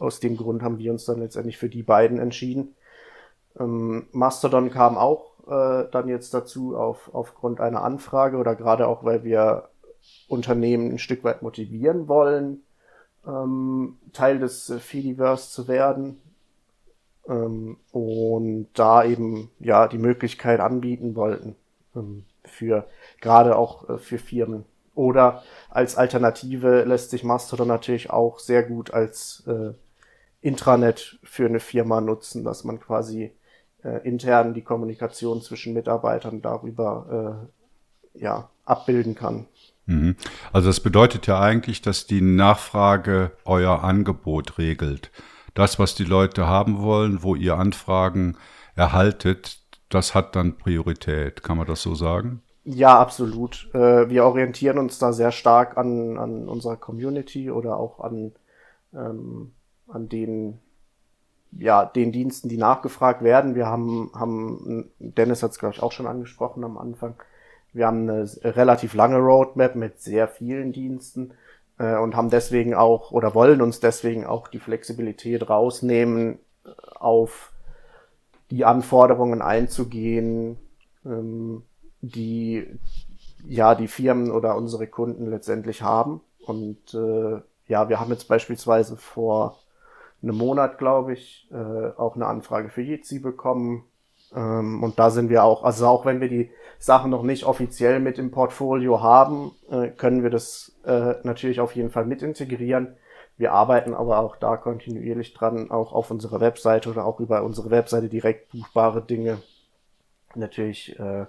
aus 0.00 0.20
dem 0.20 0.36
Grund 0.36 0.62
haben 0.62 0.78
wir 0.78 0.92
uns 0.92 1.04
dann 1.04 1.20
letztendlich 1.20 1.58
für 1.58 1.68
die 1.68 1.82
beiden 1.82 2.18
entschieden. 2.18 2.74
Ähm, 3.58 4.06
Mastodon 4.12 4.70
kam 4.70 4.96
auch 4.96 5.32
äh, 5.46 5.88
dann 5.90 6.08
jetzt 6.08 6.34
dazu 6.34 6.76
auf, 6.76 7.10
aufgrund 7.12 7.60
einer 7.60 7.82
Anfrage 7.82 8.36
oder 8.36 8.54
gerade 8.54 8.88
auch, 8.88 9.04
weil 9.04 9.24
wir 9.24 9.68
Unternehmen 10.28 10.92
ein 10.92 10.98
Stück 10.98 11.24
weit 11.24 11.42
motivieren 11.42 12.08
wollen, 12.08 12.62
ähm, 13.26 13.98
Teil 14.12 14.38
des 14.38 14.70
äh, 14.70 14.78
Fediverse 14.78 15.50
zu 15.50 15.68
werden 15.68 16.20
ähm, 17.28 17.78
und 17.92 18.68
da 18.74 19.04
eben 19.04 19.50
ja 19.58 19.88
die 19.88 19.98
Möglichkeit 19.98 20.60
anbieten 20.60 21.16
wollten 21.16 21.56
ähm, 21.94 22.24
für 22.44 22.86
gerade 23.20 23.56
auch 23.56 23.88
äh, 23.88 23.98
für 23.98 24.18
Firmen. 24.18 24.64
Oder 24.94 25.42
als 25.68 25.96
Alternative 25.96 26.84
lässt 26.84 27.10
sich 27.10 27.22
Mastodon 27.22 27.68
natürlich 27.68 28.10
auch 28.10 28.38
sehr 28.38 28.62
gut 28.62 28.94
als 28.94 29.44
äh, 29.46 29.74
Intranet 30.46 31.18
für 31.22 31.46
eine 31.46 31.60
Firma 31.60 32.00
nutzen, 32.00 32.44
dass 32.44 32.64
man 32.64 32.78
quasi 32.78 33.32
äh, 33.82 34.06
intern 34.06 34.54
die 34.54 34.62
Kommunikation 34.62 35.42
zwischen 35.42 35.74
Mitarbeitern 35.74 36.40
darüber 36.40 37.48
äh, 38.14 38.20
ja, 38.20 38.48
abbilden 38.64 39.14
kann. 39.14 39.46
Mhm. 39.86 40.16
Also 40.52 40.68
das 40.68 40.80
bedeutet 40.80 41.26
ja 41.26 41.40
eigentlich, 41.40 41.82
dass 41.82 42.06
die 42.06 42.20
Nachfrage 42.20 43.32
euer 43.44 43.82
Angebot 43.82 44.58
regelt. 44.58 45.10
Das, 45.54 45.78
was 45.78 45.94
die 45.94 46.04
Leute 46.04 46.46
haben 46.46 46.82
wollen, 46.82 47.22
wo 47.22 47.34
ihr 47.34 47.56
Anfragen 47.56 48.36
erhaltet, 48.74 49.60
das 49.88 50.14
hat 50.14 50.36
dann 50.36 50.58
Priorität. 50.58 51.42
Kann 51.42 51.56
man 51.56 51.66
das 51.66 51.82
so 51.82 51.94
sagen? 51.94 52.42
Ja, 52.64 52.98
absolut. 52.98 53.68
Äh, 53.74 54.10
wir 54.10 54.24
orientieren 54.24 54.78
uns 54.78 54.98
da 54.98 55.12
sehr 55.12 55.32
stark 55.32 55.76
an, 55.76 56.18
an 56.18 56.48
unserer 56.48 56.76
Community 56.76 57.50
oder 57.50 57.76
auch 57.76 58.00
an, 58.00 58.32
ähm, 58.92 59.52
an 59.88 60.08
den, 60.08 60.58
ja, 61.52 61.84
den 61.84 62.12
Diensten, 62.12 62.48
die 62.48 62.56
nachgefragt 62.56 63.22
werden. 63.22 63.54
Wir 63.54 63.66
haben, 63.66 64.10
haben 64.14 64.90
Dennis 64.98 65.42
hat 65.42 65.52
es, 65.52 65.58
glaube 65.58 65.74
ich, 65.74 65.82
auch 65.82 65.92
schon 65.92 66.06
angesprochen 66.06 66.64
am 66.64 66.78
Anfang. 66.78 67.14
Wir 67.72 67.86
haben 67.86 68.08
eine 68.08 68.28
relativ 68.42 68.94
lange 68.94 69.18
Roadmap 69.18 69.74
mit 69.74 70.00
sehr 70.00 70.28
vielen 70.28 70.72
Diensten 70.72 71.32
äh, 71.78 71.96
und 71.96 72.16
haben 72.16 72.30
deswegen 72.30 72.74
auch 72.74 73.10
oder 73.12 73.34
wollen 73.34 73.60
uns 73.60 73.80
deswegen 73.80 74.24
auch 74.24 74.48
die 74.48 74.60
Flexibilität 74.60 75.48
rausnehmen, 75.48 76.38
auf 76.94 77.52
die 78.50 78.64
Anforderungen 78.64 79.42
einzugehen, 79.42 80.56
ähm, 81.04 81.62
die 82.00 82.66
ja 83.46 83.74
die 83.74 83.88
Firmen 83.88 84.30
oder 84.30 84.56
unsere 84.56 84.86
Kunden 84.86 85.30
letztendlich 85.30 85.82
haben. 85.82 86.20
Und 86.44 86.94
äh, 86.94 87.40
ja, 87.68 87.88
wir 87.88 88.00
haben 88.00 88.10
jetzt 88.10 88.28
beispielsweise 88.28 88.96
vor 88.96 89.58
einem 90.22 90.36
Monat, 90.36 90.78
glaube 90.78 91.12
ich, 91.12 91.48
äh, 91.50 91.90
auch 91.96 92.16
eine 92.16 92.26
Anfrage 92.26 92.68
für 92.68 92.82
Jitsi 92.82 93.18
bekommen. 93.18 93.84
Ähm, 94.34 94.82
und 94.82 94.98
da 94.98 95.10
sind 95.10 95.28
wir 95.28 95.44
auch, 95.44 95.62
also 95.64 95.86
auch 95.86 96.04
wenn 96.04 96.20
wir 96.20 96.28
die 96.28 96.50
Sachen 96.78 97.10
noch 97.10 97.22
nicht 97.22 97.44
offiziell 97.44 98.00
mit 98.00 98.18
im 98.18 98.30
Portfolio 98.30 99.02
haben, 99.02 99.52
äh, 99.70 99.88
können 99.88 100.22
wir 100.22 100.30
das 100.30 100.76
äh, 100.84 101.14
natürlich 101.22 101.60
auf 101.60 101.74
jeden 101.74 101.90
Fall 101.90 102.06
mit 102.06 102.22
integrieren. 102.22 102.96
Wir 103.38 103.52
arbeiten 103.52 103.94
aber 103.94 104.18
auch 104.18 104.36
da 104.36 104.56
kontinuierlich 104.56 105.34
dran, 105.34 105.70
auch 105.70 105.92
auf 105.92 106.10
unserer 106.10 106.40
Webseite 106.40 106.90
oder 106.90 107.04
auch 107.04 107.20
über 107.20 107.42
unsere 107.42 107.70
Webseite 107.70 108.08
direkt 108.08 108.50
buchbare 108.50 109.02
Dinge 109.02 109.38
natürlich 110.34 110.98
äh, 110.98 111.26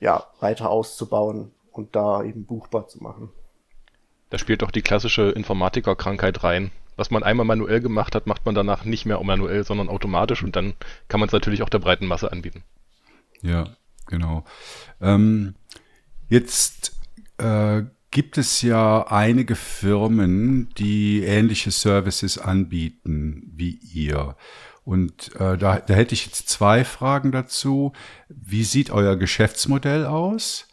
ja, 0.00 0.24
weiter 0.40 0.70
auszubauen 0.70 1.52
und 1.72 1.96
da 1.96 2.22
eben 2.22 2.44
buchbar 2.44 2.86
zu 2.88 3.02
machen. 3.02 3.30
Da 4.30 4.38
spielt 4.38 4.62
doch 4.62 4.70
die 4.70 4.82
klassische 4.82 5.30
Informatikerkrankheit 5.30 6.44
rein. 6.44 6.70
Was 7.00 7.10
man 7.10 7.22
einmal 7.22 7.46
manuell 7.46 7.80
gemacht 7.80 8.14
hat, 8.14 8.26
macht 8.26 8.44
man 8.44 8.54
danach 8.54 8.84
nicht 8.84 9.06
mehr 9.06 9.18
manuell, 9.24 9.64
sondern 9.64 9.88
automatisch 9.88 10.42
und 10.42 10.54
dann 10.54 10.74
kann 11.08 11.18
man 11.18 11.28
es 11.28 11.32
natürlich 11.32 11.62
auch 11.62 11.70
der 11.70 11.78
breiten 11.78 12.04
Masse 12.04 12.30
anbieten. 12.30 12.62
Ja, 13.40 13.70
genau. 14.04 14.44
Ähm, 15.00 15.54
jetzt 16.28 16.94
äh, 17.38 17.84
gibt 18.10 18.36
es 18.36 18.60
ja 18.60 19.06
einige 19.06 19.56
Firmen, 19.56 20.68
die 20.76 21.22
ähnliche 21.24 21.70
Services 21.70 22.36
anbieten 22.36 23.50
wie 23.50 23.78
ihr. 23.94 24.36
Und 24.84 25.34
äh, 25.36 25.56
da, 25.56 25.78
da 25.78 25.94
hätte 25.94 26.12
ich 26.12 26.26
jetzt 26.26 26.50
zwei 26.50 26.84
Fragen 26.84 27.32
dazu. 27.32 27.94
Wie 28.28 28.62
sieht 28.62 28.90
euer 28.90 29.16
Geschäftsmodell 29.16 30.04
aus? 30.04 30.68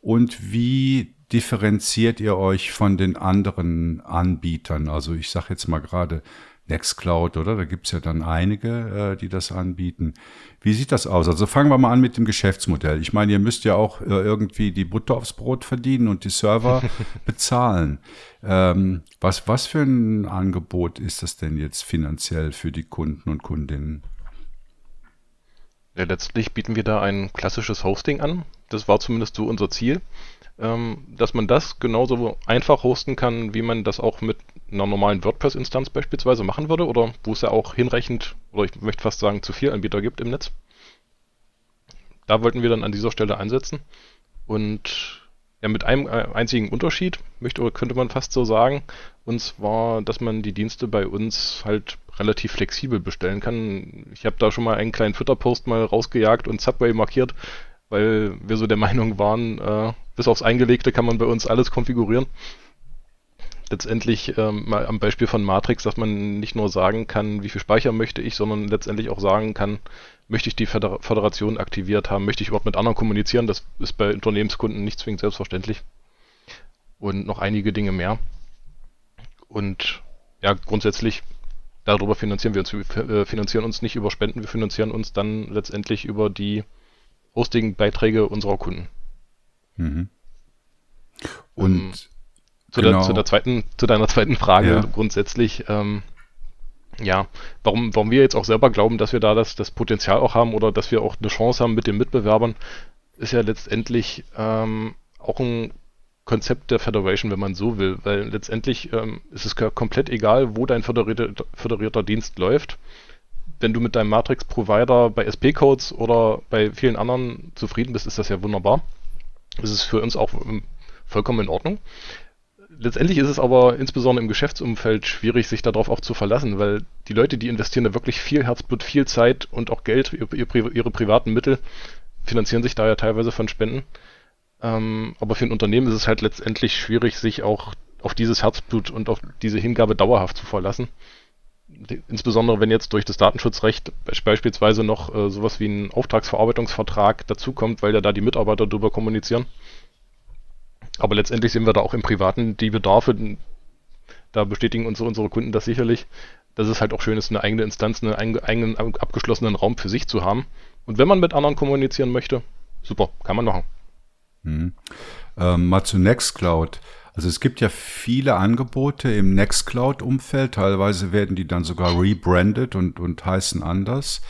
Und 0.00 0.52
wie 0.52 1.16
differenziert 1.32 2.20
ihr 2.20 2.36
euch 2.36 2.72
von 2.72 2.96
den 2.96 3.16
anderen 3.16 4.00
Anbietern? 4.02 4.88
Also 4.88 5.14
ich 5.14 5.30
sage 5.30 5.46
jetzt 5.50 5.68
mal 5.68 5.80
gerade 5.80 6.22
Nextcloud, 6.68 7.36
oder? 7.36 7.56
Da 7.56 7.64
gibt's 7.64 7.90
ja 7.90 8.00
dann 8.00 8.22
einige, 8.22 9.12
äh, 9.12 9.16
die 9.16 9.28
das 9.28 9.50
anbieten. 9.50 10.14
Wie 10.60 10.72
sieht 10.72 10.92
das 10.92 11.06
aus? 11.06 11.28
Also 11.28 11.46
fangen 11.46 11.70
wir 11.70 11.78
mal 11.78 11.92
an 11.92 12.00
mit 12.00 12.16
dem 12.16 12.24
Geschäftsmodell. 12.24 13.00
Ich 13.00 13.12
meine, 13.12 13.32
ihr 13.32 13.38
müsst 13.38 13.64
ja 13.64 13.74
auch 13.74 14.00
äh, 14.00 14.04
irgendwie 14.04 14.70
die 14.70 14.84
Butter 14.84 15.14
aufs 15.14 15.32
Brot 15.32 15.64
verdienen 15.64 16.08
und 16.08 16.24
die 16.24 16.30
Server 16.30 16.82
bezahlen. 17.26 17.98
Ähm, 18.42 19.02
was, 19.20 19.48
was 19.48 19.66
für 19.66 19.82
ein 19.82 20.26
Angebot 20.26 20.98
ist 20.98 21.22
das 21.22 21.36
denn 21.36 21.56
jetzt 21.56 21.82
finanziell 21.82 22.52
für 22.52 22.70
die 22.70 22.84
Kunden 22.84 23.28
und 23.28 23.42
Kundinnen? 23.42 24.02
Ja, 25.94 26.04
letztlich 26.04 26.52
bieten 26.52 26.76
wir 26.76 26.84
da 26.84 27.02
ein 27.02 27.32
klassisches 27.32 27.84
Hosting 27.84 28.20
an. 28.20 28.44
Das 28.70 28.88
war 28.88 29.00
zumindest 29.00 29.34
so 29.34 29.46
unser 29.46 29.68
Ziel 29.68 30.00
ähm, 30.62 31.04
dass 31.08 31.34
man 31.34 31.48
das 31.48 31.80
genauso 31.80 32.38
einfach 32.46 32.84
hosten 32.84 33.16
kann, 33.16 33.52
wie 33.52 33.62
man 33.62 33.82
das 33.82 33.98
auch 33.98 34.20
mit 34.20 34.38
einer 34.70 34.86
normalen 34.86 35.24
WordPress-Instanz 35.24 35.90
beispielsweise 35.90 36.44
machen 36.44 36.68
würde, 36.68 36.86
oder 36.86 37.12
wo 37.24 37.32
es 37.32 37.40
ja 37.40 37.50
auch 37.50 37.74
hinreichend, 37.74 38.36
oder 38.52 38.64
ich 38.64 38.80
möchte 38.80 39.02
fast 39.02 39.18
sagen, 39.18 39.42
zu 39.42 39.52
viel 39.52 39.72
Anbieter 39.72 40.00
gibt 40.00 40.20
im 40.20 40.30
Netz. 40.30 40.52
Da 42.28 42.42
wollten 42.42 42.62
wir 42.62 42.70
dann 42.70 42.84
an 42.84 42.92
dieser 42.92 43.10
Stelle 43.10 43.38
einsetzen. 43.38 43.80
Und 44.46 45.20
ja, 45.62 45.68
mit 45.68 45.84
einem 45.84 46.06
äh, 46.06 46.28
einzigen 46.32 46.68
Unterschied, 46.68 47.18
möchte 47.40 47.68
könnte 47.72 47.96
man 47.96 48.08
fast 48.08 48.32
so 48.32 48.44
sagen. 48.44 48.84
Und 49.24 49.40
zwar, 49.40 50.00
dass 50.02 50.20
man 50.20 50.42
die 50.42 50.52
Dienste 50.52 50.86
bei 50.86 51.06
uns 51.08 51.62
halt 51.64 51.98
relativ 52.18 52.52
flexibel 52.52 53.00
bestellen 53.00 53.40
kann. 53.40 54.06
Ich 54.12 54.24
habe 54.26 54.36
da 54.38 54.52
schon 54.52 54.64
mal 54.64 54.76
einen 54.76 54.92
kleinen 54.92 55.14
Twitter-Post 55.14 55.66
mal 55.66 55.84
rausgejagt 55.84 56.46
und 56.46 56.60
Subway 56.60 56.92
markiert, 56.92 57.34
weil 57.92 58.32
wir 58.40 58.56
so 58.56 58.66
der 58.66 58.78
Meinung 58.78 59.18
waren, 59.18 59.58
äh, 59.58 59.92
bis 60.16 60.26
aufs 60.26 60.40
Eingelegte 60.40 60.92
kann 60.92 61.04
man 61.04 61.18
bei 61.18 61.26
uns 61.26 61.46
alles 61.46 61.70
konfigurieren. 61.70 62.24
Letztendlich 63.68 64.36
ähm, 64.38 64.64
mal 64.66 64.86
am 64.86 64.98
Beispiel 64.98 65.26
von 65.26 65.44
Matrix, 65.44 65.82
dass 65.82 65.98
man 65.98 66.40
nicht 66.40 66.56
nur 66.56 66.70
sagen 66.70 67.06
kann, 67.06 67.42
wie 67.42 67.50
viel 67.50 67.60
Speicher 67.60 67.92
möchte 67.92 68.22
ich, 68.22 68.34
sondern 68.34 68.66
letztendlich 68.66 69.10
auch 69.10 69.20
sagen 69.20 69.52
kann, 69.52 69.78
möchte 70.26 70.48
ich 70.48 70.56
die 70.56 70.64
Föderation 70.64 71.58
aktiviert 71.58 72.10
haben, 72.10 72.24
möchte 72.24 72.42
ich 72.42 72.48
überhaupt 72.48 72.64
mit 72.64 72.78
anderen 72.78 72.96
kommunizieren, 72.96 73.46
das 73.46 73.66
ist 73.78 73.92
bei 73.98 74.14
Unternehmenskunden 74.14 74.84
nicht 74.84 74.98
zwingend 74.98 75.20
selbstverständlich. 75.20 75.82
Und 76.98 77.26
noch 77.26 77.40
einige 77.40 77.74
Dinge 77.74 77.92
mehr. 77.92 78.18
Und 79.48 80.02
ja, 80.40 80.54
grundsätzlich, 80.54 81.22
darüber 81.84 82.14
finanzieren 82.14 82.54
wir 82.54 82.60
uns. 82.60 82.72
Wir 82.72 83.10
äh, 83.10 83.26
finanzieren 83.26 83.66
uns 83.66 83.82
nicht 83.82 83.96
über 83.96 84.10
Spenden, 84.10 84.40
wir 84.40 84.48
finanzieren 84.48 84.92
uns 84.92 85.12
dann 85.12 85.52
letztendlich 85.52 86.06
über 86.06 86.30
die 86.30 86.64
Hosting-Beiträge 87.34 88.28
unserer 88.28 88.58
Kunden. 88.58 88.88
Mhm. 89.76 90.08
Und 91.54 91.72
ähm, 91.72 91.92
zu, 92.72 92.80
genau. 92.80 92.98
der, 92.98 93.00
zu, 93.02 93.12
der, 93.12 93.24
zweiten, 93.24 93.64
zu 93.76 93.86
deiner 93.86 94.08
zweiten 94.08 94.36
Frage 94.36 94.68
ja. 94.68 94.80
grundsätzlich, 94.80 95.64
ähm, 95.68 96.02
ja, 97.00 97.26
warum, 97.62 97.94
warum 97.94 98.10
wir 98.10 98.20
jetzt 98.20 98.34
auch 98.34 98.44
selber 98.44 98.70
glauben, 98.70 98.98
dass 98.98 99.12
wir 99.12 99.20
da 99.20 99.34
das, 99.34 99.54
das 99.54 99.70
Potenzial 99.70 100.18
auch 100.18 100.34
haben 100.34 100.54
oder 100.54 100.72
dass 100.72 100.90
wir 100.90 101.02
auch 101.02 101.16
eine 101.18 101.28
Chance 101.28 101.62
haben 101.62 101.74
mit 101.74 101.86
den 101.86 101.96
Mitbewerbern, 101.96 102.54
ist 103.18 103.32
ja 103.32 103.40
letztendlich 103.40 104.24
ähm, 104.36 104.94
auch 105.18 105.38
ein 105.38 105.72
Konzept 106.24 106.70
der 106.70 106.78
Federation, 106.78 107.30
wenn 107.30 107.40
man 107.40 107.54
so 107.54 107.78
will, 107.78 107.98
weil 108.04 108.28
letztendlich 108.28 108.92
ähm, 108.92 109.20
ist 109.32 109.44
es 109.44 109.56
komplett 109.56 110.08
egal, 110.08 110.56
wo 110.56 110.66
dein 110.66 110.82
föderierter, 110.82 111.44
föderierter 111.54 112.02
Dienst 112.02 112.38
läuft. 112.38 112.78
Wenn 113.62 113.72
du 113.72 113.80
mit 113.80 113.96
deinem 113.96 114.10
Matrix-Provider 114.10 115.10
bei 115.10 115.24
SP-Codes 115.24 115.92
oder 115.92 116.42
bei 116.50 116.70
vielen 116.72 116.96
anderen 116.96 117.52
zufrieden 117.54 117.92
bist, 117.92 118.06
ist 118.06 118.18
das 118.18 118.28
ja 118.28 118.42
wunderbar. 118.42 118.82
Das 119.60 119.70
ist 119.70 119.82
für 119.82 120.00
uns 120.00 120.16
auch 120.16 120.32
ähm, 120.34 120.64
vollkommen 121.06 121.40
in 121.40 121.48
Ordnung 121.48 121.78
letztendlich 122.78 123.18
ist 123.18 123.28
es 123.28 123.38
aber 123.38 123.76
insbesondere 123.76 124.22
im 124.22 124.28
Geschäftsumfeld 124.28 125.06
schwierig, 125.06 125.48
sich 125.48 125.62
darauf 125.62 125.88
auch 125.88 126.00
zu 126.00 126.14
verlassen, 126.14 126.58
weil 126.58 126.82
die 127.08 127.12
Leute, 127.12 127.38
die 127.38 127.48
investieren 127.48 127.84
da 127.84 127.94
wirklich 127.94 128.20
viel 128.20 128.44
Herzblut, 128.44 128.82
viel 128.82 129.06
Zeit 129.06 129.48
und 129.50 129.70
auch 129.70 129.84
Geld, 129.84 130.12
ihre, 130.12 130.90
privaten 130.90 131.32
Mittel, 131.32 131.58
finanzieren 132.24 132.62
sich 132.62 132.74
da 132.74 132.86
ja 132.86 132.94
teilweise 132.94 133.32
von 133.32 133.48
Spenden. 133.48 133.82
Ähm, 134.62 135.16
aber 135.20 135.34
für 135.34 135.44
ein 135.44 135.52
Unternehmen 135.52 135.88
ist 135.88 135.94
es 135.94 136.08
halt 136.08 136.20
letztendlich 136.20 136.76
schwierig, 136.76 137.18
sich 137.18 137.42
auch 137.42 137.74
auf 138.00 138.14
dieses 138.14 138.42
Herzblut 138.42 138.90
und 138.90 139.08
auf 139.08 139.20
diese 139.42 139.58
Hingabe 139.58 139.94
dauerhaft 139.94 140.36
zu 140.36 140.46
verlassen. 140.46 140.88
Insbesondere 142.08 142.60
wenn 142.60 142.70
jetzt 142.70 142.92
durch 142.92 143.04
das 143.04 143.16
Datenschutzrecht 143.16 143.92
beispielsweise 144.24 144.84
noch 144.84 145.14
äh, 145.14 145.30
sowas 145.30 145.60
wie 145.60 145.66
ein 145.66 145.90
Auftragsverarbeitungsvertrag 145.90 147.26
dazukommt, 147.26 147.82
weil 147.82 147.94
ja 147.94 148.00
da 148.00 148.12
die 148.12 148.20
Mitarbeiter 148.20 148.66
darüber 148.66 148.90
kommunizieren 148.90 149.46
aber 150.98 151.14
letztendlich 151.14 151.52
sehen 151.52 151.66
wir 151.66 151.72
da 151.72 151.80
auch 151.80 151.94
im 151.94 152.02
Privaten 152.02 152.56
die 152.56 152.70
Bedarfe. 152.70 153.36
Da 154.32 154.44
bestätigen 154.44 154.86
unsere, 154.86 155.08
unsere 155.08 155.28
Kunden 155.28 155.52
das 155.52 155.64
sicherlich, 155.64 156.06
dass 156.54 156.68
es 156.68 156.80
halt 156.80 156.92
auch 156.92 157.02
schön 157.02 157.18
ist, 157.18 157.30
eine 157.30 157.42
eigene 157.42 157.62
Instanz, 157.62 158.02
einen 158.02 158.38
eigenen 158.38 158.76
abgeschlossenen 158.76 159.54
Raum 159.54 159.76
für 159.76 159.88
sich 159.88 160.06
zu 160.06 160.24
haben. 160.24 160.46
Und 160.86 160.98
wenn 160.98 161.08
man 161.08 161.20
mit 161.20 161.34
anderen 161.34 161.56
kommunizieren 161.56 162.10
möchte, 162.10 162.42
super, 162.82 163.10
kann 163.24 163.36
man 163.36 163.44
machen. 163.44 163.64
Mhm. 164.42 164.72
Ähm, 165.36 165.68
mal 165.68 165.84
zu 165.84 165.98
Nextcloud. 165.98 166.80
Also 167.14 167.28
es 167.28 167.40
gibt 167.40 167.60
ja 167.60 167.68
viele 167.68 168.36
Angebote 168.36 169.12
im 169.12 169.34
Nextcloud-Umfeld. 169.34 170.54
Teilweise 170.54 171.12
werden 171.12 171.36
die 171.36 171.46
dann 171.46 171.64
sogar 171.64 172.00
rebranded 172.00 172.74
und, 172.74 172.98
und 172.98 173.24
heißen 173.24 173.62
anders. 173.62 174.22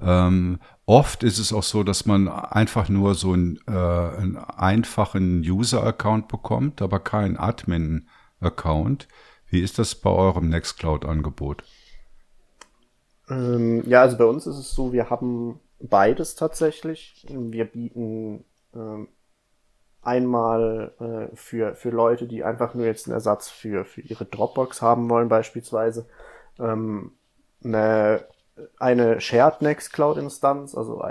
Ähm, 0.00 0.58
Oft 0.84 1.22
ist 1.22 1.38
es 1.38 1.52
auch 1.52 1.62
so, 1.62 1.84
dass 1.84 2.06
man 2.06 2.28
einfach 2.28 2.88
nur 2.88 3.14
so 3.14 3.32
einen, 3.32 3.58
äh, 3.68 3.70
einen 3.70 4.36
einfachen 4.36 5.40
User-Account 5.40 6.26
bekommt, 6.26 6.82
aber 6.82 6.98
keinen 6.98 7.36
Admin-Account. 7.36 9.06
Wie 9.48 9.60
ist 9.60 9.78
das 9.78 9.94
bei 9.94 10.10
eurem 10.10 10.48
Nextcloud-Angebot? 10.48 11.62
Ähm, 13.28 13.84
ja, 13.86 14.02
also 14.02 14.18
bei 14.18 14.24
uns 14.24 14.46
ist 14.46 14.58
es 14.58 14.72
so, 14.72 14.92
wir 14.92 15.08
haben 15.08 15.60
beides 15.78 16.34
tatsächlich. 16.34 17.26
Wir 17.28 17.64
bieten 17.64 18.44
ähm, 18.74 19.08
einmal 20.02 20.92
äh, 21.00 21.36
für, 21.36 21.74
für 21.74 21.90
Leute, 21.90 22.26
die 22.26 22.44
einfach 22.44 22.74
nur 22.74 22.86
jetzt 22.86 23.06
einen 23.06 23.14
Ersatz 23.14 23.48
für, 23.48 23.84
für 23.84 24.00
ihre 24.00 24.24
Dropbox 24.24 24.82
haben 24.82 25.08
wollen, 25.08 25.28
beispielsweise, 25.28 26.06
ähm, 26.58 27.12
eine 27.64 28.24
eine 28.78 29.20
Shared 29.20 29.62
Nextcloud 29.62 30.18
Instanz, 30.18 30.74
also 30.74 31.02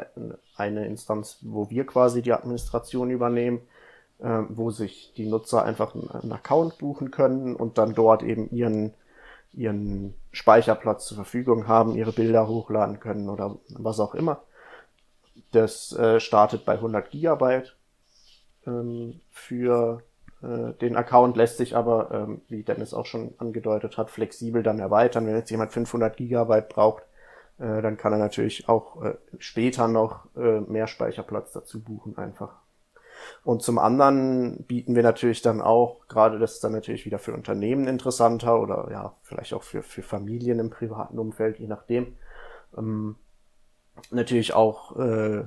eine 0.55 0.85
Instanz, 0.85 1.39
wo 1.41 1.69
wir 1.69 1.85
quasi 1.85 2.21
die 2.21 2.33
Administration 2.33 3.09
übernehmen, 3.09 3.61
äh, 4.19 4.41
wo 4.49 4.71
sich 4.71 5.13
die 5.17 5.27
Nutzer 5.27 5.63
einfach 5.63 5.95
einen 5.95 6.31
Account 6.31 6.77
buchen 6.77 7.11
können 7.11 7.55
und 7.55 7.77
dann 7.77 7.93
dort 7.93 8.23
eben 8.23 8.49
ihren, 8.51 8.93
ihren 9.53 10.13
Speicherplatz 10.31 11.07
zur 11.07 11.15
Verfügung 11.15 11.67
haben, 11.67 11.95
ihre 11.95 12.11
Bilder 12.11 12.47
hochladen 12.47 12.99
können 12.99 13.29
oder 13.29 13.57
was 13.69 13.99
auch 13.99 14.13
immer. 14.13 14.43
Das 15.51 15.91
äh, 15.93 16.19
startet 16.19 16.65
bei 16.65 16.73
100 16.73 17.09
Gigabyte 17.09 17.75
ähm, 18.65 19.19
für 19.31 20.01
äh, 20.41 20.73
den 20.81 20.95
Account 20.95 21.37
lässt 21.37 21.57
sich 21.57 21.75
aber, 21.75 22.11
ähm, 22.11 22.41
wie 22.47 22.63
Dennis 22.63 22.93
auch 22.93 23.05
schon 23.05 23.33
angedeutet 23.37 23.97
hat, 23.97 24.09
flexibel 24.09 24.63
dann 24.63 24.79
erweitern. 24.79 25.25
Wenn 25.27 25.35
jetzt 25.35 25.51
jemand 25.51 25.71
500 25.71 26.17
Gigabyte 26.17 26.69
braucht, 26.69 27.03
äh, 27.59 27.81
dann 27.81 27.97
kann 27.97 28.13
er 28.13 28.19
natürlich 28.19 28.67
auch 28.67 29.03
äh, 29.03 29.15
später 29.37 29.87
noch 29.87 30.25
äh, 30.35 30.61
mehr 30.61 30.87
Speicherplatz 30.87 31.51
dazu 31.51 31.81
buchen 31.81 32.17
einfach. 32.17 32.55
Und 33.43 33.61
zum 33.61 33.77
anderen 33.77 34.63
bieten 34.63 34.95
wir 34.95 35.03
natürlich 35.03 35.43
dann 35.43 35.61
auch, 35.61 36.07
gerade 36.07 36.39
das 36.39 36.53
ist 36.53 36.63
dann 36.63 36.71
natürlich 36.71 37.05
wieder 37.05 37.19
für 37.19 37.33
Unternehmen 37.33 37.87
interessanter 37.87 38.59
oder 38.59 38.87
ja, 38.91 39.15
vielleicht 39.21 39.53
auch 39.53 39.63
für, 39.63 39.83
für 39.83 40.01
Familien 40.01 40.59
im 40.59 40.71
privaten 40.71 41.19
Umfeld, 41.19 41.59
je 41.59 41.67
nachdem, 41.67 42.15
ähm, 42.75 43.15
natürlich 44.09 44.53
auch 44.53 44.97
äh, 44.97 45.43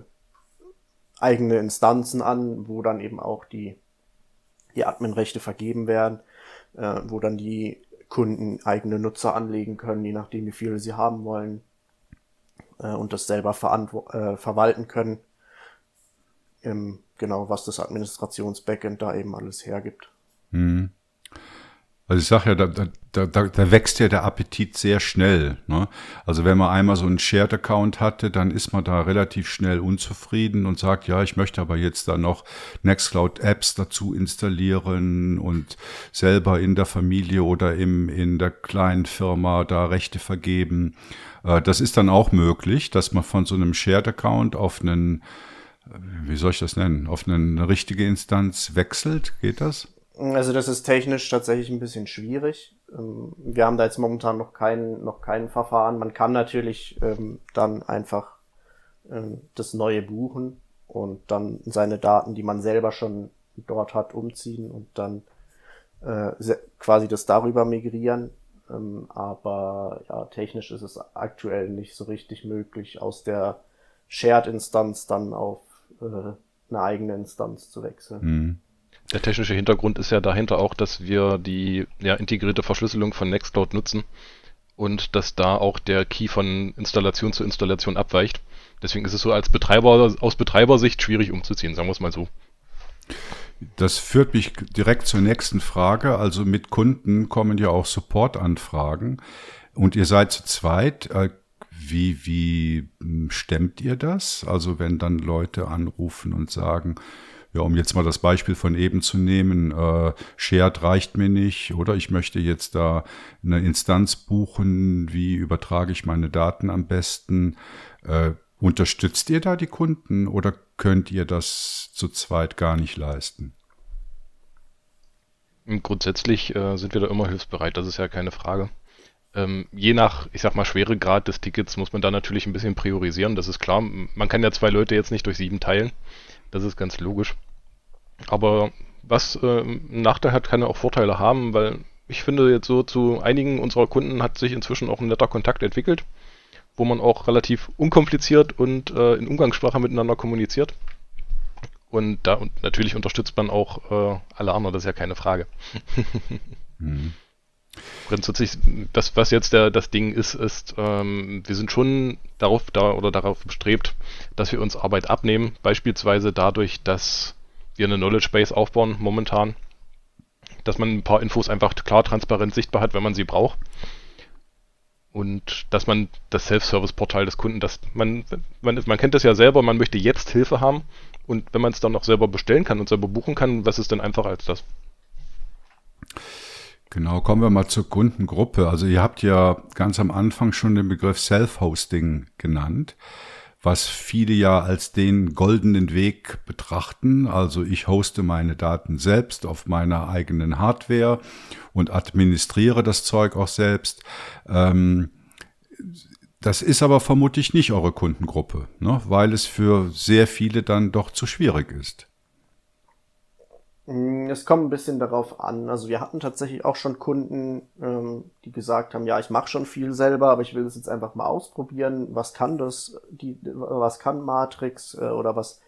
eigene 1.20 1.58
Instanzen 1.58 2.22
an, 2.22 2.68
wo 2.68 2.82
dann 2.82 3.00
eben 3.00 3.20
auch 3.20 3.44
die, 3.44 3.76
die 4.74 4.84
Adminrechte 4.84 5.40
vergeben 5.40 5.86
werden, 5.86 6.20
äh, 6.74 7.00
wo 7.04 7.20
dann 7.20 7.36
die 7.36 7.82
Kunden 8.08 8.60
eigene 8.64 8.98
Nutzer 8.98 9.34
anlegen 9.34 9.76
können, 9.76 10.04
je 10.04 10.12
nachdem, 10.12 10.46
wie 10.46 10.52
viele 10.52 10.78
sie 10.78 10.92
haben 10.92 11.24
wollen 11.24 11.62
äh, 12.78 12.92
und 12.92 13.12
das 13.12 13.26
selber 13.26 13.50
äh, 13.50 14.36
verwalten 14.36 14.88
können. 14.88 15.18
Ähm, 16.62 17.00
genau, 17.18 17.48
was 17.48 17.64
das 17.64 17.80
Administrations-Backend 17.80 19.02
da 19.02 19.14
eben 19.14 19.34
alles 19.34 19.66
hergibt. 19.66 20.10
Hm. 20.50 20.90
Also 22.06 22.20
ich 22.20 22.26
sage 22.26 22.51
ja, 22.51 22.55
da, 22.55 22.66
da, 22.66 23.26
da, 23.26 23.44
da 23.47 23.70
wächst 23.70 23.98
ja 23.98 24.09
der 24.09 24.24
Appetit 24.24 24.76
sehr 24.76 25.01
schnell. 25.01 25.56
Ne? 25.66 25.89
Also 26.26 26.44
wenn 26.44 26.59
man 26.59 26.70
einmal 26.70 26.97
so 26.97 27.06
einen 27.06 27.18
Shared-Account 27.18 27.98
hatte, 27.98 28.31
dann 28.31 28.51
ist 28.51 28.74
man 28.74 28.85
da 28.85 29.01
relativ 29.01 29.48
schnell 29.48 29.78
unzufrieden 29.78 30.66
und 30.66 30.78
sagt, 30.78 31.09
ja, 31.09 31.22
ich 31.22 31.39
möchte 31.39 31.62
aber 31.62 31.78
jetzt 31.78 32.06
da 32.09 32.18
noch 32.18 32.44
Nextcloud-Apps 32.82 33.74
dazu 33.74 34.12
installieren 34.12 35.39
und 35.39 35.78
selber 36.12 36.60
in 36.60 36.74
der 36.74 36.85
Familie 36.85 37.43
oder 37.43 37.74
im, 37.74 38.10
in 38.10 38.39
der 38.39 38.51
kleinen 38.51 39.06
Firma 39.06 39.64
da 39.64 39.86
Rechte 39.86 40.18
vergeben. 40.18 40.97
Äh, 41.43 41.62
das 41.62 41.81
ist 41.81 41.97
dann 41.97 42.10
auch 42.10 42.32
möglich, 42.32 42.90
dass 42.90 43.12
man 43.12 43.24
von 43.24 43.47
so 43.47 43.55
einem 43.55 43.72
Shared-Account 43.72 44.56
auf 44.56 44.82
einen, 44.82 45.22
äh, 45.86 45.98
wie 46.26 46.36
soll 46.36 46.51
ich 46.51 46.59
das 46.59 46.76
nennen, 46.76 47.06
auf 47.06 47.26
eine 47.26 47.66
richtige 47.66 48.06
Instanz 48.06 48.72
wechselt. 48.74 49.32
Geht 49.40 49.62
das? 49.62 49.93
Also 50.16 50.52
das 50.52 50.68
ist 50.68 50.84
technisch 50.84 51.28
tatsächlich 51.28 51.70
ein 51.70 51.80
bisschen 51.80 52.06
schwierig. 52.06 52.76
Ähm, 52.92 53.32
wir 53.36 53.66
haben 53.66 53.76
da 53.76 53.84
jetzt 53.84 53.98
momentan 53.98 54.38
noch 54.38 54.52
kein, 54.52 55.02
noch 55.02 55.20
kein 55.20 55.48
Verfahren. 55.48 55.98
Man 55.98 56.14
kann 56.14 56.32
natürlich 56.32 57.00
ähm, 57.02 57.40
dann 57.52 57.82
einfach 57.82 58.36
ähm, 59.10 59.40
das 59.54 59.74
Neue 59.74 60.02
buchen 60.02 60.60
und 60.86 61.20
dann 61.26 61.60
seine 61.64 61.98
Daten, 61.98 62.34
die 62.34 62.44
man 62.44 62.62
selber 62.62 62.92
schon 62.92 63.30
dort 63.56 63.94
hat, 63.94 64.14
umziehen 64.14 64.70
und 64.70 64.86
dann 64.94 65.22
äh, 66.02 66.32
quasi 66.78 67.08
das 67.08 67.26
darüber 67.26 67.64
migrieren. 67.64 68.30
Ähm, 68.70 69.06
aber 69.08 70.02
ja, 70.08 70.24
technisch 70.26 70.70
ist 70.70 70.82
es 70.82 70.98
aktuell 71.14 71.68
nicht 71.68 71.96
so 71.96 72.04
richtig 72.04 72.44
möglich, 72.44 73.02
aus 73.02 73.24
der 73.24 73.60
Shared-Instanz 74.08 75.06
dann 75.06 75.34
auf 75.34 75.60
äh, 76.00 76.04
eine 76.70 76.82
eigene 76.82 77.14
Instanz 77.14 77.70
zu 77.70 77.82
wechseln. 77.82 78.20
Mhm. 78.22 78.60
Der 79.14 79.22
technische 79.22 79.54
Hintergrund 79.54 80.00
ist 80.00 80.10
ja 80.10 80.20
dahinter 80.20 80.58
auch, 80.58 80.74
dass 80.74 81.04
wir 81.04 81.38
die 81.38 81.86
ja, 82.00 82.14
integrierte 82.14 82.64
Verschlüsselung 82.64 83.14
von 83.14 83.30
Nextcloud 83.30 83.72
nutzen 83.72 84.02
und 84.74 85.14
dass 85.14 85.36
da 85.36 85.56
auch 85.56 85.78
der 85.78 86.04
Key 86.04 86.26
von 86.26 86.74
Installation 86.76 87.32
zu 87.32 87.44
Installation 87.44 87.96
abweicht. 87.96 88.40
Deswegen 88.82 89.04
ist 89.04 89.12
es 89.12 89.22
so 89.22 89.32
als 89.32 89.48
Betreiber, 89.48 90.16
aus 90.20 90.34
Betreibersicht 90.34 91.00
schwierig 91.00 91.30
umzuziehen, 91.30 91.76
sagen 91.76 91.86
wir 91.86 91.92
es 91.92 92.00
mal 92.00 92.10
so. 92.10 92.26
Das 93.76 93.98
führt 93.98 94.34
mich 94.34 94.52
direkt 94.76 95.06
zur 95.06 95.20
nächsten 95.20 95.60
Frage. 95.60 96.18
Also 96.18 96.44
mit 96.44 96.70
Kunden 96.70 97.28
kommen 97.28 97.56
ja 97.56 97.68
auch 97.68 97.86
Support-Anfragen 97.86 99.18
und 99.74 99.94
ihr 99.94 100.06
seid 100.06 100.32
zu 100.32 100.44
zweit. 100.44 101.06
Äh, 101.12 101.30
wie, 101.70 102.26
wie 102.26 102.88
hm, 103.00 103.30
stemmt 103.30 103.80
ihr 103.80 103.94
das? 103.94 104.44
Also 104.44 104.80
wenn 104.80 104.98
dann 104.98 105.20
Leute 105.20 105.68
anrufen 105.68 106.32
und 106.32 106.50
sagen, 106.50 106.96
ja, 107.55 107.60
um 107.60 107.76
jetzt 107.76 107.94
mal 107.94 108.02
das 108.05 108.18
Beispiel 108.18 108.56
von 108.56 108.74
eben 108.74 109.01
zu 109.01 109.16
nehmen, 109.16 109.70
äh, 109.70 110.12
Shared 110.36 110.82
reicht 110.82 111.16
mir 111.16 111.28
nicht 111.28 111.72
oder 111.74 111.94
ich 111.94 112.10
möchte 112.10 112.40
jetzt 112.40 112.74
da 112.74 113.05
eine 113.44 113.60
Instanz 113.60 114.16
buchen, 114.16 115.12
wie 115.12 115.35
übertrage 115.35 115.93
ich 115.93 116.05
meine 116.05 116.28
Daten 116.28 116.68
am 116.68 116.86
besten? 116.86 117.56
Äh, 118.02 118.32
unterstützt 118.59 119.31
ihr 119.31 119.40
da 119.40 119.55
die 119.55 119.68
Kunden 119.68 120.26
oder 120.26 120.52
könnt 120.76 121.12
ihr 121.12 121.24
das 121.24 121.90
zu 121.93 122.09
zweit 122.09 122.56
gar 122.56 122.76
nicht 122.76 122.97
leisten? 122.97 123.52
Grundsätzlich 125.82 126.55
äh, 126.56 126.76
sind 126.76 126.93
wir 126.93 127.02
da 127.02 127.06
immer 127.06 127.28
hilfsbereit, 127.28 127.76
das 127.76 127.86
ist 127.86 127.98
ja 127.98 128.09
keine 128.09 128.32
Frage. 128.32 128.68
Ähm, 129.35 129.66
je 129.72 129.94
nach, 129.94 130.28
ich 130.32 130.43
sag 130.43 130.55
mal, 130.55 130.64
Schweregrad 130.64 131.28
des 131.28 131.40
Tickets 131.40 131.76
muss 131.76 131.93
man 131.93 132.02
da 132.02 132.10
natürlich 132.10 132.47
ein 132.47 132.52
bisschen 132.52 132.74
priorisieren, 132.74 133.36
das 133.36 133.48
ist 133.48 133.60
klar. 133.60 133.81
Man 133.81 134.28
kann 134.28 134.43
ja 134.43 134.51
zwei 134.51 134.70
Leute 134.70 134.94
jetzt 134.94 135.10
nicht 135.10 135.26
durch 135.26 135.36
sieben 135.36 135.60
teilen, 135.60 135.93
das 136.55 136.62
ist 136.62 136.76
ganz 136.76 137.01
logisch. 137.01 137.35
Aber 138.28 138.70
was 139.02 139.36
äh, 139.43 139.60
einen 139.60 140.02
Nachteil 140.02 140.32
hat, 140.32 140.48
kann 140.48 140.60
ja 140.60 140.68
auch 140.68 140.76
Vorteile 140.76 141.18
haben, 141.18 141.52
weil 141.52 141.81
ich 142.06 142.22
finde 142.22 142.51
jetzt 142.51 142.68
so 142.68 142.85
zu 142.85 143.20
einigen 143.20 143.59
unserer 143.59 143.89
Kunden 143.89 144.22
hat 144.22 144.39
sich 144.39 144.52
inzwischen 144.52 144.89
auch 144.89 145.01
ein 145.01 145.09
netter 145.09 145.26
Kontakt 145.26 145.64
entwickelt, 145.64 146.05
wo 146.76 146.85
man 146.85 147.01
auch 147.01 147.26
relativ 147.26 147.70
unkompliziert 147.76 148.56
und 148.59 148.93
äh, 148.93 149.14
in 149.14 149.26
Umgangssprache 149.26 149.81
miteinander 149.81 150.14
kommuniziert. 150.14 150.74
Und 151.90 152.20
da 152.22 152.35
und 152.35 152.62
natürlich 152.62 152.94
unterstützt 152.94 153.36
man 153.36 153.51
auch 153.51 153.90
äh, 153.90 154.20
alle 154.36 154.52
anderen, 154.52 154.74
das 154.74 154.82
ist 154.82 154.86
ja 154.86 154.93
keine 154.93 155.16
Frage. 155.16 155.47
mhm. 156.78 157.14
Grundsätzlich, 158.09 158.59
das, 158.92 159.16
was 159.16 159.30
jetzt 159.30 159.52
der, 159.52 159.70
das 159.70 159.90
Ding 159.90 160.12
ist, 160.12 160.34
ist, 160.34 160.74
ähm, 160.76 161.42
wir 161.46 161.56
sind 161.56 161.70
schon 161.70 162.18
darauf 162.38 162.70
da 162.70 162.92
oder 162.92 163.10
darauf 163.10 163.44
bestrebt, 163.44 163.94
dass 164.36 164.52
wir 164.52 164.60
uns 164.60 164.76
Arbeit 164.76 165.10
abnehmen, 165.10 165.56
beispielsweise 165.62 166.32
dadurch, 166.32 166.82
dass 166.82 167.34
wir 167.76 167.86
eine 167.86 167.96
Knowledge 167.96 168.28
Base 168.30 168.56
aufbauen 168.56 168.96
momentan, 168.98 169.56
dass 170.64 170.78
man 170.78 170.90
ein 170.90 171.02
paar 171.02 171.22
Infos 171.22 171.48
einfach 171.48 171.74
klar 171.74 172.05
transparent 172.05 172.55
sichtbar 172.55 172.82
hat, 172.82 172.94
wenn 172.94 173.02
man 173.02 173.14
sie 173.14 173.24
braucht. 173.24 173.59
Und 175.12 175.66
dass 175.70 175.86
man 175.86 176.09
das 176.30 176.46
Self-Service-Portal 176.46 177.24
des 177.24 177.36
Kunden, 177.36 177.60
dass 177.60 177.80
man, 177.92 178.24
man, 178.60 178.82
man 178.84 178.98
kennt 178.98 179.14
das 179.14 179.22
ja 179.22 179.34
selber, 179.34 179.62
man 179.62 179.78
möchte 179.78 179.96
jetzt 179.96 180.30
Hilfe 180.30 180.60
haben 180.60 180.82
und 181.26 181.48
wenn 181.52 181.60
man 181.60 181.72
es 181.72 181.80
dann 181.80 181.92
noch 181.92 182.02
selber 182.05 182.26
bestellen 182.26 182.64
kann 182.64 182.80
und 182.80 182.88
selber 182.88 183.06
buchen 183.06 183.36
kann, 183.36 183.64
was 183.64 183.78
ist 183.78 183.92
denn 183.92 184.01
einfacher 184.01 184.30
als 184.30 184.44
das? 184.44 184.64
Genau, 186.94 187.20
kommen 187.20 187.42
wir 187.42 187.50
mal 187.50 187.66
zur 187.66 187.88
Kundengruppe. 187.88 188.68
Also 188.68 188.86
ihr 188.86 189.02
habt 189.02 189.20
ja 189.22 189.56
ganz 189.74 189.98
am 189.98 190.12
Anfang 190.12 190.52
schon 190.52 190.76
den 190.76 190.88
Begriff 190.88 191.18
Self-Hosting 191.18 192.26
genannt, 192.38 192.94
was 193.60 193.88
viele 193.88 194.32
ja 194.32 194.60
als 194.60 194.92
den 194.92 195.34
goldenen 195.34 195.92
Weg 195.92 196.44
betrachten. 196.46 197.26
Also 197.26 197.64
ich 197.64 197.88
hoste 197.88 198.22
meine 198.22 198.54
Daten 198.54 198.98
selbst 198.98 199.44
auf 199.44 199.66
meiner 199.66 200.08
eigenen 200.08 200.60
Hardware 200.60 201.18
und 201.72 201.90
administriere 201.90 202.84
das 202.84 203.02
Zeug 203.02 203.34
auch 203.34 203.48
selbst. 203.48 204.04
Ähm, 204.48 205.10
das 206.40 206.62
ist 206.62 206.80
aber 206.80 207.00
vermutlich 207.00 207.54
nicht 207.54 207.72
eure 207.72 207.90
Kundengruppe, 207.90 208.68
ne? 208.78 209.02
weil 209.08 209.32
es 209.32 209.46
für 209.46 209.90
sehr 209.90 210.28
viele 210.28 210.62
dann 210.62 210.92
doch 210.92 211.10
zu 211.10 211.26
schwierig 211.26 211.72
ist. 211.72 212.06
Mm, 213.86 214.31
es 214.31 214.47
kommt 214.47 214.65
ein 214.65 214.70
bisschen 214.70 214.98
darauf 214.98 215.40
an. 215.40 215.69
Also 215.69 215.89
wir 215.89 216.01
hatten 216.01 216.20
tatsächlich 216.20 216.65
auch 216.65 216.77
schon 216.77 216.98
Kunden, 216.98 217.62
ähm, 217.81 218.31
die 218.44 218.52
gesagt 218.52 218.94
haben, 218.94 219.06
ja, 219.06 219.19
ich 219.19 219.31
mache 219.31 219.48
schon 219.48 219.66
viel 219.66 219.93
selber, 219.93 220.31
aber 220.31 220.43
ich 220.43 220.55
will 220.55 220.65
das 220.65 220.77
jetzt 220.77 220.89
einfach 220.89 221.15
mal 221.15 221.27
ausprobieren. 221.27 222.15
Was 222.15 222.32
kann 222.35 222.56
das? 222.59 223.01
Die, 223.11 223.39
was 223.43 223.98
kann 223.98 224.23
Matrix 224.23 224.94
äh, 224.94 225.11
oder 225.11 225.36
was, 225.36 225.61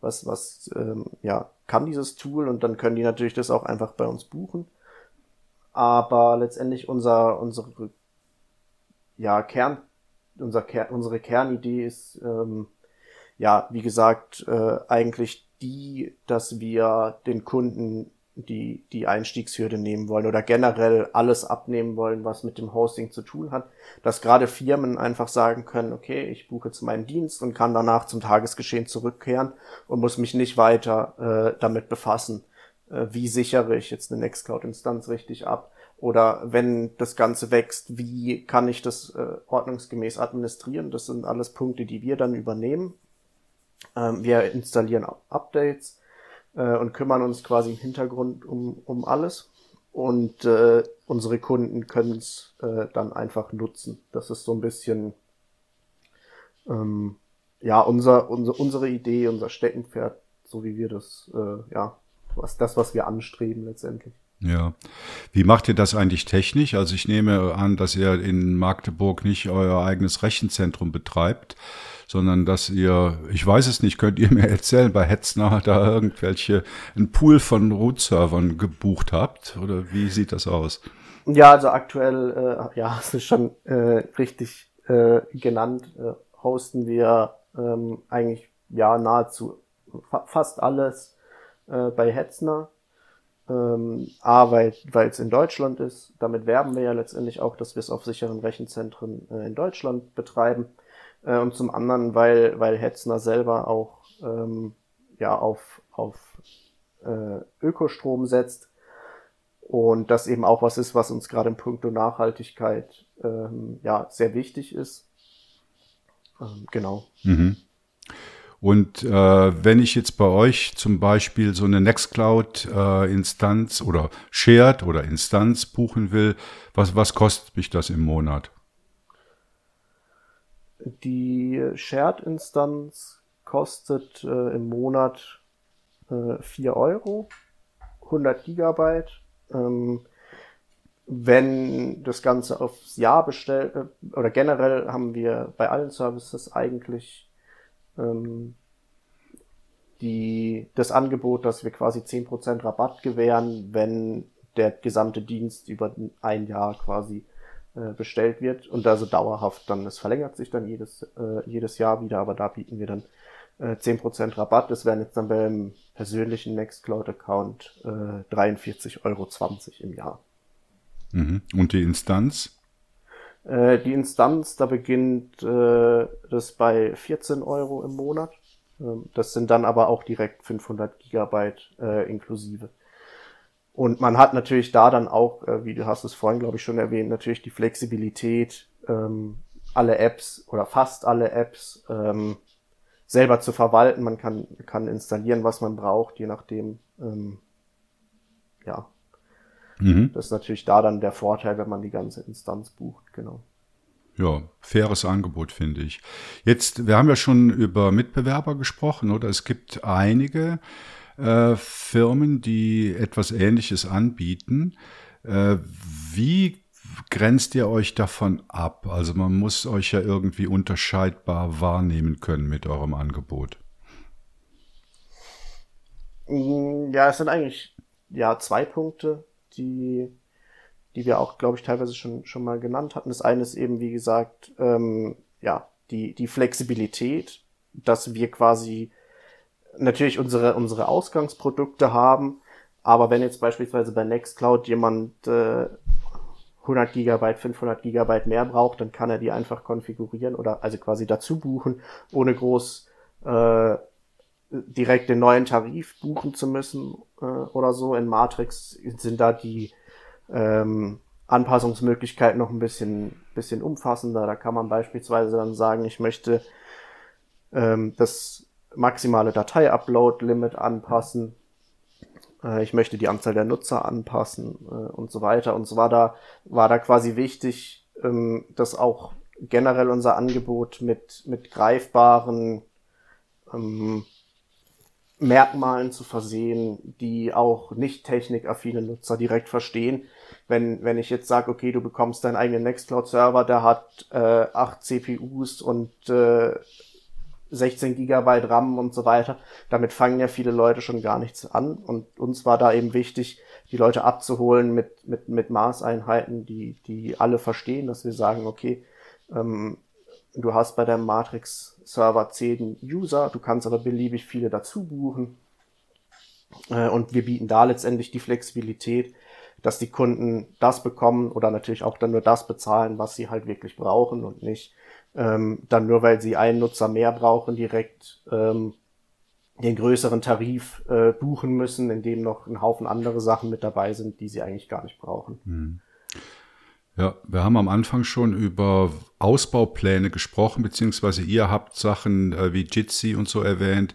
was, 0.00 0.26
was, 0.26 0.70
ähm, 0.74 1.06
ja, 1.22 1.50
kann 1.66 1.86
dieses 1.86 2.16
Tool? 2.16 2.48
Und 2.48 2.64
dann 2.64 2.76
können 2.76 2.96
die 2.96 3.02
natürlich 3.04 3.34
das 3.34 3.50
auch 3.50 3.64
einfach 3.64 3.92
bei 3.92 4.06
uns 4.06 4.24
buchen. 4.24 4.66
Aber 5.72 6.36
letztendlich 6.38 6.88
unser, 6.88 7.40
unsere, 7.40 7.90
ja, 9.16 9.42
Kern, 9.42 9.78
unser, 10.38 10.66
unsere 10.90 11.20
Kernidee 11.20 11.86
ist, 11.86 12.20
ähm, 12.22 12.66
ja, 13.38 13.68
wie 13.70 13.82
gesagt, 13.82 14.44
äh, 14.48 14.78
eigentlich 14.88 15.49
die, 15.62 16.14
dass 16.26 16.60
wir 16.60 17.20
den 17.26 17.44
Kunden 17.44 18.10
die, 18.34 18.84
die 18.92 19.06
Einstiegshürde 19.06 19.78
nehmen 19.78 20.08
wollen 20.08 20.26
oder 20.26 20.42
generell 20.42 21.10
alles 21.12 21.44
abnehmen 21.44 21.96
wollen, 21.96 22.24
was 22.24 22.44
mit 22.44 22.58
dem 22.58 22.72
Hosting 22.72 23.10
zu 23.10 23.22
tun 23.22 23.50
hat, 23.50 23.68
dass 24.02 24.22
gerade 24.22 24.46
Firmen 24.46 24.98
einfach 24.98 25.28
sagen 25.28 25.64
können, 25.64 25.92
okay, 25.92 26.30
ich 26.30 26.48
buche 26.48 26.68
jetzt 26.68 26.80
meinen 26.80 27.06
Dienst 27.06 27.42
und 27.42 27.54
kann 27.54 27.74
danach 27.74 28.06
zum 28.06 28.20
Tagesgeschehen 28.20 28.86
zurückkehren 28.86 29.52
und 29.88 30.00
muss 30.00 30.18
mich 30.18 30.34
nicht 30.34 30.56
weiter 30.56 31.54
äh, 31.54 31.60
damit 31.60 31.88
befassen, 31.88 32.44
äh, 32.90 33.06
wie 33.10 33.28
sichere 33.28 33.76
ich 33.76 33.90
jetzt 33.90 34.12
eine 34.12 34.20
Nextcloud-Instanz 34.20 35.08
richtig 35.08 35.46
ab 35.46 35.72
oder 35.98 36.42
wenn 36.44 36.96
das 36.96 37.16
Ganze 37.16 37.50
wächst, 37.50 37.98
wie 37.98 38.46
kann 38.46 38.68
ich 38.68 38.80
das 38.80 39.14
äh, 39.14 39.36
ordnungsgemäß 39.48 40.18
administrieren. 40.18 40.90
Das 40.90 41.06
sind 41.06 41.26
alles 41.26 41.52
Punkte, 41.52 41.84
die 41.84 42.00
wir 42.00 42.16
dann 42.16 42.34
übernehmen 42.34 42.94
ähm, 43.96 44.24
wir 44.24 44.52
installieren 44.52 45.06
Updates 45.28 45.98
äh, 46.54 46.76
und 46.76 46.92
kümmern 46.92 47.22
uns 47.22 47.42
quasi 47.42 47.70
im 47.70 47.76
Hintergrund 47.76 48.44
um, 48.44 48.82
um 48.84 49.04
alles. 49.04 49.50
Und 49.92 50.44
äh, 50.44 50.84
unsere 51.06 51.38
Kunden 51.38 51.86
können 51.88 52.16
es 52.16 52.54
äh, 52.62 52.86
dann 52.92 53.12
einfach 53.12 53.52
nutzen. 53.52 54.00
Das 54.12 54.30
ist 54.30 54.44
so 54.44 54.54
ein 54.54 54.60
bisschen 54.60 55.14
ähm, 56.68 57.16
ja 57.60 57.80
unser, 57.80 58.30
unser, 58.30 58.58
unsere 58.58 58.88
Idee, 58.88 59.28
unser 59.28 59.48
Steckenpferd, 59.48 60.16
so 60.44 60.64
wie 60.64 60.76
wir 60.76 60.88
das, 60.88 61.30
äh, 61.34 61.74
ja, 61.74 61.96
was 62.36 62.56
das, 62.56 62.76
was 62.76 62.94
wir 62.94 63.06
anstreben 63.06 63.64
letztendlich. 63.64 64.14
Ja. 64.40 64.72
Wie 65.32 65.44
macht 65.44 65.68
ihr 65.68 65.74
das 65.74 65.94
eigentlich 65.94 66.24
technisch? 66.24 66.74
Also 66.74 66.94
ich 66.94 67.06
nehme 67.06 67.54
an, 67.54 67.76
dass 67.76 67.94
ihr 67.94 68.22
in 68.22 68.54
Magdeburg 68.54 69.22
nicht 69.22 69.50
euer 69.50 69.84
eigenes 69.84 70.22
Rechenzentrum 70.22 70.92
betreibt, 70.92 71.56
sondern 72.10 72.44
dass 72.44 72.70
ihr, 72.70 73.18
ich 73.30 73.46
weiß 73.46 73.68
es 73.68 73.84
nicht, 73.84 73.96
könnt 73.96 74.18
ihr 74.18 74.34
mir 74.34 74.48
erzählen, 74.48 74.92
bei 74.92 75.04
Hetzner 75.04 75.60
da 75.64 75.86
irgendwelche, 75.86 76.64
ein 76.96 77.12
Pool 77.12 77.38
von 77.38 77.70
Root-Servern 77.70 78.58
gebucht 78.58 79.12
habt? 79.12 79.56
Oder 79.62 79.92
wie 79.92 80.08
sieht 80.08 80.32
das 80.32 80.48
aus? 80.48 80.80
Ja, 81.26 81.52
also 81.52 81.68
aktuell, 81.68 82.68
äh, 82.74 82.76
ja, 82.76 82.96
es 83.00 83.14
ist 83.14 83.22
schon 83.22 83.52
äh, 83.62 84.02
richtig 84.18 84.68
äh, 84.88 85.20
genannt, 85.34 85.84
äh, 86.00 86.14
hosten 86.42 86.88
wir 86.88 87.36
ähm, 87.56 87.98
eigentlich 88.08 88.50
ja 88.70 88.98
nahezu 88.98 89.60
fa 90.10 90.24
fast 90.26 90.60
alles 90.60 91.16
äh, 91.68 91.90
bei 91.90 92.10
Hetzner. 92.10 92.70
Ähm, 93.48 94.08
A, 94.20 94.50
weil 94.50 94.74
es 94.94 95.20
in 95.20 95.30
Deutschland 95.30 95.78
ist. 95.78 96.12
Damit 96.18 96.46
werben 96.46 96.74
wir 96.74 96.82
ja 96.82 96.92
letztendlich 96.92 97.40
auch, 97.40 97.54
dass 97.54 97.76
wir 97.76 97.80
es 97.80 97.90
auf 97.90 98.04
sicheren 98.04 98.40
Rechenzentren 98.40 99.28
äh, 99.30 99.46
in 99.46 99.54
Deutschland 99.54 100.16
betreiben. 100.16 100.66
Äh, 101.24 101.38
und 101.38 101.54
zum 101.54 101.70
anderen, 101.70 102.14
weil, 102.14 102.58
weil 102.60 102.78
Hetzner 102.78 103.18
selber 103.18 103.68
auch 103.68 104.02
ähm, 104.22 104.74
ja, 105.18 105.36
auf, 105.36 105.82
auf 105.92 106.16
äh, 107.04 107.40
Ökostrom 107.62 108.26
setzt. 108.26 108.68
Und 109.60 110.10
das 110.10 110.26
eben 110.26 110.44
auch 110.44 110.62
was 110.62 110.78
ist, 110.78 110.96
was 110.96 111.12
uns 111.12 111.28
gerade 111.28 111.48
im 111.48 111.56
Punkto 111.56 111.90
Nachhaltigkeit 111.90 113.06
ähm, 113.22 113.78
ja, 113.82 114.08
sehr 114.10 114.34
wichtig 114.34 114.74
ist. 114.74 115.08
Ähm, 116.40 116.66
genau. 116.72 117.04
Mhm. 117.22 117.56
Und 118.60 119.04
äh, 119.04 119.64
wenn 119.64 119.78
ich 119.78 119.94
jetzt 119.94 120.18
bei 120.18 120.26
euch 120.26 120.74
zum 120.76 121.00
Beispiel 121.00 121.54
so 121.54 121.64
eine 121.64 121.80
Nextcloud-Instanz 121.80 123.80
äh, 123.80 123.84
oder 123.84 124.10
Shared 124.30 124.82
oder 124.82 125.04
Instanz 125.04 125.64
buchen 125.64 126.12
will, 126.12 126.36
was, 126.74 126.94
was 126.94 127.14
kostet 127.14 127.56
mich 127.56 127.70
das 127.70 127.88
im 127.88 128.00
Monat? 128.00 128.50
Die 130.84 131.62
Shared-Instanz 131.74 133.20
kostet 133.44 134.24
äh, 134.24 134.54
im 134.54 134.68
Monat 134.68 135.40
äh, 136.10 136.40
4 136.40 136.76
Euro, 136.76 137.28
100 138.04 138.44
Gigabyte. 138.44 139.10
Ähm, 139.52 140.00
wenn 141.06 142.04
das 142.04 142.22
Ganze 142.22 142.60
aufs 142.60 142.96
Jahr 142.96 143.26
bestellt, 143.26 143.74
äh, 143.74 143.84
oder 144.16 144.30
generell 144.30 144.88
haben 144.88 145.14
wir 145.14 145.52
bei 145.56 145.68
allen 145.68 145.90
Services 145.90 146.52
eigentlich 146.52 147.28
ähm, 147.98 148.54
die, 150.00 150.68
das 150.74 150.92
Angebot, 150.92 151.44
dass 151.44 151.64
wir 151.64 151.70
quasi 151.72 152.00
10% 152.00 152.64
Rabatt 152.64 153.02
gewähren, 153.02 153.70
wenn 153.72 154.30
der 154.56 154.70
gesamte 154.70 155.22
Dienst 155.22 155.68
über 155.68 155.94
ein 156.20 156.46
Jahr 156.46 156.78
quasi 156.78 157.24
äh, 157.74 157.92
bestellt 157.92 158.40
wird 158.40 158.66
und 158.66 158.86
also 158.86 159.06
dauerhaft 159.06 159.68
dann, 159.70 159.86
es 159.86 159.98
verlängert 159.98 160.36
sich 160.36 160.50
dann 160.50 160.66
jedes, 160.66 161.02
äh, 161.16 161.48
jedes 161.48 161.78
Jahr 161.78 162.02
wieder, 162.02 162.18
aber 162.18 162.34
da 162.34 162.48
bieten 162.48 162.78
wir 162.78 162.86
dann 162.86 163.04
äh, 163.58 163.76
10% 163.76 164.36
Rabatt. 164.36 164.70
Das 164.70 164.84
wären 164.84 165.00
jetzt 165.00 165.16
dann 165.16 165.28
beim 165.28 165.72
persönlichen 165.94 166.54
Nextcloud-Account 166.54 167.82
äh, 167.84 168.34
43,20 168.34 169.04
Euro 169.04 169.28
im 169.80 169.92
Jahr. 169.92 170.20
Mhm. 171.12 171.42
Und 171.54 171.72
die 171.72 171.82
Instanz? 171.82 172.58
Äh, 173.44 173.78
die 173.78 173.92
Instanz, 173.92 174.56
da 174.56 174.66
beginnt 174.66 175.42
äh, 175.42 176.06
das 176.30 176.52
bei 176.52 176.94
14 176.94 177.42
Euro 177.42 177.82
im 177.84 177.96
Monat. 177.96 178.32
Ähm, 178.80 179.04
das 179.14 179.32
sind 179.32 179.50
dann 179.50 179.64
aber 179.64 179.88
auch 179.88 180.02
direkt 180.04 180.44
500 180.44 180.98
Gigabyte 180.98 181.70
äh, 181.80 182.10
inklusive. 182.10 182.70
Und 183.72 184.00
man 184.00 184.18
hat 184.18 184.34
natürlich 184.34 184.72
da 184.72 184.90
dann 184.90 185.08
auch, 185.08 185.46
äh, 185.46 185.64
wie 185.64 185.74
du 185.74 185.86
hast 185.86 186.04
es 186.04 186.14
vorhin, 186.14 186.40
glaube 186.40 186.56
ich, 186.56 186.62
schon 186.62 186.78
erwähnt, 186.78 187.08
natürlich 187.08 187.42
die 187.42 187.50
Flexibilität, 187.50 188.68
ähm, 188.88 189.38
alle 189.74 189.98
Apps 189.98 190.44
oder 190.48 190.66
fast 190.66 191.04
alle 191.04 191.30
Apps 191.30 191.84
ähm, 191.88 192.36
selber 193.06 193.40
zu 193.40 193.52
verwalten. 193.52 194.02
Man 194.02 194.18
kann, 194.18 194.46
kann 194.66 194.88
installieren, 194.88 195.44
was 195.44 195.60
man 195.60 195.76
braucht, 195.76 196.18
je 196.18 196.26
nachdem. 196.26 196.78
Ähm, 197.00 197.38
ja. 198.66 198.86
Mhm. 199.78 200.12
Das 200.12 200.26
ist 200.26 200.32
natürlich 200.32 200.64
da 200.64 200.82
dann 200.82 201.00
der 201.00 201.12
Vorteil, 201.12 201.56
wenn 201.58 201.68
man 201.68 201.82
die 201.82 201.90
ganze 201.90 202.20
Instanz 202.22 202.70
bucht, 202.70 203.12
genau. 203.12 203.40
Ja, 204.16 204.42
faires 204.60 205.04
Angebot, 205.04 205.50
finde 205.50 205.80
ich. 205.80 206.02
Jetzt, 206.44 206.86
wir 206.86 206.96
haben 206.96 207.08
ja 207.08 207.16
schon 207.16 207.50
über 207.50 207.90
Mitbewerber 207.90 208.54
gesprochen, 208.54 209.10
oder? 209.10 209.28
Es 209.28 209.44
gibt 209.44 209.82
einige 209.82 210.58
äh, 211.20 211.56
Firmen, 211.56 212.40
die 212.40 212.94
etwas 212.94 213.32
Ähnliches 213.32 213.86
anbieten. 213.86 214.76
Äh, 215.22 215.58
wie 216.12 216.62
grenzt 217.10 217.54
ihr 217.54 217.68
euch 217.68 217.94
davon 217.94 218.42
ab? 218.48 218.86
Also 218.86 219.14
man 219.14 219.34
muss 219.34 219.66
euch 219.66 219.92
ja 219.92 220.00
irgendwie 220.00 220.46
unterscheidbar 220.46 221.60
wahrnehmen 221.60 222.20
können 222.20 222.48
mit 222.48 222.66
eurem 222.66 222.94
Angebot. 222.94 223.58
Mm, 226.26 226.92
ja, 226.92 227.08
es 227.10 227.18
sind 227.18 227.28
eigentlich 227.28 227.76
ja 228.10 228.38
zwei 228.38 228.64
Punkte, 228.64 229.24
die, 229.56 230.08
die 230.94 231.04
wir 231.04 231.18
auch, 231.18 231.38
glaube 231.38 231.58
ich, 231.58 231.64
teilweise 231.64 231.94
schon, 231.94 232.24
schon 232.24 232.44
mal 232.44 232.60
genannt 232.60 232.94
hatten. 232.94 233.08
Das 233.08 233.22
eine 233.22 233.42
ist 233.42 233.54
eben, 233.54 233.80
wie 233.80 233.90
gesagt, 233.90 234.52
ähm, 234.58 235.16
ja, 235.40 235.68
die, 235.90 236.14
die 236.14 236.28
Flexibilität, 236.28 237.42
dass 237.72 238.14
wir 238.14 238.30
quasi 238.30 238.90
natürlich 239.78 240.18
unsere, 240.18 240.54
unsere 240.54 240.88
Ausgangsprodukte 240.88 241.92
haben, 241.92 242.40
aber 242.82 243.10
wenn 243.10 243.22
jetzt 243.22 243.40
beispielsweise 243.40 243.92
bei 243.92 244.04
Nextcloud 244.04 244.66
jemand 244.68 245.26
äh, 245.26 245.68
100 246.62 246.92
Gigabyte, 246.92 247.38
500 247.38 247.82
Gigabyte 247.82 248.26
mehr 248.26 248.44
braucht, 248.44 248.80
dann 248.80 248.92
kann 248.92 249.10
er 249.10 249.18
die 249.18 249.32
einfach 249.32 249.64
konfigurieren 249.64 250.34
oder 250.34 250.62
also 250.62 250.78
quasi 250.78 251.06
dazu 251.06 251.38
buchen, 251.38 251.80
ohne 252.12 252.34
groß 252.34 252.88
äh, 253.24 253.76
direkt 254.50 255.08
den 255.08 255.18
neuen 255.18 255.44
Tarif 255.44 255.98
buchen 256.00 256.34
zu 256.34 256.46
müssen 256.46 256.96
äh, 257.20 257.24
oder 257.24 257.72
so. 257.72 257.94
In 257.94 258.06
Matrix 258.06 258.70
sind 258.70 259.20
da 259.20 259.32
die 259.32 259.72
ähm, 260.28 261.00
Anpassungsmöglichkeiten 261.26 262.38
noch 262.38 262.50
ein 262.50 262.58
bisschen, 262.58 263.20
bisschen 263.34 263.62
umfassender. 263.62 264.26
Da 264.26 264.36
kann 264.36 264.54
man 264.54 264.68
beispielsweise 264.68 265.36
dann 265.36 265.54
sagen, 265.54 265.84
ich 265.84 266.00
möchte 266.00 266.42
ähm, 267.52 267.94
das 267.96 268.46
maximale 268.74 269.32
Datei-Upload-Limit 269.32 270.56
anpassen 270.56 271.34
äh, 272.42 272.62
ich 272.62 272.72
möchte 272.72 272.98
die 272.98 273.08
Anzahl 273.08 273.34
der 273.34 273.44
Nutzer 273.44 273.84
anpassen 273.84 274.58
äh, 274.70 274.92
und 274.92 275.10
so 275.10 275.20
weiter. 275.20 275.54
Und 275.54 275.66
so 275.66 275.76
war 275.76 275.88
da, 275.88 276.14
war 276.44 276.68
da 276.68 276.78
quasi 276.78 277.16
wichtig, 277.16 277.86
ähm, 278.02 278.44
dass 278.54 278.74
auch 278.74 279.12
generell 279.40 279.88
unser 279.88 280.16
Angebot 280.16 280.80
mit, 280.80 281.22
mit 281.26 281.50
greifbaren 281.50 282.62
ähm, 283.52 284.04
Merkmalen 285.18 285.92
zu 285.92 286.02
versehen, 286.02 286.94
die 287.00 287.34
auch 287.34 287.72
nicht 287.72 288.06
technikaffine 288.06 288.80
Nutzer 288.80 289.18
direkt 289.18 289.50
verstehen. 289.50 290.04
Wenn, 290.48 290.82
wenn 290.82 290.96
ich 290.96 291.10
jetzt 291.10 291.28
sage, 291.28 291.50
okay, 291.50 291.72
du 291.72 291.82
bekommst 291.82 292.24
deinen 292.24 292.36
eigenen 292.36 292.62
Nextcloud-Server, 292.62 293.44
der 293.44 293.62
hat 293.62 294.06
äh, 294.12 294.18
acht 294.18 294.82
CPUs 294.82 295.60
und 295.60 295.92
äh, 296.08 296.54
16 297.50 297.96
Gigabyte 297.96 298.48
RAM 298.48 298.78
und 298.78 298.94
so 298.94 299.04
weiter. 299.04 299.38
Damit 299.68 299.92
fangen 299.92 300.20
ja 300.20 300.28
viele 300.28 300.50
Leute 300.50 300.80
schon 300.80 301.02
gar 301.02 301.18
nichts 301.18 301.46
an. 301.46 301.74
Und 301.74 302.18
uns 302.18 302.44
war 302.44 302.58
da 302.58 302.72
eben 302.72 302.94
wichtig, 302.94 303.40
die 303.70 303.76
Leute 303.76 304.04
abzuholen 304.04 304.72
mit, 304.72 305.06
mit, 305.06 305.28
mit 305.28 305.50
Maßeinheiten, 305.50 306.46
die, 306.46 306.76
die 306.86 307.18
alle 307.18 307.38
verstehen, 307.38 307.86
dass 307.86 308.04
wir 308.04 308.12
sagen, 308.12 308.46
okay, 308.46 308.84
ähm, 309.32 309.78
du 310.34 310.54
hast 310.54 310.76
bei 310.76 310.84
deinem 310.84 311.06
Matrix-Server 311.06 312.30
10 312.30 312.78
User, 312.82 313.30
du 313.32 313.38
kannst 313.38 313.66
aber 313.66 313.78
beliebig 313.78 314.26
viele 314.26 314.50
dazu 314.50 314.84
buchen. 314.84 315.38
Äh, 316.68 316.88
und 316.88 317.14
wir 317.14 317.24
bieten 317.24 317.48
da 317.48 317.64
letztendlich 317.64 318.10
die 318.10 318.20
Flexibilität, 318.20 319.14
dass 319.62 319.78
die 319.78 319.90
Kunden 319.90 320.56
das 320.58 320.82
bekommen 320.82 321.30
oder 321.30 321.50
natürlich 321.50 321.82
auch 321.82 321.98
dann 321.98 322.12
nur 322.12 322.22
das 322.22 322.46
bezahlen, 322.46 322.98
was 322.98 323.14
sie 323.14 323.28
halt 323.28 323.46
wirklich 323.46 323.76
brauchen 323.76 324.24
und 324.24 324.42
nicht 324.42 324.72
ähm, 325.14 325.62
dann 325.68 325.86
nur 325.86 326.02
weil 326.02 326.20
sie 326.20 326.36
einen 326.36 326.58
Nutzer 326.58 326.88
mehr 326.88 327.12
brauchen, 327.12 327.56
direkt 327.56 328.22
ähm, 328.30 328.74
den 329.62 329.76
größeren 329.76 330.22
Tarif 330.22 330.82
äh, 330.88 331.12
buchen 331.12 331.52
müssen, 331.52 331.90
in 331.90 332.02
dem 332.02 332.22
noch 332.22 332.46
ein 332.46 332.60
Haufen 332.60 332.86
andere 332.86 333.20
Sachen 333.20 333.50
mit 333.50 333.62
dabei 333.62 333.92
sind, 333.92 334.20
die 334.20 334.28
sie 334.28 334.42
eigentlich 334.42 334.68
gar 334.68 334.82
nicht 334.84 334.98
brauchen. 334.98 335.40
Hm. 335.44 335.80
Ja, 336.96 337.14
wir 337.26 337.44
haben 337.44 337.56
am 337.56 337.68
Anfang 337.68 338.04
schon 338.04 338.34
über 338.34 338.92
Ausbaupläne 339.18 340.10
gesprochen, 340.10 340.62
beziehungsweise 340.62 341.22
ihr 341.22 341.50
habt 341.50 341.76
Sachen 341.76 342.32
äh, 342.32 342.52
wie 342.52 342.66
Jitsi 342.70 343.14
und 343.14 343.28
so 343.28 343.42
erwähnt. 343.42 343.94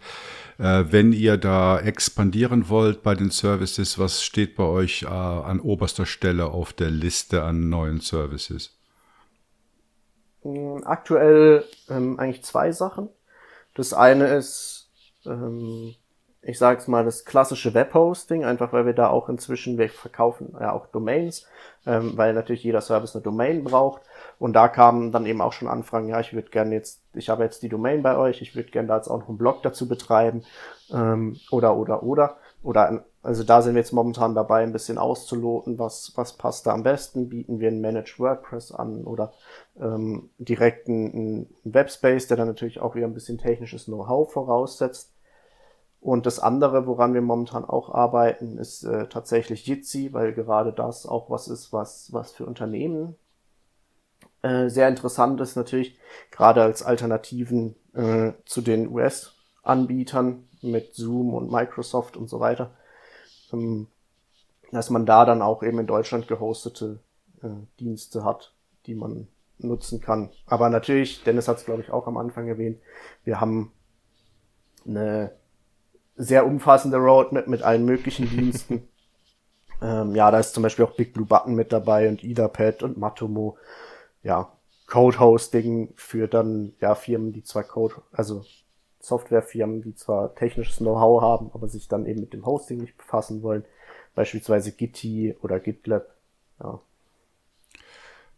Äh, 0.57 0.85
wenn 0.89 1.11
ihr 1.11 1.37
da 1.37 1.79
expandieren 1.79 2.69
wollt 2.69 3.03
bei 3.03 3.13
den 3.13 3.29
Services, 3.29 3.99
was 3.99 4.23
steht 4.23 4.55
bei 4.55 4.63
euch 4.63 5.03
äh, 5.03 5.07
an 5.07 5.59
oberster 5.59 6.05
Stelle 6.05 6.47
auf 6.47 6.73
der 6.73 6.89
Liste 6.89 7.43
an 7.43 7.69
neuen 7.69 7.99
Services? 7.99 8.77
Hm, 10.45 10.83
aktuell 10.85 11.65
ähm, 11.89 12.19
eigentlich 12.19 12.43
zwei 12.43 12.71
Sachen. 12.71 13.09
Das 13.75 13.93
eine 13.93 14.27
ist, 14.27 14.91
ähm, 15.25 15.95
ich 16.43 16.59
sage 16.59 16.79
es 16.79 16.87
mal, 16.87 17.03
das 17.03 17.25
klassische 17.25 17.73
Webhosting, 17.73 18.45
einfach 18.45 18.71
weil 18.71 18.85
wir 18.85 18.93
da 18.93 19.09
auch 19.09 19.27
inzwischen, 19.29 19.77
wir 19.79 19.89
verkaufen 19.89 20.55
ja 20.59 20.71
auch 20.71 20.85
Domains, 20.87 21.47
ähm, 21.87 22.15
weil 22.15 22.33
natürlich 22.33 22.63
jeder 22.63 22.81
Service 22.81 23.15
eine 23.15 23.23
Domain 23.23 23.63
braucht. 23.63 24.03
Und 24.37 24.53
da 24.53 24.67
kamen 24.67 25.11
dann 25.11 25.25
eben 25.25 25.41
auch 25.41 25.53
schon 25.53 25.67
Anfragen, 25.67 26.09
ja, 26.09 26.19
ich 26.19 26.33
würde 26.33 26.49
gerne 26.51 26.75
jetzt, 26.75 27.01
ich 27.15 27.29
habe 27.29 27.43
jetzt 27.43 27.63
die 27.63 27.69
Domain 27.69 28.03
bei 28.03 28.15
euch, 28.17 28.41
ich 28.41 28.55
würde 28.55 28.69
gerne 28.69 28.87
da 28.89 28.97
jetzt 28.97 29.07
auch 29.09 29.19
noch 29.19 29.29
einen 29.29 29.39
Blog 29.39 29.63
dazu 29.63 29.87
betreiben 29.87 30.43
ähm, 30.91 31.37
oder 31.51 31.75
oder 31.75 32.03
oder. 32.03 32.37
Oder 32.63 33.05
also 33.25 33.43
da 33.43 33.61
sind 33.61 33.73
wir 33.73 33.81
jetzt 33.81 33.91
momentan 33.91 34.35
dabei, 34.35 34.61
ein 34.61 34.71
bisschen 34.71 34.99
auszuloten, 34.99 35.79
was, 35.79 36.13
was 36.15 36.33
passt 36.33 36.67
da 36.67 36.73
am 36.73 36.83
besten. 36.83 37.27
Bieten 37.27 37.59
wir 37.59 37.69
ein 37.69 37.81
Managed 37.81 38.19
WordPress 38.19 38.71
an 38.71 39.03
oder 39.03 39.33
ähm, 39.79 40.29
direkt 40.37 40.87
einen, 40.87 41.49
Webspace, 41.63 42.27
der 42.27 42.37
dann 42.37 42.47
natürlich 42.47 42.79
auch 42.79 42.93
wieder 42.93 43.07
ein 43.07 43.15
bisschen 43.15 43.39
technisches 43.39 43.85
Know-how 43.85 44.31
voraussetzt. 44.31 45.11
Und 46.01 46.27
das 46.27 46.39
andere, 46.39 46.85
woran 46.85 47.15
wir 47.15 47.21
momentan 47.21 47.65
auch 47.65 47.89
arbeiten, 47.89 48.59
ist 48.59 48.83
äh, 48.83 49.07
tatsächlich 49.07 49.65
Jitsi, 49.65 50.13
weil 50.13 50.33
gerade 50.33 50.71
das 50.71 51.07
auch 51.07 51.31
was 51.31 51.47
ist, 51.47 51.73
was, 51.73 52.13
was 52.13 52.31
für 52.31 52.45
Unternehmen 52.45 53.15
äh, 54.43 54.69
sehr 54.69 54.87
interessant 54.87 55.41
ist, 55.41 55.55
natürlich 55.55 55.97
gerade 56.29 56.61
als 56.61 56.83
Alternativen 56.83 57.75
äh, 57.95 58.33
zu 58.45 58.61
den 58.61 58.87
US-Anbietern 58.87 60.47
mit 60.61 60.93
Zoom 60.93 61.33
und 61.33 61.51
Microsoft 61.51 62.17
und 62.17 62.29
so 62.29 62.39
weiter, 62.39 62.69
dass 64.71 64.89
man 64.89 65.05
da 65.05 65.25
dann 65.25 65.41
auch 65.41 65.63
eben 65.63 65.79
in 65.79 65.87
Deutschland 65.87 66.27
gehostete 66.27 66.99
äh, 67.41 67.49
Dienste 67.79 68.23
hat, 68.23 68.53
die 68.85 68.95
man 68.95 69.27
nutzen 69.57 70.01
kann. 70.01 70.29
Aber 70.45 70.69
natürlich, 70.69 71.23
Dennis 71.23 71.47
hat 71.47 71.57
es, 71.57 71.65
glaube 71.65 71.81
ich, 71.81 71.91
auch 71.91 72.07
am 72.07 72.17
Anfang 72.17 72.47
erwähnt, 72.47 72.79
wir 73.23 73.39
haben 73.39 73.71
eine 74.85 75.31
sehr 76.15 76.45
umfassende 76.45 76.97
Roadmap 76.97 77.47
mit 77.47 77.63
allen 77.63 77.85
möglichen 77.85 78.29
Diensten. 78.29 78.87
ähm, 79.81 80.15
ja, 80.15 80.31
da 80.31 80.39
ist 80.39 80.53
zum 80.53 80.63
Beispiel 80.63 80.85
auch 80.85 80.95
Big 80.95 81.13
Blue 81.13 81.25
Button 81.25 81.55
mit 81.55 81.71
dabei 81.71 82.07
und 82.09 82.23
Etherpad 82.23 82.83
und 82.83 82.97
Matomo. 82.97 83.57
Ja, 84.23 84.51
Code 84.87 85.19
Hosting 85.19 85.93
für 85.95 86.27
dann 86.27 86.73
ja 86.79 86.95
Firmen, 86.95 87.31
die 87.31 87.43
zwar 87.43 87.63
Code, 87.63 87.95
also 88.11 88.43
Softwarefirmen, 89.07 89.81
die 89.81 89.95
zwar 89.95 90.35
technisches 90.35 90.77
Know-how 90.77 91.21
haben, 91.21 91.51
aber 91.53 91.67
sich 91.67 91.87
dann 91.87 92.05
eben 92.05 92.21
mit 92.21 92.33
dem 92.33 92.45
Hosting 92.45 92.79
nicht 92.79 92.97
befassen 92.97 93.41
wollen. 93.43 93.65
Beispielsweise 94.15 94.71
Gitti 94.71 95.35
oder 95.41 95.59
GitLab. 95.59 96.07
Ja, 96.59 96.79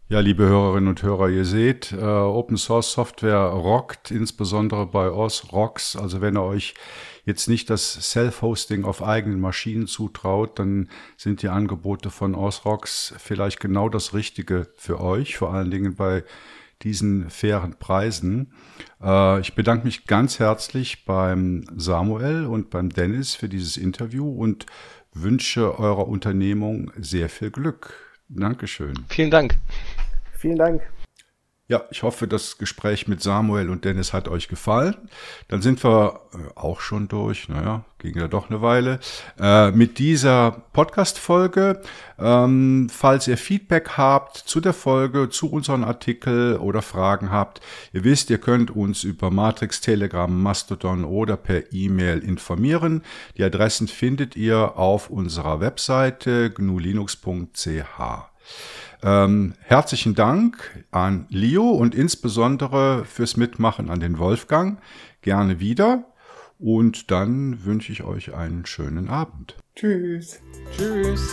ja, 0.10 0.22
liebe 0.22 0.45
Hörerinnen 0.45 0.88
und 0.88 1.03
Hörer, 1.03 1.27
ihr 1.27 1.44
seht, 1.44 1.91
äh, 1.91 1.98
Open 2.02 2.56
Source 2.56 2.94
Software 2.94 3.41
rockt, 3.41 4.10
insbesondere 4.10 4.85
bei 4.85 5.11
OS 5.11 5.52
Rocks. 5.52 5.98
Also 5.98 6.22
wenn 6.22 6.38
ihr 6.38 6.44
euch 6.44 6.76
jetzt 7.26 7.49
nicht 7.49 7.69
das 7.69 8.11
Self-Hosting 8.11 8.85
auf 8.85 9.03
eigenen 9.03 9.41
Maschinen 9.41 9.85
zutraut, 9.85 10.60
dann 10.60 10.89
sind 11.18 11.41
die 11.41 11.49
Angebote 11.49 12.10
von 12.10 12.35
OS 12.35 12.64
Rocks 12.64 13.15
vielleicht 13.18 13.60
genau 13.60 13.89
das 13.89 14.14
Richtige 14.14 14.69
für 14.77 15.02
euch, 15.02 15.35
vor 15.35 15.53
allen 15.53 15.72
Dingen 15.72 15.95
bei 15.95 16.23
diesen 16.84 17.30
fairen 17.30 17.76
Preisen. 17.80 18.54
Äh, 19.02 19.40
ich 19.41 19.56
bedanke 19.56 19.86
mich 19.86 20.06
ganz 20.06 20.40
herzlich 20.40 21.06
beim 21.06 21.66
Samuel 21.76 22.45
und 22.45 22.70
beim 22.70 22.90
Dennis 22.90 23.36
für 23.36 23.49
dieses 23.49 23.78
Interview 23.78 24.30
und 24.30 24.66
wünsche 25.14 25.80
eurer 25.80 26.08
Unternehmung 26.08 26.91
sehr 26.98 27.30
viel 27.30 27.52
Glück. 27.52 27.94
Dankeschön. 28.30 28.94
Vielen 29.10 29.32
Dank. 29.32 29.56
Vielen 30.34 30.58
Dank. 30.58 30.82
Ja, 31.69 31.84
ich 31.91 32.02
hoffe, 32.02 32.30
das 32.30 32.57
Gespräch 32.57 33.10
mit 33.10 33.22
Samuel 33.22 33.69
und 33.69 33.84
Dennis 33.84 34.14
hat 34.14 34.30
euch 34.30 34.48
gefallen. 34.48 34.95
Dann 35.49 35.61
sind 35.61 35.84
wir 35.84 36.22
äh, 36.34 36.38
auch 36.57 36.80
schon 36.80 37.10
durch, 37.10 37.49
naja, 37.49 37.84
ging 37.99 38.18
ja 38.18 38.30
doch 38.30 38.49
eine 38.49 38.61
Weile, 38.61 39.02
äh, 39.38 39.72
mit 39.72 39.99
dieser 39.99 40.64
Podcast-Folge. 40.72 41.81
Ähm, 42.18 42.88
falls 42.89 43.27
ihr 43.27 43.38
Feedback 43.38 43.98
habt 43.98 44.38
zu 44.38 44.61
der 44.61 44.72
Folge, 44.72 45.27
zu 45.27 45.52
unseren 45.52 45.84
Artikel 45.84 46.56
oder 46.56 46.81
Fragen 46.81 47.31
habt, 47.31 47.60
ihr 47.91 48.06
wisst, 48.06 48.30
ihr 48.30 48.38
könnt 48.38 48.72
uns 48.72 49.03
über 49.03 49.30
Matrix, 49.30 49.81
Telegram, 49.81 50.41
Mastodon 50.41 51.03
oder 51.03 51.35
per 51.35 51.73
E-Mail 51.73 52.19
informieren. 52.19 53.03
Die 53.35 53.44
Adressen 53.44 53.89
findet 53.89 54.38
ihr 54.38 54.77
auf 54.77 55.10
unserer 55.10 55.60
Webseite 55.60 56.49
gnulinux.ch. 56.49 57.99
Ähm, 59.03 59.53
herzlichen 59.61 60.15
Dank 60.15 60.84
an 60.91 61.28
Leo 61.30 61.69
und 61.69 61.94
insbesondere 61.94 63.06
fürs 63.06 63.38
Mitmachen 63.38 63.90
an 63.90 63.99
den 63.99 64.18
Wolfgang. 64.19 64.80
Gerne 65.22 65.60
wieder. 65.60 66.06
Und 66.60 67.11
dann 67.11 67.65
wünsche 67.65 67.91
ich 67.91 68.03
euch 68.03 68.34
einen 68.34 68.65
schönen 68.65 69.10
Abend. 69.10 69.56
Tschüss. 69.76 70.41
Tschüss. 70.76 71.30